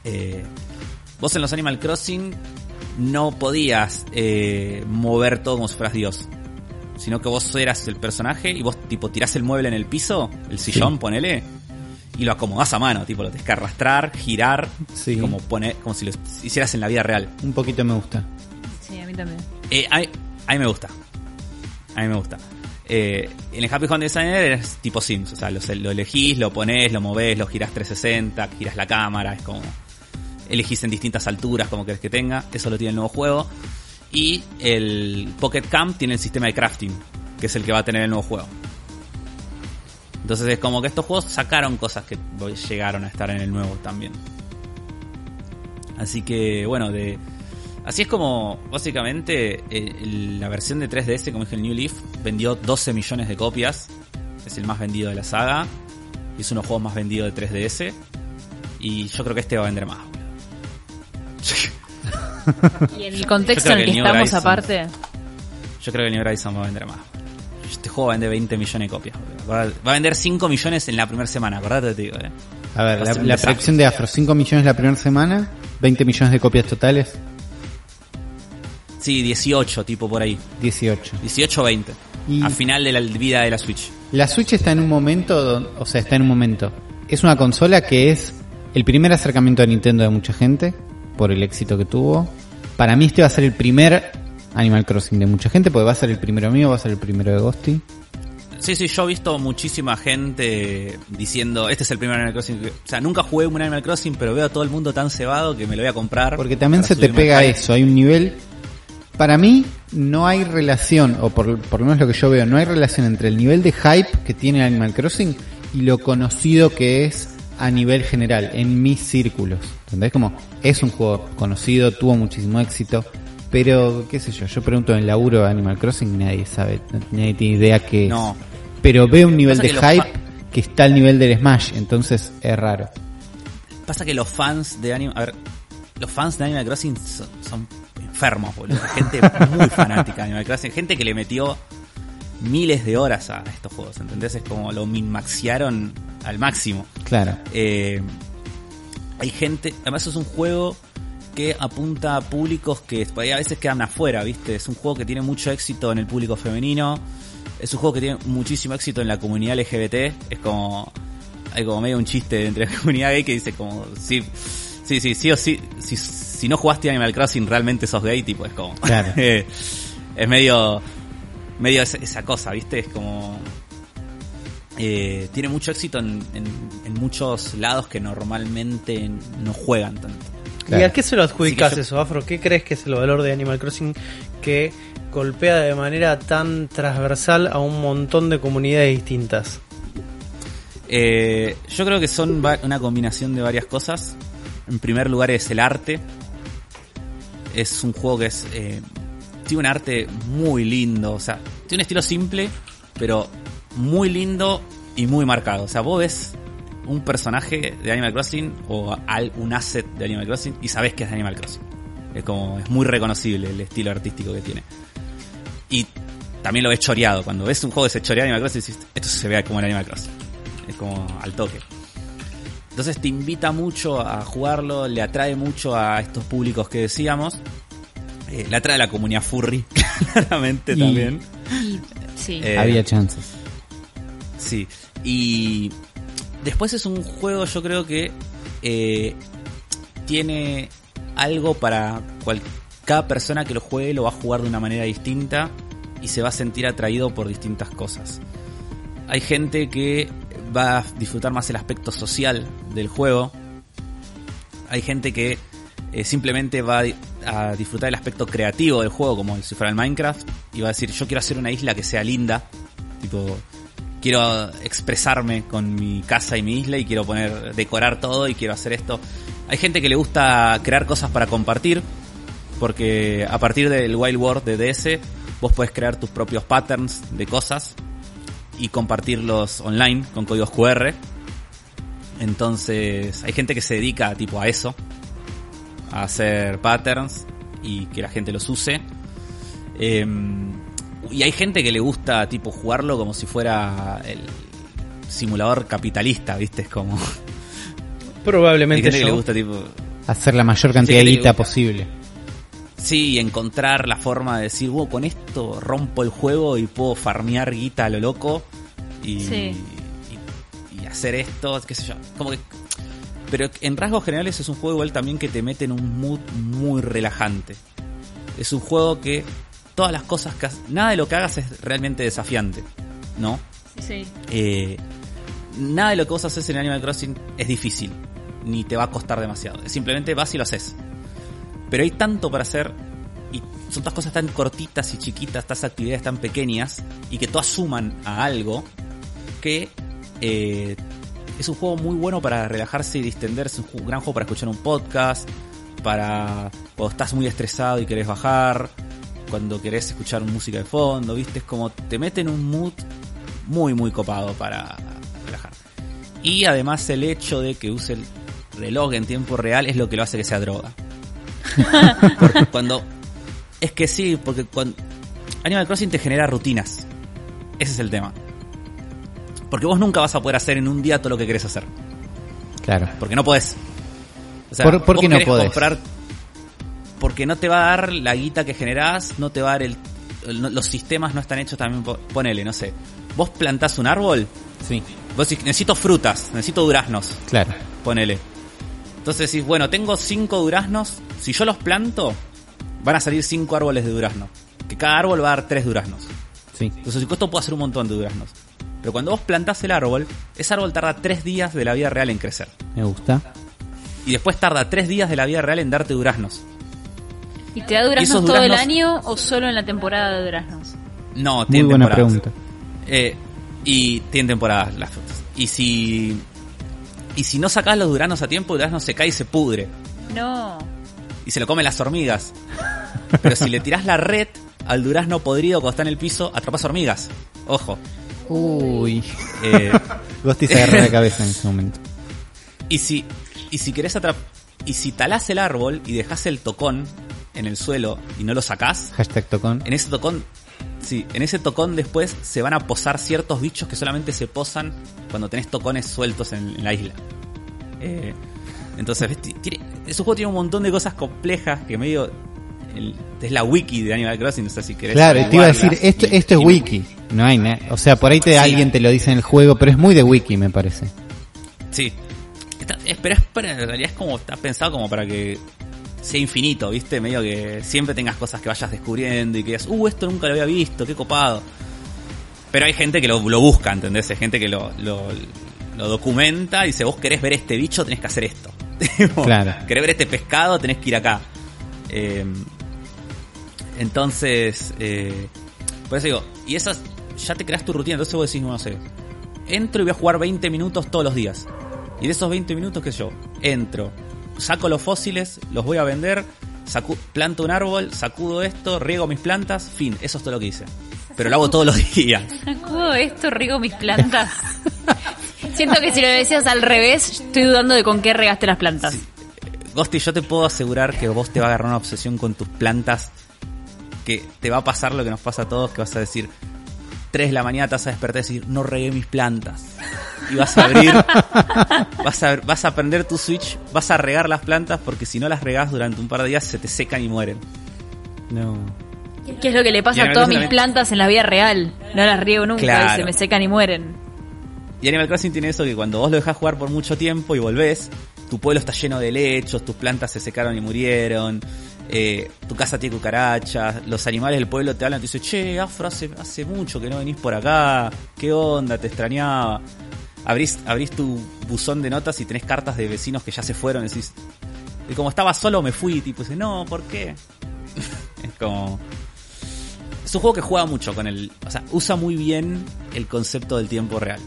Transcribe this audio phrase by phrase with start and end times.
[0.04, 0.44] Eh,
[1.20, 2.34] vos en los Animal Crossing
[2.98, 6.28] no podías eh, mover todo como si fueras Dios.
[6.98, 10.30] Sino que vos eras el personaje y vos tipo tirás el mueble en el piso,
[10.50, 11.44] el sillón, ponele,
[12.18, 14.70] y lo acomodás a mano, tipo lo tenés que arrastrar, girar,
[15.20, 16.12] como poner, como si lo
[16.44, 17.30] hicieras en la vida real.
[17.44, 18.24] Un poquito me gusta.
[18.82, 19.40] Sí, a mí también.
[19.70, 20.88] Eh, a, mí, me gusta.
[21.96, 22.38] A mí me gusta.
[22.88, 26.54] Eh, en el Happy Home Designer es tipo Sims, o sea, lo, lo elegís, lo
[26.54, 29.62] pones, lo movés, lo girás 360, giras la cámara, es como
[30.50, 33.48] elegís en distintas alturas como querés que tenga, eso lo tiene el nuevo juego.
[34.12, 36.92] Y el Pocket Camp tiene el sistema de crafting,
[37.40, 38.48] que es el que va a tener el nuevo juego.
[40.26, 42.18] Entonces es como que estos juegos sacaron cosas que
[42.68, 44.12] llegaron a estar en el nuevo también.
[46.00, 47.20] Así que bueno, de
[47.86, 52.56] así es como básicamente eh, la versión de 3DS, como dije el New Leaf, vendió
[52.56, 53.88] 12 millones de copias.
[54.46, 55.68] Es el más vendido de la saga.
[56.40, 57.94] Es uno de los juegos más vendidos de 3DS.
[58.80, 60.00] Y yo creo que este va a vender más.
[63.00, 64.88] y en el contexto en el que, estamos aparte.
[65.84, 66.98] Yo creo que el New Horizon va a vender más.
[67.70, 69.18] Este juego va a vender 20 millones de copias.
[69.50, 72.18] Va a, vender 5 millones en la primera semana, acordate te digo.
[72.18, 72.32] Eh.
[72.76, 75.50] A ver, la, la predicción de Afro, 5 millones la primera semana,
[75.82, 77.14] 20 millones de copias totales.
[79.00, 80.36] Sí, 18, tipo por ahí.
[80.62, 81.18] 18.
[81.22, 81.94] 18 o 20.
[82.42, 83.92] a final de la vida de la Switch.
[84.12, 86.72] La Switch está en un momento, o sea, está en un momento.
[87.08, 88.34] Es una consola que es
[88.74, 90.74] el primer acercamiento a Nintendo de mucha gente
[91.18, 92.28] por el éxito que tuvo.
[92.78, 94.12] Para mí este va a ser el primer
[94.54, 96.92] Animal Crossing de mucha gente, porque va a ser el primero mío, va a ser
[96.92, 97.82] el primero de Ghosty.
[98.60, 102.62] Sí, sí, yo he visto muchísima gente diciendo, este es el primer Animal Crossing.
[102.66, 105.56] O sea, nunca jugué un Animal Crossing, pero veo a todo el mundo tan cebado
[105.56, 106.36] que me lo voy a comprar.
[106.36, 108.34] Porque también se te pega eso, hay un nivel...
[109.18, 112.58] Para mí no hay relación, o por, por lo menos lo que yo veo, no
[112.58, 115.38] hay relación entre el nivel de hype que tiene Animal Crossing
[115.74, 117.30] y lo conocido que es
[117.60, 119.60] a nivel general, en mis círculos.
[119.86, 120.12] ¿Entendés?
[120.12, 123.06] Como es un juego conocido, tuvo muchísimo éxito,
[123.52, 127.34] pero qué sé yo, yo pregunto en el laburo de Animal Crossing, nadie sabe, nadie
[127.34, 128.36] tiene idea que no.
[128.82, 130.12] Pero veo un nivel de hype
[130.52, 132.90] que está al nivel del Smash, entonces es raro.
[133.86, 135.36] Pasa que los fans de Animal, a ver,
[136.00, 137.68] los fans de Animal Crossing son,
[138.00, 138.80] enfermos, boludo.
[138.94, 139.22] Gente
[139.56, 141.58] muy fanática de Animal Crossing, gente que le metió
[142.42, 144.36] miles de horas a estos juegos, ¿entendés?
[144.36, 145.94] Es como lo minmaxiaron
[146.26, 146.86] al máximo.
[147.04, 147.38] Claro.
[147.54, 148.02] Eh,
[149.20, 150.76] hay gente, además es un juego
[151.36, 154.56] que apunta a públicos que a veces quedan afuera, ¿viste?
[154.56, 156.98] Es un juego que tiene mucho éxito en el público femenino,
[157.60, 159.94] es un juego que tiene muchísimo éxito en la comunidad LGBT,
[160.30, 160.92] es como
[161.54, 164.24] hay como medio un chiste entre la comunidad gay que dice como sí,
[164.84, 168.46] sí, sí, sí o sí, si, si no jugaste Animal Crossing realmente sos gay, tipo
[168.46, 169.14] es como claro.
[169.16, 170.82] es medio
[171.60, 172.80] medio esa, cosa, ¿viste?
[172.80, 173.40] Es como
[174.78, 179.10] eh, tiene mucho éxito en, en, muchos lados que normalmente
[179.44, 180.26] no juegan tanto.
[180.68, 182.26] ¿Y a qué se lo adjudicas eso, Afro?
[182.26, 183.94] ¿Qué crees que es el valor de Animal Crossing
[184.42, 184.74] que
[185.12, 189.60] golpea de manera tan transversal a un montón de comunidades distintas?
[190.88, 194.16] Eh, yo creo que son una combinación de varias cosas.
[194.68, 196.00] En primer lugar es el arte.
[197.56, 198.82] Es un juego que es eh,
[199.46, 201.14] tiene un arte muy lindo.
[201.14, 202.50] O sea, tiene un estilo simple,
[202.98, 203.28] pero
[203.76, 204.62] muy lindo
[204.96, 205.64] y muy marcado.
[205.64, 206.34] O sea, vos ves
[206.88, 208.96] un personaje de Animal Crossing o
[209.38, 211.62] un asset de Animal Crossing y sabes que es de Animal Crossing.
[212.14, 214.64] Es como, es muy reconocible el estilo artístico que tiene.
[215.70, 215.86] Y
[216.42, 217.24] también lo ves choreado.
[217.24, 219.66] Cuando ves un juego que se chorea Animal Crossing, dices, esto se ve como en
[219.66, 220.12] Animal Crossing.
[220.68, 221.60] Es como al toque.
[222.70, 227.40] Entonces te invita mucho a jugarlo, le atrae mucho a estos públicos que decíamos.
[228.30, 229.64] Eh, le atrae a la comunidad furry,
[230.14, 231.20] claramente también.
[232.18, 232.42] sí.
[232.44, 233.32] Eh, Había chances.
[234.46, 234.68] Sí.
[235.04, 235.72] Y
[236.44, 238.12] después es un juego, yo creo que
[238.62, 239.16] eh,
[240.06, 240.70] tiene
[241.16, 242.42] algo para cual,
[242.86, 245.50] cada persona que lo juegue lo va a jugar de una manera distinta
[246.02, 248.22] y se va a sentir atraído por distintas cosas.
[249.08, 250.10] Hay gente que
[250.56, 253.32] va a disfrutar más el aspecto social del juego.
[254.70, 255.38] Hay gente que
[255.92, 256.84] eh, simplemente va
[257.26, 260.72] a disfrutar el aspecto creativo del juego, como si fuera el Minecraft, y va a
[260.72, 262.44] decir, yo quiero hacer una isla que sea linda,
[263.02, 263.38] tipo,
[264.06, 268.54] quiero expresarme con mi casa y mi isla y quiero poner, decorar todo y quiero
[268.54, 269.00] hacer esto.
[269.48, 271.82] Hay gente que le gusta crear cosas para compartir,
[272.60, 275.00] porque a partir del Wild World de DS
[275.42, 277.74] vos puedes crear tus propios patterns de cosas
[278.60, 280.94] y compartirlos online con códigos QR.
[282.20, 284.76] Entonces hay gente que se dedica tipo a eso,
[285.92, 287.26] a hacer patterns
[287.64, 288.82] y que la gente los use.
[289.80, 290.65] Em,
[291.12, 294.20] y hay gente que le gusta tipo jugarlo como si fuera el
[295.10, 296.64] simulador capitalista, ¿viste?
[296.64, 296.98] Es como...
[298.24, 299.64] Probablemente le gusta tipo...
[300.08, 301.88] Hacer la mayor cantidad de guita posible.
[302.78, 307.52] Sí, encontrar la forma de decir, wow, con esto rompo el juego y puedo farmear
[307.52, 308.44] guita a lo loco
[309.04, 311.96] y, y, hacer esto, qué sé yo.
[312.18, 312.40] Como que,
[313.32, 316.20] pero en rasgos generales es un juego igual también que te mete en un mood
[316.36, 317.56] muy relajante.
[318.38, 319.24] Es un juego que
[319.76, 322.64] todas las cosas que nada de lo que hagas es realmente desafiante,
[323.18, 323.40] ¿no?
[323.86, 324.08] Sí.
[324.32, 324.78] Eh,
[325.58, 327.92] nada de lo que vos haces en Animal Crossing es difícil,
[328.46, 329.60] ni te va a costar demasiado.
[329.68, 330.76] Simplemente vas y lo haces.
[331.70, 332.74] Pero hay tanto para hacer
[333.32, 337.48] y son todas cosas tan cortitas y chiquitas, estas actividades tan pequeñas y que todas
[337.48, 338.64] suman a algo
[339.42, 339.70] que
[340.22, 340.76] eh,
[341.38, 344.58] es un juego muy bueno para relajarse y distenderse, un gran juego para escuchar un
[344.58, 345.30] podcast,
[345.84, 348.70] para cuando estás muy estresado y querés bajar,
[349.30, 351.40] cuando querés escuchar música de fondo, ¿viste?
[351.40, 352.74] Es como te mete en un mood
[353.48, 354.76] muy muy copado para
[355.26, 355.52] relajar.
[356.24, 358.06] Y además el hecho de que use el
[358.58, 360.72] reloj en tiempo real es lo que lo hace que sea droga.
[362.20, 362.84] porque cuando.
[363.62, 364.76] Es que sí, porque cuando.
[365.44, 366.88] Animal Crossing te genera rutinas.
[367.60, 368.14] Ese es el tema.
[369.50, 371.64] Porque vos nunca vas a poder hacer en un día todo lo que querés hacer.
[372.64, 372.90] Claro.
[373.00, 373.56] Porque no podés.
[374.52, 375.46] O sea, ¿Por, qué no podés?
[375.46, 375.78] Comprar
[377.06, 379.62] porque no te va a dar la guita que generás, no te va a dar
[379.62, 379.78] el,
[380.26, 382.74] los sistemas no están hechos también, ponele, no sé.
[383.16, 384.26] Vos plantás un árbol,
[384.68, 384.82] sí.
[385.16, 387.16] Vos decís, necesito frutas, necesito duraznos.
[387.30, 387.54] Claro.
[387.84, 388.18] Ponele.
[388.98, 392.16] Entonces decís, bueno, tengo cinco duraznos, si yo los planto,
[392.84, 394.28] van a salir cinco árboles de durazno.
[394.68, 396.08] Que cada árbol va a dar tres duraznos.
[396.58, 396.72] Sí.
[396.76, 398.30] Entonces, esto puedo hacer un montón de duraznos.
[398.82, 402.10] Pero cuando vos plantás el árbol, ese árbol tarda tres días de la vida real
[402.10, 402.48] en crecer.
[402.76, 403.22] Me gusta.
[404.08, 406.42] Y después tarda tres días de la vida real en darte duraznos.
[407.56, 410.76] ¿Y te da duraznos todo el año o solo en la temporada de duraznos?
[411.16, 412.30] No, tiene Muy buena pregunta.
[412.86, 413.16] Eh,
[413.64, 415.24] y tiene temporadas las frutas.
[415.36, 416.22] Y si
[417.16, 419.68] y si no sacas los duranos a tiempo, el durazno se cae y se pudre.
[420.14, 420.58] No.
[421.26, 422.34] Y se lo comen las hormigas.
[423.22, 424.28] Pero si le tirás la red
[424.68, 427.10] al durazno podrido cuando está en el piso, atrapas hormigas.
[427.48, 427.78] Ojo.
[428.28, 429.04] Uy.
[429.44, 429.72] Eh,
[430.48, 431.80] se agarra la cabeza en ese momento.
[432.68, 433.06] Y si,
[433.52, 434.24] y si querés atrapar.
[434.66, 436.88] Y si talás el árbol y dejas el tocón
[437.36, 438.92] en el suelo y no lo sacás.
[438.96, 439.62] Hashtag tocón.
[439.66, 440.24] En ese tocón
[440.82, 444.72] Sí, en ese tocón después se van a posar ciertos bichos que solamente se posan
[445.10, 446.94] cuando tenés tocones sueltos en, la isla.
[447.82, 448.14] Eh,
[448.78, 452.12] entonces, tiene, ese juego tiene un montón de cosas complejas que medio.
[453.20, 454.96] es la wiki de Animal Crossing, no sé si querés.
[454.96, 456.84] Claro, te iba a decir, esto, esto es wiki.
[457.12, 457.60] No hay, nada.
[457.72, 459.96] o sea, por ahí te, alguien te lo dice en el juego, pero es muy
[459.96, 460.86] de wiki, me parece.
[461.72, 461.92] Sí.
[463.02, 465.40] pero es en realidad es como, está pensado como para que
[466.06, 467.02] sea infinito, ¿viste?
[467.02, 470.34] Medio que siempre tengas cosas que vayas descubriendo y que digas, uh, esto nunca lo
[470.34, 471.42] había visto, qué copado.
[472.52, 474.10] Pero hay gente que lo, busca, ¿entendés?
[474.12, 475.08] Hay gente que lo, lo,
[475.78, 478.52] documenta y dice, vos querés ver este bicho, tenés que hacer esto.
[479.24, 479.56] claro.
[479.68, 481.22] Querés ver este pescado, tenés que ir acá.
[481.90, 482.34] Em,
[483.80, 485.28] entonces, eh,
[485.90, 486.82] por eso digo, y esas,
[487.18, 488.78] ya te creas tu rutina, entonces vos decís, no sé,
[489.48, 491.48] entro y voy a jugar 20 minutos todos los días.
[492.00, 493.12] Y de esos 20 minutos, ¿qué sé yo?
[493.42, 493.92] Entro,
[494.38, 496.26] saco los fósiles, los voy a vender,
[497.14, 500.66] planto un árbol, sacudo esto, riego mis plantas, fin, eso es todo lo que hice.
[501.16, 502.24] Pero lo hago todos los días.
[502.46, 504.32] Sacudo esto, riego mis plantas.
[505.54, 508.94] Siento que si lo decías al revés, estoy dudando de con qué regaste las plantas.
[508.94, 509.02] Sí.
[509.74, 512.48] Gosti, yo te puedo asegurar que vos te va a agarrar una obsesión con tus
[512.48, 513.12] plantas,
[514.06, 516.30] que te va a pasar lo que nos pasa a todos, que vas a decir,
[517.16, 519.78] 3 de la mañana te vas a despertar y decir, no regué mis plantas.
[520.30, 520.92] Y vas a abrir,
[522.04, 525.30] vas a, vas a prender tu switch, vas a regar las plantas porque si no
[525.30, 527.38] las regas durante un par de días se te secan y mueren.
[528.32, 528.58] No.
[529.42, 531.74] ¿Qué es lo que le pasa a todas mis plantas en la vida real?
[531.96, 533.96] No las riego nunca y se me secan y mueren.
[534.82, 537.40] Y Animal Crossing tiene eso que cuando vos lo dejas jugar por mucho tiempo y
[537.40, 537.90] volvés,
[538.30, 541.40] tu pueblo está lleno de lechos, tus plantas se secaron y murieron,
[541.90, 545.88] eh, tu casa tiene cucarachas, los animales del pueblo te hablan, te dicen, che, Afro,
[545.88, 548.78] hace, hace mucho que no venís por acá, ¿qué onda?
[548.78, 549.62] Te extrañaba.
[550.26, 553.86] Abrís, abrís tu buzón de notas y tenés cartas de vecinos que ya se fueron,
[553.86, 554.14] y decís,
[554.90, 557.16] y como estaba solo me fui, tipo, dice, no, ¿por qué?
[558.24, 558.80] es como...
[560.04, 561.32] es un juego que juega mucho con el.
[561.46, 564.20] O sea, usa muy bien el concepto del tiempo real.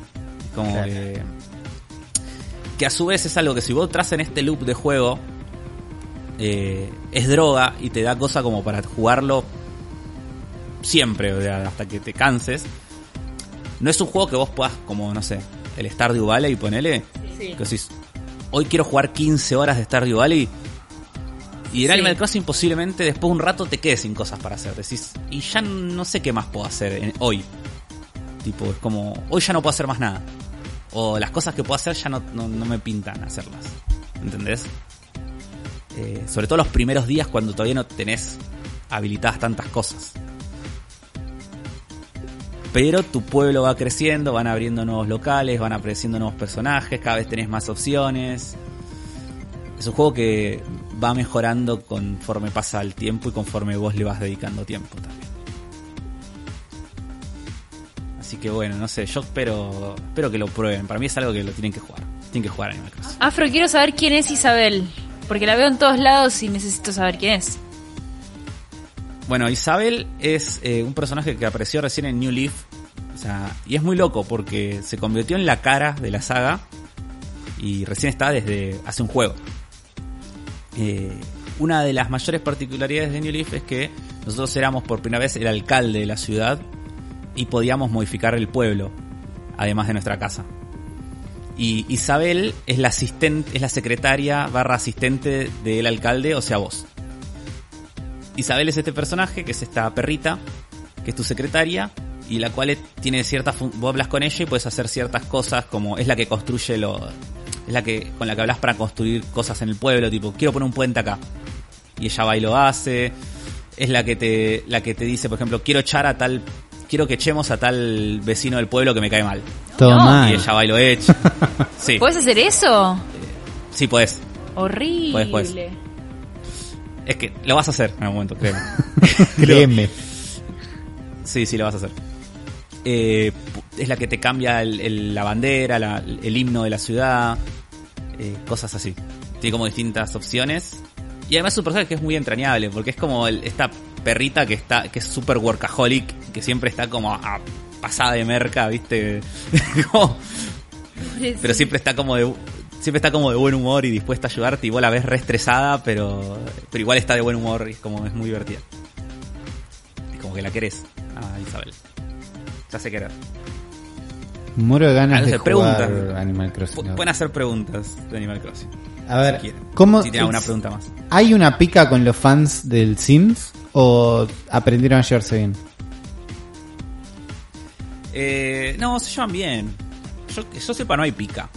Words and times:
Como 0.54 0.82
que. 0.84 1.22
Que 2.78 2.86
a 2.86 2.90
su 2.90 3.06
vez 3.06 3.26
es 3.26 3.36
algo 3.36 3.54
que 3.54 3.60
si 3.60 3.72
vos 3.72 3.86
entras 3.86 4.12
en 4.12 4.20
este 4.20 4.42
loop 4.42 4.60
de 4.60 4.74
juego. 4.74 5.18
Eh, 6.38 6.90
es 7.12 7.28
droga 7.28 7.74
y 7.80 7.90
te 7.90 8.02
da 8.02 8.16
cosa 8.16 8.42
como 8.42 8.62
para 8.62 8.82
jugarlo 8.82 9.44
siempre, 10.82 11.34
o 11.34 11.42
sea, 11.42 11.66
hasta 11.66 11.86
que 11.86 12.00
te 12.00 12.12
canses. 12.12 12.64
No 13.80 13.90
es 13.90 14.00
un 14.00 14.06
juego 14.08 14.28
que 14.28 14.36
vos 14.36 14.50
puedas, 14.50 14.72
como, 14.86 15.12
no 15.12 15.22
sé, 15.22 15.40
el 15.76 15.90
Stardew 15.90 16.26
Valley, 16.26 16.56
ponele. 16.56 17.04
Sí. 17.38 17.54
Que 17.54 17.64
decís, 17.64 17.88
hoy 18.50 18.64
quiero 18.66 18.84
jugar 18.84 19.12
15 19.12 19.56
horas 19.56 19.76
de 19.76 19.84
Stardew 19.84 20.18
Valley 20.18 20.48
y 21.72 21.84
en 21.84 21.90
Animal 21.90 22.16
Crossing 22.16 22.44
posiblemente 22.44 23.04
después 23.04 23.28
de 23.30 23.32
un 23.32 23.38
rato 23.40 23.66
te 23.66 23.78
quedes 23.78 24.00
sin 24.00 24.14
cosas 24.14 24.38
para 24.38 24.54
hacer. 24.54 24.74
Decís, 24.74 25.12
y 25.30 25.40
ya 25.40 25.60
no 25.60 26.04
sé 26.04 26.22
qué 26.22 26.32
más 26.32 26.46
puedo 26.46 26.66
hacer 26.66 27.12
hoy. 27.18 27.44
Tipo, 28.42 28.66
es 28.66 28.76
como, 28.76 29.12
hoy 29.28 29.40
ya 29.40 29.52
no 29.52 29.60
puedo 29.60 29.70
hacer 29.70 29.86
más 29.86 29.98
nada. 29.98 30.22
O 30.92 31.18
las 31.18 31.30
cosas 31.30 31.54
que 31.54 31.62
puedo 31.62 31.74
hacer 31.74 31.94
ya 31.94 32.08
no, 32.08 32.22
no, 32.34 32.48
me 32.64 32.78
pintan 32.78 33.22
hacerlas. 33.22 33.66
¿Entendés? 34.22 34.64
Eh, 35.98 36.22
sobre 36.28 36.46
todo 36.46 36.58
los 36.58 36.68
primeros 36.68 37.08
días 37.08 37.26
cuando 37.26 37.52
todavía 37.52 37.74
no 37.74 37.84
tenés 37.84 38.38
habilitadas 38.88 39.40
tantas 39.40 39.66
cosas. 39.66 40.12
Pero 42.72 43.02
tu 43.02 43.22
pueblo 43.22 43.62
va 43.62 43.74
creciendo, 43.74 44.32
van 44.32 44.46
abriendo 44.46 44.84
nuevos 44.84 45.08
locales, 45.08 45.58
van 45.58 45.72
apareciendo 45.72 46.20
nuevos 46.20 46.36
personajes, 46.36 47.00
cada 47.00 47.16
vez 47.16 47.26
tenés 47.26 47.48
más 47.48 47.68
opciones. 47.68 48.54
Es 49.76 49.86
un 49.88 49.92
juego 49.92 50.12
que 50.12 50.62
va 51.02 51.14
mejorando 51.14 51.80
conforme 51.80 52.52
pasa 52.52 52.80
el 52.80 52.94
tiempo 52.94 53.30
y 53.30 53.32
conforme 53.32 53.76
vos 53.76 53.96
le 53.96 54.04
vas 54.04 54.20
dedicando 54.20 54.64
tiempo 54.64 54.94
también. 54.96 55.28
Así 58.20 58.36
que 58.36 58.50
bueno, 58.50 58.76
no 58.76 58.86
sé, 58.86 59.04
yo 59.06 59.20
espero, 59.20 59.96
espero 59.96 60.30
que 60.30 60.38
lo 60.38 60.46
prueben. 60.46 60.86
Para 60.86 61.00
mí 61.00 61.06
es 61.06 61.16
algo 61.16 61.32
que 61.32 61.42
lo 61.42 61.50
tienen 61.50 61.72
que 61.72 61.80
jugar. 61.80 62.04
Tienen 62.30 62.42
que 62.44 62.54
jugar 62.54 62.70
Animal 62.70 62.92
Crossing. 62.92 63.16
Afro, 63.18 63.48
quiero 63.48 63.66
saber 63.66 63.94
quién 63.94 64.12
es 64.12 64.30
Isabel. 64.30 64.86
Porque 65.28 65.46
la 65.46 65.54
veo 65.54 65.68
en 65.68 65.78
todos 65.78 65.98
lados 65.98 66.42
y 66.42 66.48
necesito 66.48 66.92
saber 66.92 67.18
quién 67.18 67.34
es. 67.34 67.58
Bueno, 69.28 69.50
Isabel 69.50 70.06
es 70.18 70.58
eh, 70.62 70.82
un 70.82 70.94
personaje 70.94 71.36
que 71.36 71.44
apareció 71.44 71.82
recién 71.82 72.06
en 72.06 72.18
New 72.18 72.30
Leaf. 72.30 72.52
O 73.14 73.18
sea, 73.18 73.54
y 73.66 73.76
es 73.76 73.82
muy 73.82 73.94
loco 73.94 74.24
porque 74.24 74.80
se 74.82 74.96
convirtió 74.96 75.36
en 75.36 75.44
la 75.44 75.60
cara 75.60 75.92
de 75.92 76.10
la 76.10 76.22
saga 76.22 76.60
y 77.58 77.84
recién 77.84 78.10
está 78.10 78.30
desde 78.30 78.80
hace 78.86 79.02
un 79.02 79.08
juego. 79.08 79.34
Eh, 80.78 81.12
una 81.58 81.82
de 81.82 81.92
las 81.92 82.08
mayores 82.08 82.40
particularidades 82.40 83.12
de 83.12 83.20
New 83.20 83.32
Leaf 83.32 83.52
es 83.52 83.62
que 83.64 83.90
nosotros 84.24 84.56
éramos 84.56 84.84
por 84.84 85.02
primera 85.02 85.20
vez 85.20 85.36
el 85.36 85.46
alcalde 85.46 86.00
de 86.00 86.06
la 86.06 86.16
ciudad 86.16 86.58
y 87.34 87.46
podíamos 87.46 87.90
modificar 87.90 88.34
el 88.34 88.48
pueblo, 88.48 88.92
además 89.56 89.88
de 89.88 89.92
nuestra 89.94 90.18
casa. 90.18 90.44
Y 91.58 91.84
Isabel 91.88 92.54
es 92.66 92.78
la 92.78 92.88
asistente, 92.88 93.50
es 93.54 93.60
la 93.60 93.68
secretaria 93.68 94.46
barra 94.46 94.76
asistente 94.76 95.50
del 95.64 95.86
alcalde, 95.86 96.36
o 96.36 96.40
sea 96.40 96.58
vos. 96.58 96.86
Isabel 98.36 98.68
es 98.68 98.76
este 98.76 98.92
personaje, 98.92 99.44
que 99.44 99.50
es 99.50 99.62
esta 99.62 99.92
perrita, 99.92 100.38
que 101.04 101.10
es 101.10 101.16
tu 101.16 101.24
secretaria, 101.24 101.90
y 102.28 102.38
la 102.38 102.50
cual 102.50 102.78
tiene 103.00 103.24
ciertas 103.24 103.56
vos 103.58 103.90
hablas 103.90 104.06
con 104.06 104.22
ella 104.22 104.42
y 104.42 104.46
puedes 104.46 104.66
hacer 104.66 104.86
ciertas 104.86 105.24
cosas 105.24 105.64
como 105.64 105.98
es 105.98 106.06
la 106.06 106.14
que 106.14 106.26
construye 106.26 106.76
lo 106.76 107.08
es 107.66 107.72
la 107.72 107.82
que 107.82 108.12
con 108.16 108.26
la 108.28 108.34
que 108.34 108.42
hablas 108.42 108.58
para 108.58 108.74
construir 108.74 109.24
cosas 109.24 109.60
en 109.62 109.70
el 109.70 109.76
pueblo, 109.76 110.10
tipo, 110.10 110.32
quiero 110.32 110.52
poner 110.52 110.66
un 110.66 110.72
puente 110.72 111.00
acá. 111.00 111.18
Y 111.98 112.06
ella 112.06 112.24
va 112.24 112.36
y 112.36 112.40
lo 112.40 112.56
hace. 112.56 113.12
Es 113.76 113.88
la 113.88 114.04
que 114.04 114.16
te 114.16 114.64
la 114.68 114.82
que 114.82 114.94
te 114.94 115.04
dice, 115.04 115.28
por 115.28 115.36
ejemplo, 115.36 115.62
quiero 115.62 115.80
echar 115.80 116.06
a 116.06 116.16
tal 116.16 116.42
quiero 116.88 117.06
que 117.06 117.14
echemos 117.14 117.50
a 117.50 117.56
tal 117.58 118.20
vecino 118.24 118.56
del 118.56 118.66
pueblo 118.66 118.94
que 118.94 119.00
me 119.00 119.10
cae 119.10 119.22
mal. 119.22 119.42
Todo 119.76 119.96
Y 120.28 120.32
ella 120.32 120.52
va 120.52 120.64
y 120.64 120.68
lo 120.68 120.78
echa. 120.78 121.14
sí. 121.78 121.98
¿Puedes 121.98 122.16
hacer 122.16 122.38
eso? 122.38 122.94
Eh, 122.94 122.98
sí, 123.72 123.86
puedes. 123.86 124.20
Horrible. 124.54 125.70
Es 127.06 127.16
que 127.16 127.32
lo 127.44 127.54
vas 127.54 127.68
a 127.68 127.70
hacer 127.70 127.92
en 127.96 128.02
algún 128.02 128.16
momento, 128.16 128.36
créeme. 128.36 128.58
créeme. 129.36 129.88
Sí, 131.24 131.46
sí, 131.46 131.56
lo 131.56 131.64
vas 131.64 131.74
a 131.74 131.76
hacer. 131.78 131.90
Eh, 132.84 133.32
es 133.76 133.88
la 133.88 133.96
que 133.96 134.06
te 134.06 134.18
cambia 134.18 134.64
la 134.64 135.24
bandera, 135.24 135.76
el 135.76 136.36
himno 136.36 136.64
de 136.64 136.70
la 136.70 136.78
ciudad, 136.78 137.38
eh, 138.18 138.36
cosas 138.46 138.74
así. 138.74 138.94
Tiene 139.40 139.52
como 139.52 139.66
distintas 139.66 140.14
opciones. 140.16 140.80
Y 141.30 141.36
además 141.36 141.54
es 141.54 141.58
un 141.58 141.64
personaje 141.64 141.88
que 141.88 141.94
es 141.94 142.02
muy 142.02 142.16
entrañable, 142.16 142.70
porque 142.70 142.90
es 142.90 142.96
como 142.96 143.28
esta 143.28 143.70
perrita 144.00 144.46
que 144.46 144.54
está 144.54 144.88
que 144.88 144.98
es 144.98 145.04
super 145.04 145.38
workaholic, 145.38 146.32
que 146.32 146.42
siempre 146.42 146.70
está 146.70 146.88
como 146.88 147.12
a 147.12 147.40
pasada 147.80 148.12
de 148.12 148.24
merca, 148.24 148.68
¿viste? 148.68 149.20
pero 151.40 151.54
siempre 151.54 151.78
está 151.78 151.94
como 151.94 152.16
de 152.16 152.32
siempre 152.80 152.98
está 152.98 153.10
como 153.10 153.30
de 153.30 153.36
buen 153.36 153.54
humor 153.54 153.84
y 153.84 153.90
dispuesta 153.90 154.28
a 154.28 154.30
ayudarte 154.30 154.66
y 154.66 154.70
vos 154.70 154.80
la 154.80 154.90
ves 154.90 155.04
re 155.04 155.16
estresada, 155.16 155.82
pero 155.82 156.38
pero 156.70 156.82
igual 156.82 156.98
está 156.98 157.14
de 157.14 157.20
buen 157.20 157.36
humor 157.36 157.66
y 157.68 157.72
es 157.72 157.78
como 157.78 158.06
es 158.06 158.14
muy 158.14 158.26
divertida. 158.26 158.58
Es 160.14 160.20
como 160.20 160.34
que 160.34 160.42
la 160.42 160.50
querés 160.50 160.84
a 161.16 161.40
Isabel. 161.40 161.72
Se 162.68 162.76
hace 162.76 162.90
querer. 162.90 163.10
Muero 164.56 164.88
de 164.88 164.94
ganas 164.94 165.24
de 165.24 165.38
jugar 165.38 166.16
Animal 166.16 166.52
Crossing. 166.52 166.96
Pueden 166.96 167.08
hacer 167.08 167.30
preguntas 167.30 167.96
de 168.10 168.16
Animal 168.16 168.40
Crossing. 168.40 168.68
A 169.08 169.20
ver, 169.20 169.40
si 169.40 169.52
¿cómo 169.74 170.02
si 170.02 170.10
tienen 170.10 170.28
una 170.28 170.40
pregunta 170.40 170.70
más. 170.70 170.88
¿Hay 171.10 171.32
una 171.32 171.56
pica 171.56 171.88
con 171.88 172.04
los 172.04 172.16
fans 172.16 172.68
del 172.68 172.98
Sims 172.98 173.52
o 173.72 174.26
aprendieron 174.50 174.98
a 174.98 175.02
llevarse 175.02 175.38
bien? 175.38 175.54
Eh, 178.12 178.76
no, 178.78 178.98
se 178.98 179.10
llevan 179.10 179.32
bien. 179.32 179.74
Yo, 180.34 180.48
que 180.50 180.58
yo 180.58 180.74
sepa, 180.74 180.96
no 180.96 181.02
hay 181.02 181.12
pica. 181.12 181.48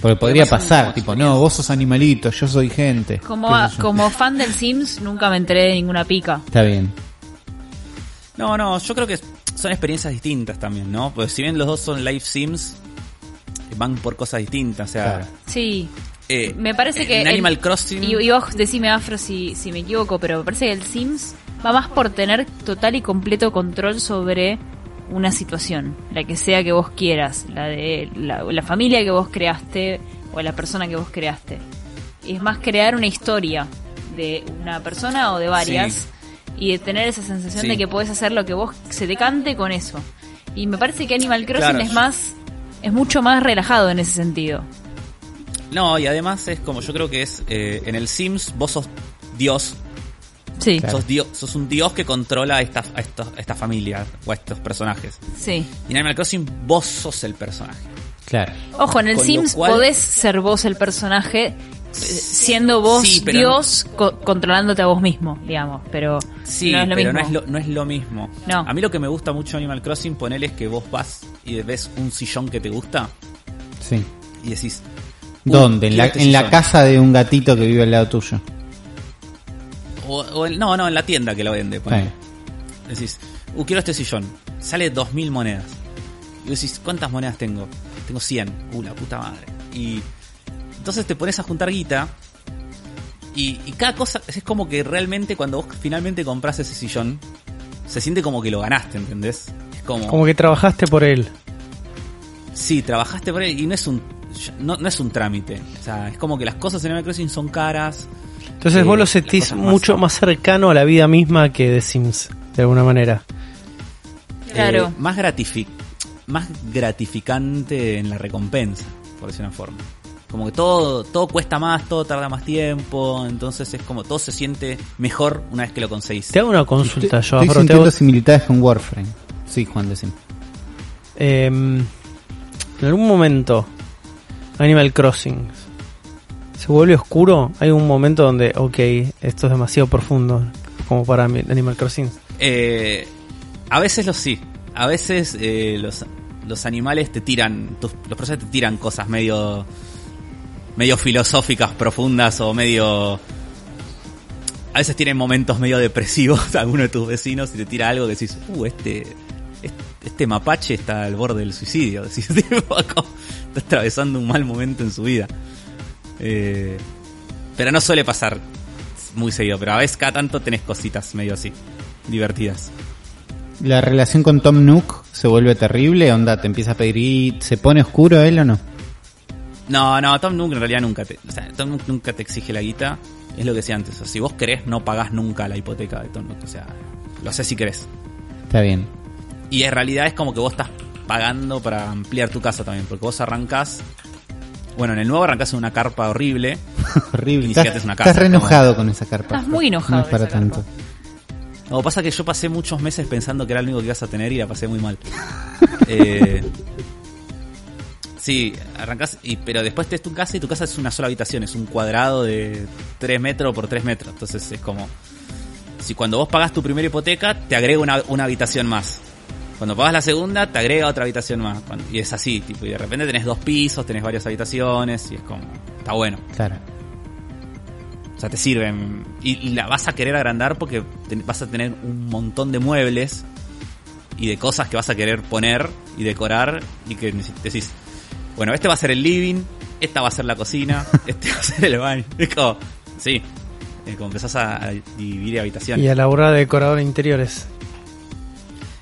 Porque 0.00 0.16
podría 0.16 0.46
pasar, 0.46 0.92
tipo, 0.92 1.16
no, 1.16 1.38
vos 1.38 1.54
sos 1.54 1.70
animalito, 1.70 2.30
yo 2.30 2.46
soy 2.46 2.68
gente. 2.68 3.18
Como, 3.18 3.48
como 3.80 4.10
fan 4.10 4.36
del 4.36 4.52
Sims, 4.52 5.00
nunca 5.00 5.30
me 5.30 5.38
enteré 5.38 5.68
de 5.68 5.72
ninguna 5.74 6.04
pica. 6.04 6.40
Está 6.46 6.62
bien. 6.62 6.92
No, 8.36 8.56
no, 8.56 8.78
yo 8.78 8.94
creo 8.94 9.06
que 9.06 9.18
son 9.54 9.72
experiencias 9.72 10.12
distintas 10.12 10.58
también, 10.58 10.92
¿no? 10.92 11.12
Pues 11.14 11.32
si 11.32 11.42
bien 11.42 11.56
los 11.56 11.66
dos 11.66 11.80
son 11.80 12.04
live 12.04 12.20
sims, 12.20 12.76
van 13.76 13.96
por 13.96 14.16
cosas 14.16 14.40
distintas, 14.40 14.90
o 14.90 14.92
sea... 14.92 15.28
Sí. 15.46 15.88
Eh, 16.28 16.54
me 16.56 16.74
parece 16.74 17.06
que... 17.06 17.20
En 17.20 17.28
Animal 17.28 17.58
Crossing... 17.58 18.02
Y, 18.02 18.30
vos 18.30 18.54
decime, 18.56 18.90
Afro, 18.90 19.18
si, 19.18 19.54
si 19.54 19.72
me 19.72 19.80
equivoco, 19.80 20.18
pero 20.18 20.38
me 20.38 20.44
parece 20.44 20.66
que 20.66 20.72
el 20.72 20.82
Sims 20.82 21.34
va 21.64 21.72
más 21.72 21.88
por 21.88 22.10
tener 22.10 22.46
total 22.64 22.96
y 22.96 23.00
completo 23.00 23.52
control 23.52 24.00
sobre 24.00 24.58
una 25.10 25.30
situación, 25.30 25.96
la 26.12 26.24
que 26.24 26.36
sea 26.36 26.64
que 26.64 26.72
vos 26.72 26.90
quieras, 26.90 27.46
la 27.52 27.66
de 27.66 28.10
la, 28.16 28.62
familia 28.62 29.04
que 29.04 29.10
vos 29.10 29.28
creaste 29.28 30.00
o 30.32 30.42
la 30.42 30.52
persona 30.52 30.88
que 30.88 30.96
vos 30.96 31.08
creaste. 31.10 31.58
Es 32.26 32.42
más 32.42 32.58
crear 32.58 32.96
una 32.96 33.06
historia 33.06 33.66
de 34.16 34.44
una 34.60 34.80
persona 34.80 35.32
o 35.32 35.38
de 35.38 35.48
varias 35.48 36.08
y 36.58 36.72
de 36.72 36.78
tener 36.78 37.08
esa 37.08 37.22
sensación 37.22 37.68
de 37.68 37.76
que 37.76 37.86
puedes 37.86 38.10
hacer 38.10 38.32
lo 38.32 38.44
que 38.44 38.54
vos 38.54 38.74
se 38.90 39.06
te 39.06 39.16
cante 39.16 39.54
con 39.56 39.70
eso. 39.70 40.00
Y 40.54 40.66
me 40.66 40.78
parece 40.78 41.06
que 41.06 41.14
Animal 41.14 41.46
Crossing 41.46 41.80
es 41.80 41.92
más, 41.92 42.34
es 42.82 42.92
mucho 42.92 43.22
más 43.22 43.42
relajado 43.42 43.90
en 43.90 43.98
ese 43.98 44.12
sentido. 44.12 44.64
No, 45.72 45.98
y 45.98 46.06
además 46.06 46.46
es 46.48 46.60
como 46.60 46.80
yo 46.80 46.92
creo 46.92 47.10
que 47.10 47.22
es 47.22 47.42
eh, 47.48 47.82
en 47.86 47.94
el 47.94 48.08
Sims 48.08 48.54
vos 48.56 48.72
sos 48.72 48.88
Dios. 49.36 49.74
Sí. 50.58 50.80
Sos, 50.88 51.06
dios, 51.06 51.26
sos 51.32 51.54
un 51.54 51.68
dios 51.68 51.92
que 51.92 52.06
controla 52.06 52.56
a 52.56 52.60
esta, 52.62 52.82
a, 52.94 53.00
esta, 53.00 53.54
familia 53.54 54.06
o 54.24 54.30
a 54.30 54.34
estos 54.34 54.58
personajes. 54.58 55.18
Sí. 55.38 55.66
Y 55.86 55.90
en 55.90 55.98
Animal 55.98 56.14
Crossing 56.14 56.48
vos 56.66 56.86
sos 56.86 57.24
el 57.24 57.34
personaje. 57.34 57.82
Claro. 58.24 58.52
Ojo, 58.78 59.00
en 59.00 59.08
el 59.08 59.20
Sims 59.20 59.54
podés 59.54 59.98
ser 59.98 60.40
vos 60.40 60.64
el 60.64 60.76
personaje 60.76 61.54
siendo 61.96 62.80
vos 62.80 63.24
Dios 63.24 63.86
controlándote 64.24 64.82
a 64.82 64.86
vos 64.86 65.00
mismo, 65.00 65.38
digamos, 65.46 65.82
pero 65.90 66.18
sí, 66.44 66.72
no 66.72 66.82
es 66.82 66.88
lo 66.88 66.94
pero 66.94 67.12
mismo. 67.12 67.40
No, 67.46 67.58
es 67.58 67.68
lo, 67.68 67.84
mismo. 67.84 68.30
No. 68.46 68.58
A 68.60 68.74
mí 68.74 68.80
lo 68.80 68.90
que 68.90 68.98
me 68.98 69.08
gusta 69.08 69.32
mucho 69.32 69.56
Animal 69.56 69.82
Crossing, 69.82 70.16
ponele 70.16 70.46
es 70.46 70.52
que 70.52 70.68
vos 70.68 70.84
vas 70.90 71.22
y 71.44 71.60
ves 71.62 71.90
un 71.96 72.10
sillón 72.10 72.48
que 72.48 72.60
te 72.60 72.70
gusta. 72.70 73.08
Sí. 73.80 74.04
Y 74.44 74.50
decís... 74.50 74.82
¿Dónde? 75.46 75.86
En, 75.86 75.96
la, 75.96 76.06
en 76.08 76.32
la, 76.32 76.50
casa 76.50 76.84
de 76.84 77.00
un 77.00 77.12
gatito 77.12 77.56
que 77.56 77.66
vive 77.66 77.84
al 77.84 77.90
lado 77.90 78.08
tuyo. 78.08 78.40
O, 80.08 80.48
no, 80.48 80.76
no, 80.76 80.88
en 80.88 80.94
la 80.94 81.04
tienda 81.04 81.34
que 81.34 81.42
lo 81.42 81.52
vende. 81.52 81.80
Decís, 82.88 83.18
uh, 83.54 83.64
quiero 83.64 83.78
este 83.78 83.94
sillón. 83.94 84.24
Sale 84.60 84.90
dos 84.90 85.14
mil 85.14 85.30
monedas. 85.30 85.64
Y 86.44 86.50
decís, 86.50 86.80
¿cuántas 86.84 87.10
monedas 87.10 87.38
tengo? 87.38 87.66
Tengo 88.06 88.20
100. 88.20 88.52
Uh, 88.72 88.82
la 88.82 88.94
puta 88.94 89.18
madre. 89.18 89.46
Y 89.72 90.02
entonces 90.78 91.06
te 91.06 91.16
pones 91.16 91.38
a 91.38 91.42
juntar 91.42 91.70
guita 91.70 92.08
y, 93.36 93.54
cada 93.72 93.94
cosa 93.94 94.22
es 94.26 94.42
como 94.42 94.66
que 94.66 94.82
realmente 94.82 95.36
cuando 95.36 95.62
vos 95.62 95.76
finalmente 95.78 96.24
compras 96.24 96.58
ese 96.58 96.74
sillón, 96.74 97.20
se 97.86 98.00
siente 98.00 98.22
como 98.22 98.40
que 98.40 98.50
lo 98.50 98.60
ganaste, 98.60 98.96
¿entendés? 98.96 99.48
Es 99.76 99.82
como... 99.82 100.08
Como 100.08 100.24
que 100.24 100.34
trabajaste 100.34 100.86
por 100.86 101.04
él. 101.04 101.28
Sí, 102.54 102.80
trabajaste 102.80 103.32
por 103.32 103.42
él 103.42 103.60
y 103.60 103.66
no 103.66 103.74
es 103.74 103.86
un, 103.86 104.00
no, 104.58 104.74
es 104.86 105.00
un 105.00 105.10
trámite. 105.10 105.60
O 105.80 105.82
sea, 105.82 106.08
es 106.08 106.18
como 106.18 106.38
que 106.38 106.44
las 106.44 106.54
cosas 106.56 106.84
en 106.84 106.92
Animal 106.92 107.04
Crossing 107.04 107.28
son 107.28 107.48
caras. 107.48 108.06
Entonces 108.52 108.84
vos 108.84 108.98
lo 108.98 109.06
sentís 109.06 109.52
mucho 109.52 109.98
más 109.98 110.14
cercano 110.18 110.70
a 110.70 110.74
la 110.74 110.84
vida 110.84 111.08
misma 111.08 111.52
que 111.52 111.70
de 111.70 111.80
Sims, 111.80 112.30
de 112.54 112.62
alguna 112.62 112.84
manera. 112.84 113.22
claro. 114.52 114.92
más, 114.98 115.16
gratific 115.16 115.68
más 116.26 116.48
gratificante 116.72 117.98
en 117.98 118.10
la 118.10 118.18
recompensa, 118.18 118.84
por 119.20 119.30
decir 119.30 119.44
una 119.44 119.54
forma. 119.54 119.78
Como 120.30 120.46
que 120.46 120.52
todo, 120.52 121.04
todo 121.04 121.28
cuesta 121.28 121.58
más, 121.58 121.88
todo 121.88 122.04
tarda 122.04 122.28
más 122.28 122.44
tiempo, 122.44 123.24
entonces 123.28 123.72
es 123.72 123.82
como 123.82 124.02
todo 124.02 124.18
se 124.18 124.32
siente 124.32 124.76
mejor 124.98 125.44
una 125.52 125.62
vez 125.62 125.72
que 125.72 125.80
lo 125.80 125.88
conseguís. 125.88 126.28
Te 126.28 126.40
hago 126.40 126.50
una 126.50 126.64
consulta, 126.64 127.20
yo. 127.20 127.40
Estoy 127.40 127.56
sintiendo 127.56 127.90
similitudes 127.90 128.42
con 128.42 128.60
Warframe. 128.60 129.08
Sí, 129.46 129.64
Juan, 129.64 129.88
decime. 129.88 130.12
Eh, 131.14 131.46
en 131.46 131.86
algún 132.82 133.06
momento, 133.06 133.66
Animal 134.58 134.92
Crossing 134.92 135.48
se 136.58 136.72
vuelve 136.72 136.94
oscuro. 136.94 137.52
Hay 137.60 137.70
un 137.70 137.86
momento 137.86 138.22
donde, 138.22 138.52
ok, 138.56 138.78
esto 139.20 139.46
es 139.46 139.52
demasiado 139.52 139.86
profundo 139.86 140.44
como 140.88 141.04
para 141.04 141.24
Animal 141.24 141.76
Crossing. 141.76 142.10
Eh, 142.38 143.06
a 143.70 143.80
veces 143.80 144.06
lo 144.06 144.12
sí. 144.12 144.40
A 144.74 144.86
veces 144.86 145.36
eh, 145.40 145.78
los, 145.80 146.04
los 146.46 146.66
animales 146.66 147.10
te 147.12 147.20
tiran, 147.20 147.76
los 147.80 147.92
personajes 148.16 148.46
te 148.46 148.50
tiran 148.50 148.76
cosas 148.76 149.08
medio 149.08 149.64
medio 150.76 150.98
filosóficas 150.98 151.70
profundas 151.70 152.38
o 152.42 152.52
medio 152.52 153.18
a 154.74 154.78
veces 154.78 154.94
tienen 154.94 155.16
momentos 155.16 155.58
medio 155.58 155.78
depresivos 155.78 156.54
alguno 156.54 156.82
de 156.82 156.90
tus 156.90 157.08
vecinos 157.08 157.50
y 157.54 157.56
te 157.56 157.64
tira 157.64 157.88
algo 157.88 158.04
que 158.06 158.10
decís, 158.10 158.36
uh, 158.48 158.66
este, 158.66 159.06
este, 160.04 160.26
mapache 160.26 160.74
está 160.74 161.04
al 161.04 161.16
borde 161.16 161.40
del 161.40 161.54
suicidio. 161.54 162.02
Decís, 162.04 162.28
está 163.58 163.76
atravesando 163.76 164.18
un 164.18 164.26
mal 164.26 164.44
momento 164.44 164.82
en 164.82 164.90
su 164.90 165.02
vida. 165.02 165.26
Eh, 166.18 166.76
pero 167.56 167.72
no 167.72 167.80
suele 167.80 168.04
pasar 168.04 168.38
muy 169.14 169.32
seguido, 169.32 169.58
pero 169.58 169.72
a 169.72 169.78
veces 169.78 169.96
cada 169.96 170.12
tanto 170.12 170.40
tenés 170.40 170.60
cositas 170.60 171.14
medio 171.14 171.34
así, 171.34 171.52
divertidas. 172.08 172.70
¿La 173.62 173.80
relación 173.80 174.22
con 174.22 174.40
Tom 174.40 174.64
Nook 174.64 175.04
se 175.12 175.28
vuelve 175.28 175.54
terrible? 175.54 176.12
¿Onda 176.12 176.40
te 176.40 176.46
empieza 176.46 176.72
a 176.72 176.74
pedir 176.74 177.36
se 177.40 177.56
pone 177.56 177.80
oscuro 177.80 178.20
él 178.20 178.38
o 178.38 178.44
no? 178.44 178.58
No, 179.68 180.00
no, 180.00 180.20
Tom 180.20 180.36
Nook 180.36 180.52
en 180.52 180.58
realidad 180.58 180.80
nunca 180.80 181.04
te, 181.04 181.18
o 181.26 181.32
sea, 181.32 181.48
Tom 181.56 181.70
Nook 181.70 181.82
nunca 181.86 182.12
te 182.12 182.22
exige 182.22 182.52
la 182.52 182.60
guita. 182.60 182.98
Es 183.36 183.44
lo 183.44 183.52
que 183.52 183.56
decía 183.56 183.74
antes. 183.74 183.94
O 183.96 183.98
sea, 183.98 184.06
si 184.06 184.20
vos 184.20 184.34
querés, 184.34 184.66
no 184.66 184.84
pagás 184.84 185.12
nunca 185.12 185.48
la 185.48 185.56
hipoteca 185.56 186.02
de 186.02 186.08
Tom 186.08 186.28
Nook. 186.28 186.44
O 186.44 186.46
sea, 186.46 186.66
lo 187.24 187.32
sé 187.32 187.44
si 187.44 187.56
querés. 187.56 187.86
Está 188.44 188.60
bien. 188.60 188.86
Y 189.50 189.62
en 189.62 189.72
realidad 189.72 190.06
es 190.06 190.14
como 190.14 190.32
que 190.32 190.40
vos 190.40 190.52
estás 190.52 190.68
pagando 191.06 191.60
para 191.60 191.90
ampliar 191.90 192.28
tu 192.28 192.40
casa 192.40 192.64
también. 192.64 192.86
Porque 192.86 193.04
vos 193.04 193.20
arrancás. 193.20 193.80
Bueno, 194.76 194.92
en 194.92 195.00
el 195.00 195.08
nuevo 195.08 195.24
arrancás 195.24 195.52
en 195.52 195.58
una 195.58 195.72
carpa 195.72 196.08
horrible. 196.08 196.58
horrible. 197.12 197.48
Estás, 197.48 197.84
una 197.84 197.96
casa, 197.96 198.10
estás 198.10 198.22
re 198.22 198.26
enojado 198.26 198.76
con 198.76 198.88
esa 198.88 199.06
carpa. 199.06 199.36
Estás 199.36 199.48
muy 199.48 199.68
enojado. 199.68 200.00
No 200.00 200.04
es 200.04 200.08
para 200.08 200.28
tanto. 200.28 200.64
No, 201.70 201.82
pasa 201.82 202.02
que 202.02 202.10
yo 202.10 202.24
pasé 202.24 202.48
muchos 202.48 202.80
meses 202.80 203.06
pensando 203.06 203.46
que 203.46 203.52
era 203.52 203.60
el 203.60 203.66
único 203.66 203.80
que 203.80 203.86
ibas 203.86 204.02
a 204.02 204.06
tener 204.06 204.32
y 204.32 204.38
la 204.38 204.46
pasé 204.46 204.68
muy 204.68 204.78
mal. 204.78 204.98
eh, 205.88 206.42
Sí, 208.26 208.52
arrancas, 208.76 209.18
y, 209.22 209.36
pero 209.36 209.62
después 209.62 209.86
es 209.92 210.02
tu 210.02 210.12
casa 210.12 210.36
y 210.36 210.40
tu 210.40 210.48
casa 210.48 210.64
es 210.64 210.78
una 210.78 210.90
sola 210.90 211.06
habitación, 211.06 211.44
es 211.44 211.54
un 211.54 211.64
cuadrado 211.64 212.24
de 212.24 212.66
3 212.98 213.20
metros 213.20 213.54
por 213.54 213.68
3 213.68 213.84
metros. 213.84 214.14
Entonces 214.14 214.50
es 214.50 214.58
como, 214.58 214.88
si 215.78 215.94
cuando 215.94 216.18
vos 216.18 216.28
pagas 216.28 216.52
tu 216.52 216.60
primera 216.60 216.84
hipoteca, 216.84 217.38
te 217.38 217.54
agrega 217.54 217.78
una, 217.78 218.02
una 218.08 218.24
habitación 218.24 218.66
más. 218.66 218.98
Cuando 219.58 219.74
pagas 219.74 219.92
la 219.92 220.02
segunda, 220.02 220.50
te 220.50 220.58
agrega 220.58 220.86
otra 220.86 221.04
habitación 221.04 221.40
más. 221.40 221.62
Y 221.90 221.98
es 221.98 222.12
así, 222.12 222.40
tipo, 222.40 222.66
y 222.66 222.70
de 222.70 222.78
repente 222.78 223.06
tenés 223.06 223.24
dos 223.24 223.38
pisos, 223.38 223.86
tenés 223.86 224.02
varias 224.02 224.26
habitaciones, 224.26 225.10
y 225.10 225.14
es 225.14 225.22
como, 225.22 225.42
está 225.78 225.92
bueno. 225.92 226.18
Claro. 226.34 226.56
O 228.16 228.20
sea, 228.20 228.28
te 228.28 228.36
sirven. 228.36 229.04
Y, 229.22 229.50
la 229.50 229.66
vas 229.66 229.88
a 229.88 229.94
querer 229.94 230.16
agrandar 230.16 230.56
porque 230.56 230.82
vas 231.24 231.42
a 231.42 231.46
tener 231.46 231.74
un 231.82 232.06
montón 232.08 232.52
de 232.52 232.58
muebles 232.58 233.24
y 234.18 234.28
de 234.28 234.38
cosas 234.38 234.68
que 234.68 234.76
vas 234.76 234.88
a 234.88 234.94
querer 234.94 235.22
poner 235.22 235.68
y 235.98 236.04
decorar 236.04 236.60
y 236.88 236.94
que 236.94 237.12
decís, 237.42 237.70
bueno, 238.36 238.54
este 238.54 238.68
va 238.68 238.74
a 238.74 238.78
ser 238.78 238.90
el 238.90 239.02
living, 239.02 239.42
esta 239.80 240.00
va 240.00 240.08
a 240.08 240.10
ser 240.10 240.24
la 240.24 240.36
cocina, 240.36 240.86
este 241.06 241.30
va 241.30 241.38
a 241.38 241.42
ser 241.42 241.64
el 241.64 241.78
baño. 241.78 242.04
Es 242.18 242.34
como, 242.34 242.58
sí, 242.98 243.22
como 243.94 244.06
empezás 244.06 244.36
a, 244.36 244.72
dividir 244.96 245.40
habitaciones. 245.40 245.84
Y 245.84 245.88
a 245.88 245.94
la 245.94 246.08
hora 246.08 246.30
de 246.32 246.38
decorador 246.38 246.76
de 246.76 246.82
interiores. 246.82 247.46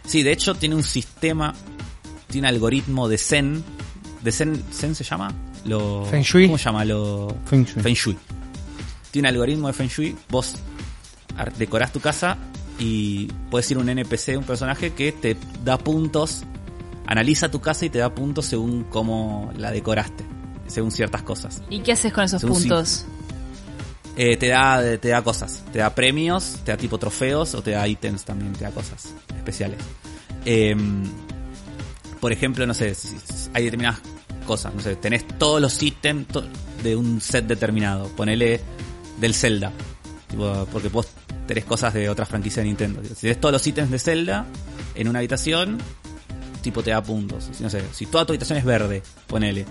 Sí, 0.06 0.22
de 0.22 0.32
hecho 0.32 0.54
tiene 0.54 0.74
un 0.74 0.82
sistema, 0.82 1.54
tiene 2.28 2.48
un 2.48 2.54
algoritmo 2.54 3.08
de 3.08 3.18
Zen. 3.18 3.64
¿De 4.22 4.32
Zen, 4.32 4.62
Zen 4.72 4.94
se 4.94 5.04
llama? 5.04 5.32
Lo, 5.64 6.04
Feng 6.06 6.22
Shui. 6.22 6.46
¿Cómo 6.46 6.58
se 6.58 6.64
llama? 6.64 6.84
Lo, 6.84 7.34
Feng 7.46 7.64
Shui. 7.64 7.82
Feng 7.82 7.94
Shui. 7.94 8.18
Tiene 9.10 9.28
un 9.28 9.34
algoritmo 9.34 9.66
de 9.68 9.72
Feng 9.72 9.88
Shui. 9.88 10.16
Vos 10.28 10.56
decorás 11.58 11.92
tu 11.92 12.00
casa 12.00 12.36
y 12.78 13.26
puedes 13.50 13.70
ir 13.70 13.78
un 13.78 13.88
NPC, 13.88 14.36
un 14.36 14.44
personaje 14.44 14.92
que 14.92 15.12
te 15.12 15.36
da 15.64 15.78
puntos 15.78 16.44
analiza 17.06 17.50
tu 17.50 17.60
casa 17.60 17.84
y 17.84 17.90
te 17.90 17.98
da 17.98 18.14
puntos 18.14 18.46
según 18.46 18.84
cómo 18.84 19.52
la 19.56 19.70
decoraste, 19.70 20.24
según 20.66 20.90
ciertas 20.90 21.22
cosas. 21.22 21.62
¿Y 21.70 21.80
qué 21.80 21.92
haces 21.92 22.12
con 22.12 22.24
esos 22.24 22.42
puntos? 22.42 23.06
Eh, 24.16 24.36
te 24.36 24.48
da 24.48 24.80
te 24.98 25.08
da 25.08 25.22
cosas, 25.22 25.64
te 25.72 25.80
da 25.80 25.94
premios, 25.94 26.58
te 26.64 26.70
da 26.70 26.78
tipo 26.78 26.98
trofeos 26.98 27.54
o 27.54 27.62
te 27.62 27.72
da 27.72 27.86
ítems 27.86 28.24
también, 28.24 28.52
te 28.52 28.64
da 28.64 28.70
cosas 28.70 29.12
especiales. 29.44 29.78
Em, 30.44 31.04
por 32.20 32.32
ejemplo, 32.32 32.66
no 32.66 32.74
sé, 32.74 32.96
hay 33.52 33.64
determinadas 33.64 34.00
cosas, 34.46 34.74
no 34.74 34.80
sé, 34.80 34.96
tenés 34.96 35.26
todos 35.38 35.60
los 35.60 35.82
ítems 35.82 36.26
de 36.82 36.96
un 36.96 37.20
set 37.20 37.46
determinado, 37.46 38.08
ponele 38.08 38.60
del 39.20 39.34
Zelda, 39.34 39.72
porque 40.72 40.88
vos 40.88 41.08
tenés 41.46 41.64
cosas 41.64 41.92
de 41.94 42.08
otras 42.08 42.28
franquicias 42.28 42.62
de 42.62 42.64
Nintendo. 42.64 43.02
Si 43.04 43.22
tenés 43.22 43.40
todos 43.40 43.52
los 43.52 43.66
ítems 43.66 43.90
de 43.90 43.98
Zelda 43.98 44.46
en 44.94 45.08
una 45.08 45.18
habitación, 45.20 45.78
tipo 46.62 46.82
te 46.82 46.90
da 46.90 47.02
puntos. 47.02 47.50
No 47.60 47.70
sé, 47.70 47.82
si 47.92 48.06
toda 48.06 48.24
tu 48.24 48.32
habitación 48.32 48.58
es 48.58 48.64
verde, 48.64 49.02
ponele. 49.26 49.66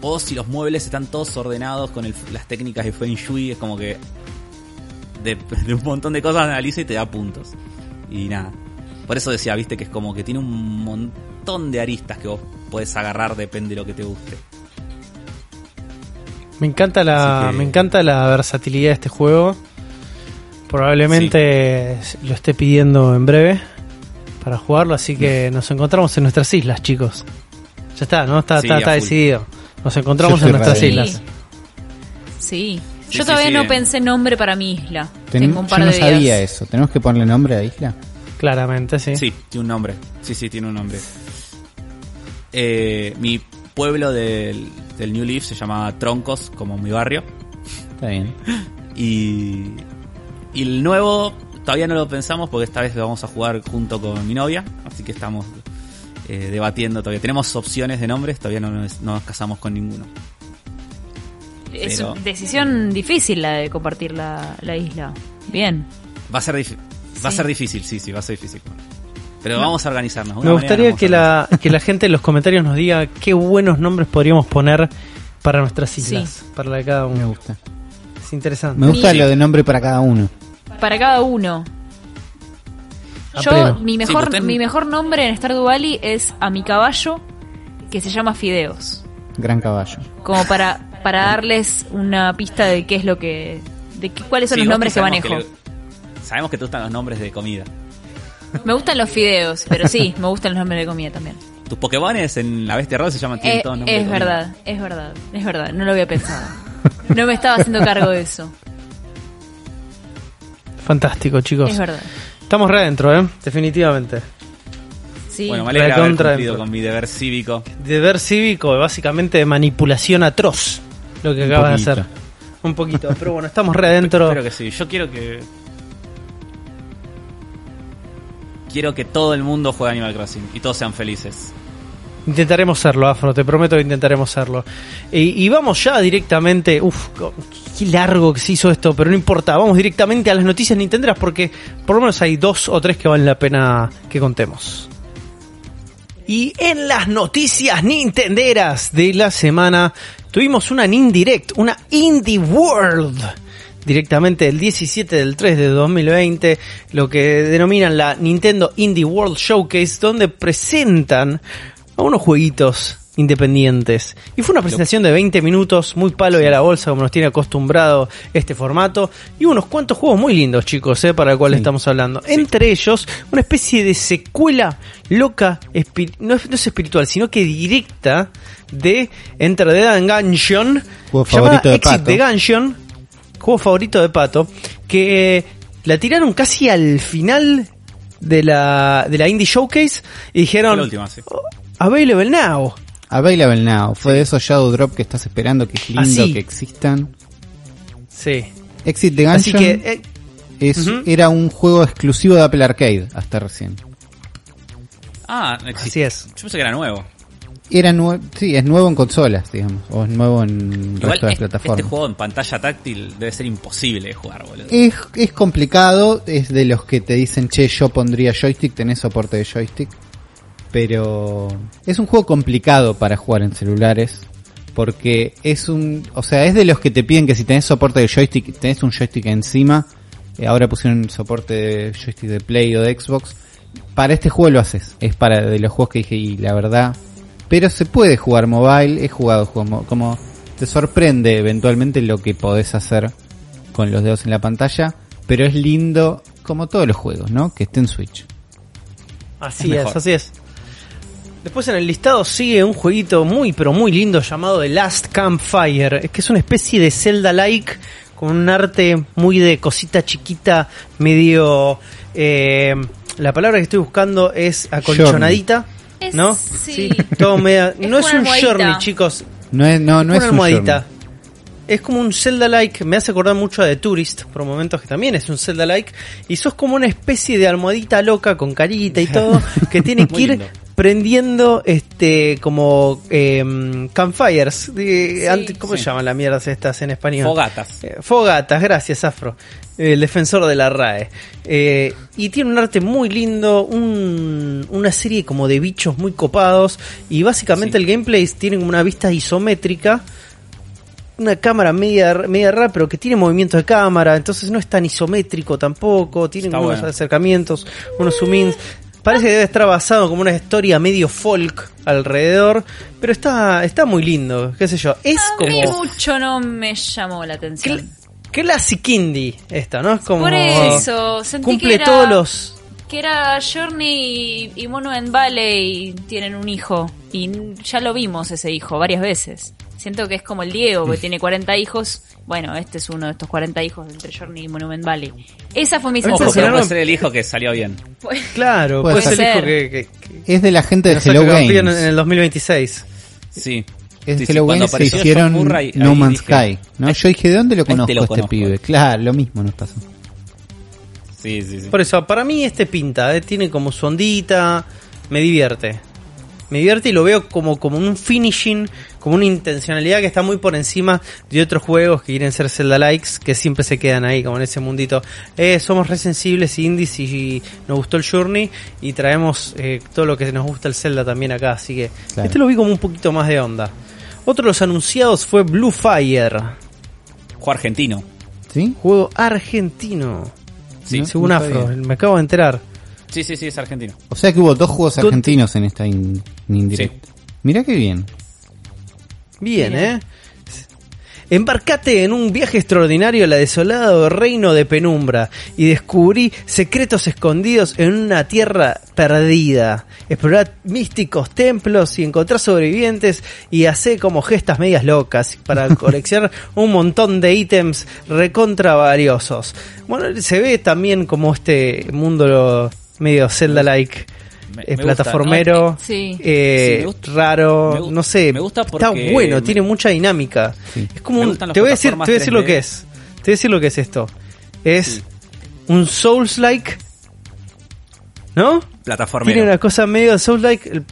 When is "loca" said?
175.08-175.60, 278.02-278.36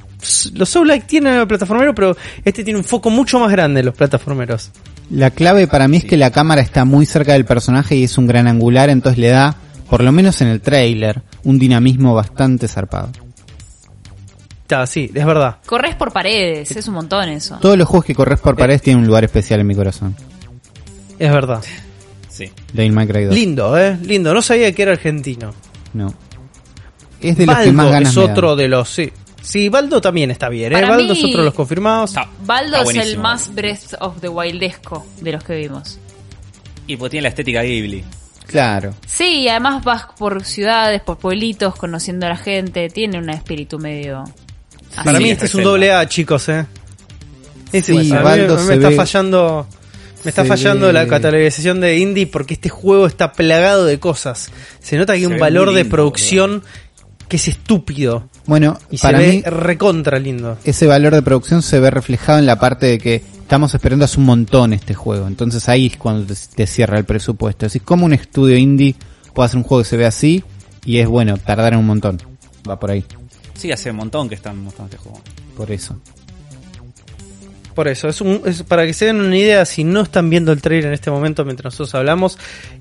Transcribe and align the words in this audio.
Los 0.55 0.69
Souls 0.69 0.87
like 0.87 1.07
tienen 1.07 1.35
el 1.35 1.47
plataformero, 1.47 1.95
pero 1.95 2.17
este 2.45 2.63
tiene 2.63 2.79
un 2.79 2.85
foco 2.85 3.11
mucho 3.11 3.39
más 3.41 3.51
grande 3.51 3.83
los 3.83 3.95
plataformeros. 3.95 4.71
La 5.11 5.31
clave 5.31 5.67
para 5.67 5.89
mí 5.89 5.97
es 5.97 6.05
que 6.05 6.17
la 6.17 6.31
cámara 6.31 6.61
está 6.61 6.85
muy 6.85 7.05
cerca 7.05 7.33
del 7.33 7.45
personaje 7.45 7.97
y 7.97 8.05
es 8.05 8.17
un 8.17 8.29
gran 8.29 8.47
angular, 8.47 8.91
entonces 8.91 9.19
le 9.19 9.29
da, 9.29 9.57
por 9.89 10.05
lo 10.05 10.13
menos 10.13 10.41
en 10.41 10.49
el 10.49 10.61
trailer, 10.61 11.23
un 11.43 11.59
dinamismo 11.59 12.15
bastante 12.15 12.69
zarpado. 12.69 13.11
Está, 14.71 14.87
sí, 14.87 15.11
es 15.13 15.27
verdad. 15.27 15.57
Corres 15.67 15.97
por 15.97 16.13
paredes, 16.13 16.71
es 16.71 16.87
un 16.87 16.95
montón 16.95 17.29
eso. 17.29 17.59
Todos 17.61 17.77
los 17.77 17.89
juegos 17.89 18.05
que 18.05 18.15
corres 18.15 18.39
por 18.39 18.57
paredes 18.57 18.83
tienen 18.83 19.01
un 19.01 19.09
lugar 19.09 19.25
especial 19.25 19.59
en 19.59 19.67
mi 19.67 19.75
corazón. 19.75 20.15
Es 21.19 21.33
verdad. 21.33 21.61
Sí. 22.29 22.53
Lindo, 23.35 23.77
eh, 23.77 23.99
lindo. 24.01 24.33
No 24.33 24.41
sabía 24.41 24.73
que 24.73 24.83
era 24.83 24.93
argentino. 24.93 25.53
No. 25.93 26.15
Es 27.21 27.37
de 27.37 27.47
los 27.47 27.57
que 27.59 27.73
más 27.73 27.91
ganas 27.91 28.13
es 28.13 28.17
otro 28.17 28.55
de 28.55 28.69
los, 28.69 28.89
sí. 28.89 29.13
Sí, 29.43 29.69
Baldo 29.69 30.01
también 30.01 30.31
está 30.31 30.49
bien, 30.49 30.73
¿eh? 30.73 30.83
Baldo 30.83 31.15
es 31.15 31.25
otro 31.25 31.39
de 31.39 31.47
los 31.47 31.55
confirmados. 31.55 32.15
Baldo 32.47 32.89
es 32.89 32.95
el 32.95 33.19
más 33.19 33.53
Breath 33.53 33.95
of 33.99 34.21
the 34.21 34.29
Wildesco 34.29 35.05
de 35.21 35.33
los 35.33 35.43
que 35.43 35.57
vimos. 35.57 35.99
Y 36.87 36.97
pues 36.97 37.11
tiene 37.11 37.23
la 37.23 37.31
estética 37.31 37.63
Ghibli. 37.63 38.05
Claro. 38.47 38.95
Sí, 39.05 39.49
además 39.49 39.83
vas 39.83 40.07
por 40.17 40.45
ciudades, 40.45 41.03
por 41.03 41.19
pueblitos, 41.19 41.75
conociendo 41.75 42.27
a 42.27 42.29
la 42.29 42.37
gente. 42.37 42.89
Tiene 42.89 43.19
un 43.19 43.31
espíritu 43.31 43.77
medio. 43.81 44.23
Para 44.97 45.19
mí 45.19 45.31
este 45.31 45.47
es 45.47 45.55
un 45.55 45.63
doble 45.63 45.93
A, 45.93 46.07
chicos, 46.09 46.49
¿eh? 46.49 46.67
sí, 47.73 48.11
Baldo 48.11 48.59
me, 48.65 48.75
está 48.75 48.91
fallando. 48.91 49.67
Me 50.25 50.29
está 50.29 50.45
fallando 50.45 50.93
la 50.93 51.07
catalogización 51.07 51.81
de 51.81 51.99
indie 51.99 52.27
porque 52.27 52.55
este 52.55 52.69
juego 52.69 53.07
está 53.07 53.33
plagado 53.33 53.87
de 53.87 53.99
cosas. 53.99 54.51
Se 54.81 54.99
nota 54.99 55.15
que 55.15 55.21
hay 55.21 55.27
un 55.27 55.39
valor 55.39 55.73
de 55.73 55.85
producción 55.85 56.63
que 57.29 57.37
es 57.37 57.49
estúpido. 57.49 58.29
Bueno, 58.45 58.79
y 58.91 58.99
para 58.99 59.19
se 59.19 59.25
ve 59.25 59.51
recontra 59.51 60.19
lindo. 60.19 60.59
Ese 60.65 60.87
valor 60.87 61.15
de 61.15 61.23
producción 61.23 61.63
se 61.63 61.79
ve 61.81 61.91
reflejado 61.91 62.39
en 62.39 62.45
la 62.45 62.59
parte 62.59 62.87
de 62.87 62.99
que 62.99 63.23
estamos 63.41 63.73
esperando 63.73 64.05
hace 64.05 64.19
un 64.19 64.27
montón 64.27 64.73
este 64.73 64.95
juego. 64.95 65.27
Entonces 65.27 65.69
ahí 65.69 65.87
es 65.87 65.97
cuando 65.97 66.35
te, 66.55 66.67
cierra 66.67 66.99
el 66.99 67.05
presupuesto. 67.05 67.67
Así 67.67 67.81
como 67.81 68.05
un 68.05 68.13
estudio 68.13 68.57
indie 68.57 68.97
puede 69.33 69.47
hacer 69.47 69.59
un 69.59 69.63
juego 69.63 69.85
que 69.85 69.89
se 69.89 69.97
ve 69.97 70.07
así 70.07 70.45
y 70.85 70.99
es 70.99 71.09
bueno, 71.09 71.39
tardar 71.39 71.77
un 71.77 71.87
montón. 71.87 72.21
Va 72.69 72.79
por 72.79 72.91
ahí. 72.91 73.05
Sí, 73.61 73.71
hace 73.71 73.91
un 73.91 73.97
montón 73.97 74.27
que 74.27 74.35
están 74.35 74.57
mostrando 74.63 74.95
este 74.95 75.05
juego. 75.05 75.21
Por 75.55 75.71
eso. 75.71 76.01
Por 77.75 77.89
eso, 77.89 78.09
es, 78.09 78.21
un, 78.23 78.41
es 78.47 78.63
para 78.63 78.87
que 78.87 78.95
se 78.95 79.05
den 79.05 79.21
una 79.21 79.37
idea, 79.37 79.67
si 79.67 79.85
no 79.85 80.01
están 80.01 80.31
viendo 80.31 80.51
el 80.51 80.63
trailer 80.63 80.87
en 80.87 80.95
este 80.95 81.11
momento 81.11 81.45
mientras 81.45 81.75
nosotros 81.75 81.95
hablamos, 81.95 82.39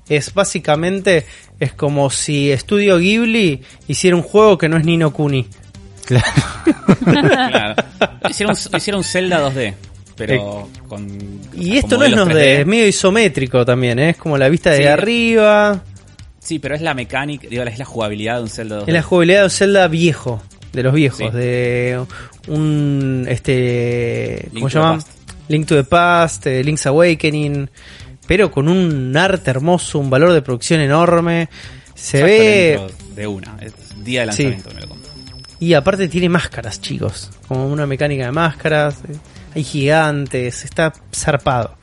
es 0.08 0.32
básicamente, 0.32 1.26
es 1.58 1.74
como 1.74 2.08
si 2.08 2.50
Studio 2.56 2.98
Ghibli 2.98 3.62
hiciera 3.88 4.16
un 4.16 4.22
juego 4.22 4.56
que 4.56 4.70
no 4.70 4.78
es 4.78 4.84
Nino 4.86 5.12
Kuni. 5.12 5.46
Claro. 6.06 6.26
claro. 7.04 7.74
Hicieron, 8.28 8.56
hicieron 8.74 9.04
Zelda 9.04 9.48
2D 9.48 9.74
pero 10.16 10.68
eh, 10.74 10.80
con... 10.86 11.40
Y 11.54 11.78
esto 11.78 11.96
no 11.96 12.04
es 12.04 12.12
2D, 12.12 12.36
es 12.36 12.66
medio 12.66 12.86
isométrico 12.86 13.64
también, 13.64 13.98
¿eh? 13.98 14.10
es 14.10 14.16
como 14.16 14.36
la 14.36 14.50
vista 14.50 14.70
de 14.70 14.86
arriba. 14.86 15.82
Sí, 16.38 16.58
pero 16.58 16.74
es 16.74 16.82
la 16.82 16.92
mecánica, 16.92 17.48
digo, 17.48 17.62
es 17.62 17.78
la 17.78 17.86
jugabilidad 17.86 18.36
de 18.36 18.42
un 18.42 18.48
Zelda 18.50 18.80
2D. 18.80 18.84
Es 18.88 18.94
la 18.94 19.02
jugabilidad 19.02 19.38
de 19.38 19.44
un 19.44 19.50
Zelda 19.50 19.88
viejo, 19.88 20.42
de 20.72 20.82
los 20.82 20.94
viejos, 20.94 21.32
de 21.32 22.04
un 22.48 23.26
este 23.28 24.48
¿cómo 24.54 24.70
se 24.70 24.78
llama? 24.78 24.98
Link 25.48 25.66
to 25.66 25.74
the 25.74 25.84
Past, 25.84 26.46
eh, 26.46 26.62
Link's 26.62 26.86
Awakening, 26.86 27.68
pero 28.26 28.50
con 28.50 28.68
un 28.68 29.16
arte 29.16 29.50
hermoso, 29.50 29.98
un 29.98 30.08
valor 30.08 30.32
de 30.32 30.42
producción 30.42 30.80
enorme. 30.80 31.48
Se 31.94 32.22
ve 32.22 32.80
de 33.16 33.26
una, 33.26 33.56
día 34.04 34.20
de 34.20 34.26
lanzamiento 34.26 34.70
me 34.72 34.80
lo 34.82 34.96
Y 35.58 35.74
aparte 35.74 36.08
tiene 36.08 36.28
máscaras, 36.28 36.80
chicos, 36.80 37.30
como 37.48 37.66
una 37.66 37.86
mecánica 37.86 38.26
de 38.26 38.32
máscaras, 38.32 38.98
eh, 39.08 39.16
hay 39.54 39.64
gigantes, 39.64 40.64
está 40.64 40.92
zarpado. 41.12 41.76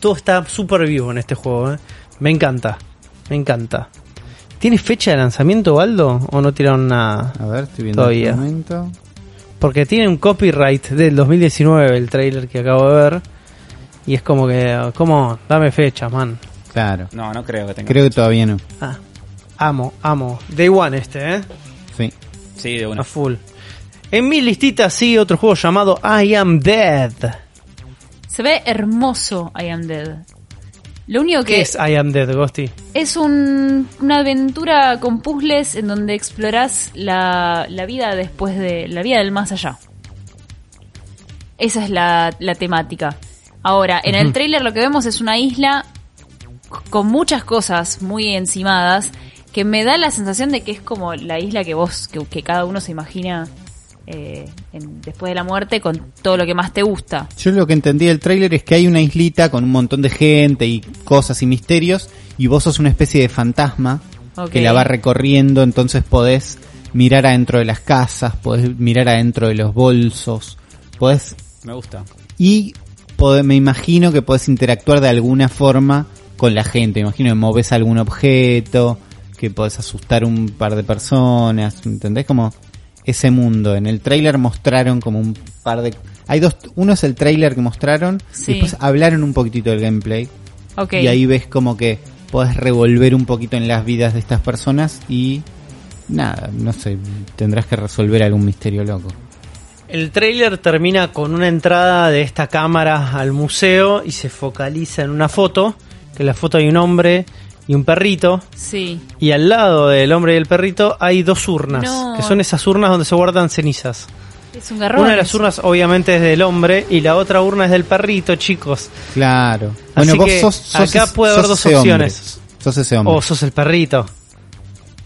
Todo 0.00 0.16
está 0.16 0.44
súper 0.46 0.86
vivo 0.88 1.10
en 1.10 1.18
este 1.18 1.34
juego, 1.34 1.74
eh. 1.74 1.78
me 2.20 2.30
encanta, 2.30 2.78
me 3.28 3.36
encanta. 3.36 3.90
¿Tiene 4.58 4.78
fecha 4.78 5.10
de 5.12 5.18
lanzamiento, 5.18 5.78
Aldo? 5.80 6.26
¿O 6.30 6.40
no 6.40 6.52
tiraron 6.54 6.88
nada? 6.88 7.32
A 7.38 7.46
ver, 7.46 7.64
estoy 7.64 7.84
viendo 7.84 8.02
todavía. 8.02 8.30
El 8.30 8.36
momento. 8.36 8.90
Porque 9.58 9.86
tiene 9.86 10.08
un 10.08 10.16
copyright 10.16 10.88
del 10.90 11.16
2019 11.16 11.96
el 11.96 12.10
trailer 12.10 12.48
que 12.48 12.60
acabo 12.60 12.88
de 12.88 12.94
ver. 12.94 13.22
Y 14.06 14.14
es 14.14 14.22
como 14.22 14.46
que, 14.46 14.92
¿cómo? 14.94 15.38
Dame 15.48 15.70
fecha, 15.70 16.08
man. 16.08 16.38
Claro. 16.72 17.08
No, 17.12 17.32
no 17.32 17.44
creo 17.44 17.66
que 17.68 17.74
tenga. 17.74 17.88
Creo 17.88 18.04
que 18.04 18.10
todavía 18.10 18.46
no. 18.46 18.58
Ah, 18.80 18.98
amo, 19.58 19.94
amo. 20.02 20.38
Day 20.48 20.68
One 20.68 20.98
este, 20.98 21.36
¿eh? 21.36 21.40
Sí. 21.96 22.12
Sí, 22.56 22.76
de 22.76 22.86
una. 22.86 23.02
A 23.02 23.04
full. 23.04 23.34
En 24.10 24.28
mi 24.28 24.40
listita 24.40 24.90
sí 24.90 25.16
otro 25.18 25.36
juego 25.36 25.54
llamado 25.54 25.98
I 26.02 26.34
Am 26.34 26.60
Dead. 26.60 27.12
Se 28.28 28.42
ve 28.42 28.62
hermoso 28.66 29.52
I 29.58 29.68
Am 29.68 29.82
Dead. 29.82 30.18
Lo 31.06 31.20
único 31.20 31.44
que. 31.44 31.56
¿Qué 31.56 31.60
es 31.60 31.74
I 31.74 31.96
Am 31.96 32.12
Dead, 32.12 32.34
Ghosty? 32.34 32.70
Es 32.94 33.16
una 33.16 34.18
aventura 34.18 34.98
con 35.00 35.20
puzzles 35.20 35.74
en 35.74 35.88
donde 35.88 36.14
exploras 36.14 36.90
la, 36.94 37.66
vida 37.86 38.14
después 38.14 38.56
de. 38.58 38.88
la 38.88 39.02
vida 39.02 39.18
del 39.18 39.30
más 39.30 39.52
allá. 39.52 39.78
Esa 41.58 41.84
es 41.84 41.90
la, 41.90 42.32
temática. 42.58 43.16
Ahora, 43.62 44.00
en 44.02 44.14
el 44.14 44.32
trailer 44.32 44.62
lo 44.62 44.72
que 44.72 44.80
vemos 44.80 45.06
es 45.06 45.20
una 45.20 45.38
isla 45.38 45.86
con 46.90 47.06
muchas 47.06 47.44
cosas 47.44 48.02
muy 48.02 48.34
encimadas 48.34 49.12
que 49.52 49.64
me 49.64 49.84
da 49.84 49.96
la 49.96 50.10
sensación 50.10 50.50
de 50.50 50.62
que 50.62 50.72
es 50.72 50.80
como 50.80 51.14
la 51.14 51.38
isla 51.38 51.64
que 51.64 51.74
vos, 51.74 52.08
que 52.08 52.42
cada 52.42 52.64
uno 52.64 52.80
se 52.80 52.90
imagina 52.90 53.48
eh, 54.06 54.46
después 55.04 55.30
de 55.30 55.34
la 55.34 55.44
muerte 55.44 55.80
con 55.80 56.00
todo 56.22 56.36
lo 56.36 56.46
que 56.46 56.54
más 56.54 56.72
te 56.72 56.82
gusta. 56.82 57.28
Yo 57.38 57.50
lo 57.52 57.66
que 57.66 57.72
entendí 57.72 58.06
del 58.06 58.20
tráiler 58.20 58.52
es 58.54 58.62
que 58.62 58.74
hay 58.74 58.86
una 58.86 59.00
islita 59.00 59.50
con 59.50 59.64
un 59.64 59.70
montón 59.70 60.02
de 60.02 60.10
gente 60.10 60.66
y 60.66 60.80
cosas 61.04 61.42
y 61.42 61.46
misterios 61.46 62.10
y 62.36 62.46
vos 62.46 62.64
sos 62.64 62.78
una 62.78 62.88
especie 62.88 63.20
de 63.20 63.28
fantasma 63.28 64.02
que 64.50 64.62
la 64.62 64.72
va 64.72 64.84
recorriendo, 64.84 65.62
entonces 65.62 66.02
podés 66.02 66.58
mirar 66.92 67.26
adentro 67.26 67.60
de 67.60 67.64
las 67.64 67.80
casas, 67.80 68.34
podés 68.36 68.78
mirar 68.78 69.08
adentro 69.08 69.48
de 69.48 69.54
los 69.54 69.72
bolsos, 69.72 70.58
podés... 70.98 71.36
Me 71.64 71.72
gusta. 71.72 72.04
Y 72.36 72.74
me 73.42 73.54
imagino 73.54 74.12
que 74.12 74.22
podés 74.22 74.48
interactuar 74.48 75.00
de 75.00 75.08
alguna 75.08 75.48
forma 75.48 76.06
con 76.36 76.54
la 76.54 76.64
gente, 76.64 77.00
me 77.00 77.08
imagino 77.08 77.30
que 77.30 77.34
moves 77.34 77.72
algún 77.72 77.98
objeto, 77.98 78.98
que 79.38 79.50
podés 79.50 79.78
asustar 79.78 80.24
un 80.24 80.48
par 80.48 80.74
de 80.74 80.84
personas, 80.84 81.86
¿entendés? 81.86 82.26
Como 82.26 82.52
ese 83.04 83.30
mundo. 83.30 83.76
En 83.76 83.86
el 83.86 84.00
trailer 84.00 84.38
mostraron 84.38 85.00
como 85.00 85.20
un 85.20 85.36
par 85.62 85.82
de... 85.82 85.94
Hay 86.26 86.40
dos, 86.40 86.56
uno 86.74 86.94
es 86.94 87.04
el 87.04 87.14
trailer 87.14 87.54
que 87.54 87.60
mostraron, 87.60 88.22
después 88.46 88.76
hablaron 88.80 89.22
un 89.22 89.34
poquitito 89.34 89.70
del 89.70 89.80
gameplay. 89.80 90.28
Y 90.90 91.06
ahí 91.06 91.26
ves 91.26 91.46
como 91.46 91.76
que 91.76 91.98
podés 92.30 92.56
revolver 92.56 93.14
un 93.14 93.26
poquito 93.26 93.56
en 93.56 93.68
las 93.68 93.84
vidas 93.84 94.14
de 94.14 94.20
estas 94.20 94.40
personas 94.40 95.00
y 95.08 95.42
nada, 96.08 96.50
no 96.52 96.72
sé, 96.72 96.98
tendrás 97.36 97.66
que 97.66 97.76
resolver 97.76 98.22
algún 98.22 98.44
misterio 98.44 98.84
loco. 98.84 99.08
El 99.86 100.10
trailer 100.10 100.58
termina 100.58 101.12
con 101.12 101.34
una 101.34 101.46
entrada 101.46 102.10
de 102.10 102.22
esta 102.22 102.48
cámara 102.48 103.12
al 103.12 103.32
museo 103.32 104.02
y 104.04 104.10
se 104.10 104.28
focaliza 104.28 105.02
en 105.02 105.10
una 105.10 105.28
foto, 105.28 105.76
que 106.16 106.22
en 106.22 106.26
la 106.26 106.34
foto 106.34 106.58
hay 106.58 106.68
un 106.68 106.76
hombre 106.76 107.26
y 107.66 107.74
un 107.74 107.84
perrito. 107.84 108.42
Sí. 108.54 109.00
Y 109.18 109.32
al 109.32 109.48
lado 109.48 109.88
del 109.88 110.12
hombre 110.12 110.34
y 110.34 110.36
el 110.36 110.46
perrito 110.46 110.96
hay 111.00 111.22
dos 111.22 111.48
urnas, 111.48 111.90
que 112.16 112.22
son 112.22 112.40
esas 112.40 112.66
urnas 112.66 112.90
donde 112.90 113.04
se 113.04 113.14
guardan 113.14 113.48
cenizas. 113.50 114.06
Es 114.56 114.70
un 114.70 114.78
garrón. 114.78 115.02
Una 115.02 115.10
de 115.10 115.16
las 115.16 115.34
urnas 115.34 115.60
obviamente 115.62 116.14
es 116.16 116.22
del 116.22 116.42
hombre 116.42 116.86
y 116.88 117.00
la 117.00 117.16
otra 117.16 117.42
urna 117.42 117.64
es 117.64 117.70
del 117.72 117.84
perrito, 117.84 118.36
chicos. 118.36 118.88
Claro. 119.12 119.74
Bueno, 119.96 120.16
vos 120.16 120.30
sos, 120.40 120.76
acá 120.76 121.06
puede 121.12 121.32
haber 121.32 121.48
dos 121.48 121.66
opciones. 121.66 122.40
Sos 122.62 122.76
ese 122.76 122.96
hombre. 122.96 123.14
O 123.14 123.22
sos 123.22 123.42
el 123.42 123.52
perrito. 123.52 124.06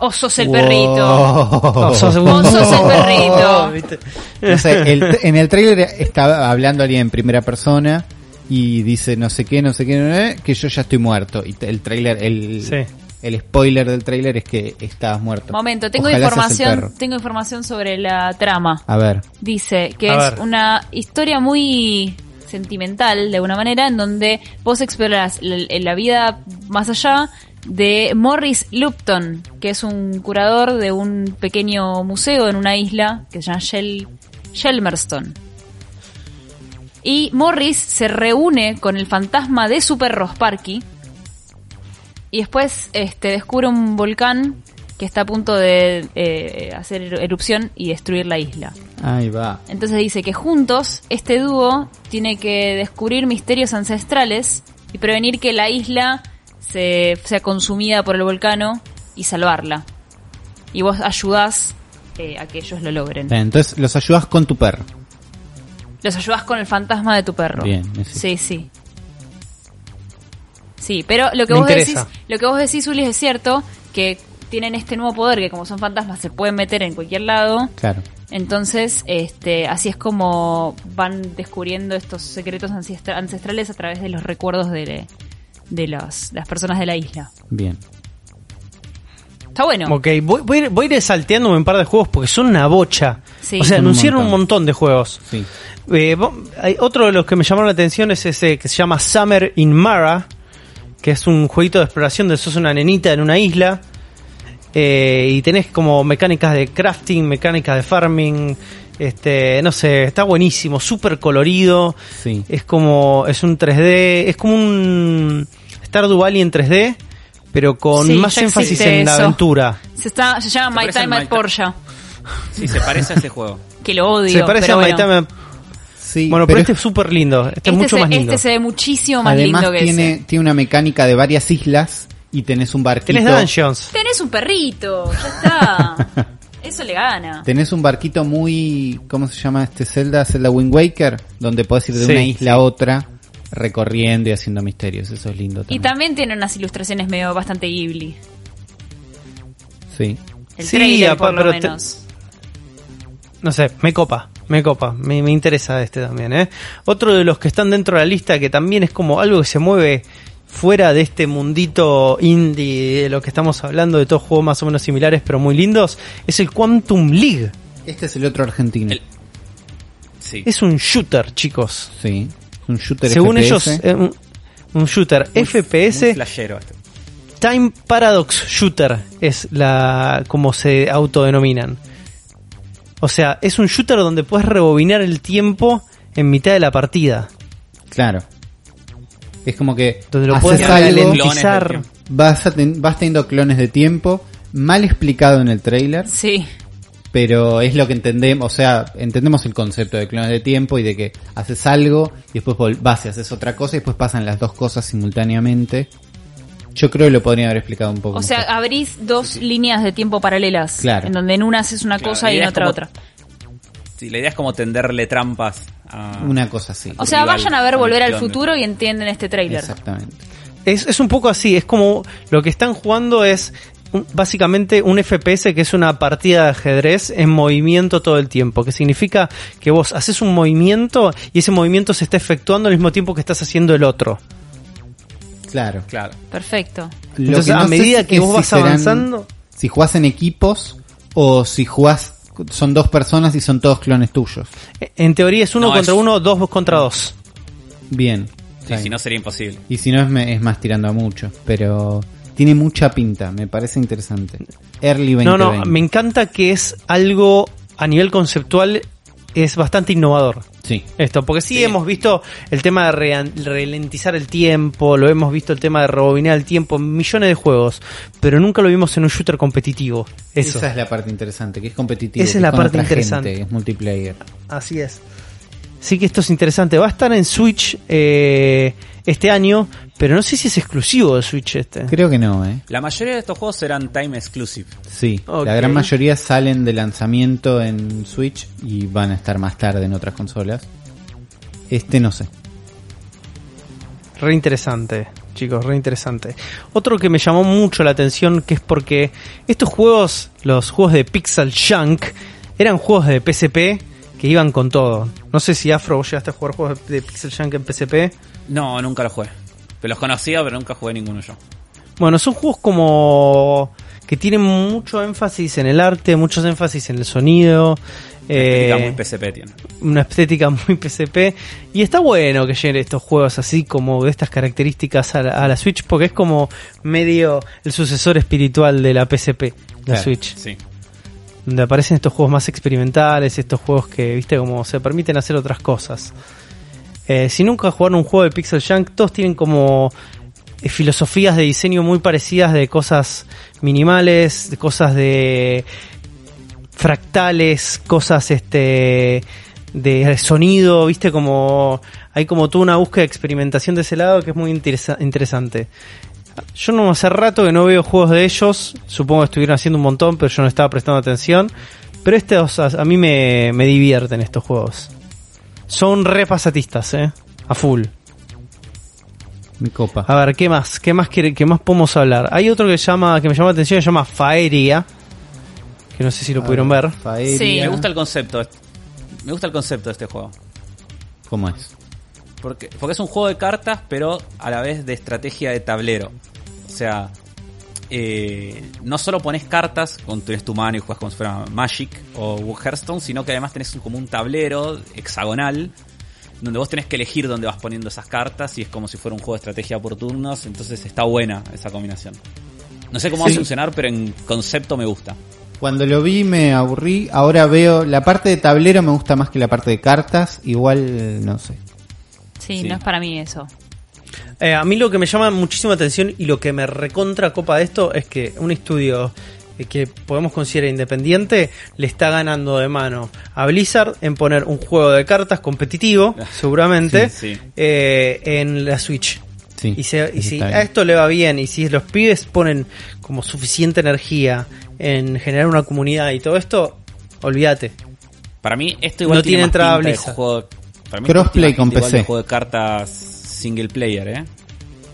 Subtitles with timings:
[0.00, 1.50] O sos el perrito.
[1.50, 3.72] O sos, el perrito.
[4.42, 8.04] no sé, en el trailer estaba hablando alguien en primera persona
[8.48, 11.44] y dice no sé qué, no sé qué, que yo ya estoy muerto.
[11.44, 12.86] Y el trailer, el,
[13.22, 15.52] el spoiler del trailer es que estabas muerto.
[15.52, 18.82] Momento, tengo información, tengo información sobre la trama.
[18.86, 19.22] A ver.
[19.40, 22.14] Dice que es una historia muy
[22.46, 27.28] sentimental de una manera en donde vos exploras la, la, vida más allá
[27.66, 33.42] de Morris Lupton, que es un curador de un pequeño museo en una isla que
[33.42, 34.08] se llama Shell,
[34.54, 35.34] Shelmerston.
[37.08, 40.82] Y Morris se reúne con el fantasma de su perro Sparky.
[42.30, 44.56] Y después este, descubre un volcán
[44.98, 48.74] que está a punto de eh, hacer erupción y destruir la isla.
[49.02, 49.58] Ahí va.
[49.68, 54.62] Entonces dice que juntos este dúo tiene que descubrir misterios ancestrales
[54.92, 56.22] y prevenir que la isla
[56.60, 58.82] se, sea consumida por el volcán
[59.16, 59.86] y salvarla.
[60.74, 61.74] Y vos ayudás
[62.18, 63.32] eh, a que ellos lo logren.
[63.32, 64.84] Entonces los ayudas con tu perro.
[66.02, 67.64] Los ayudas con el fantasma de tu perro.
[67.64, 68.70] Bien, sí, sí.
[70.76, 71.96] Sí, pero lo que vos decís,
[72.28, 73.62] lo que vos decís, Uli, es cierto
[73.92, 74.18] que
[74.48, 77.68] tienen este nuevo poder que como son fantasmas se pueden meter en cualquier lado.
[77.74, 78.02] Claro.
[78.30, 84.70] Entonces, este, así es como van descubriendo estos secretos ancestrales a través de los recuerdos
[84.70, 85.06] de,
[85.70, 87.30] las personas de la isla.
[87.48, 87.78] Bien.
[89.48, 89.94] Está bueno.
[89.94, 93.20] Ok, voy, voy, a ir salteándome un par de juegos porque son una bocha.
[93.60, 94.66] O sea, anunciaron un montón.
[94.66, 95.20] de juegos.
[95.30, 95.44] Sí.
[95.92, 96.16] Eh,
[96.60, 99.52] hay otro de los que me llamaron la atención es ese que se llama Summer
[99.56, 100.26] in Mara,
[101.00, 103.80] que es un jueguito de exploración de sos una nenita en una isla
[104.74, 108.56] eh, y tenés como mecánicas de crafting, mecánicas de farming,
[108.98, 111.94] este, no sé, está buenísimo, súper colorido.
[112.22, 112.44] Sí.
[112.48, 115.48] Es como, es un 3D, es como un
[115.86, 116.96] Stardew Valley en 3D,
[117.52, 119.80] pero con más énfasis en la aventura.
[119.94, 121.64] Se, está, se llama My Time at Porsche.
[122.52, 123.58] Sí, se parece a ese juego.
[123.84, 124.30] Que lo odio.
[124.30, 125.24] Se parece a My Time
[125.98, 127.48] Sí, bueno, pero, este es súper lindo.
[127.48, 128.32] Este, es este mucho más lindo.
[128.32, 132.42] Este se ve muchísimo más lindo que tiene, tiene una mecánica de varias islas y
[132.42, 133.18] tenés un barquito.
[133.18, 133.90] Tenés dungeons.
[133.92, 136.28] Tenés un perrito, ya está.
[136.62, 137.42] Eso le gana.
[137.44, 139.00] Tenés un barquito muy.
[139.08, 140.24] ¿Cómo se llama este Zelda?
[140.24, 143.06] Zelda Wind Waker, donde podés ir de una isla a otra
[143.50, 145.10] recorriendo y haciendo misterios.
[145.10, 145.80] Eso es lindo también.
[145.80, 148.16] Y también tiene unas ilustraciones medio bastante Ghibli.
[149.96, 150.16] Sí.
[150.56, 152.00] El sí, por lo menos.
[153.42, 154.30] No sé, me copa.
[154.48, 156.48] Me copa, me, me interesa este también, ¿eh?
[156.86, 159.46] Otro de los que están dentro de la lista que también es como algo que
[159.46, 160.02] se mueve
[160.46, 164.66] fuera de este mundito indie de lo que estamos hablando, de todos juegos más o
[164.66, 167.52] menos similares pero muy lindos, es el Quantum League.
[167.86, 168.94] Este es el otro argentino.
[170.18, 170.42] Sí.
[170.44, 171.90] Es un shooter, chicos.
[172.02, 172.28] Sí,
[172.66, 173.94] un shooter Según ellos, eh,
[174.74, 176.10] un, shooter FPS.
[176.10, 176.78] este.
[177.38, 181.78] Time Paradox Shooter es la como se autodenominan.
[183.00, 185.82] O sea, es un shooter donde puedes rebobinar el tiempo
[186.14, 187.28] en mitad de la partida.
[187.90, 188.20] Claro.
[189.46, 191.82] Es como que donde lo puedes ralentizar.
[192.10, 192.44] Vas,
[192.76, 196.08] vas teniendo clones de tiempo, mal explicado en el trailer.
[196.08, 196.46] Sí.
[197.12, 200.82] Pero es lo que entendemos, o sea, entendemos el concepto de clones de tiempo y
[200.82, 204.38] de que haces algo y después vas y haces otra cosa y después pasan las
[204.38, 205.88] dos cosas simultáneamente.
[206.78, 208.18] Yo creo que lo podría haber explicado un poco.
[208.18, 210.78] O sea, abrís dos líneas de tiempo paralelas.
[210.80, 211.08] Claro.
[211.08, 212.88] En donde en una haces una cosa y en otra otra.
[213.96, 215.64] Sí, la idea es como tenderle trampas
[216.24, 216.92] una cosa así.
[216.98, 219.60] O sea, vayan a ver Volver al Futuro y entienden este trailer.
[219.60, 220.14] Exactamente.
[220.64, 223.52] Es, es un poco así, es como lo que están jugando es
[224.12, 228.72] básicamente un FPS que es una partida de ajedrez en movimiento todo el tiempo, que
[228.72, 229.28] significa
[229.60, 233.20] que vos haces un movimiento y ese movimiento se está efectuando al mismo tiempo que
[233.20, 234.18] estás haciendo el otro.
[235.50, 236.12] Claro, claro.
[236.30, 236.88] Perfecto.
[237.16, 240.76] Entonces, a medida que vos vas avanzando, si jugás en equipos
[241.14, 242.14] o si jugás
[242.50, 244.48] son dos personas y son todos clones tuyos.
[244.96, 247.14] En teoría es uno contra uno, dos contra dos.
[247.90, 248.28] Bien.
[248.68, 249.58] Y si no sería imposible.
[249.68, 252.00] Y si no es, es, más tirando a mucho, pero
[252.34, 254.38] tiene mucha pinta, me parece interesante.
[254.80, 255.24] Early 2020.
[255.24, 258.82] No, no, me encanta que es algo a nivel conceptual
[259.34, 260.42] es bastante innovador.
[260.68, 260.84] Sí.
[260.98, 265.60] Esto, porque sí, hemos visto el tema de ralentizar el tiempo, lo hemos visto el
[265.60, 267.80] tema de rebobinar el tiempo en millones de juegos,
[268.20, 270.06] pero nunca lo vimos en un shooter competitivo.
[270.34, 270.58] Eso.
[270.58, 272.22] Esa es la parte interesante, que es competitivo.
[272.22, 273.40] Esa es la parte interesante.
[273.40, 274.14] es multiplayer.
[274.48, 275.00] Así es.
[275.80, 276.76] Sí que esto es interesante.
[276.76, 278.74] Va a estar en Switch eh,
[279.06, 279.68] este año,
[279.98, 281.84] pero no sé si es exclusivo de Switch este.
[281.86, 282.60] Creo que no, ¿eh?
[282.68, 284.68] La mayoría de estos juegos serán time exclusive.
[284.88, 289.84] Sí, la gran mayoría salen de lanzamiento en Switch y van a estar más tarde
[289.84, 290.66] en otras consolas.
[291.68, 292.28] Este no sé.
[294.20, 296.34] Re interesante, chicos, re interesante.
[296.72, 299.10] Otro que me llamó mucho la atención, que es porque
[299.48, 302.04] estos juegos, los juegos de Pixel Junk,
[302.56, 303.82] eran juegos de PSP
[304.20, 305.08] que iban con todo.
[305.32, 308.12] No sé si Afro vos llegaste a jugar juegos de Pixel Junk en PSP.
[308.48, 309.28] No, nunca los jugué.
[309.80, 311.34] Pero los conocía, pero nunca jugué ninguno yo.
[311.98, 313.72] Bueno, son juegos como
[314.06, 317.74] que tiene mucho énfasis en el arte, mucho énfasis en el sonido.
[318.28, 319.52] Una estética eh, muy PSP tiene.
[319.80, 321.34] Una estética muy PSP.
[321.72, 325.84] Y está bueno que lleguen estos juegos así como de estas características a la, Switch,
[325.84, 326.48] porque es como
[326.82, 329.52] medio el sucesor espiritual de la PSP,
[329.86, 330.36] la Switch.
[330.36, 330.56] Sí.
[331.44, 335.58] Donde aparecen estos juegos más experimentales, estos juegos que, viste, como se permiten hacer otras
[335.58, 336.12] cosas.
[337.08, 339.90] Eh, si nunca jugaron un juego de Pixel Junk, todos tienen como
[340.60, 343.26] eh, filosofías de diseño muy parecidas de cosas
[343.62, 345.64] minimales, de cosas de
[346.70, 349.22] fractales, cosas este
[349.72, 351.80] de sonido, viste como
[352.12, 355.68] hay como toda una búsqueda de experimentación de ese lado que es muy interesante.
[356.54, 359.82] Yo no hace rato que no veo juegos de ellos, supongo que estuvieron haciendo un
[359.82, 361.50] montón, pero yo no estaba prestando atención.
[362.04, 364.90] Pero estos a, mí me, me divierten estos juegos.
[365.68, 367.12] Son repasatistas, eh,
[367.46, 367.84] a full.
[369.60, 370.04] Mi copa.
[370.08, 370.80] A ver, ¿qué más?
[370.80, 372.28] ¿Qué más, qué más podemos hablar?
[372.32, 374.84] Hay otro que llama que me llama la atención, se llama Faeria
[375.98, 376.92] que no sé si lo pudieron ver.
[377.36, 377.58] Sí.
[377.60, 378.40] Me gusta el concepto.
[379.24, 380.30] Me gusta el concepto de este juego.
[381.28, 381.74] ¿Cómo es?
[382.40, 386.12] Porque, porque es un juego de cartas, pero a la vez de estrategia de tablero.
[386.68, 387.10] O sea,
[387.90, 391.90] eh, no solo pones cartas, con tienes tu mano y juegas como si fuera Magic
[392.16, 395.70] o Hearthstone, sino que además tenés como un tablero hexagonal
[396.40, 399.14] donde vos tenés que elegir dónde vas poniendo esas cartas y es como si fuera
[399.14, 402.14] un juego de estrategia por turnos, entonces está buena esa combinación.
[402.92, 405.14] No sé cómo va a funcionar, pero en concepto me gusta.
[405.60, 409.38] Cuando lo vi me aburrí, ahora veo la parte de tablero me gusta más que
[409.38, 411.58] la parte de cartas, igual no sé.
[412.38, 413.46] Sí, no es para mí eso.
[414.40, 417.58] Eh, a mí lo que me llama muchísima atención y lo que me recontra copa
[417.58, 419.12] de esto es que un estudio
[419.58, 424.58] eh, que podemos considerar independiente le está ganando de mano a Blizzard en poner un
[424.58, 427.10] juego de cartas competitivo, seguramente,
[427.56, 429.20] eh, en la Switch.
[429.62, 432.66] y, si a esto le va bien y si los pibes ponen
[433.00, 434.46] como suficiente energía
[434.78, 436.78] en generar una comunidad y todo esto,
[437.22, 437.72] olvídate.
[438.40, 440.48] Para mí esto igual no tiene, entrada juego,
[441.04, 442.04] Crossplay con PC.
[442.04, 444.24] juego de cartas single player, ¿eh?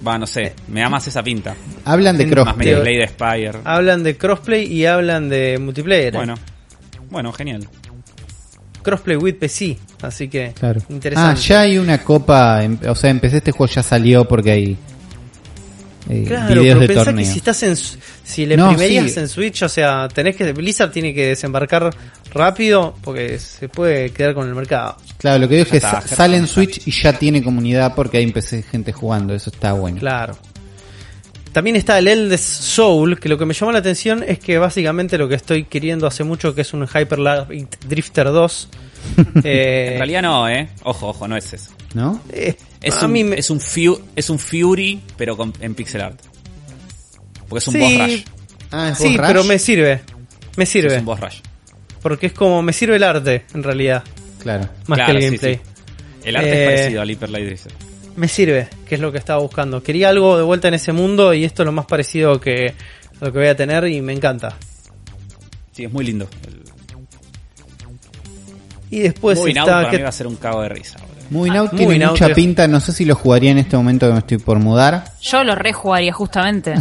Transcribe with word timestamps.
Va, 0.07 0.19
no 0.19 0.27
sé, 0.27 0.55
me 0.69 0.81
da 0.81 0.89
más 0.89 1.07
esa 1.07 1.23
pinta. 1.23 1.55
Hablan 1.85 2.19
de 2.19 2.29
crossplay. 2.29 2.99
de 2.99 3.09
Spire. 3.09 3.59
Hablan 3.65 4.03
de 4.03 4.16
crossplay 4.16 4.71
y 4.71 4.85
hablan 4.85 5.29
de 5.29 5.59
multiplayer. 5.59 6.15
¿eh? 6.15 6.19
Bueno, 6.19 6.35
bueno, 7.11 7.33
genial. 7.33 7.66
Crossplay 8.83 9.16
with 9.16 9.37
PC, 9.37 9.79
así 10.03 10.29
que 10.29 10.53
claro. 10.59 10.83
interesante. 10.91 11.41
Ah, 11.41 11.43
ya 11.43 11.61
hay 11.61 11.79
una 11.79 11.99
copa, 12.05 12.61
o 12.87 12.95
sea, 12.95 13.09
empecé 13.09 13.39
este 13.39 13.51
juego 13.51 13.73
ya 13.73 13.83
salió 13.83 14.29
porque 14.29 14.51
hay 14.51 14.77
eh, 16.11 16.25
claro, 16.27 16.61
videos 16.61 16.81
de 16.81 16.89
torneo. 16.89 17.16
que 17.16 17.25
si 17.25 17.39
estás 17.39 17.62
en 17.62 17.77
si 17.77 18.45
le 18.45 18.57
primerías 18.57 19.16
en 19.16 19.29
Switch, 19.29 19.62
o 19.62 19.69
sea, 19.71 20.07
tenés 20.09 20.37
que 20.37 20.53
Blizzard 20.53 20.91
tiene 20.91 21.15
que 21.15 21.29
desembarcar 21.29 21.91
rápido 22.35 22.94
porque 23.02 23.39
se 23.39 23.69
puede 23.69 24.11
quedar 24.11 24.35
con 24.35 24.48
el 24.48 24.55
mercado. 24.55 24.97
Claro, 25.19 25.39
lo 25.39 25.48
que 25.48 25.56
digo 25.56 25.69
es 25.70 25.82
que 25.82 26.09
sale 26.15 26.36
en 26.36 26.47
Switch 26.47 26.86
y 26.86 26.90
ya 26.90 27.12
tiene 27.12 27.43
comunidad 27.43 27.94
porque 27.94 28.19
hay 28.19 28.24
empecé 28.24 28.62
gente 28.62 28.93
jugando, 28.93 29.35
eso 29.35 29.51
está 29.51 29.73
bueno. 29.73 29.98
Claro. 30.01 30.36
También 31.52 31.77
está 31.77 31.98
el 31.98 32.09
Eldest 32.09 32.44
Soul, 32.44 33.20
que 33.20 33.28
lo 33.28 33.39
que 33.39 33.47
me 33.47 33.55
llamó 33.55 33.70
la 33.70 33.78
atención 33.78 34.24
es 34.27 34.40
que 34.40 34.59
básicamente 34.59 35.16
lo 35.16 35.28
que 35.28 35.36
estoy 35.36 35.65
queriendo 35.65 36.09
hace 36.09 36.24
mucho 36.24 36.52
que 36.52 36.62
es 36.62 36.74
un 36.74 36.85
Hyper 36.85 37.20
Light 37.20 37.77
Drifter 37.86 38.27
2. 38.27 38.69
eh, 39.44 39.90
en 39.93 39.98
realidad 39.98 40.23
no, 40.23 40.48
eh. 40.48 40.69
Ojo, 40.82 41.11
ojo, 41.11 41.28
no 41.28 41.36
es 41.36 41.52
eso. 41.52 41.70
¿No? 41.94 42.20
Eh, 42.31 42.56
es, 42.82 43.01
un, 43.01 43.16
es, 43.35 43.51
un 43.51 43.61
es 44.16 44.31
un 44.31 44.39
Fury, 44.40 45.01
pero 45.16 45.39
en 45.61 45.74
pixel 45.77 46.01
art. 46.01 46.19
Porque 47.48 47.61
es 47.61 47.69
un 47.69 47.78
boss 47.78 47.98
rush. 47.98 48.24
Ah, 48.73 48.94
sí, 48.98 49.16
pero 49.16 49.44
me 49.44 49.61
sirve. 49.61 50.01
Me 50.56 50.66
sirve. 50.66 50.94
es 50.94 50.98
un 50.98 51.05
boss 51.05 51.20
rush. 51.20 51.39
Porque 52.05 52.27
es 52.27 52.35
como, 52.35 52.61
me 52.61 52.75
sirve 52.75 52.97
el 52.97 53.03
arte, 53.03 53.47
en 53.55 53.63
realidad. 53.63 54.05
Claro. 54.43 54.69
Más 54.89 54.99
que 55.07 55.11
el 55.11 55.21
gameplay. 55.23 55.61
El 56.23 56.37
arte 56.37 56.51
es 56.51 56.57
eh, 56.59 56.65
parecido 56.67 57.01
al 57.01 57.11
Hyper 57.11 57.31
Light 57.31 57.47
Drifter. 57.47 57.73
Me 58.17 58.29
sirve, 58.29 58.69
que 58.87 58.97
es 58.97 59.01
lo 59.01 59.11
que 59.11 59.17
estaba 59.17 59.41
buscando. 59.41 59.83
Quería 59.83 60.11
algo 60.11 60.37
de 60.37 60.43
vuelta 60.43 60.69
en 60.69 60.75
ese 60.75 60.93
mundo 60.93 61.33
y 61.33 61.45
esto 61.45 61.63
es 61.63 61.65
lo 61.65 61.73
más 61.73 61.87
parecido 61.87 62.39
que 62.39 62.75
lo 63.23 63.33
que 63.33 63.39
voy 63.39 63.49
a 63.49 63.57
tener 63.57 63.89
y 63.89 64.03
me 64.03 64.13
encanta. 64.13 64.55
Sí, 65.73 65.85
es 65.85 65.93
muy 65.95 66.05
lindo. 66.05 66.29
Y 68.91 68.99
después 68.99 69.39
muy 69.39 69.53
está 69.53 69.89
que... 69.89 70.03
va 70.03 70.11
a 70.11 70.13
ser 70.13 70.27
un 70.27 70.37
cago 70.37 70.61
de 70.61 70.69
risa. 70.69 70.99
Muy 71.31 71.49
Out 71.57 71.71
ah, 71.73 71.77
tiene 71.77 72.07
mucha 72.07 72.29
pinta, 72.35 72.69
no 72.69 72.81
sé 72.81 72.93
si 72.93 73.07
lo 73.07 73.15
jugaría 73.15 73.51
en 73.51 73.57
este 73.57 73.79
momento 73.79 74.07
que 74.09 74.13
me 74.13 74.19
estoy 74.19 74.37
por 74.37 74.59
mudar. 74.59 75.05
Yo 75.23 75.43
lo 75.43 75.55
rejugaría 75.55 76.13
justamente. 76.13 76.75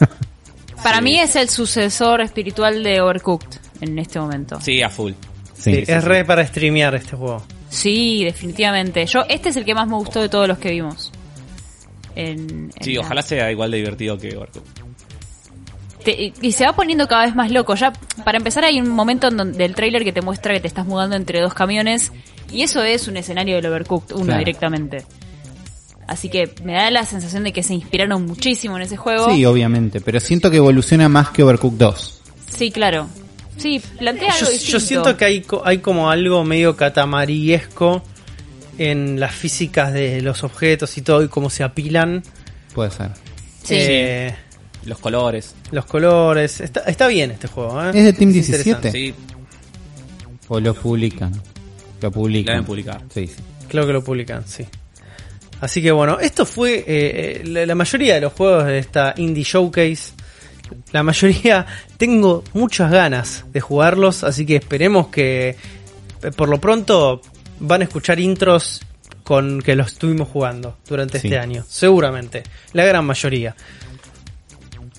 Para 0.82 1.02
mí 1.02 1.18
es 1.18 1.36
el 1.36 1.50
sucesor 1.50 2.22
espiritual 2.22 2.82
de 2.82 3.02
Overcooked 3.02 3.67
en 3.80 3.98
este 3.98 4.20
momento. 4.20 4.60
Sí, 4.60 4.82
a 4.82 4.90
full. 4.90 5.12
Sí, 5.54 5.84
es 5.86 6.04
re 6.04 6.24
para 6.24 6.46
streamear 6.46 6.94
este 6.94 7.16
juego. 7.16 7.42
Sí, 7.68 8.24
definitivamente. 8.24 9.04
Yo 9.06 9.24
este 9.28 9.48
es 9.50 9.56
el 9.56 9.64
que 9.64 9.74
más 9.74 9.88
me 9.88 9.96
gustó 9.96 10.20
de 10.20 10.28
todos 10.28 10.48
los 10.48 10.58
que 10.58 10.70
vimos. 10.70 11.12
sí, 12.80 12.96
ojalá 12.96 13.22
sea 13.22 13.50
igual 13.50 13.70
de 13.70 13.78
divertido 13.78 14.18
que 14.18 14.36
Overcooked. 14.36 14.72
y 16.42 16.52
se 16.52 16.64
va 16.64 16.72
poniendo 16.72 17.06
cada 17.08 17.26
vez 17.26 17.34
más 17.34 17.50
loco. 17.50 17.74
Ya, 17.74 17.92
para 18.24 18.38
empezar, 18.38 18.64
hay 18.64 18.80
un 18.80 18.88
momento 18.88 19.28
en 19.28 19.36
donde, 19.36 19.58
del 19.58 19.74
trailer 19.74 20.04
que 20.04 20.12
te 20.12 20.22
muestra 20.22 20.54
que 20.54 20.60
te 20.60 20.68
estás 20.68 20.86
mudando 20.86 21.16
entre 21.16 21.40
dos 21.40 21.54
camiones 21.54 22.12
y 22.50 22.62
eso 22.62 22.82
es 22.82 23.08
un 23.08 23.16
escenario 23.16 23.56
del 23.56 23.66
Overcooked 23.66 24.14
1 24.16 24.38
directamente. 24.38 25.04
Así 26.06 26.30
que 26.30 26.50
me 26.64 26.72
da 26.72 26.90
la 26.90 27.04
sensación 27.04 27.44
de 27.44 27.52
que 27.52 27.62
se 27.62 27.74
inspiraron 27.74 28.24
muchísimo 28.24 28.76
en 28.76 28.82
ese 28.82 28.96
juego. 28.96 29.30
Sí, 29.30 29.44
obviamente, 29.44 30.00
pero 30.00 30.20
siento 30.20 30.50
que 30.50 30.56
evoluciona 30.56 31.08
más 31.10 31.30
que 31.30 31.42
Overcooked 31.42 31.76
2. 31.76 32.20
Sí, 32.56 32.70
claro. 32.70 33.08
Sí, 33.58 33.82
plantea 33.98 34.32
algo 34.32 34.50
yo, 34.50 34.56
yo 34.56 34.80
siento 34.80 35.16
que 35.16 35.24
hay, 35.24 35.46
hay 35.64 35.78
como 35.78 36.10
algo 36.10 36.44
medio 36.44 36.76
catamariesco 36.76 38.02
en 38.78 39.18
las 39.18 39.34
físicas 39.34 39.92
de 39.92 40.22
los 40.22 40.44
objetos 40.44 40.96
y 40.96 41.02
todo 41.02 41.22
y 41.22 41.28
cómo 41.28 41.50
se 41.50 41.64
apilan. 41.64 42.22
Puede 42.74 42.90
ser. 42.90 43.10
Sí. 43.64 43.74
Eh, 43.76 44.34
los 44.84 44.98
colores. 44.98 45.54
Los 45.72 45.84
colores. 45.84 46.60
Está, 46.60 46.80
está 46.80 47.08
bien 47.08 47.32
este 47.32 47.48
juego. 47.48 47.84
¿eh? 47.84 47.90
¿Es 47.94 48.04
de 48.04 48.12
Team 48.12 48.32
17? 48.32 48.90
Sí. 48.90 49.14
¿O 50.48 50.60
lo 50.60 50.72
publican? 50.74 51.32
Lo 52.00 52.10
publican. 52.10 52.54
deben 52.54 52.64
publicar. 52.64 53.02
Sí, 53.12 53.30
Creo 53.68 53.86
que 53.86 53.92
lo 53.92 54.02
publican, 54.02 54.46
sí. 54.46 54.64
Así 55.60 55.82
que 55.82 55.90
bueno, 55.90 56.18
esto 56.20 56.46
fue 56.46 56.78
eh, 56.78 56.84
eh, 56.86 57.66
la, 57.66 57.74
mayoría 57.74 58.14
de 58.14 58.20
los 58.22 58.32
juegos 58.32 58.64
de 58.66 58.78
esta 58.78 59.14
Indie 59.16 59.44
Showcase. 59.44 60.12
La 60.92 61.02
mayoría 61.02 61.66
tengo 61.96 62.44
muchas 62.52 62.90
ganas 62.90 63.44
de 63.52 63.60
jugarlos, 63.60 64.24
así 64.24 64.46
que 64.46 64.56
esperemos 64.56 65.08
que 65.08 65.56
eh, 66.22 66.30
por 66.34 66.48
lo 66.48 66.60
pronto 66.60 67.20
van 67.60 67.82
a 67.82 67.84
escuchar 67.84 68.20
intros 68.20 68.82
con 69.24 69.60
que 69.60 69.76
los 69.76 69.88
estuvimos 69.92 70.28
jugando 70.28 70.78
durante 70.88 71.18
este 71.18 71.38
año, 71.38 71.64
seguramente, 71.68 72.42
la 72.72 72.84
gran 72.84 73.04
mayoría. 73.04 73.54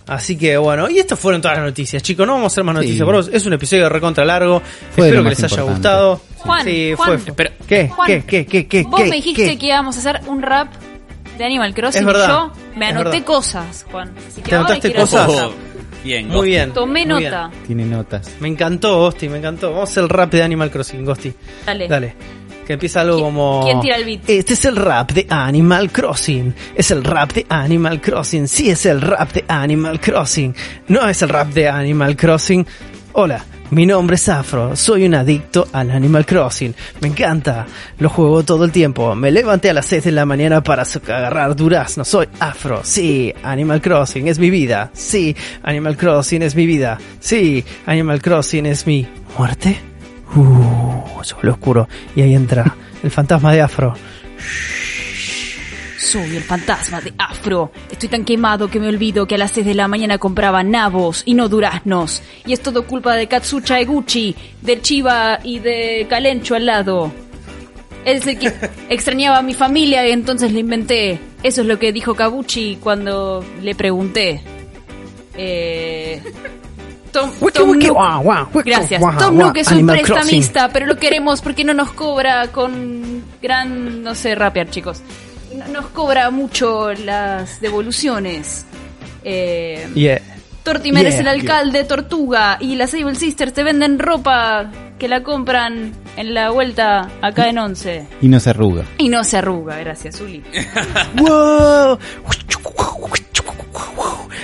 Así 0.09 0.35
que 0.37 0.57
bueno, 0.57 0.89
y 0.89 0.97
estas 0.97 1.19
fueron 1.19 1.39
todas 1.39 1.57
las 1.57 1.67
noticias, 1.67 2.01
chicos. 2.01 2.25
No 2.25 2.33
vamos 2.33 2.51
a 2.51 2.53
hacer 2.53 2.63
más 2.63 2.73
noticias 2.73 3.05
por 3.05 3.15
Es 3.31 3.45
un 3.45 3.53
episodio 3.53 3.87
recontra 3.89 4.25
largo. 4.25 4.61
Espero 4.89 5.23
que 5.23 5.29
les 5.29 5.43
haya 5.43 5.61
gustado. 5.61 6.21
Juan, 6.37 6.65
sí, 6.65 6.93
Juan, 6.97 7.19
fue, 7.19 7.33
Pero, 7.33 7.51
¿qué? 7.67 7.91
¿Qué? 8.07 8.23
¿Qué? 8.23 8.45
¿Qué? 8.45 8.67
¿Qué? 8.67 8.83
Vos 8.83 9.01
me 9.01 9.17
dijiste 9.17 9.57
que 9.57 9.67
íbamos 9.67 9.95
a 9.97 9.99
hacer 9.99 10.21
un 10.25 10.41
rap 10.41 10.69
de 11.39 11.45
Animal 11.45 11.73
Crossing. 11.73 12.01
Es 12.01 12.05
verdad, 12.05 12.27
yo 12.27 12.51
me 12.75 12.85
anoté 12.85 13.23
cosas, 13.23 13.85
Juan. 13.89 14.13
¿Te 14.43 14.55
anotaste 14.55 14.93
cosas? 14.93 15.31
Bien, 16.03 16.27
muy 16.27 16.49
bien. 16.49 16.71
Tomé 16.71 17.05
nota. 17.05 17.49
Tiene 17.65 17.85
notas. 17.85 18.35
Me 18.39 18.47
encantó, 18.47 18.99
Gosti, 18.99 19.27
me 19.27 19.37
encantó. 19.39 19.71
Vamos 19.71 19.89
a 19.89 19.91
hacer 19.91 20.03
el 20.03 20.09
rap 20.09 20.31
de 20.31 20.43
Animal 20.43 20.69
Crossing, 20.69 21.03
Gosti. 21.03 21.33
Dale. 21.65 21.87
Dale. 21.87 22.15
Que 22.67 22.73
empieza 22.73 23.01
algo 23.01 23.19
como. 23.19 23.61
¿Quién 23.63 23.79
tira 23.81 23.95
el 23.95 24.05
beat? 24.05 24.29
Este 24.29 24.53
es 24.53 24.65
el 24.65 24.75
rap 24.75 25.11
de 25.11 25.25
Animal 25.29 25.91
Crossing. 25.91 26.53
Es 26.75 26.91
el 26.91 27.03
rap 27.03 27.33
de 27.33 27.45
Animal 27.49 27.99
Crossing. 27.99 28.47
Sí, 28.47 28.69
es 28.69 28.85
el 28.85 29.01
rap 29.01 29.31
de 29.31 29.43
Animal 29.47 29.99
Crossing. 29.99 30.55
No 30.89 31.07
es 31.07 31.21
el 31.21 31.29
rap 31.29 31.47
de 31.47 31.67
Animal 31.67 32.15
Crossing. 32.15 32.67
Hola, 33.13 33.43
mi 33.71 33.85
nombre 33.85 34.15
es 34.15 34.27
Afro, 34.29 34.75
soy 34.75 35.05
un 35.05 35.13
adicto 35.13 35.67
al 35.71 35.91
Animal 35.91 36.25
Crossing. 36.25 36.73
Me 37.01 37.09
encanta, 37.09 37.67
lo 37.99 38.09
juego 38.09 38.43
todo 38.43 38.65
el 38.65 38.71
tiempo. 38.71 39.13
Me 39.13 39.31
levanté 39.31 39.69
a 39.69 39.73
las 39.73 39.85
6 39.85 40.05
de 40.05 40.11
la 40.11 40.25
mañana 40.25 40.63
para 40.63 40.83
agarrar 40.83 41.55
durazno. 41.55 42.03
Soy 42.03 42.27
Afro, 42.39 42.81
sí, 42.83 43.31
Animal 43.43 43.81
Crossing 43.81 44.27
es 44.27 44.39
mi 44.39 44.49
vida. 44.49 44.89
Sí, 44.93 45.35
Animal 45.61 45.97
Crossing 45.97 46.41
es 46.41 46.55
mi 46.55 46.65
vida. 46.65 46.97
Sí, 47.19 47.63
Animal 47.85 48.21
Crossing 48.21 48.65
es 48.65 48.87
mi 48.87 49.07
muerte. 49.37 49.79
Uh, 50.35 51.23
sobre 51.23 51.49
oscuro. 51.51 51.87
Y 52.15 52.21
ahí 52.21 52.33
entra 52.33 52.75
el 53.03 53.11
fantasma 53.11 53.53
de 53.53 53.61
Afro. 53.61 53.93
Soy 56.09 56.37
el 56.37 56.41
fantasma 56.41 56.99
de 57.01 57.13
Afro. 57.19 57.71
Estoy 57.91 58.09
tan 58.09 58.25
quemado 58.25 58.67
que 58.67 58.79
me 58.79 58.87
olvido 58.87 59.27
que 59.27 59.35
a 59.35 59.37
las 59.37 59.51
6 59.51 59.63
de 59.63 59.75
la 59.75 59.87
mañana 59.87 60.17
compraba 60.17 60.63
nabos 60.63 61.21
y 61.23 61.35
no 61.35 61.47
duraznos. 61.49 62.23
Y 62.47 62.53
es 62.53 62.61
todo 62.61 62.87
culpa 62.87 63.13
de 63.13 63.27
Katsucha 63.27 63.79
Eguchi, 63.79 64.35
del 64.59 64.81
Chiva 64.81 65.37
y 65.43 65.59
de 65.59 66.07
Calencho 66.09 66.55
al 66.55 66.65
lado. 66.65 67.11
Es 68.05 68.25
el 68.25 68.39
que 68.39 68.51
extrañaba 68.89 69.37
a 69.37 69.41
mi 69.43 69.53
familia 69.53 70.07
y 70.07 70.11
entonces 70.11 70.51
le 70.51 70.61
inventé. 70.61 71.19
Eso 71.43 71.61
es 71.61 71.67
lo 71.67 71.77
que 71.77 71.93
dijo 71.93 72.15
Kabuchi 72.15 72.79
cuando 72.81 73.45
le 73.61 73.75
pregunté. 73.75 74.41
Eh... 75.35 76.23
Tom, 77.11 77.29
Nook. 77.39 78.63
Gracias. 78.65 78.99
Tom 79.19 79.37
Nook 79.37 79.57
es 79.57 79.71
un 79.71 79.85
prestamista, 79.85 80.69
pero 80.69 80.87
lo 80.87 80.97
queremos 80.97 81.41
porque 81.41 81.63
no 81.63 81.75
nos 81.75 81.91
cobra 81.91 82.47
con 82.51 83.23
gran, 83.39 84.01
no 84.01 84.15
sé, 84.15 84.33
rapear, 84.33 84.71
chicos 84.71 85.03
nos 85.71 85.87
cobra 85.87 86.29
mucho 86.29 86.93
las 86.93 87.61
devoluciones. 87.61 88.65
Eh, 89.23 90.21
Tortimer 90.63 91.05
es 91.05 91.19
el 91.19 91.27
alcalde, 91.27 91.83
Tortuga 91.83 92.57
y 92.59 92.75
las 92.75 92.93
Evil 92.93 93.17
Sisters 93.17 93.53
te 93.53 93.63
venden 93.63 93.99
ropa 93.99 94.71
que 94.97 95.07
la 95.07 95.23
compran 95.23 95.93
en 96.17 96.33
la 96.33 96.51
vuelta 96.51 97.09
acá 97.21 97.49
en 97.49 97.57
Once. 97.57 98.07
Y 98.21 98.27
no 98.27 98.39
se 98.39 98.51
arruga. 98.51 98.83
Y 98.97 99.09
no 99.09 99.23
se 99.23 99.37
arruga, 99.37 99.77
gracias, 99.77 100.19
Uli. 100.21 100.43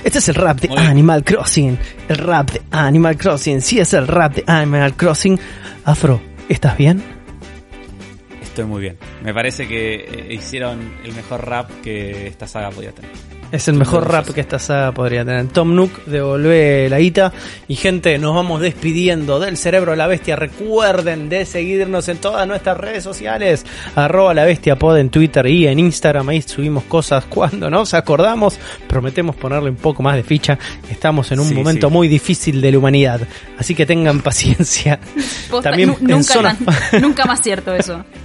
Este 0.06 0.20
es 0.20 0.30
el 0.30 0.36
rap 0.36 0.60
de 0.60 0.70
Animal 0.78 1.24
Crossing. 1.24 1.80
El 2.08 2.18
rap 2.18 2.52
de 2.52 2.62
Animal 2.70 3.18
Crossing. 3.18 3.60
Sí, 3.60 3.80
es 3.80 3.92
el 3.94 4.08
rap 4.08 4.36
de 4.36 4.44
Animal 4.46 4.96
Crossing. 4.96 5.40
Afro, 5.84 6.22
¿estás 6.48 6.78
bien? 6.78 7.15
Estoy 8.56 8.68
muy 8.68 8.80
bien. 8.80 8.98
Me 9.22 9.34
parece 9.34 9.68
que 9.68 9.96
eh, 9.96 10.34
hicieron 10.34 10.80
el 11.04 11.14
mejor 11.14 11.46
rap 11.46 11.70
que 11.84 12.28
esta 12.28 12.48
saga 12.48 12.70
podía 12.70 12.94
tener. 12.94 13.12
Es 13.52 13.68
el 13.68 13.76
mejor 13.76 14.10
rap 14.10 14.30
que 14.30 14.40
esta 14.40 14.60
saga 14.60 14.94
podría 14.94 15.26
tener. 15.26 15.50
Tom 15.50 15.76
Nook 15.76 16.06
devolve 16.06 16.88
la 16.90 16.98
guita. 17.00 17.34
Y 17.68 17.76
gente, 17.76 18.18
nos 18.18 18.34
vamos 18.34 18.62
despidiendo 18.62 19.42
del 19.42 19.58
cerebro 19.58 19.92
de 19.92 19.98
la 19.98 20.08
bestia. 20.08 20.38
Recuerden 20.38 21.28
de 21.28 21.46
seguirnos 21.46 22.08
en 22.08 22.20
todas 22.20 22.48
nuestras 22.48 22.78
redes 22.78 23.04
sociales. 23.04 23.66
Arroba 23.94 24.34
la 24.34 24.46
bestia 24.46 24.78
pod 24.80 25.00
en 25.00 25.10
Twitter 25.10 25.46
y 25.48 25.68
en 25.68 25.78
Instagram. 25.78 26.30
Ahí 26.30 26.42
subimos 26.42 26.86
cosas 26.86 27.26
cuando 27.26 27.70
nos 27.70 27.94
acordamos. 27.94 28.58
Prometemos 28.88 29.36
ponerle 29.36 29.70
un 29.70 29.76
poco 29.76 30.02
más 30.02 30.16
de 30.16 30.24
ficha. 30.24 30.58
Estamos 30.90 31.30
en 31.34 31.42
un 31.42 31.54
momento 31.54 31.90
muy 31.90 32.08
difícil 32.08 32.62
de 32.62 32.72
la 32.72 32.78
humanidad. 32.78 33.20
Así 33.58 33.76
que 33.76 33.86
tengan 33.86 34.22
paciencia. 34.22 34.98
También 35.62 35.94
nunca, 36.00 36.58
nunca 37.02 37.26
más 37.26 37.42
cierto 37.42 37.76
eso. 37.76 38.02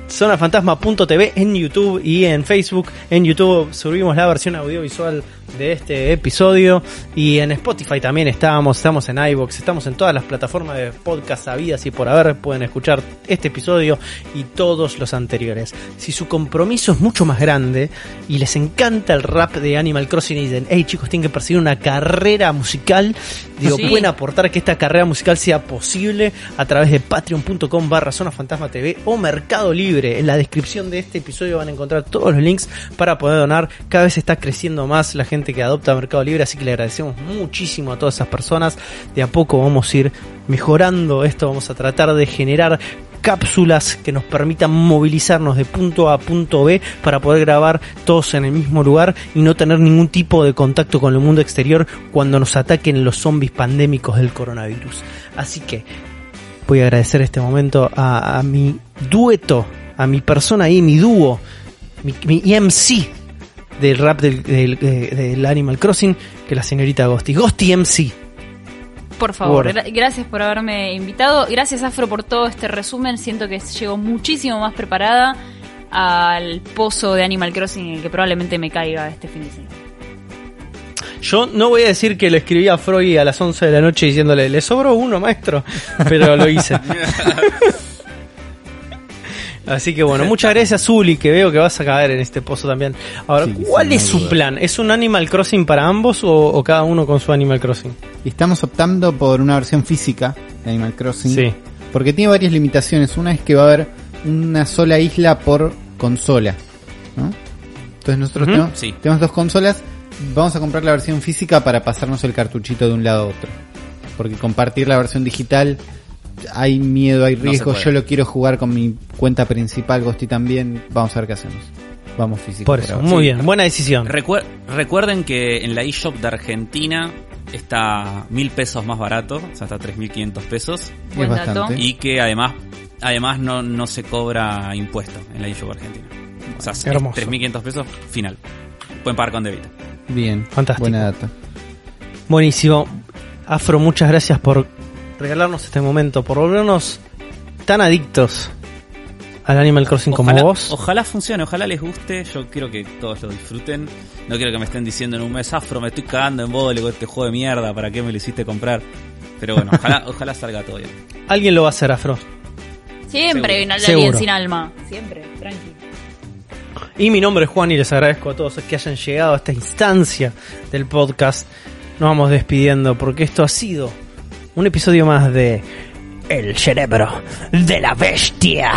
Zonafantasma.tv 0.11 1.33
en 1.35 1.55
YouTube 1.55 2.01
y 2.03 2.25
en 2.25 2.43
Facebook. 2.43 2.87
En 3.09 3.23
YouTube 3.23 3.73
subimos 3.73 4.15
la 4.15 4.27
versión 4.27 4.55
audiovisual 4.55 5.23
de 5.57 5.73
este 5.73 6.11
episodio 6.11 6.81
y 7.15 7.39
en 7.39 7.51
Spotify 7.51 7.99
también 7.99 8.27
estamos, 8.27 8.77
estamos 8.77 9.07
en 9.09 9.17
iBox, 9.17 9.59
estamos 9.59 9.85
en 9.87 9.95
todas 9.95 10.13
las 10.13 10.23
plataformas 10.23 10.77
de 10.77 10.91
podcast 10.91 11.45
sabidas 11.45 11.85
y 11.85 11.91
por 11.91 12.07
haber 12.07 12.37
pueden 12.37 12.63
escuchar 12.63 13.01
este 13.27 13.49
episodio 13.49 13.99
y 14.33 14.43
todos 14.43 14.99
los 14.99 15.13
anteriores. 15.13 15.73
Si 15.97 16.11
su 16.11 16.27
compromiso 16.27 16.93
es 16.93 16.99
mucho 16.99 17.25
más 17.25 17.39
grande 17.39 17.89
y 18.27 18.37
les 18.37 18.55
encanta 18.55 19.13
el 19.13 19.23
rap 19.23 19.55
de 19.55 19.77
Animal 19.77 20.07
Crossing 20.07 20.37
y 20.37 20.41
dicen, 20.41 20.67
hey 20.69 20.83
chicos, 20.85 21.09
tienen 21.09 21.29
que 21.29 21.33
perseguir 21.33 21.59
una 21.59 21.79
carrera 21.79 22.51
musical, 22.51 23.15
digo, 23.59 23.77
pueden 23.77 24.05
aportar 24.05 24.49
que 24.51 24.59
esta 24.59 24.77
carrera 24.77 25.05
musical 25.05 25.37
sea 25.37 25.63
posible 25.63 26.31
a 26.57 26.65
través 26.65 26.91
de 26.91 26.99
patreon.com 26.99 27.89
barra 27.89 28.11
zona 28.11 28.31
fantasma 28.31 28.69
TV 28.69 28.97
o 29.05 29.17
Mercado 29.17 29.73
Libre. 29.73 30.00
En 30.05 30.27
la 30.27 30.37
descripción 30.37 30.89
de 30.89 30.99
este 30.99 31.19
episodio 31.19 31.57
van 31.57 31.67
a 31.67 31.71
encontrar 31.71 32.03
todos 32.03 32.33
los 32.33 32.41
links 32.41 32.69
para 32.97 33.17
poder 33.17 33.39
donar. 33.39 33.69
Cada 33.89 34.05
vez 34.05 34.17
está 34.17 34.35
creciendo 34.35 34.87
más 34.87 35.15
la 35.15 35.25
gente 35.25 35.53
que 35.53 35.63
adopta 35.63 35.95
Mercado 35.95 36.23
Libre, 36.23 36.43
así 36.43 36.57
que 36.57 36.65
le 36.65 36.71
agradecemos 36.71 37.15
muchísimo 37.17 37.91
a 37.91 37.99
todas 37.99 38.15
esas 38.15 38.27
personas. 38.27 38.77
De 39.15 39.21
a 39.21 39.27
poco 39.27 39.59
vamos 39.59 39.93
a 39.93 39.97
ir 39.97 40.11
mejorando 40.47 41.23
esto, 41.23 41.47
vamos 41.47 41.69
a 41.69 41.75
tratar 41.75 42.13
de 42.13 42.25
generar 42.25 42.79
cápsulas 43.21 43.95
que 43.95 44.11
nos 44.11 44.23
permitan 44.23 44.71
movilizarnos 44.71 45.55
de 45.55 45.65
punto 45.65 46.09
A 46.09 46.15
a 46.15 46.17
punto 46.17 46.63
B 46.63 46.81
para 47.03 47.19
poder 47.19 47.41
grabar 47.45 47.79
todos 48.03 48.33
en 48.33 48.45
el 48.45 48.51
mismo 48.51 48.83
lugar 48.83 49.15
y 49.35 49.41
no 49.41 49.55
tener 49.55 49.79
ningún 49.79 50.09
tipo 50.09 50.43
de 50.43 50.53
contacto 50.53 50.99
con 50.99 51.13
el 51.13 51.19
mundo 51.19 51.39
exterior 51.39 51.87
cuando 52.11 52.39
nos 52.39 52.55
ataquen 52.55 53.03
los 53.03 53.17
zombies 53.17 53.51
pandémicos 53.51 54.17
del 54.17 54.33
coronavirus. 54.33 55.03
Así 55.37 55.61
que 55.61 55.83
voy 56.67 56.79
a 56.79 56.83
agradecer 56.83 57.21
este 57.21 57.39
momento 57.39 57.89
a, 57.95 58.41
mi 58.43 58.79
dueto, 59.09 59.65
a 60.01 60.07
mi 60.07 60.21
persona 60.21 60.65
ahí, 60.65 60.81
mi 60.81 60.97
dúo, 60.97 61.39
mi, 62.03 62.13
mi 62.25 62.59
MC 62.59 63.07
del 63.79 63.97
rap 63.97 64.21
del, 64.21 65.45
Animal 65.45 65.77
Crossing 65.77 66.15
que 66.47 66.55
la 66.55 66.63
señorita 66.63 67.05
Ghosty. 67.07 67.33
Ghosty 67.33 67.75
MC. 67.75 68.11
Por 69.19 69.33
favor, 69.33 69.71
gracias 69.91 70.25
por 70.25 70.41
haberme 70.41 70.93
invitado. 70.93 71.45
Gracias 71.49 71.83
Afro 71.83 72.07
por 72.07 72.23
todo 72.23 72.47
este 72.47 72.67
resumen. 72.67 73.19
Siento 73.19 73.47
que 73.47 73.59
llego 73.59 73.95
muchísimo 73.95 74.59
más 74.59 74.73
preparada 74.73 75.35
al 75.91 76.61
pozo 76.61 77.13
de 77.13 77.23
Animal 77.23 77.53
Crossing 77.53 77.87
en 77.87 77.95
el 77.95 78.01
que 78.01 78.09
probablemente 78.09 78.57
me 78.57 78.71
caiga 78.71 79.09
este 79.09 79.27
fin 79.27 79.43
de 79.43 79.51
semana. 79.51 79.75
Yo 81.21 81.45
no 81.45 81.69
voy 81.69 81.83
a 81.83 81.87
decir 81.87 82.17
que 82.17 82.31
lo 82.31 82.37
escribí 82.37 82.67
a 82.67 82.79
Freud 82.79 83.17
a 83.17 83.23
las 83.23 83.39
11 83.39 83.67
de 83.67 83.71
la 83.71 83.81
noche 83.81 84.07
diciéndole, 84.07 84.49
le 84.49 84.59
sobró 84.59 84.95
uno, 84.95 85.19
maestro, 85.19 85.63
pero 86.09 86.35
lo 86.35 86.49
hice. 86.49 86.79
Así 89.65 89.93
que 89.93 90.03
bueno, 90.03 90.25
muchas 90.25 90.53
gracias 90.53 90.83
Zuli, 90.83 91.17
que 91.17 91.31
veo 91.31 91.51
que 91.51 91.59
vas 91.59 91.79
a 91.79 91.85
caer 91.85 92.11
en 92.11 92.19
este 92.19 92.41
pozo 92.41 92.67
también. 92.67 92.95
Ahora, 93.27 93.47
¿cuál 93.67 93.93
es 93.93 94.01
su 94.01 94.27
plan? 94.27 94.57
¿Es 94.57 94.79
un 94.79 94.89
Animal 94.89 95.29
Crossing 95.29 95.65
para 95.65 95.85
ambos 95.85 96.21
o, 96.23 96.63
cada 96.63 96.83
uno 96.83 97.05
con 97.05 97.19
su 97.19 97.31
Animal 97.31 97.59
Crossing? 97.59 97.95
Estamos 98.25 98.63
optando 98.63 99.13
por 99.13 99.39
una 99.39 99.55
versión 99.55 99.85
física 99.85 100.35
de 100.63 100.71
Animal 100.71 100.95
Crossing. 100.95 101.35
Sí. 101.35 101.53
Porque 101.93 102.13
tiene 102.13 102.29
varias 102.29 102.51
limitaciones. 102.51 103.17
Una 103.17 103.33
es 103.33 103.41
que 103.41 103.55
va 103.55 103.63
a 103.63 103.65
haber 103.65 103.87
una 104.25 104.65
sola 104.65 104.99
isla 104.99 105.39
por 105.39 105.73
consola. 105.97 106.55
Entonces 107.15 108.17
nosotros 108.17 108.47
tenemos, 109.01 109.19
dos 109.19 109.31
consolas. 109.31 109.77
Vamos 110.33 110.55
a 110.55 110.59
comprar 110.59 110.83
la 110.83 110.91
versión 110.91 111.21
física 111.21 111.63
para 111.63 111.83
pasarnos 111.83 112.23
el 112.23 112.33
cartuchito 112.33 112.87
de 112.87 112.93
un 112.93 113.03
lado 113.03 113.23
a 113.23 113.27
otro. 113.27 113.49
Porque 114.17 114.35
compartir 114.35 114.87
la 114.87 114.97
versión 114.97 115.23
digital 115.23 115.77
hay 116.53 116.79
miedo, 116.79 117.25
hay 117.25 117.35
riesgo, 117.35 117.73
yo 117.73 117.91
lo 117.91 118.05
quiero 118.05 118.25
jugar 118.25 118.57
con 118.57 118.73
mi 118.73 118.95
cuenta 119.17 119.45
principal, 119.45 120.03
Ghosty 120.03 120.27
también, 120.27 120.83
vamos 120.91 121.15
a 121.15 121.21
ver 121.21 121.27
qué 121.27 121.33
hacemos. 121.33 121.57
Vamos 122.17 122.41
físico. 122.41 122.65
Por 122.65 122.79
eso, 122.79 123.01
muy 123.01 123.23
bien, 123.23 123.45
buena 123.45 123.63
decisión. 123.63 124.07
recuerden 124.07 125.23
que 125.23 125.63
en 125.63 125.75
la 125.75 125.81
eShop 125.81 126.15
de 126.15 126.27
Argentina 126.27 127.09
está 127.53 128.25
mil 128.29 128.51
pesos 128.51 128.85
más 128.85 128.97
barato, 128.97 129.37
o 129.37 129.55
sea, 129.55 129.65
está 129.65 129.79
3.500 129.79 130.41
pesos. 130.43 130.91
Es 131.17 131.29
bastante. 131.29 131.75
Y 131.79 131.93
que 131.93 132.19
además 132.21 132.53
además 133.01 133.39
no, 133.39 133.61
no 133.61 133.87
se 133.87 134.03
cobra 134.03 134.75
impuesto 134.75 135.19
en 135.33 135.41
la 135.41 135.47
eShop 135.47 135.71
argentina. 135.71 136.05
O 136.57 136.61
sea, 136.61 136.73
3.500 136.73 137.61
pesos 137.61 137.87
final. 138.09 138.37
Pueden 139.03 139.15
pagar 139.15 139.31
con 139.31 139.43
débito. 139.43 139.69
Bien, 140.09 140.45
fantástico. 140.45 140.83
Buena 140.83 141.05
data. 141.05 141.29
Buenísimo. 142.27 142.87
Afro, 143.47 143.79
muchas 143.79 144.09
gracias 144.09 144.39
por 144.39 144.67
regalarnos 145.21 145.63
este 145.63 145.81
momento, 145.81 146.23
por 146.23 146.37
volvernos 146.37 146.99
tan 147.65 147.79
adictos 147.81 148.49
al 149.45 149.57
Animal 149.57 149.87
Crossing 149.87 150.13
como 150.13 150.33
vos. 150.43 150.71
Ojalá 150.71 151.03
funcione, 151.03 151.43
ojalá 151.43 151.67
les 151.67 151.79
guste. 151.79 152.23
Yo 152.23 152.47
quiero 152.47 152.69
que 152.69 152.83
todos 152.83 153.21
lo 153.23 153.29
disfruten. 153.29 153.87
No 154.27 154.35
quiero 154.35 154.51
que 154.51 154.57
me 154.57 154.65
estén 154.65 154.83
diciendo 154.83 155.17
en 155.17 155.23
un 155.23 155.31
mes 155.31 155.53
afro, 155.53 155.79
me 155.79 155.89
estoy 155.89 156.03
cagando 156.03 156.43
en 156.43 156.51
vos, 156.51 156.75
este 156.75 157.05
juego 157.05 157.25
de 157.25 157.31
mierda, 157.31 157.73
¿para 157.73 157.91
qué 157.91 158.01
me 158.01 158.11
lo 158.11 158.17
hiciste 158.17 158.45
comprar? 158.45 158.81
Pero 159.39 159.55
bueno, 159.55 159.71
ojalá, 159.73 160.03
ojalá 160.07 160.33
salga 160.33 160.63
todo 160.63 160.77
bien. 160.77 160.89
Alguien 161.27 161.55
lo 161.55 161.63
va 161.63 161.69
a 161.69 161.71
hacer, 161.71 161.91
afro. 161.91 162.17
Siempre, 163.07 163.65
no 163.65 163.73
alguien 163.73 164.17
sin 164.17 164.29
alma. 164.29 164.71
Siempre, 164.87 165.23
tranqui. 165.39 165.73
Y 166.97 167.09
mi 167.09 167.19
nombre 167.19 167.45
es 167.45 167.49
Juan 167.49 167.71
y 167.71 167.77
les 167.77 167.91
agradezco 167.91 168.29
a 168.29 168.35
todos 168.35 168.55
que 168.67 168.75
hayan 168.75 168.95
llegado 168.95 169.33
a 169.33 169.37
esta 169.37 169.51
instancia 169.51 170.33
del 170.71 170.85
podcast 170.85 171.47
nos 172.01 172.09
vamos 172.09 172.31
despidiendo 172.31 172.97
porque 172.97 173.23
esto 173.23 173.43
ha 173.43 173.47
sido 173.47 173.91
un 174.55 174.67
episodio 174.67 175.05
más 175.05 175.33
de 175.33 175.61
El 176.29 176.57
cerebro 176.57 177.21
de 177.51 177.79
la 177.79 177.93
bestia. 177.93 178.71